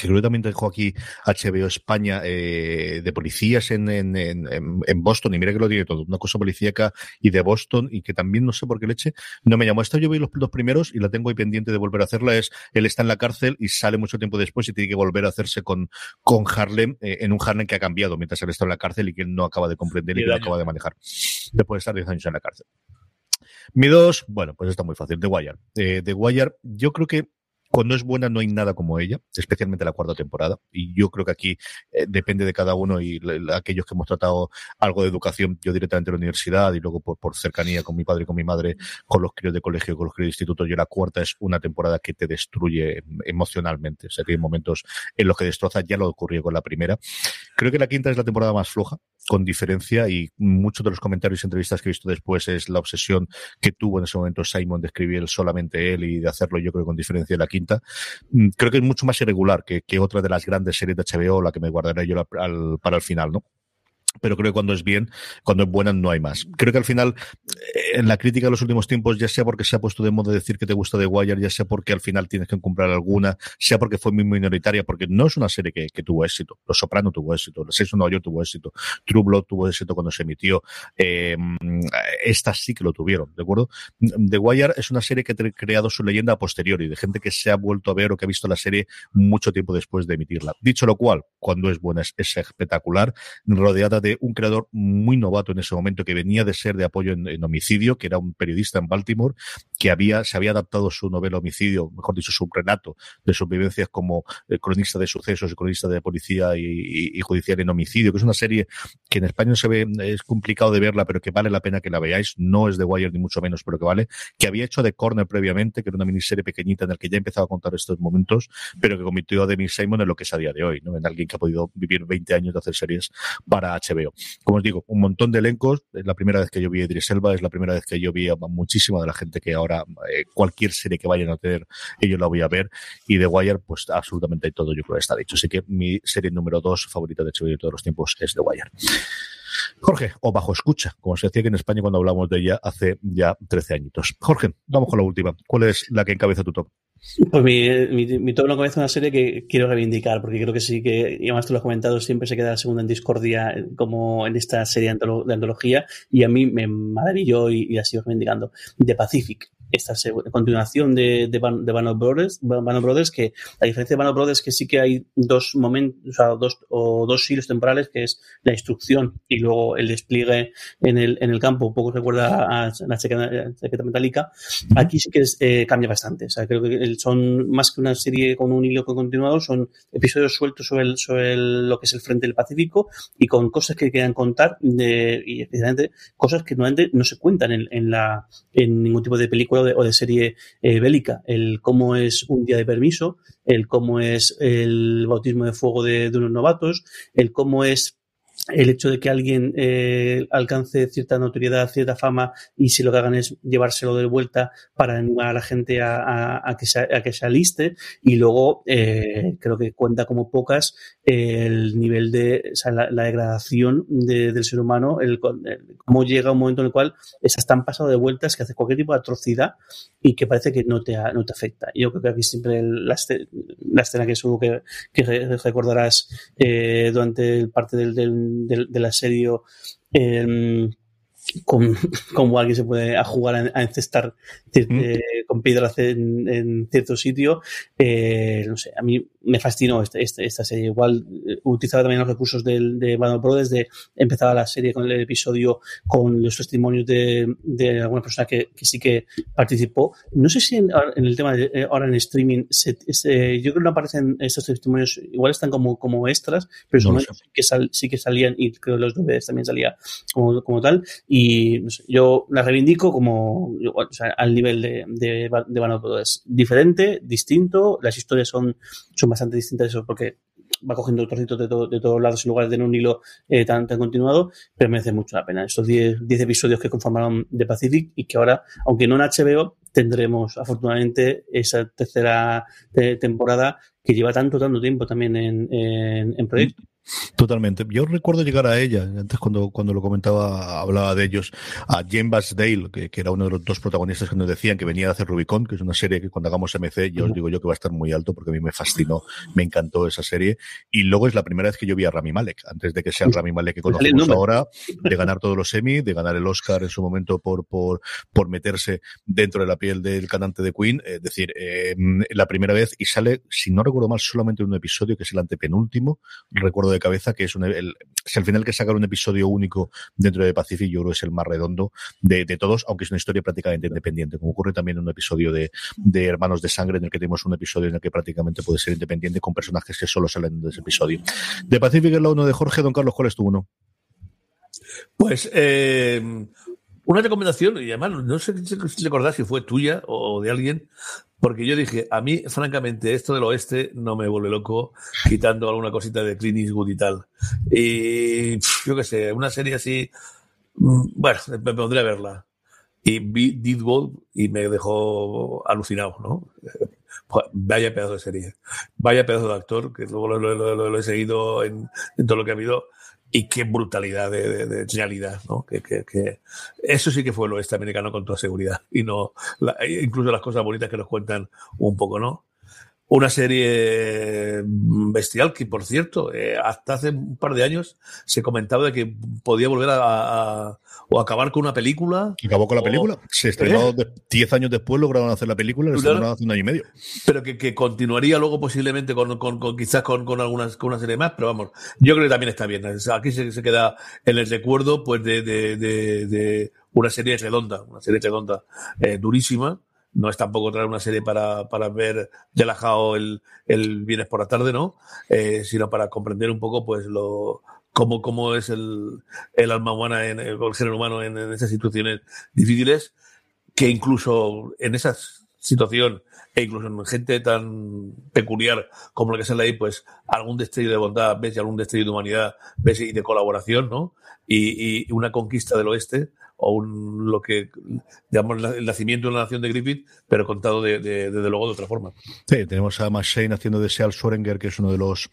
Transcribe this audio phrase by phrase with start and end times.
[0.00, 0.94] que creo que también dejó aquí
[1.26, 4.48] HBO España eh, de policías en, en, en,
[4.86, 8.02] en, Boston, y mira que lo tiene todo, una cosa policíaca y de Boston, y
[8.02, 9.12] que también no sé por qué leche,
[9.44, 9.82] no me llamó.
[9.82, 12.36] Esta yo vi los dos primeros y la tengo ahí pendiente de volver a hacerla,
[12.36, 15.24] es, él está en la cárcel y sale mucho tiempo después y tiene que volver
[15.24, 15.90] a hacerse con,
[16.22, 19.08] con Harlem, eh, en un Harlem que ha cambiado mientras él está en la cárcel
[19.08, 20.94] y que él no acaba de comprender y, y que no acaba de manejar,
[21.52, 22.66] después de estar 10 años en la cárcel.
[23.72, 25.54] Mi dos, bueno, pues está muy fácil, The Wire.
[25.76, 27.28] Eh, The Wire, yo creo que
[27.70, 30.58] cuando es buena no hay nada como ella, especialmente la cuarta temporada.
[30.72, 31.58] Y yo creo que aquí
[31.92, 33.20] eh, depende de cada uno y
[33.52, 37.16] aquellos que hemos tratado algo de educación, yo directamente en la universidad y luego por,
[37.18, 38.76] por cercanía con mi padre y con mi madre,
[39.06, 41.60] con los críos de colegio, con los críos de instituto, yo la cuarta es una
[41.60, 44.08] temporada que te destruye emocionalmente.
[44.08, 44.82] O sea, que hay momentos
[45.16, 46.98] en los que destroza, ya lo ocurrió con la primera.
[47.56, 48.96] Creo que la quinta es la temporada más floja,
[49.28, 52.78] con diferencia, y muchos de los comentarios y entrevistas que he visto después es la
[52.78, 53.28] obsesión
[53.60, 56.84] que tuvo en ese momento Simon de escribir solamente él y de hacerlo yo creo
[56.84, 57.80] con diferencia de la quinta
[58.30, 61.04] mm, creo que es mucho más irregular que, que otra de las grandes series de
[61.04, 63.44] HBO, la que me guardaré yo al, para el final, ¿no?
[64.20, 65.10] Pero creo que cuando es bien,
[65.44, 66.46] cuando es buena, no hay más.
[66.56, 67.14] Creo que al final,
[67.74, 70.10] eh, en la crítica de los últimos tiempos, ya sea porque se ha puesto de
[70.10, 72.90] moda decir que te gusta de Wire, ya sea porque al final tienes que comprar
[72.90, 76.58] alguna, sea porque fue muy minoritaria, porque no es una serie que, que tuvo éxito.
[76.66, 78.72] Los Soprano tuvo éxito, Los Seis de Nueva York tuvo éxito,
[79.04, 80.62] True Blood tuvo éxito cuando se emitió.
[80.96, 81.36] Eh,
[82.24, 83.68] estas sí que lo tuvieron, ¿de acuerdo?
[83.98, 87.30] The Wire es una serie que ha creado su leyenda a posteriori, de gente que
[87.30, 90.14] se ha vuelto a ver o que ha visto la serie mucho tiempo después de
[90.14, 90.52] emitirla.
[90.60, 93.14] Dicho lo cual, cuando es buena es, es espectacular,
[93.46, 97.12] rodeada de un creador muy novato en ese momento que venía de ser de apoyo
[97.12, 99.34] en, homicidio, que era un periodista en Baltimore,
[99.78, 103.88] que había, se había adaptado su novela Homicidio, mejor dicho, su relato de sus vivencias
[103.88, 108.24] como eh, cronista de sucesos y cronista de policía y, judicial en homicidio, que es
[108.24, 108.66] una serie
[109.08, 111.90] que en España se ve, es complicado de verla, pero que vale la pena que
[111.90, 112.34] la veáis.
[112.36, 114.08] No es de Wire ni mucho menos, pero que vale.
[114.38, 117.18] Que había hecho de Corner previamente, que era una miniserie pequeñita en la que ya
[117.18, 118.48] empezaba a contar estos momentos,
[118.80, 120.96] pero que convirtió a Demi Simon en lo que es a día de hoy, ¿no?
[120.96, 123.10] En alguien que ha podido vivir 20 años de hacer series
[123.48, 123.89] para HBO.
[124.44, 125.82] Como os digo, un montón de elencos.
[125.92, 128.00] Es la primera vez que yo vi a Idris Elba, es la primera vez que
[128.00, 131.36] yo vi a muchísima de la gente que ahora eh, cualquier serie que vayan a
[131.36, 131.66] tener,
[132.00, 132.70] ellos la voy a ver.
[133.06, 135.34] Y The Wire, pues absolutamente todo yo creo que está dicho.
[135.34, 138.40] Así que mi serie número dos favorita de HBO de todos los tiempos es The
[138.40, 138.70] Wire.
[139.80, 142.98] Jorge, o bajo escucha, como se decía que en España cuando hablamos de ella hace
[143.02, 144.14] ya 13 añitos.
[144.20, 145.36] Jorge, vamos con la última.
[145.46, 146.68] ¿Cuál es la que encabeza tu top?
[147.30, 150.82] Pues mi, mi, mi top es una serie que quiero reivindicar, porque creo que sí
[150.82, 153.68] que, y además tú lo has comentado, siempre se queda la segunda en discordia eh,
[153.74, 158.52] como en esta serie de antología, y a mí me maravilló y, y la reivindicando.
[158.84, 159.94] The Pacific esta
[160.30, 164.66] continuación de, de, de Band Brothers, Brothers, que a diferencia de Band Brothers, que sí
[164.66, 169.20] que hay dos momentos, o sea, dos, o dos hilos temporales, que es la instrucción
[169.28, 173.84] y luego el despliegue en el, en el campo, un poco recuerda a la chaqueta,
[173.84, 174.30] metálica,
[174.76, 176.26] aquí sí que eh, cambia bastante.
[176.26, 180.34] O sea, creo que son más que una serie con un hilo continuado, son episodios
[180.34, 182.88] sueltos sobre, el, sobre lo que es el frente del Pacífico
[183.18, 187.52] y con cosas que quieran contar de, y especialmente cosas que normalmente no se cuentan
[187.52, 191.96] en, en, la, en ningún tipo de película o de, serie eh, bélica, el cómo
[191.96, 196.30] es un día de permiso, el cómo es el bautismo de fuego de, de unos
[196.30, 196.84] novatos,
[197.14, 197.99] el cómo es
[198.52, 202.98] el hecho de que alguien eh, alcance cierta notoriedad, cierta fama y si lo que
[202.98, 207.12] hagan es llevárselo de vuelta para animar a la gente a, que, se, a que
[207.12, 210.74] se aliste y luego eh, creo que cuenta como pocas
[211.04, 216.72] el nivel de la, degradación del ser humano, el, cómo llega un momento en el
[216.72, 219.54] cual estás tan pasado de vueltas que hace cualquier tipo de atrocidad
[220.00, 221.70] y que parece que no te, no te afecta.
[221.74, 224.62] Yo creo que aquí siempre la, escena que subo que,
[225.42, 229.42] recordarás eh, durante parte del, del, del, asedio
[229.92, 230.70] eh,
[231.44, 231.76] con,
[232.14, 234.14] como alguien se puede a jugar a, encestar
[234.52, 237.40] eh, con piedras en, en, cierto sitio.
[237.78, 240.66] Eh, no sé, a mí me fascinó este, este, esta serie.
[240.66, 244.84] Igual eh, utilizaba también los recursos del, de Band Pro desde empezaba la serie con
[244.84, 249.94] el episodio con los testimonios de, de alguna persona que, que, sí que participó.
[250.12, 253.54] No sé si en, en el tema de ahora en streaming, se, se, yo creo
[253.54, 257.68] que no aparecen estos testimonios, igual están como, como extras, pero no sí, que sal,
[257.72, 259.76] sí que salían y creo que los DVDs también salía
[260.12, 260.84] como, como tal.
[261.06, 261.19] Y
[261.68, 267.78] sé, yo la reivindico como o sea, al nivel de, de, de Es diferente, distinto,
[267.82, 268.56] las historias son,
[268.94, 270.18] son bastante distintas eso porque
[270.68, 273.66] va cogiendo trocitos de, de todos lados en lugar de tener un hilo eh, tan,
[273.66, 275.44] tan continuado, pero merece mucho la pena.
[275.44, 280.36] Estos 10 episodios que conformaron The Pacific y que ahora, aunque no en HBO, tendremos
[280.36, 282.44] afortunadamente esa tercera
[282.74, 286.62] eh, temporada que lleva tanto, tanto tiempo también en, en, en proyecto.
[287.16, 287.64] Totalmente.
[287.68, 291.30] Yo recuerdo llegar a ella, antes cuando, cuando lo comentaba, hablaba de ellos,
[291.68, 294.64] a Jane Basdale, que, que, era uno de los dos protagonistas que nos decían que
[294.64, 297.28] venía a hacer Rubicon, que es una serie que cuando hagamos MC, yo os digo
[297.28, 299.02] yo que va a estar muy alto porque a mí me fascinó,
[299.34, 300.38] me encantó esa serie.
[300.70, 302.92] Y luego es la primera vez que yo vi a Rami Malek, antes de que
[302.92, 304.46] sea el Rami Malek que conocemos ahora,
[304.82, 307.80] de ganar todos los Emmy, de ganar el Oscar en su momento por, por,
[308.12, 310.82] por meterse dentro de la piel del cantante de Queen.
[310.84, 311.76] Es decir, eh,
[312.10, 315.12] la primera vez y sale, si no recuerdo mal, solamente en un episodio que es
[315.12, 316.00] el antepenúltimo,
[316.30, 317.74] recuerdo de cabeza, que es un, el,
[318.04, 321.02] si al final que sacar un episodio único dentro de Pacific, yo creo que es
[321.02, 324.78] el más redondo de, de, todos, aunque es una historia prácticamente independiente, como ocurre también
[324.78, 327.74] en un episodio de, de Hermanos de Sangre, en el que tenemos un episodio en
[327.74, 331.02] el que prácticamente puede ser independiente con personajes que solo salen de ese episodio.
[331.44, 333.48] De Pacific es la uno de Jorge, don Carlos, ¿cuál es tu uno?
[334.96, 336.02] Pues eh,
[336.84, 340.68] una recomendación, y además no sé si recordás si fue tuya o de alguien,
[341.20, 344.72] porque yo dije, a mí, francamente, esto del oeste no me vuelve loco,
[345.08, 347.06] quitando alguna cosita de Clint Eastwood y tal.
[347.50, 349.90] Y yo qué sé, una serie así,
[350.54, 352.26] mm, bueno, me pondré a verla.
[352.82, 356.28] Y vi Deadwood y me dejó alucinado, ¿no?
[357.32, 358.34] Vaya pedazo de serie.
[358.78, 361.68] Vaya pedazo de actor, que luego lo, lo, lo, lo he seguido en,
[361.98, 362.64] en, todo lo que ha habido.
[363.12, 365.44] Y qué brutalidad de, de, genialidad, ¿no?
[365.44, 366.20] Que, que, que,
[366.62, 369.12] eso sí que fue el oeste americano con toda seguridad y no
[369.68, 371.28] incluso las cosas bonitas que nos cuentan
[371.58, 372.24] un poco, ¿no?
[372.86, 378.64] Una serie bestial que, por cierto, eh, hasta hace un par de años se comentaba
[378.64, 380.58] de que podía volver a, a
[380.90, 382.14] o acabar con una película.
[382.24, 382.98] Acabó con la película.
[383.08, 383.72] Se estrenó
[384.10, 386.10] 10 años después, lograron hacer la película, y claro.
[386.10, 386.64] hace un año y medio.
[387.06, 390.78] Pero que, que continuaría luego posiblemente con, con, con quizás con, con, algunas, con una
[390.78, 392.64] serie más, pero vamos, yo creo que también está bien.
[392.66, 397.62] Aquí se, se queda en el recuerdo pues de, de, de, de una serie redonda,
[397.62, 398.44] una serie redonda
[398.80, 399.60] eh, durísima
[399.92, 404.26] no es tampoco traer una serie para, para ver relajado el, el viernes por la
[404.26, 404.76] tarde, ¿no?
[405.08, 409.02] Eh, sino para comprender un poco, pues, lo, cómo, cómo es el,
[409.34, 412.00] el alma humana, en, el, género humano en, en esas situaciones
[412.32, 412.94] difíciles,
[413.54, 414.96] que incluso en esa
[415.38, 416.02] situación
[416.34, 420.76] e incluso en gente tan peculiar como la que la ahí, pues algún destello de
[420.76, 423.94] bondad, ves, y algún destello de humanidad, ves, y de colaboración, ¿no?
[424.26, 426.10] Y, y una conquista del oeste,
[426.40, 427.50] o un, lo que
[428.10, 431.52] llamamos el nacimiento de la nación de Griffith, pero contado de, de, desde luego de
[431.52, 431.92] otra forma.
[432.26, 435.10] Sí, tenemos a Shane haciendo de Seal Schwerenger, que es uno de los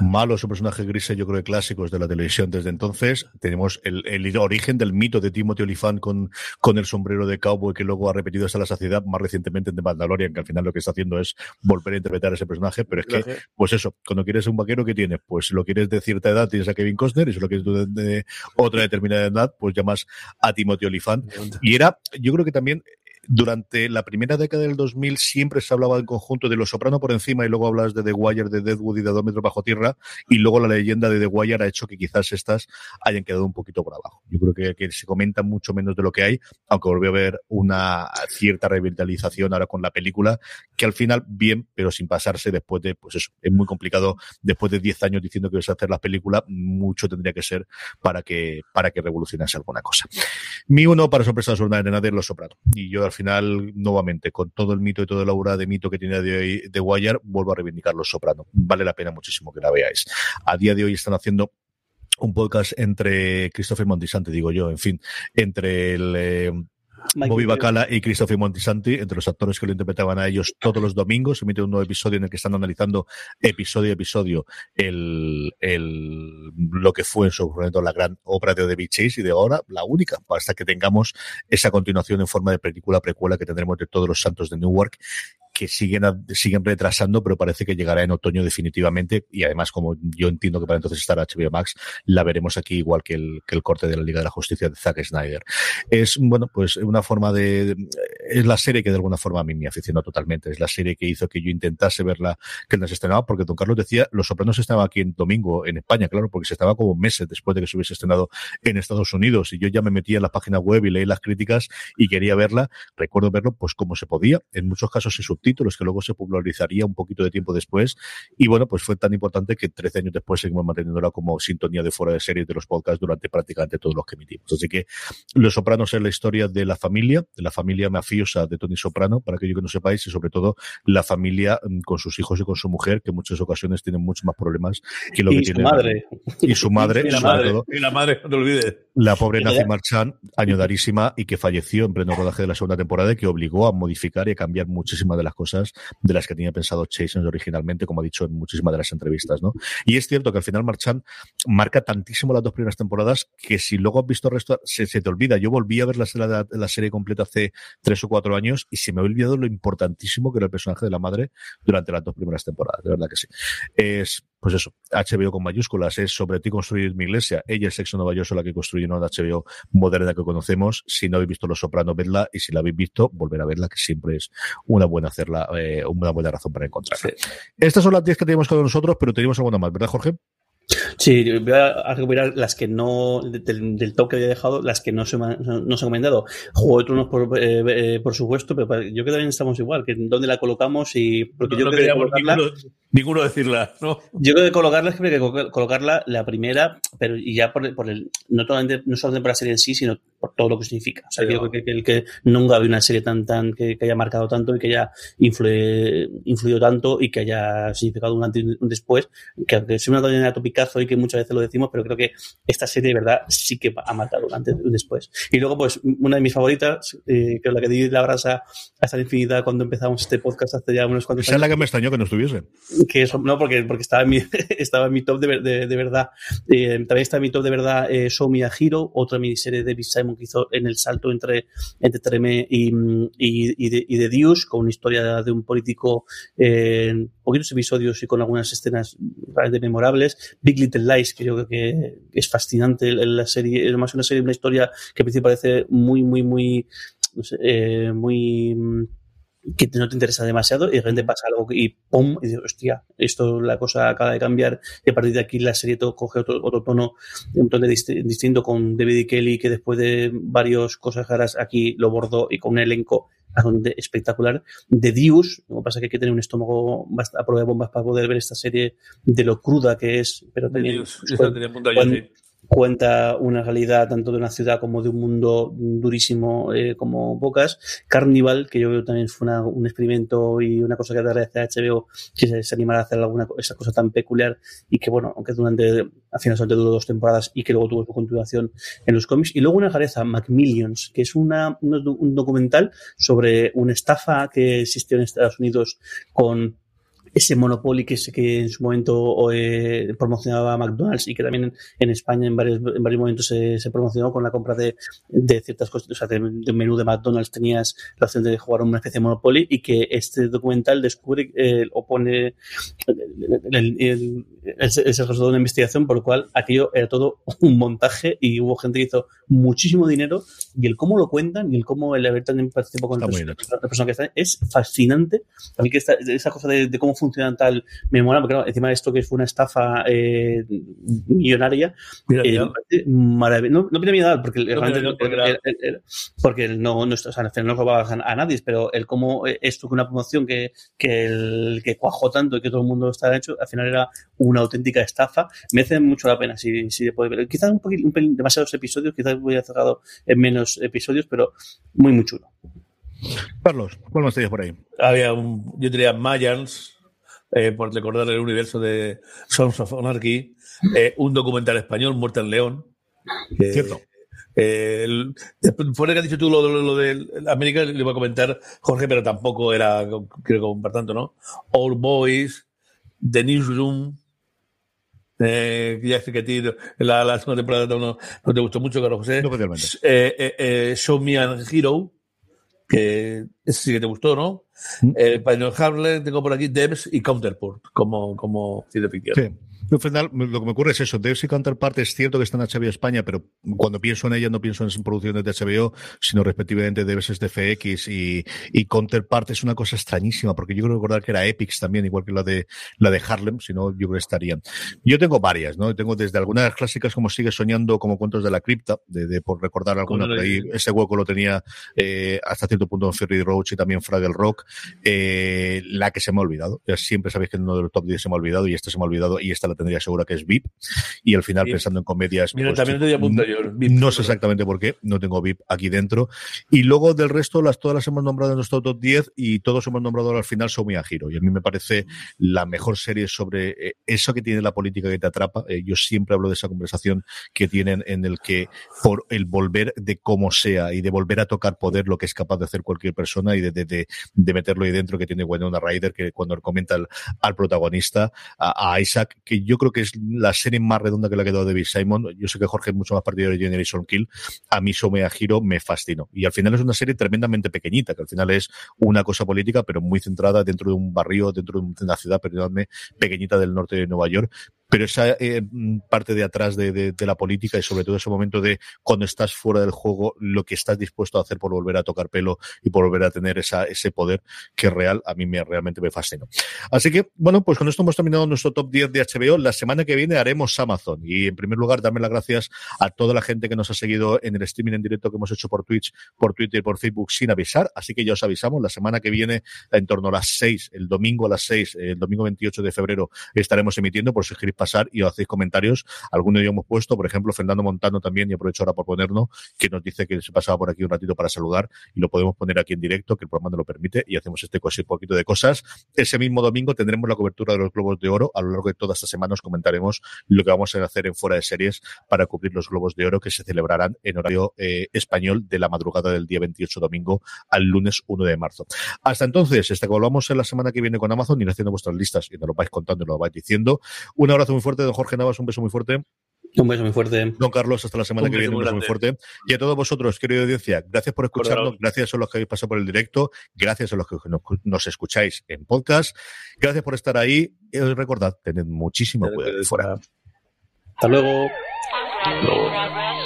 [0.00, 3.26] malos o personajes grises, yo creo, clásicos de la televisión desde entonces.
[3.40, 6.30] Tenemos el, el origen del mito de Timothy Olyphant con,
[6.60, 9.76] con el sombrero de cowboy que luego ha repetido hasta la saciedad, más recientemente en
[9.76, 12.44] The Mandalorian, que al final lo que está haciendo es volver a interpretar a ese
[12.44, 15.20] personaje, pero es que, pues eso, cuando quieres un vaquero, ¿qué tienes?
[15.26, 17.64] Pues si lo quieres de cierta edad, tienes a Kevin Costner, y si lo quieres
[17.64, 18.26] de, de
[18.56, 20.06] otra determinada edad, pues llamas
[20.40, 21.32] a Timothy Timothy Olyphant.
[21.62, 22.82] Y era, yo creo que también
[23.28, 27.12] durante la primera década del 2000 siempre se hablaba en conjunto de Los Soprano por
[27.12, 29.96] encima y luego hablas de The Wire, de Deadwood y de Dos metros bajo tierra
[30.28, 32.66] y luego la leyenda de The Wire ha hecho que quizás estas
[33.00, 34.22] hayan quedado un poquito por abajo.
[34.28, 37.40] Yo creo que, se comenta mucho menos de lo que hay, aunque volvió a haber
[37.48, 40.38] una cierta revitalización ahora con la película,
[40.76, 44.70] que al final bien, pero sin pasarse después de, pues eso, es muy complicado después
[44.70, 47.66] de 10 años diciendo que vas a hacer la película, mucho tendría que ser
[48.00, 50.06] para que, para que revolucionase alguna cosa.
[50.68, 52.56] Mi uno, para sorpresa de nadie, Los Soprano.
[52.74, 55.98] Y yo final, nuevamente, con todo el mito y toda la aura de mito que
[55.98, 58.46] tiene de hoy de Wire, vuelvo a reivindicar Los Soprano.
[58.52, 60.04] Vale la pena muchísimo que la veáis.
[60.44, 61.52] A día de hoy están haciendo
[62.18, 65.00] un podcast entre Christopher Montisanti, digo yo, en fin,
[65.34, 66.52] entre el eh,
[67.14, 70.94] Bobby Bacala y Christopher Montisanti, entre los actores que lo interpretaban a ellos todos los
[70.94, 73.06] domingos, emite un nuevo episodio en el que están analizando
[73.40, 78.66] episodio a episodio el, el, lo que fue en su momento la gran obra de
[78.66, 81.14] David Chase y de ahora la única, hasta que tengamos
[81.48, 84.98] esa continuación en forma de película precuela que tendremos de todos los santos de Newark
[85.56, 89.24] que siguen, siguen retrasando, pero parece que llegará en otoño definitivamente.
[89.30, 91.74] Y además, como yo entiendo que para entonces estará HBO Max,
[92.04, 94.68] la veremos aquí igual que el, que el corte de la Liga de la Justicia
[94.68, 95.42] de Zack Snyder.
[95.90, 97.74] Es, bueno, pues una forma de,
[98.28, 100.50] es la serie que de alguna forma a mí me aficionó totalmente.
[100.50, 102.38] Es la serie que hizo que yo intentase verla,
[102.68, 106.08] que nos estrenaba, porque Don Carlos decía, Los Sopranos estaba aquí en domingo en España,
[106.08, 108.28] claro, porque se estaba como meses después de que se hubiese estrenado
[108.62, 109.54] en Estados Unidos.
[109.54, 112.34] Y yo ya me metía en la página web y leí las críticas y quería
[112.34, 112.68] verla.
[112.94, 114.42] Recuerdo verlo, pues como se podía.
[114.52, 117.96] En muchos casos en subtítulos títulos que luego se popularizaría un poquito de tiempo después.
[118.36, 121.92] Y bueno, pues fue tan importante que 13 años después seguimos manteniéndola como sintonía de
[121.92, 124.52] fuera de series de los podcasts durante prácticamente todos los que emitimos.
[124.52, 124.86] Así que
[125.34, 129.20] Los Sopranos es la historia de la familia, de la familia mafiosa de Tony Soprano,
[129.20, 132.42] para aquello que no sepáis, y sobre todo la familia mm, con sus hijos y
[132.42, 134.80] con su mujer, que en muchas ocasiones tienen muchos más problemas
[135.14, 135.62] que lo y que tiene.
[135.62, 136.06] Madre.
[136.40, 137.02] Y su madre.
[137.06, 137.50] y la madre.
[137.50, 138.76] Todo, y la madre, no te olvides.
[138.94, 143.12] La pobre Nazi Marchand, añodarísima, y que falleció en pleno rodaje de la segunda temporada
[143.12, 146.34] y que obligó a modificar y a cambiar muchísimas de las cosas de las que
[146.34, 149.52] tenía pensado Chase originalmente, como ha dicho en muchísimas de las entrevistas, ¿no?
[149.84, 151.02] Y es cierto que al final Marchand
[151.46, 155.08] marca tantísimo las dos primeras temporadas que si luego has visto el resto, se, te
[155.08, 155.36] olvida.
[155.36, 157.52] Yo volví a ver la, serie completa hace
[157.82, 160.86] tres o cuatro años y se me ha olvidado lo importantísimo que era el personaje
[160.86, 161.30] de la madre
[161.62, 163.28] durante las dos primeras temporadas, de verdad que sí.
[163.76, 167.42] Es, pues eso, HBO con mayúsculas, es sobre ti construir mi iglesia.
[167.48, 170.84] Ella es Sexo Nueva York, la que construye una HBO moderna que conocemos.
[170.86, 173.68] Si no habéis visto Los Sopranos, vedla y si la habéis visto, volver a verla,
[173.68, 174.30] que siempre es
[174.66, 177.10] una buena hacerla, eh, una buena razón para encontrarla.
[177.10, 177.26] Sí.
[177.58, 180.16] Estas son las 10 que tenemos con nosotros, pero tenemos alguna más, ¿verdad, Jorge?
[180.98, 184.92] Sí, voy a recuperar las que no, del, del toque que había dejado, las que
[184.92, 186.24] no se, no, se han comentado.
[186.54, 189.84] Juego de Tronos, por, eh, eh, por supuesto, pero yo creo que también estamos igual,
[189.84, 191.24] que dónde la colocamos y.
[191.24, 192.50] Porque no, yo no creo que ninguno,
[192.92, 193.98] ninguno, decirla, ¿no?
[194.14, 198.10] Yo creo que colocarla es que colocarla la primera, pero y ya por, por el.
[198.28, 201.02] No, solamente, no solamente por la serie en sí, sino por todo lo que significa.
[201.08, 204.28] O sea, creo que, el que nunca había una serie tan, tan, que, haya marcado
[204.28, 209.08] tanto y que haya influido tanto y que haya significado un antes y un después,
[209.46, 212.12] que aunque soy una de topicazo y que muchas veces lo decimos, pero creo que
[212.46, 215.10] esta serie de verdad sí que ha marcado un antes y un después.
[215.30, 218.42] Y luego, pues, una de mis favoritas, eh, que es la que di la brasa
[218.80, 221.38] hasta la infinidad cuando empezamos este podcast hace ya unos cuantos Esa años.
[221.38, 222.42] es la que me extrañó que no estuviese.
[222.88, 224.16] Que eso, no, porque, porque estaba, en mi,
[224.58, 226.10] estaba en mi top de, de, verdad.
[226.48, 229.62] Eh, también está en mi top de verdad eh, Show Me a Hero, otra miniserie
[229.62, 229.84] de David
[230.14, 231.46] Que hizo en el salto entre,
[231.80, 232.70] entre Treme y,
[233.16, 236.04] y, de, y de Dios, con una historia de un político
[236.36, 238.96] eh, en poquitos episodios y con algunas escenas
[239.34, 240.36] realmente memorables.
[240.42, 244.22] Big Little Lies, que yo creo que es fascinante la serie, es más una serie,
[244.22, 246.66] una historia que a principio parece muy, muy, muy,
[247.40, 248.54] eh, muy
[249.56, 252.16] que no te interesa demasiado y de repente pasa algo y ¡pum!
[252.22, 255.54] y dices, hostia, esto la cosa acaba de cambiar y a partir de aquí la
[255.54, 256.94] serie todo coge otro, otro tono
[257.34, 261.90] un tono distinto con David y Kelly que después de varias cosas raras aquí lo
[261.90, 263.08] bordó y con un elenco
[263.76, 267.40] espectacular de Dios, lo que pasa es que hay que tener un estómago a prueba
[267.40, 270.82] de bombas para poder ver esta serie de lo cruda que es, pero también
[272.46, 277.58] cuenta una realidad tanto de una ciudad como de un mundo durísimo eh, como pocas.
[277.88, 281.86] Carnival, que yo creo también fue un experimento y una cosa que agradece a HBO
[282.14, 285.32] que se, se animara a hacer alguna esa cosa tan peculiar y que, bueno, aunque
[285.32, 288.52] durante, al final solamente duró dos temporadas y que luego tuvo su continuación
[288.86, 289.34] en los cómics.
[289.34, 294.96] Y luego una rareza, Macmillions, que es una, un documental sobre una estafa que existió
[294.96, 295.78] en Estados Unidos
[296.12, 296.56] con
[297.16, 302.26] ese Monopoly que, que en su momento eh, promocionaba McDonald's y que también en, España
[302.26, 304.76] en varios, en varios momentos se, se, promocionó con la compra de,
[305.08, 308.60] de ciertas cosas, o sea, de, un menú de McDonald's tenías la opción de jugar
[308.60, 312.34] una especie de Monopoly y que este documental descubre eh, o pone
[312.86, 314.26] el, el,
[314.58, 318.40] es, el resultado de una investigación por lo cual aquello era todo un montaje y
[318.40, 320.22] hubo gente que hizo muchísimo dinero
[320.54, 323.86] y el cómo lo cuentan y el cómo el haber también participado con la persona
[323.86, 325.22] que está es fascinante.
[325.56, 328.74] A mí que esa cosa de, de cómo funciona funcionan tal memoria, porque encima de
[328.74, 330.44] esto que fue una estafa eh,
[331.06, 331.74] millonaria,
[332.10, 332.38] eh,
[332.86, 334.96] no, no tiene miedo porque realmente no,
[336.22, 339.86] porque no, no, o sea, no robaba a, nadie, pero el cómo esto que una
[339.86, 343.48] promoción que, que, el, que cuajó tanto y que todo el mundo estaba hecho, al
[343.48, 343.88] final era
[344.18, 347.28] una auténtica estafa, me hace mucho la pena si, si puede ver.
[347.28, 351.32] Quizás un, poquito, un pelín, demasiados episodios, quizás voy a cerrado en menos episodios, pero
[351.74, 352.28] muy, muy chulo.
[353.42, 354.52] Carlos, ¿cuál más tenías por ahí?
[354.78, 356.75] Había un, yo diría Mayans,
[357.32, 360.36] eh, por recordar el universo de Sons of Anarchy,
[360.74, 362.66] eh, un documental español, Muerte en León.
[363.38, 363.80] Cierto.
[364.38, 364.86] Eh,
[365.40, 369.02] después de que has dicho tú lo, de América, le voy a comentar Jorge, pero
[369.02, 369.86] tampoco era,
[370.22, 371.14] creo que por tanto, ¿no?
[371.52, 372.46] All Boys,
[373.00, 373.96] The Newsroom,
[375.18, 376.42] eh, ya sé que a ti
[376.78, 379.22] la, la segunda temporada no, no, te gustó mucho, Carlos José.
[379.82, 381.92] Eh, Show Me an Hero,
[382.68, 384.44] que ese sí que te gustó, ¿no?
[384.82, 384.92] Mm.
[384.96, 389.14] El Pioneer Harley, tengo por aquí Devs y Counterport como, como cine ficción.
[389.14, 389.45] Sí.
[389.70, 390.98] Al final, lo que me ocurre es eso.
[390.98, 393.24] Devs y Counterpart es cierto que están en HBO España, pero
[393.56, 397.28] cuando pienso en ella no pienso en producciones de HBO, sino respectivamente Devs es de
[397.28, 401.60] FX y, y Counterpart es una cosa extrañísima, porque yo creo recordar que era Epics
[401.60, 402.46] también, igual que la de
[402.78, 404.42] la de Harlem, si no, yo creo que estarían.
[404.84, 405.74] Yo tengo varias, ¿no?
[405.74, 409.78] Tengo desde algunas clásicas como Sigue Soñando, como Cuentos de la Cripta, de, por recordar
[409.78, 411.42] alguna, por ahí ese hueco lo tenía
[411.74, 414.44] eh, hasta cierto punto en Ferry Roach y también Fraggle Rock.
[414.84, 416.62] Eh, la que se me ha olvidado.
[416.66, 418.70] Ya siempre sabéis que uno de los top 10 se me ha olvidado y esta
[418.70, 420.46] se me ha olvidado y esta la tendría segura que es VIP.
[421.02, 422.34] Y al final, pensando en comedias.
[422.34, 423.38] Mira, pues, también te apunto yo.
[423.70, 426.08] no sé exactamente por qué, no tengo VIP aquí dentro.
[426.50, 429.66] Y luego del resto, las todas las hemos nombrado en nuestro top 10 y todos
[429.66, 431.10] hemos nombrado al final Somi a Giro.
[431.10, 431.86] Y a mí me parece
[432.18, 435.44] la mejor serie sobre eh, eso que tiene la política que te atrapa.
[435.48, 438.48] Eh, yo siempre hablo de esa conversación que tienen en el que
[438.82, 442.14] por el volver de como sea y de volver a tocar poder lo que es
[442.14, 445.60] capaz de hacer cualquier persona y de, de, de, meterlo ahí dentro que tiene Winona
[445.60, 446.88] Ryder que cuando comenta al,
[447.20, 451.22] al protagonista a, Isaac que yo creo que es la serie más redonda que le
[451.22, 452.08] ha quedado David Simon.
[452.18, 454.08] Yo sé que Jorge es mucho más partidario de Generation Kill.
[454.50, 456.08] A mí Somea Giro me fascinó.
[456.12, 458.48] Y al final es una serie tremendamente pequeñita, que al final es
[458.78, 462.68] una cosa política, pero muy centrada dentro de un barrio, dentro de una ciudad, perdóname,
[462.98, 464.32] pequeñita del norte de Nueva York,
[464.68, 465.42] pero esa eh,
[465.88, 469.04] parte de atrás de, de, de, la política y sobre todo ese momento de cuando
[469.04, 472.38] estás fuera del juego, lo que estás dispuesto a hacer por volver a tocar pelo
[472.62, 474.22] y por volver a tener esa, ese poder
[474.54, 476.28] que real, a mí me realmente me fascinó.
[476.70, 479.38] Así que, bueno, pues con esto hemos terminado nuestro top 10 de HBO.
[479.38, 481.00] La semana que viene haremos Amazon.
[481.04, 484.18] Y en primer lugar, darme las gracias a toda la gente que nos ha seguido
[484.22, 487.12] en el streaming en directo que hemos hecho por Twitch, por Twitter y por Facebook
[487.12, 487.70] sin avisar.
[487.74, 490.88] Así que ya os avisamos, la semana que viene, en torno a las 6, el
[490.88, 495.02] domingo a las 6, el domingo 28 de febrero, estaremos emitiendo por suscribir pasar y
[495.02, 495.84] os hacéis comentarios.
[496.10, 499.28] Algunos ya hemos puesto, por ejemplo, Fernando Montano también, y aprovecho ahora por ponernos,
[499.58, 502.36] que nos dice que se pasaba por aquí un ratito para saludar y lo podemos
[502.36, 505.24] poner aquí en directo, que el programa nos lo permite, y hacemos este poquito de
[505.24, 505.62] cosas.
[505.94, 508.30] Ese mismo domingo tendremos la cobertura de los Globos de Oro.
[508.34, 511.14] A lo largo de toda esta semana os comentaremos lo que vamos a hacer en
[511.14, 514.88] fuera de series para cubrir los Globos de Oro que se celebrarán en horario eh,
[514.92, 518.66] español de la madrugada del día 28 domingo al lunes 1 de marzo.
[519.02, 521.94] Hasta entonces, hasta que volvamos en la semana que viene con Amazon, ir haciendo vuestras
[521.94, 523.80] listas y nos lo vais contando y nos lo vais diciendo.
[524.14, 526.02] Un abrazo muy fuerte, don Jorge Navas, un beso muy fuerte.
[526.56, 527.34] Un beso muy fuerte.
[527.38, 529.16] Don Carlos, hasta la semana que viene, un beso muy fuerte.
[529.46, 532.68] Y a todos vosotros, querida audiencia, gracias por escucharnos, gracias a los que habéis pasado
[532.68, 534.16] por el directo, gracias a los que
[534.64, 536.16] nos escucháis en podcast,
[536.58, 537.54] gracias por estar ahí.
[537.70, 539.94] Y recordad, tened muchísimo cuidado fuera.
[540.94, 541.50] Hasta luego.
[542.22, 543.25] Hasta luego.